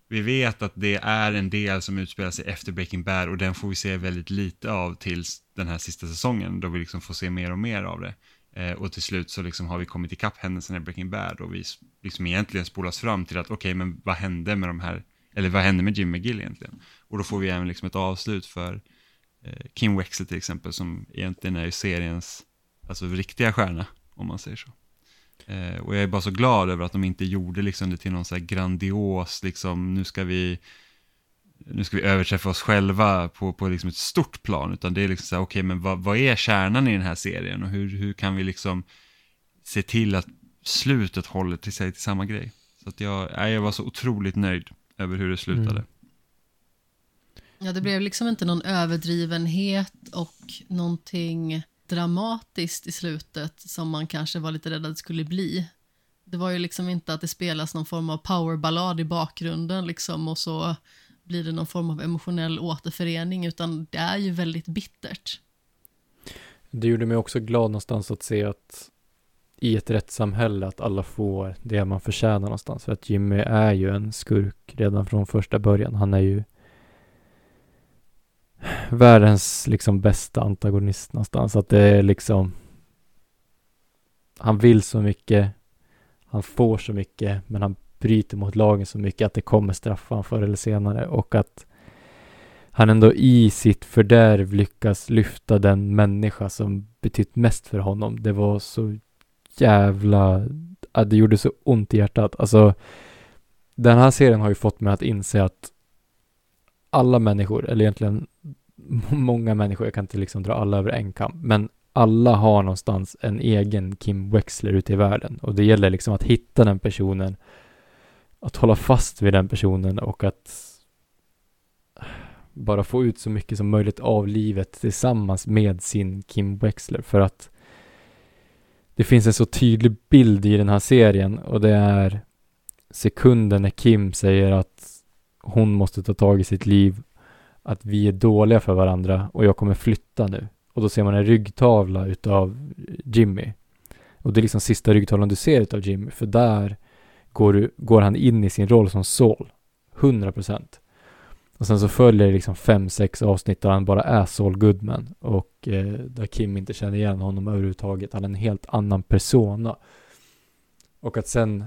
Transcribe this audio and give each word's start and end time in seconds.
vi 0.08 0.20
vet 0.20 0.62
att 0.62 0.72
det 0.74 0.96
är 0.96 1.32
en 1.32 1.50
del 1.50 1.82
som 1.82 1.98
utspelar 1.98 2.30
sig 2.30 2.44
efter 2.44 2.72
Breaking 2.72 3.04
Bad 3.04 3.28
och 3.28 3.38
den 3.38 3.54
får 3.54 3.68
vi 3.68 3.74
se 3.74 3.96
väldigt 3.96 4.30
lite 4.30 4.70
av 4.70 4.94
tills 4.94 5.42
den 5.56 5.68
här 5.68 5.78
sista 5.78 6.06
säsongen 6.06 6.60
då 6.60 6.68
vi 6.68 6.78
liksom 6.78 7.00
får 7.00 7.14
se 7.14 7.30
mer 7.30 7.52
och 7.52 7.58
mer 7.58 7.82
av 7.82 8.00
det. 8.00 8.14
Eh, 8.52 8.72
och 8.72 8.92
till 8.92 9.02
slut 9.02 9.30
så 9.30 9.42
liksom 9.42 9.66
har 9.66 9.78
vi 9.78 9.86
kommit 9.86 10.12
ikapp 10.12 10.36
händelserna 10.38 10.76
i 10.76 10.80
Breaking 10.80 11.10
Bad 11.10 11.40
och 11.40 11.54
vi 11.54 11.64
liksom 12.02 12.26
egentligen 12.26 12.66
spolas 12.66 12.98
fram 12.98 13.24
till 13.24 13.38
att 13.38 13.46
okej, 13.46 13.54
okay, 13.54 13.74
men 13.74 14.00
vad 14.04 14.16
hände 14.16 14.56
med 14.56 14.68
de 14.68 14.80
här, 14.80 15.04
eller 15.34 15.48
vad 15.48 15.62
hände 15.62 15.82
med 15.82 15.98
Jim 15.98 16.10
McGill 16.10 16.40
egentligen? 16.40 16.80
Och 17.08 17.18
då 17.18 17.24
får 17.24 17.38
vi 17.38 17.48
även 17.48 17.68
liksom 17.68 17.86
ett 17.86 17.96
avslut 17.96 18.46
för 18.46 18.80
eh, 19.42 19.66
Kim 19.74 19.96
Wexler 19.96 20.26
till 20.26 20.36
exempel 20.36 20.72
som 20.72 21.06
egentligen 21.14 21.56
är 21.56 21.70
seriens, 21.70 22.42
alltså 22.88 23.06
riktiga 23.06 23.52
stjärna, 23.52 23.86
om 24.10 24.26
man 24.26 24.38
säger 24.38 24.56
så. 24.56 24.70
Eh, 25.46 25.76
och 25.76 25.96
jag 25.96 26.02
är 26.02 26.06
bara 26.06 26.22
så 26.22 26.30
glad 26.30 26.70
över 26.70 26.84
att 26.84 26.92
de 26.92 27.04
inte 27.04 27.24
gjorde 27.24 27.62
liksom 27.62 27.90
det 27.90 27.96
till 27.96 28.12
någon 28.12 28.24
så 28.24 28.34
här 28.34 28.42
grandios, 28.42 29.42
liksom 29.42 29.94
nu 29.94 30.04
ska 30.04 30.24
vi 30.24 30.58
nu 31.66 31.84
ska 31.84 31.96
vi 31.96 32.02
överträffa 32.02 32.48
oss 32.48 32.60
själva 32.60 33.28
på, 33.28 33.52
på 33.52 33.68
liksom 33.68 33.88
ett 33.88 33.96
stort 33.96 34.42
plan, 34.42 34.72
utan 34.72 34.94
det 34.94 35.00
är 35.00 35.08
liksom 35.08 35.26
så 35.26 35.36
här, 35.36 35.42
okej, 35.42 35.60
okay, 35.60 35.62
men 35.62 35.80
vad, 35.80 35.98
vad, 35.98 36.16
är 36.16 36.36
kärnan 36.36 36.88
i 36.88 36.92
den 36.92 37.02
här 37.02 37.14
serien 37.14 37.62
och 37.62 37.68
hur, 37.68 37.88
hur 37.88 38.12
kan 38.12 38.36
vi 38.36 38.44
liksom 38.44 38.84
se 39.64 39.82
till 39.82 40.14
att 40.14 40.26
slutet 40.62 41.26
håller 41.26 41.56
till 41.56 41.72
sig 41.72 41.92
till 41.92 42.02
samma 42.02 42.26
grej? 42.26 42.52
Så 42.82 42.88
att 42.88 43.00
jag, 43.00 43.50
jag 43.50 43.60
var 43.60 43.72
så 43.72 43.84
otroligt 43.84 44.36
nöjd 44.36 44.68
över 44.98 45.16
hur 45.16 45.30
det 45.30 45.36
slutade. 45.36 45.70
Mm. 45.70 45.86
Ja, 47.58 47.72
det 47.72 47.80
blev 47.80 48.00
liksom 48.00 48.28
inte 48.28 48.44
någon 48.44 48.62
överdrivenhet 48.62 49.92
och 50.12 50.34
någonting 50.68 51.62
dramatiskt 51.86 52.86
i 52.86 52.92
slutet 52.92 53.60
som 53.60 53.88
man 53.88 54.06
kanske 54.06 54.38
var 54.38 54.52
lite 54.52 54.70
rädd 54.70 54.86
att 54.86 54.92
det 54.92 54.96
skulle 54.96 55.24
bli. 55.24 55.68
Det 56.24 56.36
var 56.36 56.50
ju 56.50 56.58
liksom 56.58 56.88
inte 56.88 57.14
att 57.14 57.20
det 57.20 57.28
spelas 57.28 57.74
någon 57.74 57.86
form 57.86 58.10
av 58.10 58.18
powerballad 58.18 59.00
i 59.00 59.04
bakgrunden 59.04 59.86
liksom 59.86 60.28
och 60.28 60.38
så 60.38 60.76
blir 61.22 61.44
det 61.44 61.52
någon 61.52 61.66
form 61.66 61.90
av 61.90 62.02
emotionell 62.02 62.58
återförening 62.58 63.46
utan 63.46 63.86
det 63.90 63.98
är 63.98 64.16
ju 64.16 64.30
väldigt 64.30 64.66
bittert. 64.66 65.40
Det 66.70 66.88
gjorde 66.88 67.06
mig 67.06 67.16
också 67.16 67.40
glad 67.40 67.70
någonstans 67.70 68.10
att 68.10 68.22
se 68.22 68.44
att 68.44 68.90
i 69.56 69.76
ett 69.76 69.90
rättssamhälle 69.90 70.66
att 70.66 70.80
alla 70.80 71.02
får 71.02 71.54
det 71.62 71.84
man 71.84 72.00
förtjänar 72.00 72.40
någonstans. 72.40 72.84
För 72.84 72.92
att 72.92 73.10
Jimmy 73.10 73.38
är 73.38 73.72
ju 73.72 73.90
en 73.90 74.12
skurk 74.12 74.74
redan 74.76 75.06
från 75.06 75.26
första 75.26 75.58
början. 75.58 75.94
Han 75.94 76.14
är 76.14 76.18
ju 76.18 76.44
världens 78.90 79.66
liksom 79.66 80.00
bästa 80.00 80.40
antagonist 80.40 81.12
någonstans. 81.12 81.56
Att 81.56 81.68
det 81.68 81.80
är 81.80 82.02
liksom 82.02 82.52
han 84.38 84.58
vill 84.58 84.82
så 84.82 85.00
mycket, 85.00 85.50
han 86.26 86.42
får 86.42 86.78
så 86.78 86.92
mycket, 86.92 87.42
men 87.46 87.62
han 87.62 87.76
bryter 87.98 88.36
mot 88.36 88.56
lagen 88.56 88.86
så 88.86 88.98
mycket 88.98 89.26
att 89.26 89.34
det 89.34 89.40
kommer 89.40 89.72
straffa 89.72 90.14
honom 90.14 90.24
förr 90.24 90.42
eller 90.42 90.56
senare 90.56 91.06
och 91.06 91.34
att 91.34 91.66
han 92.70 92.90
ändå 92.90 93.12
i 93.12 93.50
sitt 93.50 93.84
fördärv 93.84 94.52
lyckas 94.52 95.10
lyfta 95.10 95.58
den 95.58 95.94
människa 95.94 96.48
som 96.48 96.88
betytt 97.00 97.36
mest 97.36 97.66
för 97.66 97.78
honom. 97.78 98.22
Det 98.22 98.32
var 98.32 98.58
så 98.58 98.98
jävla, 99.60 100.46
det 101.06 101.16
gjorde 101.16 101.38
så 101.38 101.52
ont 101.64 101.94
i 101.94 101.96
hjärtat. 101.96 102.34
Alltså, 102.38 102.74
den 103.74 103.98
här 103.98 104.10
serien 104.10 104.40
har 104.40 104.48
ju 104.48 104.54
fått 104.54 104.80
mig 104.80 104.92
att 104.92 105.02
inse 105.02 105.44
att 105.44 105.70
alla 106.90 107.18
människor, 107.18 107.70
eller 107.70 107.84
egentligen 107.84 108.26
många 109.10 109.54
människor, 109.54 109.86
jag 109.86 109.94
kan 109.94 110.04
inte 110.04 110.18
liksom 110.18 110.42
dra 110.42 110.54
alla 110.54 110.78
över 110.78 110.90
en 110.90 111.12
kam, 111.12 111.40
men 111.42 111.68
alla 111.92 112.34
har 112.34 112.62
någonstans 112.62 113.16
en 113.20 113.40
egen 113.40 113.96
Kim 113.96 114.30
Wexler 114.30 114.72
ute 114.72 114.92
i 114.92 114.96
världen 114.96 115.38
och 115.42 115.54
det 115.54 115.64
gäller 115.64 115.90
liksom 115.90 116.14
att 116.14 116.22
hitta 116.22 116.64
den 116.64 116.78
personen 116.78 117.36
att 118.40 118.56
hålla 118.56 118.76
fast 118.76 119.22
vid 119.22 119.34
den 119.34 119.48
personen 119.48 119.98
och 119.98 120.24
att 120.24 120.74
bara 122.52 122.84
få 122.84 123.04
ut 123.04 123.18
så 123.18 123.30
mycket 123.30 123.58
som 123.58 123.68
möjligt 123.68 124.00
av 124.00 124.28
livet 124.28 124.72
tillsammans 124.72 125.46
med 125.46 125.82
sin 125.82 126.22
Kim 126.22 126.58
Wexler 126.58 127.02
för 127.02 127.20
att 127.20 127.50
det 128.94 129.04
finns 129.04 129.26
en 129.26 129.32
så 129.32 129.46
tydlig 129.46 129.96
bild 130.08 130.46
i 130.46 130.56
den 130.56 130.68
här 130.68 130.78
serien 130.78 131.38
och 131.38 131.60
det 131.60 131.70
är 131.70 132.20
sekunden 132.90 133.62
när 133.62 133.70
Kim 133.70 134.12
säger 134.12 134.52
att 134.52 135.02
hon 135.42 135.72
måste 135.72 136.02
ta 136.02 136.14
tag 136.14 136.40
i 136.40 136.44
sitt 136.44 136.66
liv, 136.66 137.02
att 137.62 137.84
vi 137.84 138.08
är 138.08 138.12
dåliga 138.12 138.60
för 138.60 138.74
varandra 138.74 139.30
och 139.32 139.44
jag 139.44 139.56
kommer 139.56 139.74
flytta 139.74 140.26
nu. 140.26 140.48
Och 140.72 140.82
då 140.82 140.88
ser 140.88 141.02
man 141.02 141.14
en 141.14 141.24
ryggtavla 141.24 142.06
utav 142.06 142.72
Jimmy. 143.04 143.52
Och 144.16 144.32
det 144.32 144.40
är 144.40 144.42
liksom 144.42 144.60
sista 144.60 144.94
ryggtavlan 144.94 145.28
du 145.28 145.36
ser 145.36 145.60
utav 145.60 145.80
Jimmy, 145.80 146.10
för 146.10 146.26
där 146.26 146.76
går, 147.32 147.70
går 147.76 148.00
han 148.00 148.16
in 148.16 148.44
i 148.44 148.50
sin 148.50 148.68
roll 148.68 148.90
som 148.90 149.04
Saul. 149.04 149.52
100%. 149.96 150.62
Och 151.64 151.68
sen 151.68 151.80
så 151.80 151.88
följer 151.88 152.26
det 152.26 152.32
liksom 152.32 152.54
fem, 152.54 152.88
sex 152.88 153.22
avsnitt 153.22 153.60
där 153.60 153.70
han 153.70 153.84
bara 153.84 154.02
är 154.02 154.26
Saul 154.26 154.58
Goodman 154.58 155.14
och 155.20 155.68
eh, 155.68 155.84
där 155.86 156.26
Kim 156.26 156.56
inte 156.56 156.72
känner 156.72 156.96
igen 156.96 157.20
honom 157.20 157.48
överhuvudtaget. 157.48 158.12
Han 158.12 158.24
är 158.24 158.28
en 158.28 158.34
helt 158.34 158.66
annan 158.68 159.02
persona. 159.02 159.76
Och 161.00 161.16
att 161.16 161.28
sen 161.28 161.64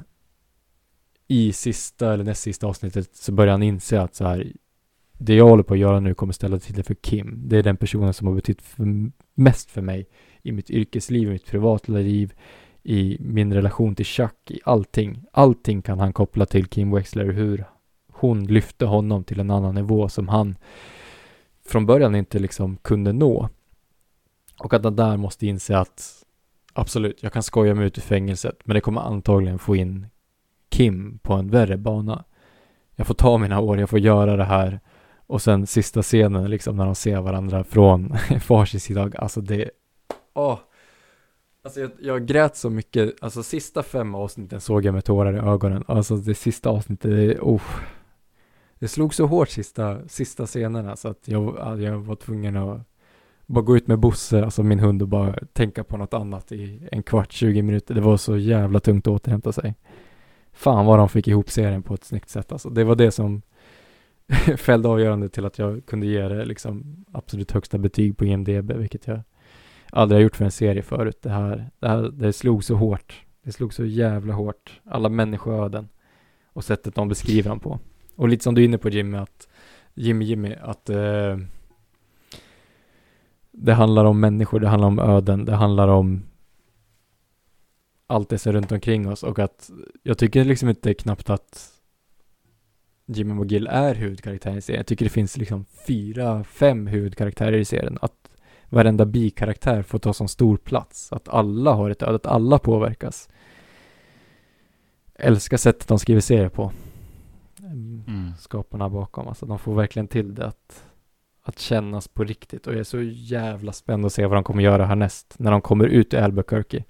i 1.28 1.54
sista 1.54 2.14
eller 2.14 2.24
näst 2.24 2.42
sista 2.42 2.68
avsnittet 2.68 3.16
så 3.16 3.32
börjar 3.32 3.52
han 3.52 3.64
inse 3.64 4.02
att 4.02 4.16
så 4.16 4.26
här 4.26 4.52
det 5.14 5.36
jag 5.36 5.48
håller 5.48 5.64
på 5.64 5.74
att 5.74 5.80
göra 5.80 6.00
nu 6.00 6.14
kommer 6.14 6.34
ställa 6.34 6.60
till 6.60 6.76
det 6.76 6.84
för 6.84 6.96
Kim. 6.96 7.42
Det 7.46 7.58
är 7.58 7.64
den 7.64 7.78
personen 7.78 8.14
som 8.14 8.28
har 8.28 8.36
betytt 8.36 8.62
för, 8.62 9.12
mest 9.34 9.72
för 9.72 9.82
mig 9.82 10.08
i 10.42 10.52
mitt 10.52 10.70
yrkesliv, 10.70 11.28
i 11.28 11.32
mitt 11.32 11.46
privatliv, 11.46 12.34
i 12.84 13.18
min 13.20 13.54
relation 13.54 13.96
till 13.96 14.06
Chuck, 14.06 14.52
i 14.52 14.60
allting. 14.64 15.24
Allting 15.32 15.82
kan 15.82 16.00
han 16.00 16.14
koppla 16.14 16.46
till 16.46 16.66
Kim 16.66 16.92
Wexler, 16.92 17.26
hur 17.26 17.66
hon 18.20 18.46
lyfte 18.46 18.86
honom 18.86 19.24
till 19.24 19.40
en 19.40 19.52
annan 19.52 19.76
nivå 19.76 20.10
som 20.10 20.28
han 20.28 20.56
från 21.66 21.86
början 21.86 22.16
inte 22.16 22.40
liksom 22.40 22.78
kunde 22.78 23.14
nå. 23.14 23.50
Och 24.60 24.74
att 24.74 24.84
han 24.84 24.96
där 24.96 25.18
måste 25.18 25.48
inse 25.48 25.78
att 25.78 26.24
absolut, 26.74 27.24
jag 27.24 27.34
kan 27.34 27.44
skoja 27.44 27.76
mig 27.76 27.88
ut 27.88 27.98
ur 27.98 28.02
fängelset, 28.02 28.60
men 28.64 28.74
det 28.74 28.82
kommer 28.82 29.02
antagligen 29.02 29.60
få 29.60 29.76
in 29.76 30.08
Kim 30.70 31.20
på 31.20 31.34
en 31.34 31.50
värre 31.50 31.78
bana. 31.78 32.24
Jag 32.96 33.08
får 33.08 33.14
ta 33.14 33.38
mina 33.38 33.60
år, 33.60 33.80
jag 33.80 33.90
får 33.90 34.00
göra 34.00 34.36
det 34.36 34.44
här. 34.44 34.80
Och 35.28 35.42
sen 35.42 35.68
sista 35.68 36.02
scenen 36.02 36.50
liksom 36.50 36.78
när 36.78 36.86
de 36.86 36.96
ser 36.96 37.22
varandra 37.22 37.64
från 37.64 38.18
farsin 38.42 38.80
sida, 38.80 39.12
alltså 39.16 39.42
det, 39.42 39.70
åh, 40.34 40.60
Alltså 41.64 41.80
jag, 41.80 41.92
jag 42.00 42.26
grät 42.26 42.56
så 42.56 42.70
mycket, 42.70 43.16
alltså 43.22 43.44
sista 43.44 43.84
fem 43.84 44.16
avsnitten 44.16 44.62
såg 44.62 44.86
jag 44.86 44.94
med 44.94 45.06
tårar 45.06 45.34
i 45.34 45.50
ögonen. 45.50 45.84
Alltså 45.88 46.16
det 46.16 46.36
sista 46.36 46.70
avsnittet, 46.70 47.12
det, 47.12 47.40
oh, 47.40 47.62
det 48.80 48.88
slog 48.88 49.14
så 49.14 49.26
hårt 49.26 49.50
sista, 49.50 50.08
sista 50.08 50.46
scenerna 50.46 50.96
så 50.96 51.08
att 51.08 51.28
jag, 51.28 51.82
jag 51.82 52.00
var 52.00 52.16
tvungen 52.16 52.58
att 52.58 52.82
bara 53.46 53.64
gå 53.64 53.78
ut 53.78 53.88
med 53.88 54.00
Bosse, 54.00 54.44
alltså 54.44 54.64
min 54.64 54.80
hund 54.80 55.02
och 55.02 55.08
bara 55.08 55.36
tänka 55.54 55.84
på 55.84 55.98
något 55.98 56.14
annat 56.14 56.52
i 56.52 56.88
en 56.92 57.04
kvart, 57.04 57.32
20 57.32 57.62
minuter. 57.62 57.96
Det 57.96 58.02
var 58.02 58.18
så 58.18 58.38
jävla 58.38 58.80
tungt 58.80 59.08
att 59.08 59.14
återhämta 59.14 59.52
sig. 59.52 59.76
Fan 60.54 60.86
vad 60.86 61.00
de 61.00 61.10
fick 61.10 61.28
ihop 61.28 61.50
serien 61.50 61.84
på 61.84 61.94
ett 61.94 62.04
snyggt 62.04 62.30
sätt 62.30 62.52
alltså. 62.52 62.70
Det 62.70 62.84
var 62.84 62.96
det 62.96 63.12
som 63.12 63.42
fällde 64.58 64.90
avgörande 64.90 65.30
till 65.30 65.46
att 65.46 65.60
jag 65.60 65.86
kunde 65.86 66.06
ge 66.06 66.22
det 66.22 66.46
liksom 66.46 67.06
absolut 67.12 67.52
högsta 67.52 67.78
betyg 67.78 68.18
på 68.18 68.26
IMDB, 68.26 68.72
vilket 68.72 69.08
jag 69.08 69.22
aldrig 69.92 70.18
har 70.18 70.24
gjort 70.24 70.36
för 70.36 70.46
en 70.46 70.52
serie 70.52 70.82
förut. 70.82 71.20
Det 71.22 71.30
här, 71.30 71.70
det 71.80 71.88
här, 71.88 72.02
det 72.02 72.34
slog 72.34 72.64
så 72.64 72.76
hårt. 72.76 73.26
Det 73.44 73.52
slog 73.52 73.74
så 73.74 73.86
jävla 73.86 74.34
hårt. 74.34 74.82
Alla 74.86 75.10
människoöden 75.10 75.90
och 76.54 76.64
sättet 76.64 76.96
de 76.96 77.08
beskriver 77.08 77.50
dem 77.50 77.60
på. 77.60 77.80
Och 78.18 78.28
lite 78.28 78.44
som 78.44 78.56
du 78.56 78.62
är 78.62 78.66
inne 78.66 78.78
på 78.78 78.90
Jimmy, 78.90 79.18
att 79.18 79.48
Jimmy, 79.94 80.26
Jimmy, 80.26 80.56
att 80.62 80.90
eh, 80.90 81.38
det 83.52 83.74
handlar 83.74 84.06
om 84.06 84.20
människor, 84.20 84.60
det 84.60 84.68
handlar 84.68 84.88
om 84.88 85.00
öden, 85.00 85.46
det 85.46 85.56
handlar 85.56 85.88
om 85.88 86.24
allt 88.08 88.30
det 88.30 88.38
som 88.38 88.50
är 88.50 88.54
runt 88.54 88.72
omkring 88.72 89.08
oss 89.08 89.24
och 89.24 89.40
att 89.40 89.70
jag 90.04 90.18
tycker 90.18 90.46
liksom 90.46 90.70
inte 90.70 90.94
knappt 90.94 91.30
att 91.30 91.72
Jimmy 93.06 93.34
McGill 93.34 93.68
är 93.68 93.96
huvudkaraktären 93.96 94.58
i 94.58 94.62
serien. 94.62 94.80
Jag 94.80 94.88
tycker 94.88 95.06
det 95.06 95.10
finns 95.10 95.38
liksom 95.38 95.66
fyra, 95.88 96.44
fem 96.44 96.88
huvudkaraktärer 96.88 97.58
i 97.58 97.66
serien. 97.66 97.98
Att 98.02 98.30
varenda 98.70 99.06
bikaraktär 99.06 99.82
får 99.82 100.00
ta 100.00 100.14
sån 100.14 100.30
stor 100.30 100.58
plats. 100.58 101.14
Att 101.14 101.28
alla 101.28 101.74
har 101.74 101.90
ett 101.90 102.04
öde, 102.04 102.16
att 102.16 102.26
alla 102.26 102.60
påverkas. 102.60 103.30
Älskar 105.16 105.58
sättet 105.58 105.88
de 105.88 106.00
skriver 106.00 106.22
serier 106.22 106.50
på. 106.50 106.72
Skaparna 108.38 108.90
bakom, 108.90 109.28
alltså 109.28 109.46
de 109.46 109.60
får 109.60 109.76
verkligen 109.76 110.08
till 110.08 110.36
det 110.36 110.46
att, 110.46 110.86
att 111.44 111.60
kännas 111.60 112.08
på 112.08 112.24
riktigt. 112.24 112.68
Och 112.68 112.74
jag 112.74 112.80
är 112.80 112.84
så 112.84 113.02
jävla 113.02 113.74
spänd 113.74 114.06
att 114.06 114.14
se 114.14 114.26
vad 114.26 114.38
de 114.38 114.44
kommer 114.44 114.64
göra 114.64 114.86
härnäst. 114.86 115.36
När 115.40 115.52
de 115.52 115.62
kommer 115.62 115.86
ut 115.86 116.14
i 116.14 116.18
Albuquerque. 116.18 116.84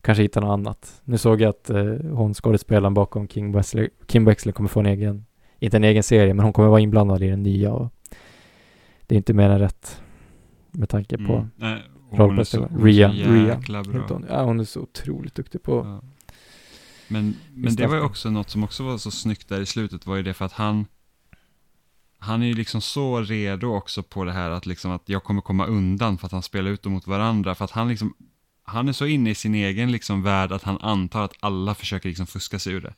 Kanske 0.00 0.22
hitta 0.22 0.40
något 0.40 0.50
annat. 0.50 1.00
Nu 1.04 1.18
såg 1.18 1.40
jag 1.40 1.50
att 1.50 1.70
eh, 1.70 1.84
hon 2.12 2.34
skådespelaren 2.34 2.94
bakom 2.94 3.28
King 3.28 3.52
Wesley, 3.52 3.88
Kim 4.06 4.24
Wexley 4.24 4.52
kommer 4.52 4.68
få 4.68 4.80
en 4.80 4.86
egen, 4.86 5.26
inte 5.58 5.76
en 5.76 5.84
egen 5.84 6.02
serie, 6.02 6.34
men 6.34 6.44
hon 6.44 6.52
kommer 6.52 6.68
vara 6.68 6.80
inblandad 6.80 7.22
i 7.22 7.28
den 7.28 7.42
nya 7.42 7.72
och 7.72 7.92
det 9.06 9.14
är 9.14 9.16
inte 9.16 9.34
mer 9.34 9.50
än 9.50 9.58
rätt 9.58 10.02
med 10.70 10.88
tanke 10.88 11.16
på 11.18 11.32
Mm. 11.32 11.50
Nej, 11.56 11.82
hon 12.10 12.38
är 12.38 12.44
så, 12.44 12.68
Ria, 12.78 13.08
Ria. 13.08 13.60
bra. 13.82 14.20
Ja, 14.28 14.44
hon 14.44 14.60
är 14.60 14.64
så 14.64 14.80
otroligt 14.80 15.34
duktig 15.34 15.62
på 15.62 15.72
Ja. 15.72 16.00
Men, 17.08 17.36
men 17.54 17.74
det 17.74 17.86
var 17.86 17.96
ju 17.96 18.02
också 18.02 18.30
något 18.30 18.50
som 18.50 18.64
också 18.64 18.84
var 18.84 18.98
så 18.98 19.10
snyggt 19.10 19.48
där 19.48 19.60
i 19.60 19.66
slutet 19.66 20.06
var 20.06 20.16
ju 20.16 20.22
det 20.22 20.34
för 20.34 20.44
att 20.44 20.52
han 20.52 20.86
han 22.18 22.42
är 22.42 22.46
ju 22.46 22.54
liksom 22.54 22.80
så 22.80 23.20
redo 23.20 23.66
också 23.66 24.02
på 24.02 24.24
det 24.24 24.32
här 24.32 24.50
att 24.50 24.66
liksom 24.66 24.90
att 24.90 25.02
jag 25.08 25.24
kommer 25.24 25.40
komma 25.40 25.66
undan 25.66 26.18
för 26.18 26.26
att 26.26 26.32
han 26.32 26.42
spelar 26.42 26.70
ut 26.70 26.82
dem 26.82 26.92
mot 26.92 27.06
varandra 27.06 27.54
för 27.54 27.64
att 27.64 27.70
han 27.70 27.88
liksom 27.88 28.14
han 28.64 28.88
är 28.88 28.92
så 28.92 29.06
inne 29.06 29.30
i 29.30 29.34
sin 29.34 29.54
egen 29.54 29.92
liksom 29.92 30.22
värld 30.22 30.52
att 30.52 30.62
han 30.62 30.78
antar 30.80 31.22
att 31.22 31.34
alla 31.40 31.74
försöker 31.74 32.08
liksom 32.08 32.26
fuska 32.26 32.58
sig 32.58 32.72
ur 32.72 32.80
det. 32.80 32.94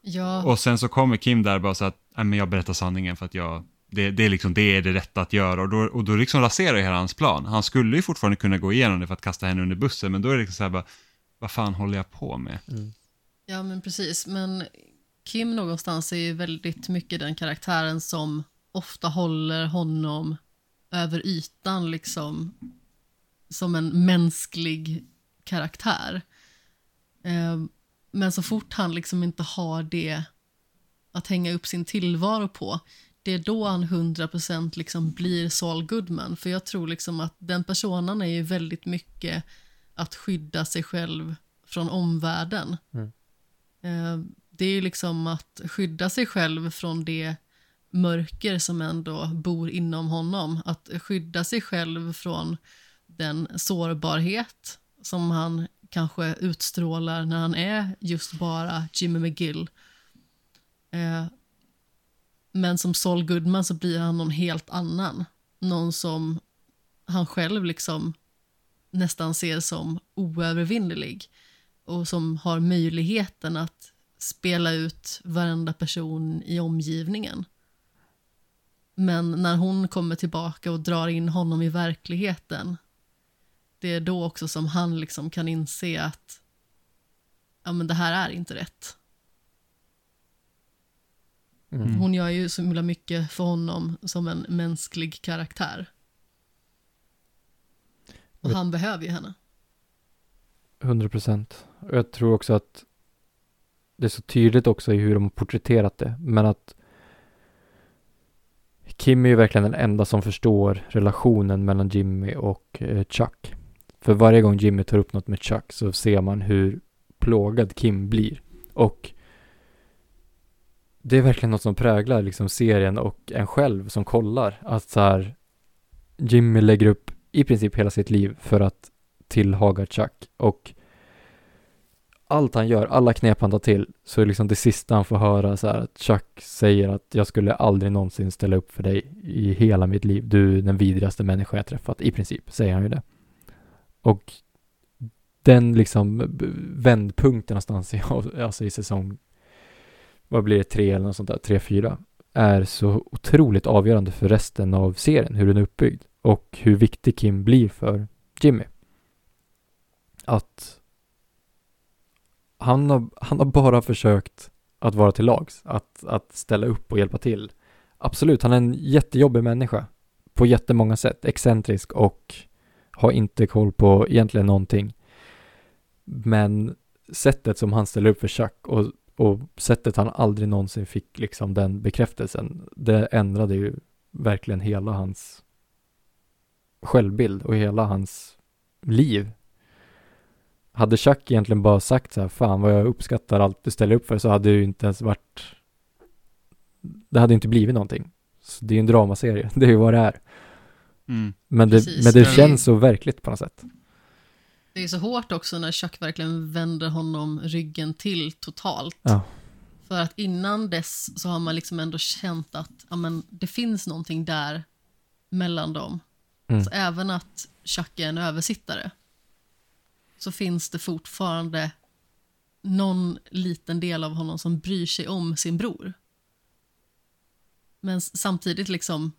Ja, 0.00 0.42
Och 0.44 0.58
sen 0.58 0.78
så 0.78 0.88
kommer 0.88 1.16
Kim 1.16 1.42
där 1.42 1.58
bara 1.58 1.74
så 1.74 1.84
att, 1.84 1.96
nej 2.16 2.24
men 2.24 2.38
jag 2.38 2.48
berättar 2.48 2.72
sanningen 2.72 3.16
för 3.16 3.26
att 3.26 3.34
jag, 3.34 3.64
det, 3.90 4.10
det 4.10 4.24
är 4.24 4.28
liksom, 4.28 4.54
det 4.54 4.62
är 4.62 4.82
det 4.82 4.92
rätta 4.92 5.20
att 5.20 5.32
göra 5.32 5.62
och 5.62 5.68
då, 5.68 5.78
och 5.78 6.04
då 6.04 6.16
liksom 6.16 6.40
raserar 6.40 6.76
ju 6.76 6.82
hela 6.82 6.96
hans 6.96 7.14
plan. 7.14 7.46
Han 7.46 7.62
skulle 7.62 7.96
ju 7.96 8.02
fortfarande 8.02 8.36
kunna 8.36 8.58
gå 8.58 8.72
igenom 8.72 9.00
det 9.00 9.06
för 9.06 9.14
att 9.14 9.20
kasta 9.20 9.46
henne 9.46 9.62
under 9.62 9.76
bussen, 9.76 10.12
men 10.12 10.22
då 10.22 10.28
är 10.28 10.32
det 10.32 10.40
liksom 10.40 10.54
så 10.54 10.62
här 10.62 10.70
bara, 10.70 10.84
vad 11.38 11.50
fan 11.50 11.74
håller 11.74 11.96
jag 11.96 12.10
på 12.10 12.38
med? 12.38 12.58
Ja, 13.52 13.62
men 13.62 13.80
precis. 13.80 14.26
Men 14.26 14.64
Kim 15.24 15.56
någonstans 15.56 16.12
är 16.12 16.16
ju 16.16 16.32
väldigt 16.32 16.88
mycket 16.88 17.20
den 17.20 17.34
karaktären 17.34 18.00
som 18.00 18.44
ofta 18.72 19.08
håller 19.08 19.66
honom 19.66 20.36
över 20.90 21.26
ytan, 21.26 21.90
liksom 21.90 22.54
som 23.48 23.74
en 23.74 24.06
mänsklig 24.06 25.04
karaktär. 25.44 26.22
Eh, 27.24 27.64
men 28.10 28.32
så 28.32 28.42
fort 28.42 28.72
han 28.72 28.94
liksom 28.94 29.22
inte 29.22 29.42
har 29.42 29.82
det 29.82 30.22
att 31.12 31.26
hänga 31.26 31.52
upp 31.52 31.66
sin 31.66 31.84
tillvaro 31.84 32.48
på, 32.48 32.80
det 33.22 33.32
är 33.32 33.38
då 33.38 33.68
han 33.68 33.84
100% 33.84 34.78
liksom 34.78 35.12
blir 35.12 35.48
Saul 35.48 35.86
Goodman. 35.86 36.36
För 36.36 36.50
jag 36.50 36.66
tror 36.66 36.86
liksom 36.86 37.20
att 37.20 37.34
den 37.38 37.64
personen 37.64 38.22
är 38.22 38.26
ju 38.26 38.42
väldigt 38.42 38.86
mycket 38.86 39.44
att 39.94 40.14
skydda 40.14 40.64
sig 40.64 40.82
själv 40.82 41.34
från 41.66 41.88
omvärlden. 41.88 42.76
Mm. 42.94 43.12
Eh, 43.82 44.18
det 44.50 44.64
är 44.64 44.70
ju 44.70 44.80
liksom 44.80 45.26
att 45.26 45.60
skydda 45.64 46.10
sig 46.10 46.26
själv 46.26 46.70
från 46.70 47.04
det 47.04 47.36
mörker 47.90 48.58
som 48.58 48.82
ändå 48.82 49.26
bor 49.26 49.70
inom 49.70 50.08
honom. 50.08 50.62
Att 50.64 50.90
skydda 51.02 51.44
sig 51.44 51.60
själv 51.60 52.12
från 52.12 52.56
den 53.06 53.48
sårbarhet 53.56 54.78
som 55.02 55.30
han 55.30 55.68
kanske 55.88 56.34
utstrålar 56.34 57.24
när 57.24 57.38
han 57.38 57.54
är 57.54 57.96
just 58.00 58.32
bara 58.32 58.88
Jimmy 58.92 59.18
McGill. 59.18 59.70
Eh, 60.90 61.24
men 62.52 62.78
som 62.78 62.94
Saul 62.94 63.24
Goodman 63.24 63.64
så 63.64 63.74
blir 63.74 63.98
han 63.98 64.18
någon 64.18 64.30
helt 64.30 64.70
annan. 64.70 65.24
Någon 65.58 65.92
som 65.92 66.40
han 67.04 67.26
själv 67.26 67.64
liksom 67.64 68.14
nästan 68.90 69.34
ser 69.34 69.60
som 69.60 69.98
oövervinnelig 70.14 71.30
och 71.84 72.08
som 72.08 72.36
har 72.36 72.60
möjligheten 72.60 73.56
att 73.56 73.92
spela 74.18 74.72
ut 74.72 75.20
varenda 75.24 75.72
person 75.72 76.42
i 76.42 76.60
omgivningen. 76.60 77.44
Men 78.94 79.30
när 79.30 79.56
hon 79.56 79.88
kommer 79.88 80.16
tillbaka 80.16 80.72
och 80.72 80.80
drar 80.80 81.08
in 81.08 81.28
honom 81.28 81.62
i 81.62 81.68
verkligheten 81.68 82.76
det 83.82 83.88
är 83.88 84.00
då 84.00 84.24
också 84.24 84.48
som 84.48 84.66
han 84.66 85.00
liksom 85.00 85.30
kan 85.30 85.48
inse 85.48 86.02
att 86.02 86.42
ja, 87.64 87.72
men 87.72 87.86
det 87.86 87.94
här 87.94 88.28
är 88.28 88.32
inte 88.32 88.54
rätt. 88.54 88.96
Mm. 91.70 91.94
Hon 91.94 92.14
gör 92.14 92.28
ju 92.28 92.48
så 92.48 92.62
himla 92.62 92.82
mycket 92.82 93.32
för 93.32 93.44
honom 93.44 93.96
som 94.02 94.28
en 94.28 94.46
mänsklig 94.48 95.22
karaktär. 95.22 95.90
Och 98.40 98.50
han 98.50 98.70
behöver 98.70 99.04
ju 99.04 99.10
henne. 99.10 99.34
100 100.80 101.08
procent. 101.08 101.66
Och 101.82 101.96
jag 101.96 102.10
tror 102.10 102.34
också 102.34 102.54
att 102.54 102.84
det 103.96 104.06
är 104.06 104.08
så 104.08 104.22
tydligt 104.22 104.66
också 104.66 104.92
i 104.92 104.96
hur 104.96 105.14
de 105.14 105.22
har 105.22 105.30
porträtterat 105.30 105.98
det. 105.98 106.14
Men 106.20 106.46
att 106.46 106.74
Kim 108.96 109.24
är 109.24 109.28
ju 109.28 109.36
verkligen 109.36 109.62
den 109.62 109.80
enda 109.80 110.04
som 110.04 110.22
förstår 110.22 110.82
relationen 110.88 111.64
mellan 111.64 111.88
Jimmy 111.88 112.34
och 112.34 112.82
eh, 112.82 113.04
Chuck. 113.08 113.54
För 114.00 114.14
varje 114.14 114.42
gång 114.42 114.56
Jimmy 114.56 114.84
tar 114.84 114.98
upp 114.98 115.12
något 115.12 115.28
med 115.28 115.42
Chuck 115.42 115.72
så 115.72 115.92
ser 115.92 116.20
man 116.20 116.40
hur 116.40 116.80
plågad 117.18 117.74
Kim 117.74 118.08
blir. 118.08 118.42
Och 118.72 119.12
det 121.02 121.18
är 121.18 121.22
verkligen 121.22 121.50
något 121.50 121.62
som 121.62 121.74
präglar 121.74 122.22
liksom 122.22 122.48
serien 122.48 122.98
och 122.98 123.32
en 123.34 123.46
själv 123.46 123.88
som 123.88 124.04
kollar. 124.04 124.60
Att 124.62 124.88
så 124.88 125.00
här 125.00 125.36
Jimmy 126.16 126.60
lägger 126.60 126.86
upp 126.86 127.10
i 127.32 127.44
princip 127.44 127.74
hela 127.74 127.90
sitt 127.90 128.10
liv 128.10 128.36
för 128.40 128.60
att 128.60 128.90
tillhaga 129.28 129.86
Chuck 129.86 130.28
och 130.36 130.74
allt 132.32 132.54
han 132.54 132.68
gör, 132.68 132.86
alla 132.86 133.12
knep 133.12 133.40
han 133.40 133.50
tar 133.50 133.58
till, 133.58 133.88
så 134.04 134.20
är 134.20 134.26
liksom 134.26 134.48
det 134.48 134.56
sista 134.56 134.94
han 134.94 135.04
får 135.04 135.16
höra 135.16 135.56
så 135.56 135.66
här 135.66 135.78
att 135.78 135.98
Chuck 135.98 136.40
säger 136.40 136.88
att 136.88 137.06
jag 137.12 137.26
skulle 137.26 137.54
aldrig 137.54 137.92
någonsin 137.92 138.30
ställa 138.30 138.56
upp 138.56 138.72
för 138.72 138.82
dig 138.82 139.12
i 139.22 139.52
hela 139.52 139.86
mitt 139.86 140.04
liv. 140.04 140.28
Du 140.28 140.58
är 140.58 140.62
den 140.62 140.76
vidrigaste 140.76 141.24
människa 141.24 141.56
jag 141.56 141.66
träffat, 141.66 142.00
i 142.00 142.10
princip, 142.10 142.50
säger 142.50 142.74
han 142.74 142.82
ju 142.82 142.88
det. 142.88 143.02
Och 144.00 144.32
den 145.42 145.72
liksom 145.72 146.30
vändpunkten 146.76 147.54
någonstans 147.54 147.94
i, 147.94 148.02
alltså 148.42 148.64
i 148.64 148.70
säsong, 148.70 149.18
vad 150.28 150.44
blir 150.44 150.58
det, 150.58 150.64
tre 150.64 150.90
eller 150.90 151.06
något 151.06 151.16
sånt 151.16 151.28
där, 151.28 151.38
tre, 151.38 151.60
fyra, 151.60 151.98
är 152.32 152.64
så 152.64 153.08
otroligt 153.12 153.66
avgörande 153.66 154.10
för 154.10 154.28
resten 154.28 154.74
av 154.74 154.92
serien, 154.92 155.34
hur 155.34 155.46
den 155.46 155.56
är 155.56 155.62
uppbyggd 155.62 156.02
och 156.22 156.58
hur 156.62 156.76
viktig 156.76 157.16
Kim 157.16 157.44
blir 157.44 157.68
för 157.68 158.08
Jimmy. 158.40 158.64
Att 160.24 160.81
han 162.62 162.90
har, 162.90 163.08
han 163.20 163.38
har 163.38 163.46
bara 163.46 163.82
försökt 163.82 164.50
att 164.78 164.94
vara 164.94 165.12
till 165.12 165.24
lags, 165.24 165.62
att, 165.64 166.04
att 166.04 166.32
ställa 166.32 166.66
upp 166.66 166.92
och 166.92 166.98
hjälpa 166.98 167.18
till. 167.18 167.52
Absolut, 167.98 168.42
han 168.42 168.52
är 168.52 168.56
en 168.56 168.74
jättejobbig 168.74 169.44
människa 169.44 169.86
på 170.34 170.46
jättemånga 170.46 170.96
sätt, 170.96 171.24
excentrisk 171.24 171.92
och 171.92 172.34
har 172.90 173.10
inte 173.10 173.46
koll 173.46 173.72
på 173.72 174.06
egentligen 174.08 174.46
någonting. 174.46 174.94
Men 176.04 176.76
sättet 177.12 177.58
som 177.58 177.72
han 177.72 177.86
ställer 177.86 178.10
upp 178.10 178.20
för 178.20 178.28
Chuck 178.28 178.68
och, 178.68 178.92
och 179.16 179.40
sättet 179.56 179.96
han 179.96 180.08
aldrig 180.08 180.48
någonsin 180.48 180.86
fick 180.86 181.18
liksom 181.18 181.54
den 181.54 181.82
bekräftelsen, 181.82 182.68
det 182.76 183.06
ändrade 183.06 183.54
ju 183.54 183.74
verkligen 184.10 184.60
hela 184.60 184.92
hans 184.92 185.42
självbild 186.82 187.42
och 187.42 187.56
hela 187.56 187.84
hans 187.84 188.38
liv 188.82 189.30
hade 190.72 190.96
Chuck 190.96 191.30
egentligen 191.30 191.62
bara 191.62 191.80
sagt 191.80 192.12
så 192.12 192.20
här, 192.20 192.28
fan 192.28 192.60
vad 192.60 192.72
jag 192.72 192.86
uppskattar 192.86 193.40
allt 193.40 193.64
du 193.64 193.70
ställer 193.70 193.96
upp 193.96 194.06
för, 194.06 194.18
så 194.18 194.28
hade 194.28 194.50
det 194.50 194.56
ju 194.56 194.64
inte 194.64 194.86
ens 194.86 195.02
varit, 195.02 195.42
det 197.10 197.20
hade 197.20 197.34
inte 197.34 197.48
blivit 197.48 197.74
någonting. 197.74 198.10
Så 198.42 198.64
det 198.64 198.74
är 198.74 198.76
ju 198.76 198.80
en 198.80 198.86
dramaserie, 198.86 199.50
det 199.54 199.66
är 199.66 199.70
ju 199.70 199.76
vad 199.76 199.94
det 199.94 200.00
är. 200.00 200.20
Mm. 201.08 201.34
Men 201.48 201.70
det, 201.70 201.76
Precis. 201.76 202.04
men 202.04 202.12
det 202.12 202.24
känns 202.24 202.64
så 202.64 202.74
verkligt 202.74 203.22
på 203.22 203.30
något 203.30 203.38
sätt. 203.38 203.62
Det 204.72 204.84
är 204.84 204.88
så 204.88 204.98
hårt 204.98 205.32
också 205.32 205.58
när 205.58 205.72
Chuck 205.72 206.02
verkligen 206.02 206.52
vänder 206.52 206.88
honom 206.88 207.40
ryggen 207.44 207.94
till 207.94 208.32
totalt. 208.32 208.98
Ja. 209.02 209.20
För 209.88 210.00
att 210.00 210.12
innan 210.16 210.70
dess 210.70 211.20
så 211.22 211.28
har 211.28 211.38
man 211.38 211.54
liksom 211.54 211.80
ändå 211.80 211.98
känt 211.98 212.54
att 212.54 212.86
ja, 212.90 212.96
men, 212.96 213.22
det 213.30 213.46
finns 213.46 213.86
någonting 213.86 214.24
där 214.24 214.64
mellan 215.30 215.72
dem. 215.72 216.00
Mm. 216.48 216.64
Så 216.64 216.70
även 216.70 217.10
att 217.10 217.48
Chuck 217.64 218.00
är 218.00 218.08
en 218.08 218.18
översittare 218.18 218.90
så 220.22 220.32
finns 220.32 220.70
det 220.70 220.78
fortfarande 220.78 221.70
någon 222.62 223.18
liten 223.30 223.80
del 223.80 224.04
av 224.04 224.14
honom 224.14 224.38
som 224.38 224.58
bryr 224.58 224.86
sig 224.86 225.08
om 225.08 225.36
sin 225.36 225.56
bror. 225.56 225.92
Men 227.80 228.00
samtidigt, 228.00 228.68
liksom, 228.68 229.12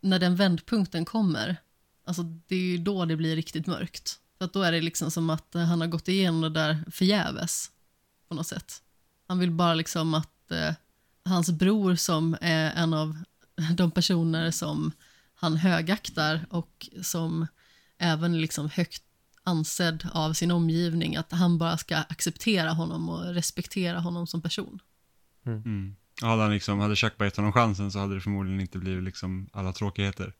när 0.00 0.18
den 0.18 0.36
vändpunkten 0.36 1.04
kommer, 1.04 1.56
alltså 2.04 2.22
det 2.22 2.54
är 2.54 2.60
ju 2.60 2.78
då 2.78 3.04
det 3.04 3.16
blir 3.16 3.36
riktigt 3.36 3.66
mörkt. 3.66 4.18
För 4.38 4.44
att 4.44 4.52
då 4.52 4.62
är 4.62 4.72
det 4.72 4.80
liksom 4.80 5.10
som 5.10 5.30
att 5.30 5.54
eh, 5.54 5.62
han 5.62 5.80
har 5.80 5.88
gått 5.88 6.08
igenom 6.08 6.40
det 6.40 6.50
där 6.50 6.84
förgäves 6.90 7.70
på 8.28 8.34
något 8.34 8.46
sätt. 8.46 8.82
Han 9.26 9.38
vill 9.38 9.50
bara 9.50 9.74
liksom 9.74 10.14
att 10.14 10.50
eh, 10.50 10.74
hans 11.24 11.50
bror 11.50 11.94
som 11.94 12.36
är 12.40 12.72
en 12.72 12.94
av 12.94 13.18
de 13.74 13.90
personer 13.90 14.50
som 14.50 14.92
han 15.34 15.56
högaktar 15.56 16.46
och 16.50 16.88
som 17.02 17.46
även 17.98 18.40
liksom 18.40 18.70
högt 18.70 19.02
ansedd 19.44 20.08
av 20.12 20.32
sin 20.32 20.50
omgivning, 20.50 21.16
att 21.16 21.32
han 21.32 21.58
bara 21.58 21.76
ska 21.76 21.96
acceptera 21.96 22.70
honom 22.70 23.08
och 23.08 23.24
respektera 23.34 23.98
honom 23.98 24.26
som 24.26 24.42
person. 24.42 24.78
Mm. 25.46 25.96
Hade, 26.22 26.42
han 26.42 26.52
liksom, 26.52 26.78
hade 26.78 26.96
Chuck 26.96 27.18
bara 27.18 27.24
gett 27.24 27.36
honom 27.36 27.52
chansen 27.52 27.90
så 27.90 27.98
hade 27.98 28.14
det 28.14 28.20
förmodligen 28.20 28.60
inte 28.60 28.78
blivit 28.78 29.04
liksom 29.04 29.48
alla 29.52 29.72
tråkigheter. 29.72 30.32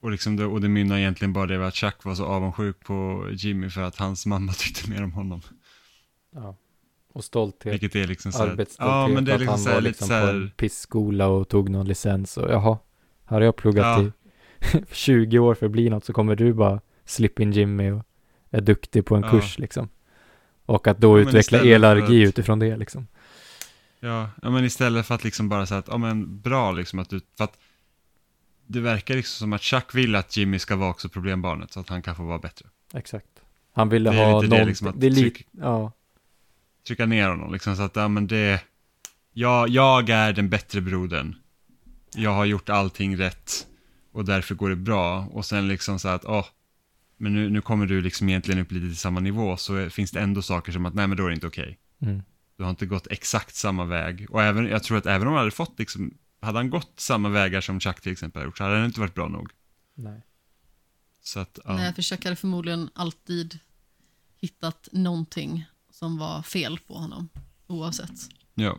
Och, 0.00 0.10
liksom 0.10 0.36
det, 0.36 0.44
och 0.44 0.60
det 0.60 0.68
mynnar 0.68 0.98
egentligen 0.98 1.32
bara 1.32 1.46
det 1.46 1.66
att 1.66 1.74
Chuck 1.74 2.04
var 2.04 2.14
så 2.14 2.24
avundsjuk 2.24 2.80
på 2.80 3.28
Jimmy 3.32 3.70
för 3.70 3.82
att 3.82 3.96
hans 3.96 4.26
mamma 4.26 4.52
tyckte 4.58 4.90
mer 4.90 5.04
om 5.04 5.12
honom. 5.12 5.40
Ja. 6.34 6.56
Och 7.12 7.24
stolthet. 7.24 7.72
Vilket 7.72 7.96
är 7.96 8.06
liksom 8.06 8.32
så 8.32 8.38
här, 8.38 8.50
Arbetsstolthet. 8.50 8.92
Ja, 8.92 9.08
men 9.08 9.24
det 9.24 9.32
är 9.32 9.34
att 9.34 9.40
liksom 9.40 9.52
han 9.52 9.58
så 9.58 9.68
här, 9.68 9.74
var 9.74 9.82
lite 9.82 9.90
liksom 9.90 10.06
så 10.06 10.12
på 10.12 10.26
här, 10.26 10.34
en 10.34 10.50
pissskola 10.50 11.28
och 11.28 11.48
tog 11.48 11.68
någon 11.68 11.88
licens 11.88 12.36
och 12.36 12.50
jaha, 12.50 12.78
här 13.24 13.36
har 13.36 13.40
jag 13.40 13.56
pluggat 13.56 13.86
Ja. 13.86 14.02
i 14.78 14.84
20 14.92 15.38
år 15.38 15.54
för 15.54 15.66
att 15.66 15.72
bli 15.72 15.90
något 15.90 16.04
så 16.04 16.12
kommer 16.12 16.36
du 16.36 16.52
bara 16.52 16.80
slip 17.08 17.40
in 17.40 17.52
Jimmy 17.52 17.90
och 17.90 18.02
är 18.50 18.60
duktig 18.60 19.06
på 19.06 19.16
en 19.16 19.22
Ja. 19.22 19.30
kurs 19.30 19.58
liksom. 19.58 19.88
Och 20.66 20.86
att 20.86 20.98
då 20.98 21.18
Ja, 21.18 21.22
utveckla 21.22 21.58
elallergi 21.60 22.22
att- 22.24 22.28
utifrån 22.28 22.58
det 22.58 22.76
liksom. 22.76 23.06
Ja, 24.00 24.30
ja, 24.42 24.50
men 24.50 24.64
istället 24.64 25.06
för 25.06 25.14
att 25.14 25.24
liksom 25.24 25.48
bara 25.48 25.66
säga 25.66 25.78
att, 25.78 25.88
ja 25.88 25.98
men 25.98 26.40
bra 26.40 26.72
liksom 26.72 26.98
att 26.98 27.10
du, 27.10 27.20
för 27.36 27.44
att 27.44 27.58
det 28.66 28.80
verkar 28.80 29.14
liksom 29.14 29.38
som 29.44 29.52
att 29.52 29.62
Chuck 29.62 29.94
vill 29.94 30.14
att 30.16 30.36
Jimmy 30.36 30.58
ska 30.58 30.76
vara 30.76 30.90
också 30.90 31.08
problembarnet 31.08 31.72
så 31.72 31.80
att 31.80 31.88
han 31.88 32.02
kan 32.02 32.16
få 32.16 32.22
vara 32.22 32.38
bättre. 32.38 32.66
Exakt. 32.94 33.26
Han 33.72 33.88
ville 33.88 34.10
ha 34.10 34.40
lite 34.40 34.54
det 34.54 34.58
någon, 34.58 34.68
liksom 34.68 34.92
det 34.96 35.06
är 35.06 35.10
lite, 35.10 35.38
tryck- 35.38 35.46
ja, 35.60 35.92
Trycka 36.86 37.06
ner 37.06 37.28
honom 37.28 37.52
liksom 37.52 37.76
så 37.76 37.82
att, 37.82 37.96
ja 37.96 38.08
men 38.08 38.26
det, 38.26 38.60
jag, 39.32 39.68
jag 39.68 40.08
är 40.08 40.32
den 40.32 40.48
bättre 40.48 40.80
brodern. 40.80 41.34
Jag 42.14 42.30
har 42.30 42.44
gjort 42.44 42.68
allting 42.68 43.16
rätt 43.18 43.66
och 44.12 44.24
därför 44.24 44.54
går 44.54 44.70
det 44.70 44.76
bra. 44.76 45.26
Och 45.32 45.44
sen 45.44 45.68
liksom 45.68 45.98
så 45.98 46.08
att, 46.08 46.24
åh, 46.24 46.46
men 47.18 47.32
nu, 47.34 47.50
nu 47.50 47.60
kommer 47.60 47.86
du 47.86 48.00
liksom 48.00 48.28
egentligen 48.28 48.60
upp 48.60 48.72
lite 48.72 48.86
till 48.86 48.96
samma 48.96 49.20
nivå 49.20 49.56
så 49.56 49.90
finns 49.90 50.10
det 50.10 50.20
ändå 50.20 50.42
saker 50.42 50.72
som 50.72 50.86
att, 50.86 50.94
nej 50.94 51.06
men 51.06 51.16
då 51.16 51.24
är 51.24 51.28
det 51.28 51.34
inte 51.34 51.46
okej. 51.46 51.78
mm, 52.02 52.22
Du 52.56 52.62
har 52.62 52.70
inte 52.70 52.86
gått 52.86 53.06
exakt 53.10 53.54
samma 53.54 53.84
väg. 53.84 54.26
Och 54.30 54.42
även, 54.42 54.66
jag 54.66 54.82
tror 54.82 54.98
att 54.98 55.06
även 55.06 55.26
om 55.28 55.32
han 55.34 55.38
hade 55.40 55.50
fått 55.50 55.78
liksom, 55.78 56.14
hade 56.40 56.58
han 56.58 56.70
gått 56.70 56.92
samma 57.00 57.28
vägar 57.28 57.60
som 57.60 57.80
Chuck 57.80 58.00
till 58.00 58.12
exempel 58.12 58.44
gjort 58.44 58.58
så 58.58 58.64
hade 58.64 58.78
det 58.80 58.84
inte 58.86 59.00
varit 59.00 59.14
bra 59.14 59.28
nog. 59.28 59.50
nej. 59.94 60.22
Så 61.22 61.40
att, 61.40 61.58
ja. 61.64 61.76
Nej, 61.76 61.94
för 61.94 62.02
Chuck 62.02 62.24
hade 62.24 62.36
förmodligen 62.36 62.90
alltid 62.94 63.58
hittat 64.40 64.88
någonting 64.92 65.64
som 65.90 66.18
var 66.18 66.42
fel 66.42 66.78
på 66.86 66.94
honom, 66.94 67.28
oavsett. 67.66 68.10
ja. 68.54 68.78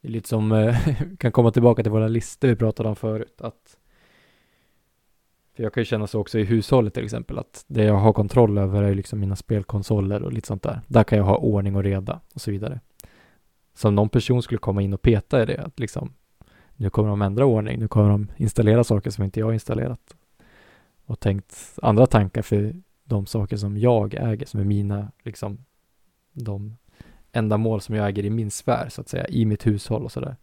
Det 0.00 0.08
är 0.08 0.12
lite 0.12 0.28
som, 0.28 0.52
eh, 0.52 0.88
kan 1.18 1.32
komma 1.32 1.50
tillbaka 1.50 1.82
till 1.82 1.92
våra 1.92 2.08
listor 2.08 2.48
vi 2.48 2.56
pratade 2.56 2.88
om 2.88 2.96
förut, 2.96 3.40
att 3.40 3.76
för 5.56 5.62
jag 5.62 5.74
kan 5.74 5.80
ju 5.80 5.84
känna 5.84 6.06
så 6.06 6.20
också 6.20 6.38
i 6.38 6.44
hushållet 6.44 6.94
till 6.94 7.04
exempel, 7.04 7.38
att 7.38 7.64
det 7.66 7.84
jag 7.84 7.94
har 7.94 8.12
kontroll 8.12 8.58
över 8.58 8.82
är 8.82 8.88
ju 8.88 8.94
liksom 8.94 9.20
mina 9.20 9.36
spelkonsoler 9.36 10.22
och 10.22 10.32
lite 10.32 10.46
sånt 10.46 10.62
där. 10.62 10.80
Där 10.86 11.04
kan 11.04 11.18
jag 11.18 11.24
ha 11.24 11.36
ordning 11.36 11.76
och 11.76 11.82
reda 11.82 12.20
och 12.34 12.40
så 12.40 12.50
vidare. 12.50 12.80
Så 13.74 13.88
om 13.88 13.94
någon 13.94 14.08
person 14.08 14.42
skulle 14.42 14.58
komma 14.58 14.82
in 14.82 14.94
och 14.94 15.02
peta 15.02 15.42
i 15.42 15.46
det, 15.46 15.62
att 15.62 15.80
liksom 15.80 16.14
nu 16.76 16.90
kommer 16.90 17.08
de 17.08 17.22
ändra 17.22 17.44
ordning, 17.44 17.78
nu 17.78 17.88
kommer 17.88 18.10
de 18.10 18.28
installera 18.36 18.84
saker 18.84 19.10
som 19.10 19.24
inte 19.24 19.40
jag 19.40 19.46
har 19.46 19.52
installerat. 19.52 20.16
Och 21.06 21.20
tänkt 21.20 21.78
andra 21.82 22.06
tankar 22.06 22.42
för 22.42 22.74
de 23.04 23.26
saker 23.26 23.56
som 23.56 23.76
jag 23.76 24.14
äger, 24.14 24.46
som 24.46 24.60
är 24.60 24.64
mina, 24.64 25.12
liksom, 25.22 25.64
de 26.32 26.76
ändamål 27.32 27.80
som 27.80 27.94
jag 27.94 28.08
äger 28.08 28.24
i 28.24 28.30
min 28.30 28.50
sfär, 28.50 28.88
så 28.88 29.00
att 29.00 29.08
säga, 29.08 29.26
i 29.26 29.44
mitt 29.44 29.66
hushåll 29.66 30.04
och 30.04 30.12
sådär. 30.12 30.36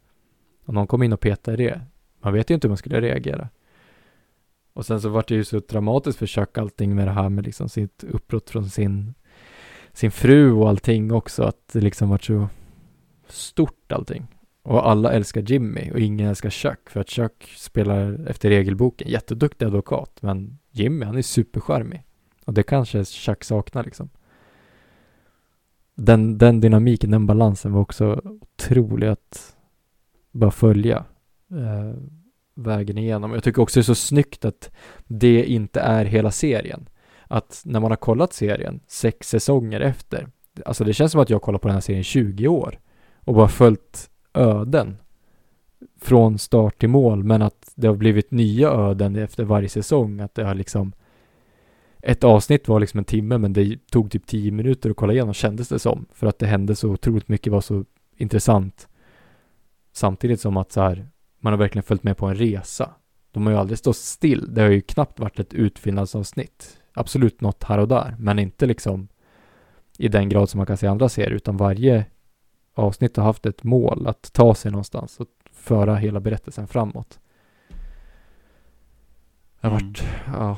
Om 0.65 0.76
någon 0.76 0.88
kommer 0.88 1.06
in 1.06 1.14
och 1.14 1.19
petar 1.19 1.53
i 1.53 1.56
det, 1.56 1.81
man 2.22 2.34
vet 2.34 2.49
ju 2.49 2.53
inte 2.53 2.68
hur 2.68 2.69
man 2.69 2.77
skulle 2.77 3.02
reagera. 3.02 3.49
Och 4.74 4.86
sen 4.86 5.02
så 5.02 5.10
vart 5.10 5.28
det 5.28 5.36
ju 5.36 5.44
så 5.44 5.60
dramatiskt 5.60 6.20
för 6.20 6.28
Chuck 6.28 6.58
allting 6.58 6.96
med 6.96 7.08
det 7.08 7.12
här 7.12 7.30
med 7.30 7.46
liksom 7.46 7.70
sitt 7.70 8.04
uppbrott 8.04 8.50
från 8.50 8.70
sin, 8.70 9.14
sin 9.94 10.12
fru 10.12 10.52
och 10.52 10.70
allting 10.70 11.12
också, 11.12 11.44
att 11.44 11.68
det 11.74 11.82
liksom 11.82 12.10
vart 12.10 12.24
så 12.24 12.48
stort 13.28 13.91
allting. 13.91 14.28
Och 14.62 14.90
alla 14.90 15.12
älskar 15.12 15.41
Jimmy 15.41 15.91
och 15.91 16.00
ingen 16.00 16.30
älskar 16.30 16.50
Chuck, 16.50 16.90
för 16.90 17.00
att 17.00 17.10
Chuck 17.10 17.54
spelar 17.58 18.28
efter 18.28 18.50
regelboken, 18.50 19.10
jätteduktig 19.10 19.66
advokat, 19.66 20.22
men 20.22 20.60
Jimmy, 20.72 21.06
han 21.06 21.18
är 21.18 21.22
supercharmig. 21.22 22.04
Och 22.46 22.54
det 22.54 22.64
kanske 22.64 23.06
Chuck 23.06 23.44
saknar 23.44 23.84
liksom. 23.84 24.10
Den, 25.96 26.38
den 26.38 26.62
dynamiken, 26.62 27.12
den 27.12 27.26
balansen 27.26 27.74
var 27.74 27.82
också 27.82 28.22
otrolig 28.24 29.08
att 29.08 29.56
bara 30.32 30.52
följa 30.52 31.06
eh, 31.52 31.94
vägen 32.64 32.98
igenom. 32.98 33.34
Jag 33.34 33.44
tycker 33.44 33.61
också 33.61 33.80
det 33.80 33.81
är 33.81 33.84
så 33.84 33.95
snyggt 33.95 34.45
att 34.45 34.72
det 35.07 35.45
inte 35.45 35.80
är 35.80 36.06
hela 36.06 36.31
serien. 36.31 36.90
Att 37.27 37.61
när 37.65 37.80
man 37.80 37.91
har 37.91 37.95
kollat 37.95 38.34
serien 38.34 38.80
sex 38.88 39.30
säsonger 39.30 39.80
efter, 39.81 40.27
alltså 40.65 40.84
det 40.84 40.94
känns 40.94 41.11
som 41.11 41.22
att 41.22 41.30
jag 41.30 41.41
kollar 41.41 41.60
på 41.60 41.68
den 41.68 41.76
här 41.76 41.81
serien 41.81 42.02
i 42.02 42.03
20 42.03 42.48
år 42.48 42.80
och 43.19 43.34
bara 43.34 43.48
följt 43.48 44.10
öden 44.34 44.98
från 46.02 46.38
start 46.38 46.80
till 46.80 46.90
mål, 46.90 47.23
men 47.23 47.41
att 47.41 47.72
det 47.76 47.88
har 47.88 47.95
blivit 47.95 48.31
nya 48.31 48.69
öden 48.69 49.15
efter 49.15 49.44
varje 49.44 49.69
säsong, 49.69 50.19
att 50.19 50.36
det 50.36 50.44
har 50.44 50.56
liksom 50.56 50.94
ett 52.02 52.23
avsnitt 52.23 52.68
var 52.68 52.80
liksom 52.80 52.98
en 52.98 53.06
timme, 53.06 53.38
men 53.38 53.53
det 53.53 53.88
tog 53.91 54.11
typ 54.11 54.27
tio 54.27 54.52
minuter 54.52 54.90
att 54.90 54.95
kolla 54.95 55.14
igenom, 55.14 55.34
kändes 55.34 55.69
det 55.69 55.80
som, 55.80 56.06
för 56.14 56.27
att 56.27 56.40
det 56.40 56.45
hände 56.45 56.76
så 56.76 56.90
otroligt 56.90 57.27
mycket, 57.27 57.53
var 57.53 57.61
så 57.61 57.86
intressant. 58.18 58.88
Samtidigt 59.91 60.41
som 60.41 60.57
att 60.57 60.72
så 60.72 60.81
här, 60.81 61.07
man 61.40 61.53
har 61.53 61.57
verkligen 61.57 61.84
följt 61.84 62.03
med 62.03 62.18
på 62.18 62.26
en 62.26 62.36
resa. 62.36 62.94
De 63.32 63.45
har 63.45 63.53
ju 63.53 63.60
aldrig 63.60 63.80
stått 63.80 63.98
still. 63.98 64.53
Det 64.53 64.61
har 64.61 64.70
ju 64.70 64.82
knappt 64.82 65.20
varit 65.20 65.40
ett 65.40 65.53
utfyllnadsavsnitt. 65.53 66.80
Absolut 66.94 67.41
något 67.41 67.64
här 67.64 67.78
och 67.78 67.88
där, 67.88 68.16
men 68.20 68.40
inte 68.40 68.66
liksom 68.66 69.07
i 69.98 70.07
den 70.07 70.30
grad 70.30 70.49
som 70.49 70.57
man 70.57 70.68
kan 70.68 70.78
se 70.78 70.88
andra 70.88 71.10
serier, 71.10 71.32
utan 71.32 71.57
varje 71.57 72.06
avsnitt 72.74 73.18
har 73.18 73.24
haft 73.24 73.45
ett 73.45 73.64
mål 73.64 74.07
att 74.07 74.34
ta 74.34 74.56
sig 74.56 74.72
någonstans 74.72 75.20
och 75.20 75.28
föra 75.52 75.95
hela 75.95 76.20
berättelsen 76.20 76.68
framåt. 76.68 77.20
Det 79.61 79.68
har 79.68 79.70
Mm. 79.72 79.84
varit, 79.88 80.03
ja. 80.28 80.57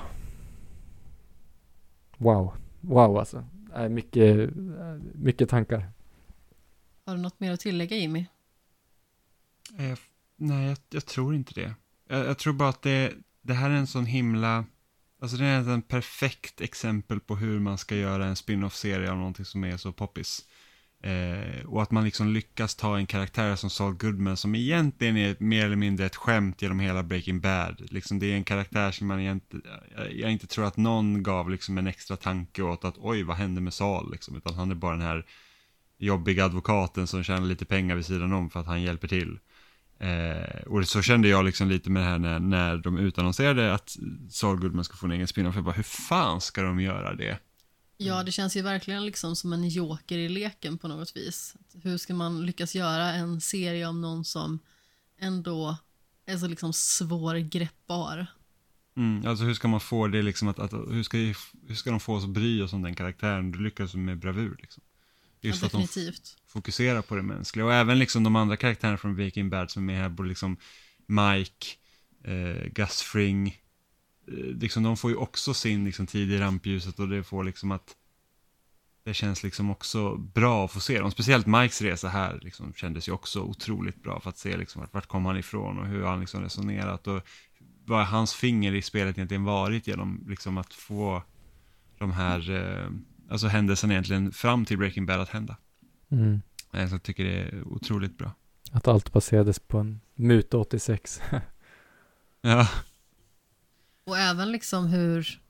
Wow. 2.17 2.53
Wow 2.81 3.17
alltså. 3.17 3.43
Äh, 3.75 3.89
mycket, 3.89 4.39
äh, 4.49 4.95
mycket 5.13 5.49
tankar. 5.49 5.91
Har 7.05 7.15
du 7.15 7.21
något 7.21 7.39
mer 7.39 7.51
att 7.51 7.59
tillägga, 7.59 7.97
Jimmy? 7.97 8.25
Nej, 10.43 10.67
jag, 10.67 10.77
jag 10.89 11.05
tror 11.05 11.35
inte 11.35 11.53
det. 11.53 11.75
Jag, 12.09 12.25
jag 12.25 12.37
tror 12.37 12.53
bara 12.53 12.69
att 12.69 12.81
det, 12.81 13.13
det 13.41 13.53
här 13.53 13.69
är 13.69 13.75
en 13.75 13.87
sån 13.87 14.05
himla... 14.05 14.65
Alltså 15.21 15.37
det 15.37 15.45
är 15.45 15.69
en 15.69 15.81
perfekt 15.81 16.61
exempel 16.61 17.19
på 17.19 17.35
hur 17.35 17.59
man 17.59 17.77
ska 17.77 17.95
göra 17.95 18.25
en 18.25 18.35
spin-off-serie 18.35 19.11
av 19.11 19.17
någonting 19.17 19.45
som 19.45 19.63
är 19.63 19.77
så 19.77 19.91
poppis. 19.91 20.45
Eh, 21.03 21.65
och 21.65 21.81
att 21.81 21.91
man 21.91 22.03
liksom 22.03 22.27
lyckas 22.27 22.75
ta 22.75 22.97
en 22.97 23.05
karaktär 23.05 23.55
som 23.55 23.69
Saul 23.69 23.93
Goodman 23.93 24.37
som 24.37 24.55
egentligen 24.55 25.17
är 25.17 25.35
mer 25.39 25.65
eller 25.65 25.75
mindre 25.75 26.05
ett 26.05 26.15
skämt 26.15 26.61
genom 26.61 26.79
hela 26.79 27.03
Breaking 27.03 27.41
Bad. 27.41 27.91
Liksom 27.91 28.19
det 28.19 28.31
är 28.31 28.35
en 28.35 28.43
karaktär 28.43 28.91
som 28.91 29.07
man 29.07 29.19
egentligen, 29.19 29.65
jag, 29.95 30.13
jag 30.13 30.31
inte 30.31 30.47
tror 30.47 30.65
att 30.65 30.77
någon 30.77 31.23
gav 31.23 31.49
liksom 31.49 31.77
en 31.77 31.87
extra 31.87 32.17
tanke 32.17 32.61
åt 32.61 32.85
att 32.85 32.97
oj, 32.97 33.23
vad 33.23 33.37
hände 33.37 33.61
med 33.61 33.73
Saul 33.73 34.11
liksom, 34.11 34.35
utan 34.35 34.53
han 34.53 34.71
är 34.71 34.75
bara 34.75 34.95
den 34.95 35.05
här 35.05 35.25
jobbiga 35.97 36.45
advokaten 36.45 37.07
som 37.07 37.23
tjänar 37.23 37.47
lite 37.47 37.65
pengar 37.65 37.95
vid 37.95 38.05
sidan 38.05 38.33
om 38.33 38.49
för 38.49 38.59
att 38.59 38.67
han 38.67 38.81
hjälper 38.81 39.07
till. 39.07 39.39
Eh, 40.01 40.61
och 40.67 40.87
så 40.87 41.01
kände 41.01 41.27
jag 41.27 41.45
liksom 41.45 41.69
lite 41.69 41.89
med 41.89 42.03
det 42.03 42.07
här 42.07 42.19
när, 42.19 42.39
när 42.39 42.77
de 42.77 42.97
utannonserade 42.97 43.73
att 43.73 43.97
Saul 44.29 44.59
Goodman 44.59 44.83
ska 44.83 44.97
få 44.97 45.05
en 45.05 45.11
egen 45.11 45.27
spin-off. 45.27 45.55
Jag 45.55 45.63
bara, 45.63 45.75
hur 45.75 45.83
fan 45.83 46.41
ska 46.41 46.61
de 46.61 46.79
göra 46.79 47.15
det? 47.15 47.39
Ja, 47.97 48.23
det 48.23 48.31
känns 48.31 48.57
ju 48.57 48.61
verkligen 48.61 49.05
liksom 49.05 49.35
som 49.35 49.53
en 49.53 49.69
joker 49.69 50.17
i 50.17 50.29
leken 50.29 50.77
på 50.77 50.87
något 50.87 51.15
vis. 51.15 51.55
Hur 51.83 51.97
ska 51.97 52.13
man 52.13 52.45
lyckas 52.45 52.75
göra 52.75 53.13
en 53.13 53.41
serie 53.41 53.87
om 53.87 54.01
någon 54.01 54.25
som 54.25 54.59
ändå 55.19 55.77
är 56.25 56.37
så 56.37 56.47
liksom 56.47 56.73
svårgreppbar? 56.73 58.27
Mm, 58.97 59.27
alltså 59.27 59.45
hur 59.45 59.53
ska 59.53 59.67
man 59.67 59.79
få 59.79 60.07
det 60.07 60.21
liksom 60.21 60.47
att, 60.47 60.59
att 60.59 60.73
hur, 60.73 61.03
ska, 61.03 61.17
hur 61.67 61.75
ska 61.75 61.91
de 61.91 61.99
få 61.99 62.15
oss 62.15 62.23
att 62.23 62.29
bry 62.29 62.61
oss 62.61 62.73
om 62.73 62.81
den 62.81 62.95
karaktären? 62.95 63.51
Du 63.51 63.59
lyckas 63.59 63.93
med 63.93 64.19
bravur 64.19 64.57
liksom. 64.61 64.83
Just 65.41 65.61
ja, 65.61 65.65
att 65.65 65.93
de 65.93 66.11
fokuserar 66.47 67.01
på 67.01 67.15
det 67.15 67.21
mänskliga. 67.21 67.65
Och 67.65 67.73
även 67.73 67.99
liksom 67.99 68.23
de 68.23 68.35
andra 68.35 68.57
karaktärerna 68.57 68.97
från 68.97 69.15
Breaking 69.15 69.49
Bad 69.49 69.71
som 69.71 69.89
är 69.89 69.95
här, 69.95 70.09
både 70.09 70.29
liksom 70.29 70.57
Mike, 71.05 71.67
eh, 72.23 72.67
Gus 72.71 73.01
Fring, 73.01 73.47
eh, 74.27 74.33
liksom 74.33 74.83
de 74.83 74.97
får 74.97 75.11
ju 75.11 75.17
också 75.17 75.53
sin 75.53 75.85
liksom, 75.85 76.07
tid 76.07 76.31
i 76.31 76.37
rampljuset 76.37 76.99
och 76.99 77.09
det 77.09 77.23
får 77.23 77.43
liksom 77.43 77.71
att 77.71 77.95
det 79.03 79.13
känns 79.13 79.43
liksom 79.43 79.71
också 79.71 80.15
bra 80.15 80.65
att 80.65 80.71
få 80.71 80.79
se 80.79 80.99
dem. 80.99 81.11
Speciellt 81.11 81.47
Mikes 81.47 81.81
resa 81.81 82.09
här 82.09 82.39
liksom, 82.41 82.73
kändes 82.73 83.07
ju 83.07 83.11
också 83.11 83.41
otroligt 83.41 84.03
bra 84.03 84.19
för 84.19 84.29
att 84.29 84.37
se 84.37 84.57
liksom, 84.57 84.81
vart, 84.81 84.93
vart 84.93 85.07
kom 85.07 85.25
han 85.25 85.37
ifrån 85.37 85.79
och 85.79 85.87
hur 85.87 86.03
han 86.03 86.19
liksom 86.19 86.43
resonerat 86.43 87.07
och 87.07 87.21
vad 87.85 88.05
hans 88.05 88.33
finger 88.33 88.75
i 88.75 88.81
spelet 88.81 89.17
egentligen 89.17 89.43
varit 89.43 89.87
genom 89.87 90.25
liksom, 90.27 90.57
att 90.57 90.73
få 90.73 91.23
de 91.97 92.11
här 92.11 92.51
eh, 92.51 92.89
alltså 93.31 93.47
händelserna 93.47 93.93
egentligen 93.93 94.31
fram 94.31 94.65
till 94.65 94.77
Breaking 94.77 95.05
Bad 95.05 95.19
att 95.21 95.29
hända. 95.29 95.57
Mm. 96.11 96.41
Eh, 96.73 96.87
Så 96.87 96.95
jag 96.95 97.03
tycker 97.03 97.23
det 97.23 97.35
är 97.41 97.63
otroligt 97.67 98.17
bra. 98.17 98.31
Att 98.71 98.87
allt 98.87 99.13
baserades 99.13 99.59
på 99.59 99.77
en 99.77 100.01
Muta 100.15 100.57
86. 100.57 101.21
Ja, 102.43 102.67
Och 104.03 104.17
även 104.17 104.51
liksom 104.51 104.87
hur 104.87 105.41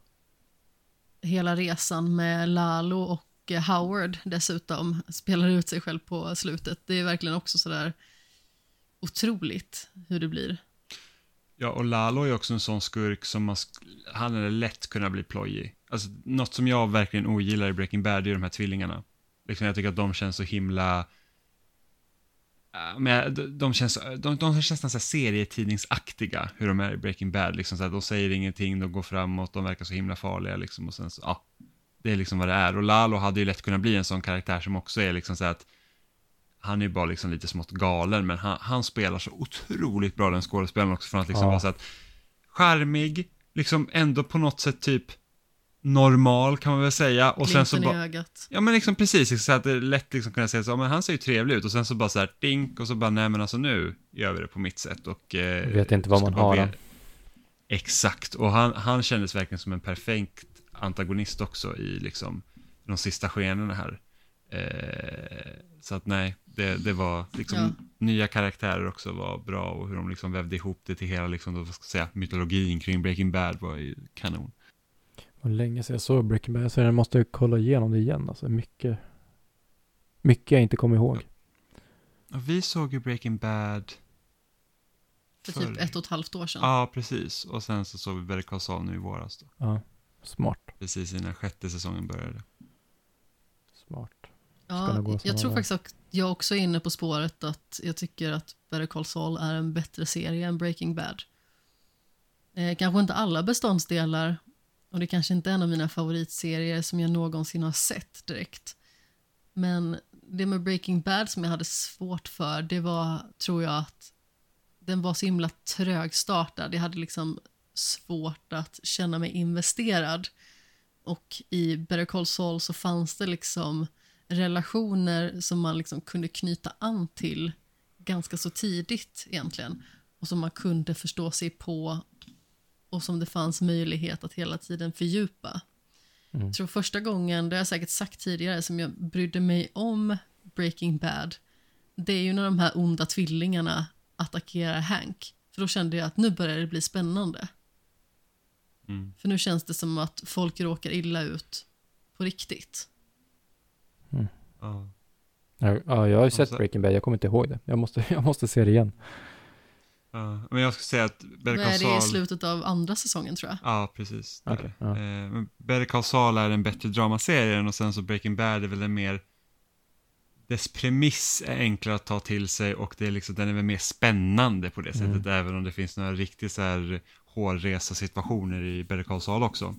hela 1.21 1.55
resan 1.55 2.15
med 2.15 2.49
Lalo 2.49 2.97
och 3.01 3.51
eh, 3.51 3.61
Howard 3.61 4.17
dessutom 4.23 5.01
spelar 5.09 5.49
ut 5.49 5.69
sig 5.69 5.81
själv 5.81 5.99
på 5.99 6.35
slutet. 6.35 6.79
Det 6.85 6.99
är 6.99 7.03
verkligen 7.03 7.35
också 7.35 7.57
sådär 7.57 7.93
otroligt 8.99 9.89
hur 10.09 10.19
det 10.19 10.27
blir. 10.27 10.57
ja 11.55 11.69
och 11.69 11.85
Lalo 11.85 12.23
är 12.23 12.33
också 12.33 12.53
en 12.53 12.59
sån 12.59 12.81
skurk 12.81 13.25
som 13.25 13.43
man, 13.43 13.55
han 14.13 14.33
hade 14.35 14.49
lätt 14.49 14.87
kunna 14.89 15.09
bli 15.09 15.23
plojig. 15.23 15.75
Alltså 15.91 16.09
något 16.25 16.53
som 16.53 16.67
jag 16.67 16.91
verkligen 16.91 17.27
ogillar 17.27 17.69
i 17.69 17.73
Breaking 17.73 18.03
Bad 18.03 18.27
är 18.27 18.33
de 18.33 18.43
här 18.43 18.49
tvillingarna. 18.49 19.03
Liksom 19.47 19.67
jag 19.67 19.75
tycker 19.75 19.89
att 19.89 19.95
de 19.95 20.13
känns 20.13 20.35
så 20.35 20.43
himla 20.43 21.07
Ja, 22.73 22.95
Men 22.99 23.33
de, 23.33 23.57
de 23.57 23.73
känns, 23.73 23.97
de, 24.17 24.35
de 24.35 24.61
känns 24.61 24.83
nästan 24.83 25.01
serietidningsaktiga, 25.01 26.49
hur 26.57 26.67
de 26.67 26.79
är 26.79 26.93
i 26.93 26.97
Breaking 26.97 27.31
Bad. 27.31 27.55
Liksom 27.55 27.77
så 27.77 27.83
här, 27.83 27.91
de 27.91 28.01
säger 28.01 28.29
ingenting, 28.29 28.79
de 28.79 28.91
går 28.91 29.01
framåt, 29.01 29.53
de 29.53 29.63
verkar 29.63 29.85
så 29.85 29.93
himla 29.93 30.15
farliga. 30.15 30.55
Liksom, 30.55 30.87
och 30.87 30.93
sen 30.93 31.09
så, 31.09 31.21
ja, 31.25 31.45
det 32.03 32.11
är 32.11 32.15
liksom 32.15 32.39
vad 32.39 32.47
det 32.47 32.53
är. 32.53 32.77
Och 32.77 32.83
Lalo 32.83 33.17
hade 33.17 33.39
ju 33.39 33.45
lätt 33.45 33.61
kunnat 33.61 33.81
bli 33.81 33.95
en 33.95 34.03
sån 34.05 34.21
karaktär 34.21 34.59
som 34.59 34.75
också 34.75 35.01
är 35.01 35.13
liksom 35.13 35.35
så 35.35 35.43
här 35.43 35.51
att 35.51 35.65
han 36.59 36.81
är 36.81 36.85
ju 36.85 36.91
bara 36.93 37.05
liksom 37.05 37.31
lite 37.31 37.47
smått 37.47 37.71
galen, 37.71 38.25
men 38.27 38.37
han, 38.37 38.57
han 38.61 38.83
spelar 38.83 39.19
så 39.19 39.31
otroligt 39.31 40.15
bra 40.15 40.29
den 40.29 40.41
skådespelaren 40.41 40.93
också, 40.93 41.09
från 41.09 41.21
att 41.21 41.27
liksom 41.27 41.43
Ja. 41.43 41.49
vara 41.49 41.59
så 41.59 41.67
att 41.67 41.81
charmig, 42.47 43.29
liksom 43.53 43.89
ändå 43.91 44.23
på 44.23 44.37
något 44.37 44.59
sätt 44.59 44.81
typ 44.81 45.05
normal 45.81 46.57
kan 46.57 46.71
man 46.71 46.81
väl 46.81 46.91
säga. 46.91 47.31
Och 47.31 47.49
sen 47.49 47.65
så 47.65 47.77
i 47.77 47.85
ögat. 47.85 48.47
Ja 48.49 48.61
men 48.61 48.73
liksom 48.73 48.95
precis, 48.95 49.31
liksom 49.31 49.37
så 49.37 49.51
att 49.51 49.63
det 49.63 49.71
är 49.71 49.81
lätt 49.81 50.13
liksom 50.13 50.33
kunna 50.33 50.47
säga 50.47 50.63
så, 50.63 50.77
men 50.77 50.89
han 50.89 51.03
ser 51.03 51.13
ju 51.13 51.17
trevlig 51.17 51.55
ut 51.55 51.65
och 51.65 51.71
sen 51.71 51.85
så 51.85 51.95
bara 51.95 52.09
så 52.09 52.19
här 52.19 52.31
dink 52.39 52.79
och 52.79 52.87
så 52.87 52.95
bara 52.95 53.09
nej 53.09 53.29
men 53.29 53.41
alltså 53.41 53.57
nu 53.57 53.95
gör 54.11 54.33
vi 54.33 54.39
det 54.41 54.47
på 54.47 54.59
mitt 54.59 54.79
sätt 54.79 55.07
och... 55.07 55.35
Eh, 55.35 55.67
vet 55.67 55.91
inte 55.91 56.09
vad 56.09 56.21
man 56.21 56.33
har 56.33 56.55
be-. 56.55 56.69
Exakt, 57.67 58.35
och 58.35 58.51
han, 58.51 58.73
han 58.73 59.03
kändes 59.03 59.35
verkligen 59.35 59.59
som 59.59 59.73
en 59.73 59.79
perfekt 59.79 60.45
antagonist 60.71 61.41
också 61.41 61.77
i 61.77 61.99
liksom 61.99 62.41
de 62.87 62.97
sista 62.97 63.29
skenorna 63.29 63.73
här. 63.73 63.99
Eh, 64.51 65.51
så 65.81 65.95
att 65.95 66.05
nej, 66.05 66.35
det, 66.45 66.83
det 66.83 66.93
var 66.93 67.25
liksom 67.33 67.57
Ja. 67.57 67.85
nya 67.97 68.27
karaktärer 68.27 68.87
också 68.87 69.11
var 69.11 69.37
bra 69.37 69.63
och 69.71 69.87
hur 69.89 69.95
de 69.95 70.09
liksom 70.09 70.31
vävde 70.31 70.55
ihop 70.55 70.81
det 70.85 70.95
till 70.95 71.07
hela 71.07 71.27
liksom, 71.27 71.53
då, 71.53 71.59
vad 71.59 71.73
ska 71.73 71.83
jag 71.83 71.89
säga, 71.89 72.07
mytologin 72.13 72.79
kring 72.79 73.01
Breaking 73.01 73.31
Bad 73.31 73.59
var 73.61 73.77
ju 73.77 73.95
kanon. 74.13 74.51
Var 75.41 75.51
länge 75.51 75.83
sedan 75.83 75.93
jag 75.93 76.01
såg 76.01 76.25
Breaking 76.25 76.53
Bad, 76.53 76.71
så 76.71 76.79
jag 76.79 76.93
måste 76.93 77.23
kolla 77.23 77.57
igenom 77.57 77.91
det 77.91 77.97
igen. 77.97 78.29
Alltså 78.29 78.49
mycket, 78.49 78.97
mycket 80.21 80.51
jag 80.51 80.61
inte 80.61 80.77
kommer 80.77 80.95
ihåg. 80.95 81.27
Och 82.33 82.49
vi 82.49 82.61
såg 82.61 82.93
ju 82.93 82.99
Breaking 82.99 83.37
Bad 83.37 83.91
För 85.45 85.51
Förr. 85.51 85.61
typ 85.61 85.77
ett 85.77 85.95
och 85.95 86.03
ett 86.03 86.09
halvt 86.09 86.35
år 86.35 86.47
sedan. 86.47 86.61
Ja, 86.63 86.91
precis. 86.93 87.45
Och 87.45 87.63
sen 87.63 87.85
så 87.85 87.97
såg 87.97 88.15
vi 88.17 88.21
Better 88.21 88.41
Call 88.41 88.59
Saul 88.59 88.83
nu 88.85 88.93
i 88.93 88.97
våras 88.97 89.37
då. 89.37 89.45
Ja, 89.57 89.81
smart. 90.23 90.59
Precis 90.79 91.13
innan 91.13 91.33
sjätte 91.35 91.69
säsongen 91.69 92.07
började. 92.07 92.43
Smart. 93.87 94.11
Ja, 94.67 95.19
jag 95.23 95.37
tror 95.37 95.51
faktiskt 95.51 95.71
att 95.71 95.95
jag 96.09 96.31
också 96.31 96.55
är 96.55 96.59
inne 96.59 96.79
på 96.79 96.89
spåret 96.89 97.43
att 97.43 97.79
jag 97.83 97.95
tycker 97.95 98.31
att 98.31 98.55
Better 98.69 98.85
Call 98.85 99.05
Saul 99.05 99.37
är 99.37 99.53
en 99.53 99.73
bättre 99.73 100.05
serie 100.05 100.47
än 100.47 100.57
Breaking 100.57 100.95
Bad. 100.95 101.23
Eh, 102.53 102.75
kanske 102.75 102.99
inte 102.99 103.13
alla 103.13 103.43
beståndsdelar 103.43 104.37
och 104.91 104.99
det 104.99 105.07
kanske 105.07 105.33
inte 105.33 105.49
är 105.49 105.53
en 105.53 105.61
av 105.61 105.69
mina 105.69 105.89
favoritserier 105.89 106.81
som 106.81 106.99
jag 106.99 107.11
någonsin 107.11 107.63
har 107.63 107.71
sett 107.71 108.25
direkt. 108.25 108.75
Men 109.53 109.97
det 110.11 110.45
med 110.45 110.63
Breaking 110.63 111.01
Bad 111.01 111.29
som 111.29 111.43
jag 111.43 111.51
hade 111.51 111.65
svårt 111.65 112.27
för, 112.27 112.61
det 112.61 112.79
var, 112.79 113.31
tror 113.37 113.63
jag, 113.63 113.77
att 113.77 114.13
den 114.79 115.01
var 115.01 115.13
så 115.13 115.25
himla 115.25 115.49
trögstartad. 115.49 116.73
Jag 116.73 116.79
hade 116.79 116.97
liksom 116.97 117.39
svårt 117.73 118.53
att 118.53 118.79
känna 118.83 119.19
mig 119.19 119.29
investerad. 119.29 120.27
Och 121.03 121.41
i 121.49 121.77
Better 121.77 122.05
Call 122.05 122.25
Saul 122.25 122.59
så 122.59 122.73
fanns 122.73 123.17
det 123.17 123.25
liksom 123.25 123.87
relationer 124.27 125.41
som 125.41 125.59
man 125.59 125.77
liksom 125.77 126.01
kunde 126.01 126.27
knyta 126.27 126.73
an 126.79 127.07
till 127.07 127.51
ganska 127.97 128.37
så 128.37 128.49
tidigt 128.49 129.27
egentligen. 129.29 129.83
Och 130.19 130.27
som 130.27 130.39
man 130.39 130.51
kunde 130.51 130.95
förstå 130.95 131.31
sig 131.31 131.49
på 131.49 131.99
och 132.91 133.03
som 133.03 133.19
det 133.19 133.25
fanns 133.25 133.61
möjlighet 133.61 134.23
att 134.23 134.33
hela 134.33 134.57
tiden 134.57 134.91
fördjupa. 134.91 135.61
Mm. 136.31 136.45
Jag 136.45 136.55
tror 136.55 136.67
första 136.67 136.99
gången, 136.99 137.49
det 137.49 137.55
har 137.55 137.59
jag 137.59 137.67
säkert 137.67 137.89
sagt 137.89 138.19
tidigare, 138.19 138.61
som 138.61 138.79
jag 138.79 138.91
brydde 138.91 139.39
mig 139.39 139.71
om 139.73 140.17
Breaking 140.55 140.97
Bad, 140.97 141.35
det 141.95 142.13
är 142.13 142.21
ju 142.21 142.33
när 142.33 142.43
de 142.43 142.59
här 142.59 142.71
onda 142.75 143.05
tvillingarna 143.05 143.85
attackerar 144.15 144.79
Hank. 144.79 145.35
För 145.51 145.61
då 145.61 145.67
kände 145.67 145.97
jag 145.97 146.07
att 146.07 146.17
nu 146.17 146.29
börjar 146.31 146.57
det 146.57 146.67
bli 146.67 146.81
spännande. 146.81 147.47
Mm. 148.87 149.13
För 149.17 149.27
nu 149.27 149.37
känns 149.37 149.63
det 149.63 149.73
som 149.73 149.97
att 149.97 150.23
folk 150.25 150.61
råkar 150.61 150.91
illa 150.91 151.21
ut 151.21 151.65
på 152.17 152.23
riktigt. 152.23 152.87
Ja. 154.09 154.89
Ja, 155.57 155.77
ja, 155.85 156.07
jag 156.07 156.17
har 156.17 156.25
ju 156.25 156.31
sett 156.31 156.49
Breaking 156.49 156.81
Bad, 156.81 156.93
jag 156.93 157.03
kommer 157.03 157.15
inte 157.15 157.27
ihåg 157.27 157.49
det. 157.49 157.59
Jag 157.65 157.77
måste, 157.77 158.05
jag 158.09 158.23
måste 158.23 158.47
se 158.47 158.65
det 158.65 158.71
igen. 158.71 158.91
Ja, 160.11 160.47
Men 160.51 160.61
jag 160.61 160.73
ska 160.73 160.83
säga 160.83 161.03
att 161.03 161.19
Better 161.19 161.55
Call 161.57 161.65
är 161.65 161.69
det 161.69 161.75
i 161.75 161.79
Saul... 161.79 162.01
slutet 162.01 162.43
av 162.43 162.63
andra 162.65 162.95
säsongen 162.95 163.35
tror 163.35 163.49
jag. 163.49 163.57
Ja, 163.63 163.93
precis. 163.95 164.41
Okej, 164.45 164.73
ja. 164.77 164.89
Eh, 164.89 164.95
men 165.31 165.49
Better 165.57 165.85
Call 165.85 166.03
Saul 166.03 166.37
är 166.37 166.49
en 166.49 166.63
bättre 166.63 166.89
dramaserie 166.89 167.61
och 167.67 167.75
sen 167.75 167.93
så 167.93 168.01
Breaking 168.01 168.35
Bad 168.35 168.63
är 168.63 168.67
väl 168.67 168.81
en 168.81 168.93
mer... 168.93 169.21
Dess 170.47 170.67
premiss 170.67 171.43
är 171.47 171.57
enklare 171.57 171.95
att 171.95 172.05
ta 172.05 172.19
till 172.19 172.47
sig 172.47 172.75
och 172.75 172.95
det 172.97 173.07
är 173.07 173.11
liksom, 173.11 173.35
den 173.35 173.49
är 173.49 173.53
väl 173.53 173.63
mer 173.63 173.77
spännande 173.77 174.69
på 174.69 174.81
det 174.81 174.95
Mm. 174.95 175.13
sättet, 175.13 175.27
även 175.27 175.55
om 175.55 175.63
det 175.63 175.71
finns 175.71 175.97
några 175.97 176.13
riktigt 176.13 176.51
så 176.51 176.61
här 176.61 177.01
hårresa 177.25 177.95
situationer 177.95 178.63
i 178.63 178.83
Better 178.83 179.03
Call 179.03 179.21
Saul 179.21 179.43
också. 179.43 179.75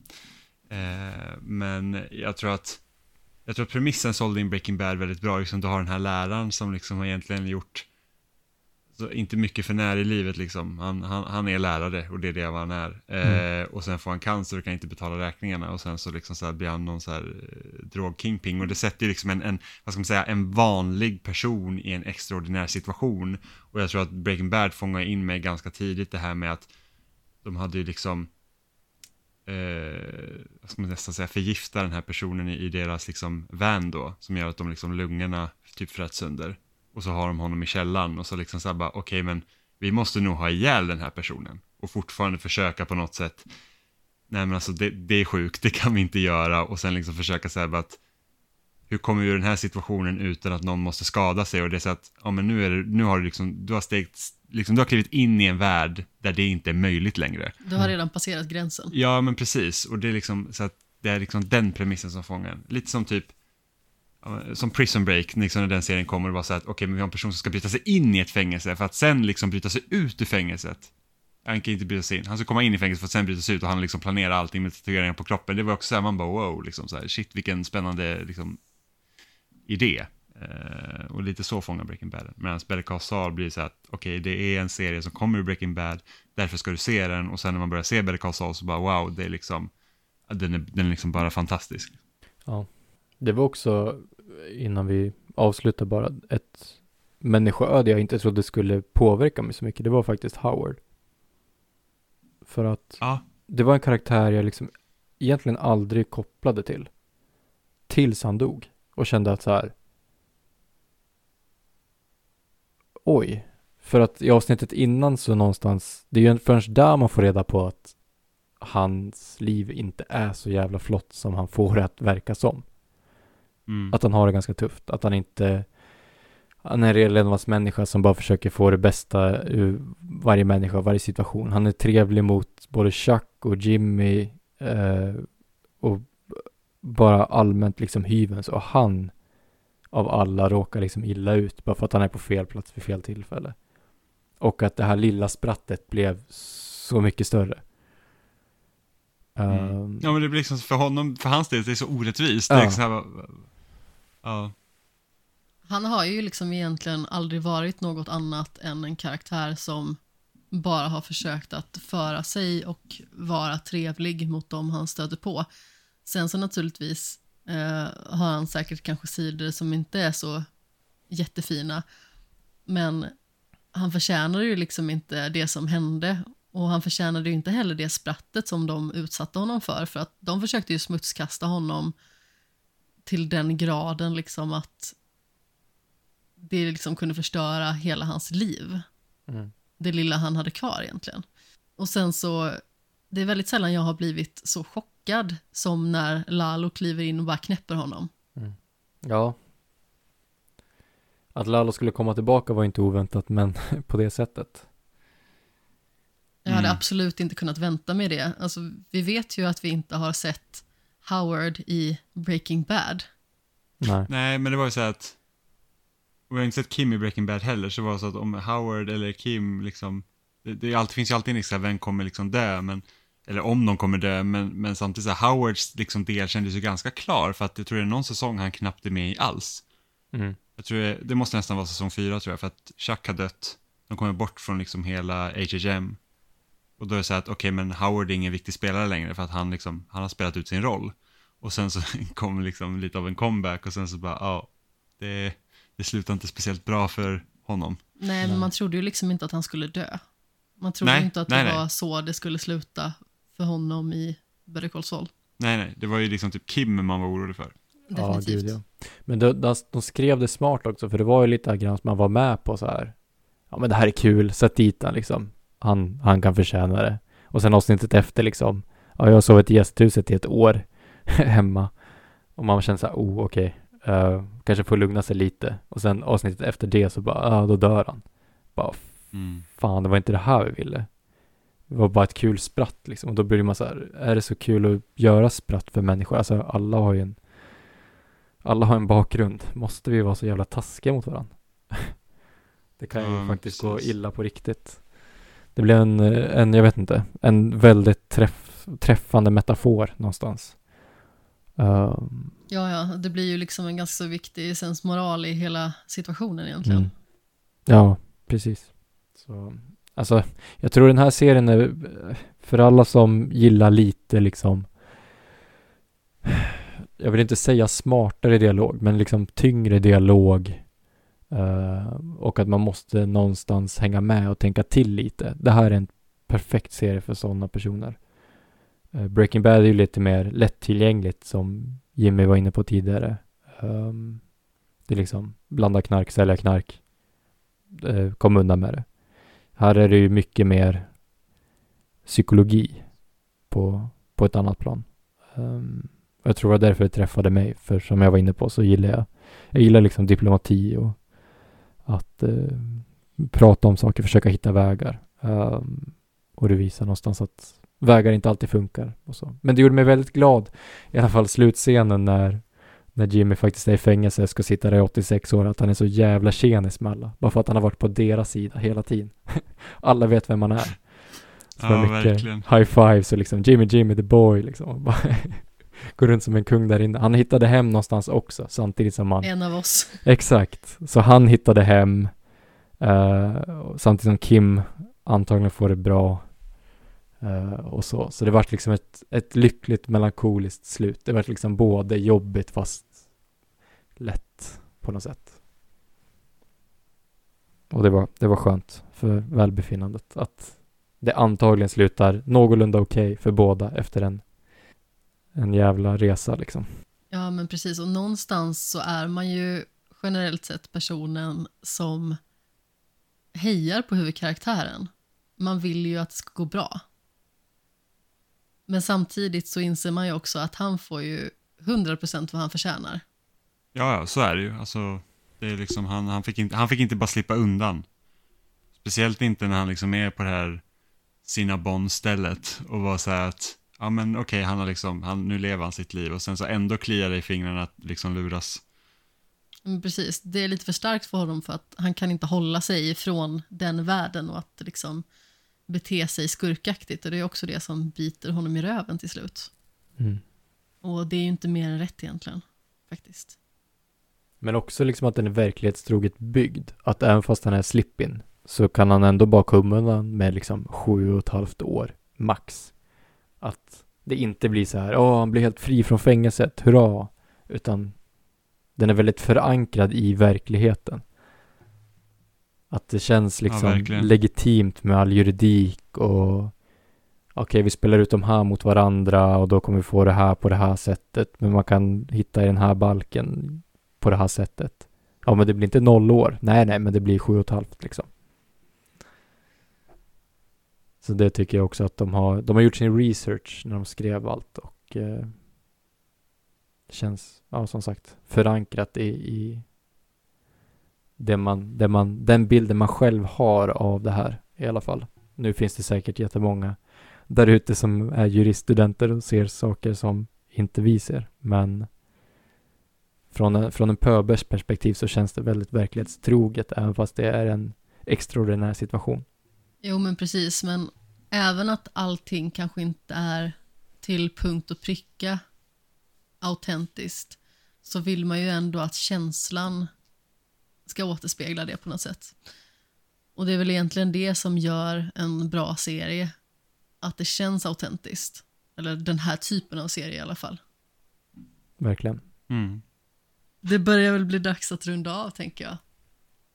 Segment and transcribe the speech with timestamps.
[0.71, 2.79] Eh, men jag tror att
[3.45, 5.39] jag tror att premissen sålde in Breaking Bad väldigt bra.
[5.39, 7.87] Liksom, du har den här läraren som liksom har egentligen gjort
[9.13, 10.79] inte mycket för när i livet liksom.
[10.79, 13.03] Han, han, han är lärare och det är det vad han är.
[13.07, 16.37] Eh, och sen får han cancer och kan inte betala räkningarna och sen så, liksom
[16.37, 19.59] så blir han någon så här eh, drogkingping och det sätter ju liksom en, en,
[19.85, 23.39] vad ska man säga, en vanlig person i en extraordinär situation.
[23.45, 26.69] Och jag tror att Breaking Bad fångar in mig ganska tidigt det här med att
[27.45, 28.29] de hade ju liksom
[29.47, 33.91] eh, vad ska man nästan säga, förgifta den här personen i, i deras liksom van
[33.91, 36.57] då, som gör att de liksom lungorna typ fräts sönder.
[36.95, 39.43] Och så har de honom i källaren och så liksom så här bara, okej men
[39.79, 41.61] vi måste nog ha ihjäl den här personen.
[41.81, 43.45] Och fortfarande försöka på något sätt,
[44.29, 46.65] nej men alltså det, det är sjukt, det kan vi inte göra.
[46.65, 47.99] Och sen liksom försöka säga att,
[48.89, 51.63] hur kommer vi ur den här situationen utan att någon måste skada sig?
[51.63, 53.75] Och det är så att, ja men nu är det, nu har du liksom, du
[53.75, 57.19] har stegt, liksom, du har klivit in i en värld där det inte är möjligt
[57.19, 57.53] längre.
[57.67, 58.91] Du har redan passerat gränsen.
[58.93, 59.85] Ja, men precis.
[59.85, 62.59] Och det är liksom så att det är liksom den premissen som fångar.
[62.69, 63.27] Lite som typ,
[64.55, 67.01] som Prison Break, liksom när den serien kommer och bara så att okej, men vi
[67.01, 69.51] har en person som ska bryta sig in i ett fängelse för att sen liksom
[69.51, 70.79] bryta sig ut ur fängelset.
[71.45, 73.27] Han kan inte bryta sig in, han ska komma in i fängelset för att sen
[73.27, 75.57] bryta sig ut och han liksom planerar allting med tatueringar på kroppen.
[75.57, 78.59] Det var också så här, man bara wow, liksom så här, shit vilken spännande liksom,
[79.67, 80.07] idé.
[80.43, 82.33] Uh, och lite så fångar Breaking Bad.
[82.37, 85.43] Medan Better Call Saul blir så att okej, det är en serie som kommer ur
[85.43, 86.03] Breaking Bad,
[86.35, 88.65] därför ska du se den och sen när man börjar se Better Call Saul så
[88.65, 89.71] bara wow, det är liksom,
[90.29, 91.93] den är, den är liksom bara fantastisk.
[92.45, 92.67] Ja.
[93.25, 94.01] Det var också,
[94.51, 96.81] innan vi avslutar bara, ett
[97.19, 99.85] människoöde jag inte trodde skulle påverka mig så mycket.
[99.85, 100.81] Det var faktiskt Howard.
[102.41, 104.71] För att Ja, det var en karaktär jag liksom
[105.19, 106.89] egentligen aldrig kopplade till.
[107.87, 108.71] Tills han dog.
[108.95, 109.75] Och kände att så här.
[113.05, 113.47] Oj.
[113.79, 117.45] För att i avsnittet innan så någonstans, det är ju först där man får reda
[117.45, 117.97] på att
[118.59, 122.63] hans liv inte är så jävla flott som han får det att verka som.
[123.69, 123.95] Mm.
[123.95, 124.91] Att han har det ganska tufft.
[124.91, 125.65] Att han inte...
[126.65, 131.53] Han är en renlevnadsmänniska som bara försöker få det bästa ur varje människa, varje situation.
[131.53, 134.29] Han är trevlig mot både Chuck och Jimmy
[134.59, 135.15] eh,
[135.81, 136.01] och
[136.81, 138.49] bara allmänt liksom hyvens.
[138.49, 139.11] Och han
[139.91, 142.85] av alla råkar liksom illa ut bara för att han är på fel plats vid
[142.85, 143.55] fel tillfälle.
[144.39, 147.61] Och att det här lilla sprattet blev så mycket större.
[149.35, 149.59] Mm.
[149.59, 152.51] Ehm, Ja men det blir liksom för honom, för hans del, det är så orättvist.
[152.51, 152.57] Ja.
[152.57, 153.03] Det är liksom här,
[154.23, 154.53] ja.
[155.69, 159.97] Han har ju liksom egentligen aldrig varit något annat än en karaktär som
[160.51, 165.45] bara har försökt att föra sig och vara trevlig mot dem han stöter på.
[166.05, 167.19] Sen så naturligtvis
[167.49, 170.43] eh, har han säkert kanske sidor som inte är så
[171.09, 171.83] jättefina,
[172.65, 173.07] men
[173.71, 177.89] han förtjänade ju liksom inte det som hände och han förtjänade ju inte heller det
[177.89, 181.93] sprattet som de utsatte honom för, för att de försökte ju smutskasta honom
[183.05, 184.95] till den graden liksom att
[186.35, 188.81] det liksom kunde förstöra hela hans liv.
[189.27, 189.53] Mm.
[189.79, 191.23] Det lilla han hade kvar egentligen.
[191.77, 192.53] Och sen så,
[193.09, 197.27] det är väldigt sällan jag har blivit så chockad som när Lalo kliver in och
[197.27, 198.09] bara knäpper honom.
[199.01, 199.35] Ja.
[201.33, 203.55] Att Lalo skulle komma tillbaka var inte oväntat, men
[203.87, 204.67] på det sättet.
[206.43, 206.77] Jag hade Mm.
[206.77, 208.33] absolut inte kunnat vänta med det.
[208.39, 208.61] Alltså,
[208.91, 210.65] vi vet ju att vi inte har sett
[211.09, 213.05] Howard i Breaking Bad.
[213.79, 214.07] Nej.
[214.09, 215.17] Nej, men det var ju så här att,
[216.29, 218.15] och jag har inte sett Kim i Breaking Bad heller, så var det så att
[218.15, 220.03] om Howard eller Kim liksom,
[220.45, 222.83] det, det, alltid, finns ju alltid en risk att vem kommer liksom dö, men,
[223.27, 226.61] eller om de kommer dö, men, men samtidigt så här, Howards liksom del kändes ju
[226.61, 229.19] ganska klar, för att jag tror det är någon säsong han knappt är med i
[229.19, 229.63] alls.
[230.13, 230.35] Mm.
[230.57, 233.15] Jag tror det, det måste nästan vara säsong fyra tror jag, för att Chuck har
[233.15, 233.59] dött,
[233.89, 235.97] de kommer bort från liksom hela HHM.
[236.83, 239.15] Och då är det så här att, okej, men Howard är ingen viktig spelare längre,
[239.15, 240.93] för att han liksom, han har spelat ut sin roll.
[241.41, 241.81] Och sen så
[242.15, 244.49] kom liksom lite av en comeback och sen så bara, ja,
[244.99, 245.33] det,
[245.77, 247.77] det slutar inte speciellt bra för honom.
[247.95, 249.99] Nej, men man trodde ju liksom inte att han skulle dö.
[250.61, 251.59] Man trodde Nej, ju inte att nej, det nej.
[251.59, 252.93] var så det skulle sluta
[253.37, 255.09] för honom i Better Call Saul.
[255.37, 257.53] Nej, nej, det var ju liksom typ Kim man var orolig för.
[257.89, 258.41] Ja, Definitivt.
[258.41, 258.89] gud ja.
[259.01, 261.89] Men de, de, de skrev det smart också, för det var ju lite grann som
[261.89, 262.95] man var med på så här.
[263.51, 265.31] Ja, men det här är kul, sätt dit han liksom.
[265.63, 266.99] Han, han kan förtjäna det.
[267.25, 268.63] Och sen avsnittet efter liksom.
[268.99, 270.61] Ja, jag har sovit i gästhuset i ett år
[271.05, 271.69] hemma.
[272.35, 273.61] Och man känner så här, oh, okej.
[273.85, 275.55] eh, kanske får lugna sig lite.
[275.69, 278.03] Och sen avsnittet efter det så bara, ja, då dör han.
[278.55, 278.73] Bara,
[279.13, 279.43] Mm.
[279.59, 280.85] fan, det var inte det här vi ville.
[281.67, 283.09] Det var bara ett kul spratt liksom.
[283.11, 286.17] Och då blir man så här, är det så kul att göra spratt för människor?
[286.17, 287.15] Alltså alla har ju en,
[288.43, 289.45] alla har en bakgrund.
[289.55, 291.37] Måste vi vara så jävla taskiga mot varandra?
[292.79, 293.91] det kan ju men faktiskt gå precis.
[293.91, 294.81] illa på riktigt.
[295.55, 300.57] Det blir en, en, jag vet inte, en väldigt träff, träffande metafor någonstans.
[301.57, 306.79] Ehm, Ja, ja, det blir ju liksom en ganska viktig sensmoral i hela situationen egentligen.
[306.79, 306.91] Mm.
[307.65, 307.97] Ja,
[308.27, 308.73] precis.
[309.17, 309.53] Så,
[309.95, 310.23] alltså,
[310.57, 311.75] jag tror den här serien är
[312.41, 314.65] för alla som gillar lite liksom
[316.97, 320.63] jag vill inte säga smartare dialog, men liksom tyngre dialog
[321.33, 321.87] Eh,
[322.19, 325.35] och att man måste någonstans hänga med och tänka till lite.
[325.41, 325.89] Det här är en
[326.27, 327.99] perfekt serie för sådana personer.
[328.95, 333.17] Uh, Breaking Bad är ju lite mer lättillgängligt som Jimmy var inne på tidigare.
[333.61, 334.21] Um,
[334.87, 336.83] det är liksom blanda knark, sälja knark,
[337.85, 338.85] uh, kom undan med det.
[339.55, 340.87] Här är det ju mycket mer
[342.07, 342.83] psykologi
[343.49, 344.85] på, på ett annat plan.
[345.35, 345.89] Um,
[346.23, 348.49] och jag tror det var därför det träffade mig, för som jag var inne på
[348.49, 349.05] så gillar jag,
[349.51, 350.91] jag gillar liksom diplomati och
[351.85, 352.31] att eh,
[353.31, 355.01] prata om saker, försöka hitta vägar.
[355.21, 355.93] Ehm,
[356.35, 359.37] och det visar någonstans att vägar inte alltid funkar och så.
[359.41, 360.51] Men det gjorde mig väldigt glad,
[360.91, 362.41] i alla fall slutscenen när,
[362.93, 365.75] när Jimmy faktiskt är i fängelse, ska sitta där i 86 år, att han är
[365.75, 367.11] så jävla tjenis med alla.
[367.19, 369.11] Bara för att han har varit på deras sida hela tiden.
[369.81, 370.59] alla vet vem man är.
[370.59, 372.43] Så Ja, mycket verkligen.
[372.51, 374.93] high fives och liksom Jimmy, Jimmy the boy liksom.
[375.97, 376.99] Går runt som en kung där inne.
[376.99, 379.91] Han hittade hem någonstans också, samtidigt som han En av oss.
[380.05, 382.09] Exakt, så han hittade hem
[383.63, 384.61] och samtidigt som Kim
[385.05, 386.19] antagligen får det bra
[387.21, 388.11] eh, och så.
[388.11, 391.01] Så det vart liksom ett, ett lyckligt melankoliskt slut.
[391.05, 392.87] Det vart liksom både jobbigt fast
[393.95, 395.33] lätt på något sätt.
[397.73, 400.59] Och det var, det var skönt för välbefinnandet att
[400.99, 404.21] det antagligen slutar någorlunda okej för båda efter en,
[405.33, 406.67] en jävla resa liksom.
[407.09, 407.79] Ja, men precis.
[407.79, 409.65] Och någonstans så är man ju
[410.03, 412.17] generellt sett personen som
[413.35, 414.89] hejar på huvudkaraktären.
[415.37, 416.81] Man vill ju att det ska gå bra.
[418.67, 421.31] Men samtidigt så inser man ju också att han får ju
[421.61, 423.01] 100% vad han förtjänar.
[423.73, 424.53] Ja, ja, så är det ju.
[424.53, 425.01] Alltså,
[425.39, 427.85] det är liksom, han, han, fick inte, han fick inte bara slippa undan.
[428.81, 430.63] Speciellt inte när han liksom är på det här
[431.25, 435.39] sina stället och var så här att, ja men okej, han har liksom, han, nu
[435.39, 438.63] lever han sitt liv och sen så ändå kliar det i fingrarna att liksom luras.
[439.63, 442.61] Men precis, det är lite för starkt för honom för att han kan inte hålla
[442.61, 445.03] sig ifrån den världen och att liksom
[445.67, 449.51] bete sig skurkaktigt och det är också det som biter honom i röven till slut.
[449.99, 450.19] Mm.
[450.81, 452.41] Och det är ju inte mer än rätt egentligen,
[452.89, 453.39] faktiskt.
[454.39, 456.71] Men också liksom att den är verklighetstroget byggd.
[456.85, 460.65] Att även fast han är slip-in så kan han ändå bara komma undan med liksom
[460.65, 462.73] sju och ett halvt år, max.
[463.43, 467.09] Att det inte blir så här, åh, han blir helt fri från fängelset, hurra.
[467.49, 467.93] Utan
[468.75, 471.03] den är väldigt förankrad i verkligheten.
[472.69, 474.07] Att det känns liksom verkligen.
[474.07, 476.45] legitimt med all juridik och
[477.35, 480.35] okej, vi spelar ut de här mot varandra och då kommer vi få det här
[480.35, 481.35] på det här sättet.
[481.39, 483.63] Men man kan hitta i den här balken
[484.01, 484.89] på det här sättet.
[485.27, 486.39] Ja, men det blir inte noll år.
[486.41, 488.05] Nej, nej, men det blir sju och ett halvt liksom.
[491.05, 493.85] Så det tycker jag också att de har, de har gjort sin research när de
[493.85, 495.27] skrev allt och eh,
[496.89, 499.63] känns, ja som sagt, förankrat i, i
[501.17, 505.07] det man, det man, den bilden man själv har av det här i alla fall.
[505.35, 506.77] Nu finns det säkert jättemånga
[507.27, 511.87] där ute som är juriststudenter och ser saker som inte vi ser, men
[513.31, 517.47] från en, från en pöbers perspektiv så känns det väldigt verklighetstroget även fast det är
[517.47, 517.73] en
[518.07, 519.25] extraordinär situation.
[519.83, 520.65] Jo, men precis.
[520.65, 520.91] Men
[521.31, 523.53] även att allting kanske inte är
[524.01, 525.39] till punkt och pricka
[526.39, 527.39] autentiskt
[527.83, 529.87] så vill man ju ändå att känslan
[530.87, 532.35] ska återspegla det på något sätt.
[533.35, 536.31] Och det är väl egentligen det som gör en bra serie.
[537.01, 538.45] Att det känns autentiskt.
[538.77, 540.61] Eller den här typen av serie i alla fall.
[541.77, 542.21] Verkligen.
[542.49, 542.83] Mm.
[543.61, 545.77] Det börjar väl bli dags att runda av, tänker jag.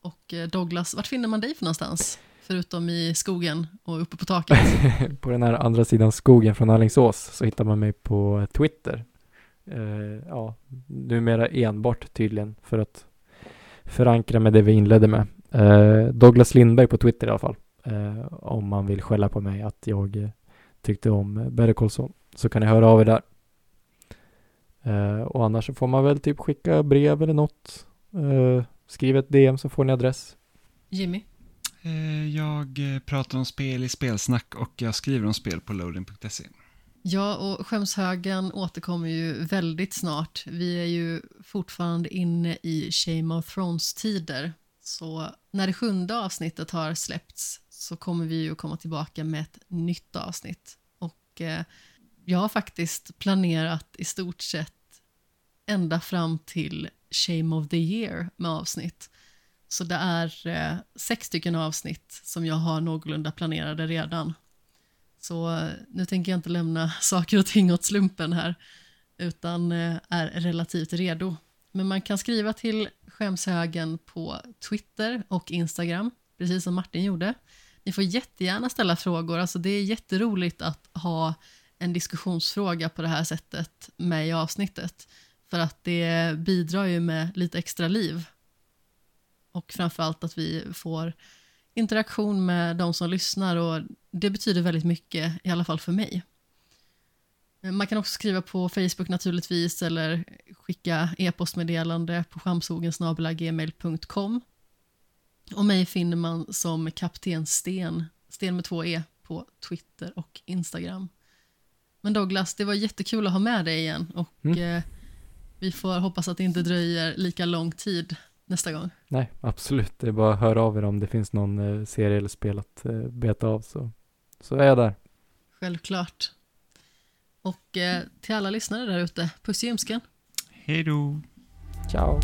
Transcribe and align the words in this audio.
Och 0.02 0.34
eh, 0.34 0.48
Douglas, 0.48 0.94
vart 0.94 1.08
finner 1.08 1.28
man 1.28 1.42
dig 1.42 1.56
för 1.56 1.66
någonstans? 1.66 2.20
Förutom 2.48 2.90
i 2.90 3.14
skogen 3.16 3.68
och 3.84 4.02
uppe 4.02 4.18
på 4.18 4.26
taket. 4.26 4.58
på 5.22 5.30
den 5.30 5.44
här 5.44 5.54
andra 5.54 5.86
sidan 5.86 6.12
skogen 6.12 6.56
från 6.56 6.70
Alingsås 6.70 7.18
så 7.18 7.46
hittar 7.46 7.64
man 7.64 7.80
mig 7.80 7.94
på 7.94 8.48
Twitter. 8.54 9.06
Eh, 9.66 10.28
ja, 10.28 10.56
numera 10.88 11.48
enbart 11.48 12.14
tydligen 12.14 12.56
för 12.64 12.80
att 12.80 13.06
förankra 13.86 14.40
med 14.40 14.54
det 14.54 14.62
vi 14.62 14.72
inledde 14.72 15.08
med. 15.08 15.28
Eh, 15.52 16.08
Douglas 16.14 16.56
Lindberg 16.56 16.88
på 16.88 16.98
Twitter 16.98 17.28
i 17.28 17.30
alla 17.30 17.40
fall. 17.40 17.56
Eh, 17.84 18.34
om 18.34 18.68
man 18.68 18.86
vill 18.86 19.02
skälla 19.02 19.30
på 19.30 19.42
mig 19.42 19.62
att 19.62 19.88
jag 19.88 20.32
tyckte 20.82 21.10
om 21.10 21.48
Better 21.50 21.74
Call 21.74 21.90
Saul 21.90 22.12
så 22.36 22.50
kan 22.50 22.62
ni 22.62 22.68
höra 22.68 22.88
av 22.88 23.02
er 23.02 23.06
där. 23.06 23.22
Och 25.28 25.46
annars 25.46 25.66
så 25.66 25.74
får 25.74 25.88
man 25.88 26.04
väl 26.04 26.20
typ 26.20 26.40
skicka 26.40 26.84
brev 26.84 27.24
eller 27.24 27.34
något. 27.34 27.88
Skriv 28.88 29.18
ett 29.18 29.30
DM 29.30 29.58
så 29.58 29.70
får 29.70 29.84
ni 29.84 29.94
adress. 29.94 30.38
Jimmy? 30.90 31.24
Eh, 31.88 32.28
jag 32.36 32.80
eh, 32.80 33.00
pratar 33.00 33.38
om 33.38 33.46
spel 33.46 33.84
i 33.84 33.90
spelsnack 33.90 34.56
och 34.56 34.82
jag 34.82 34.96
skriver 34.96 35.28
om 35.28 35.34
spel 35.34 35.62
på 35.62 35.74
loading.se. 35.74 36.44
Ja, 37.02 37.36
och 37.36 37.68
skämshögen 37.68 38.52
återkommer 38.52 39.10
ju 39.10 39.34
väldigt 39.46 39.94
snart. 39.94 40.44
Vi 40.48 40.80
är 40.80 40.86
ju 40.86 41.22
fortfarande 41.44 42.10
inne 42.10 42.58
i 42.64 42.92
Shame 42.92 43.36
of 43.36 43.56
Thrones-tider. 43.56 44.54
Så 44.82 45.36
när 45.52 45.68
det 45.68 45.74
sjunde 45.74 46.18
avsnittet 46.18 46.72
har 46.72 46.94
släppts 46.94 47.62
så 47.70 47.98
kommer 47.98 48.26
vi 48.26 48.36
ju 48.36 48.56
komma 48.56 48.78
tillbaka 48.78 49.24
med 49.24 49.42
ett 49.42 49.60
nytt 49.68 50.16
avsnitt. 50.16 50.78
Och 51.00 51.42
eh, 51.42 51.64
jag 52.26 52.40
har 52.40 52.50
faktiskt 52.50 53.20
planerat 53.20 53.96
i 53.98 54.06
stort 54.06 54.42
sett 54.42 54.74
ända 55.66 56.00
fram 56.00 56.40
till 56.40 56.90
Shame 57.12 57.56
of 57.56 57.70
the 57.70 57.78
Year 57.78 58.30
med 58.38 58.52
avsnitt. 58.52 59.10
Så 59.68 59.84
det 59.84 59.96
är 59.96 60.48
eh, 60.48 60.78
sex 60.96 61.28
stycken 61.28 61.56
avsnitt 61.56 62.22
som 62.24 62.46
jag 62.46 62.56
har 62.56 62.82
någorlunda 62.82 63.32
planerade 63.32 63.88
redan. 63.88 64.34
Så 65.20 65.58
eh, 65.58 65.70
nu 65.90 66.06
tänker 66.06 66.32
jag 66.32 66.38
inte 66.38 66.50
lämna 66.50 66.92
saker 67.02 67.40
och 67.40 67.46
ting 67.46 67.74
åt 67.74 67.84
slumpen 67.84 68.34
här, 68.34 68.56
utan 69.18 69.72
eh, 69.72 69.96
är 70.10 70.28
relativt 70.28 70.94
redo. 70.94 71.36
Men 71.72 71.88
man 71.88 72.02
kan 72.02 72.18
skriva 72.18 72.54
till 72.54 72.90
skämshögen 73.08 73.98
på 73.98 74.42
Twitter 74.70 75.24
och 75.28 75.52
Instagram, 75.52 76.12
precis 76.38 76.64
som 76.64 76.74
Martin 76.74 77.04
gjorde. 77.04 77.34
Ni 77.84 77.92
får 77.92 78.04
jättegärna 78.04 78.70
ställa 78.70 78.96
frågor, 78.96 79.40
alltså 79.40 79.60
det 79.60 79.70
är 79.70 79.84
jätteroligt 79.84 80.62
att 80.62 80.90
ha 80.94 81.34
en 81.80 81.94
diskussionsfråga 81.94 82.90
på 82.90 83.02
det 83.02 83.08
här 83.08 83.24
sättet 83.24 83.90
med 83.98 84.28
i 84.28 84.32
avsnittet. 84.32 85.08
För 85.50 85.60
att 85.60 85.84
det 85.84 86.38
bidrar 86.38 86.86
ju 86.86 87.00
med 87.00 87.38
lite 87.38 87.58
extra 87.58 87.88
liv. 87.88 88.26
Och 89.58 89.74
framförallt 89.74 90.24
att 90.24 90.38
vi 90.38 90.64
får 90.74 91.14
interaktion 91.74 92.46
med 92.46 92.78
de 92.78 92.94
som 92.94 93.10
lyssnar 93.10 93.56
och 93.56 93.82
det 94.12 94.30
betyder 94.30 94.62
väldigt 94.62 94.86
mycket, 94.86 95.34
i 95.44 95.50
alla 95.50 95.66
fall 95.66 95.80
för 95.80 95.92
mig. 95.92 96.24
Man 97.62 97.88
kan 97.88 97.98
också 97.98 98.14
skriva 98.14 98.42
på 98.42 98.70
Facebook 98.70 99.10
naturligtvis 99.10 99.82
eller 99.82 100.24
skicka 100.54 101.10
e-postmeddelande 101.18 102.24
på 102.30 102.40
skamsogensgmail.com. 102.40 104.42
Och 105.56 105.66
mig 105.66 105.86
finner 105.86 106.18
man 106.18 106.54
som 106.54 106.92
Kapten 106.92 107.46
Sten, 107.46 108.06
Sten 108.30 108.56
med 108.56 108.66
två 108.66 108.86
E, 108.86 109.04
på 109.24 109.46
Twitter 109.70 110.14
och 110.16 110.42
Instagram. 110.46 111.10
Men 112.02 112.14
Douglas, 112.14 112.56
det 112.56 112.66
var 112.66 112.74
jättekul 112.74 113.28
att 113.28 113.34
ha 113.34 113.40
med 113.40 113.66
dig 113.66 113.80
igen 113.80 114.12
och 114.16 114.46
Mm. 114.46 114.78
eh, 114.78 114.84
vi 115.60 115.72
får 115.72 116.00
hoppas 116.00 116.28
att 116.28 116.38
det 116.38 116.44
inte 116.44 116.62
dröjer 116.62 117.18
lika 117.18 117.46
lång 117.46 117.72
tid 117.72 118.16
nästa 118.48 118.72
gång. 118.72 118.90
Nej, 119.08 119.32
absolut. 119.42 119.94
Det 120.00 120.08
är 120.08 120.12
bara 120.12 120.34
att 120.34 120.40
höra 120.40 120.62
av 120.62 120.78
er 120.78 120.84
om 120.84 121.00
det 121.00 121.08
finns 121.08 121.34
någon 121.34 121.80
eh, 121.80 121.86
serie 121.86 122.18
eller 122.18 122.30
spel 122.30 122.60
att 122.60 122.86
eh, 122.86 123.02
beta 123.02 123.48
av 123.48 123.62
så, 123.62 123.92
så 124.40 124.56
är 124.56 124.66
jag 124.66 124.78
där. 124.78 124.96
Självklart. 125.60 126.32
Och 127.42 127.78
eh, 127.78 128.04
till 128.22 128.36
alla 128.36 128.50
lyssnare 128.50 128.86
där 128.86 129.00
ute, 129.00 129.30
puss 129.42 129.64
i 129.64 129.68
ljumsken. 129.68 130.02
Hej 130.52 130.84
då! 130.84 131.22
Ciao! 131.92 132.20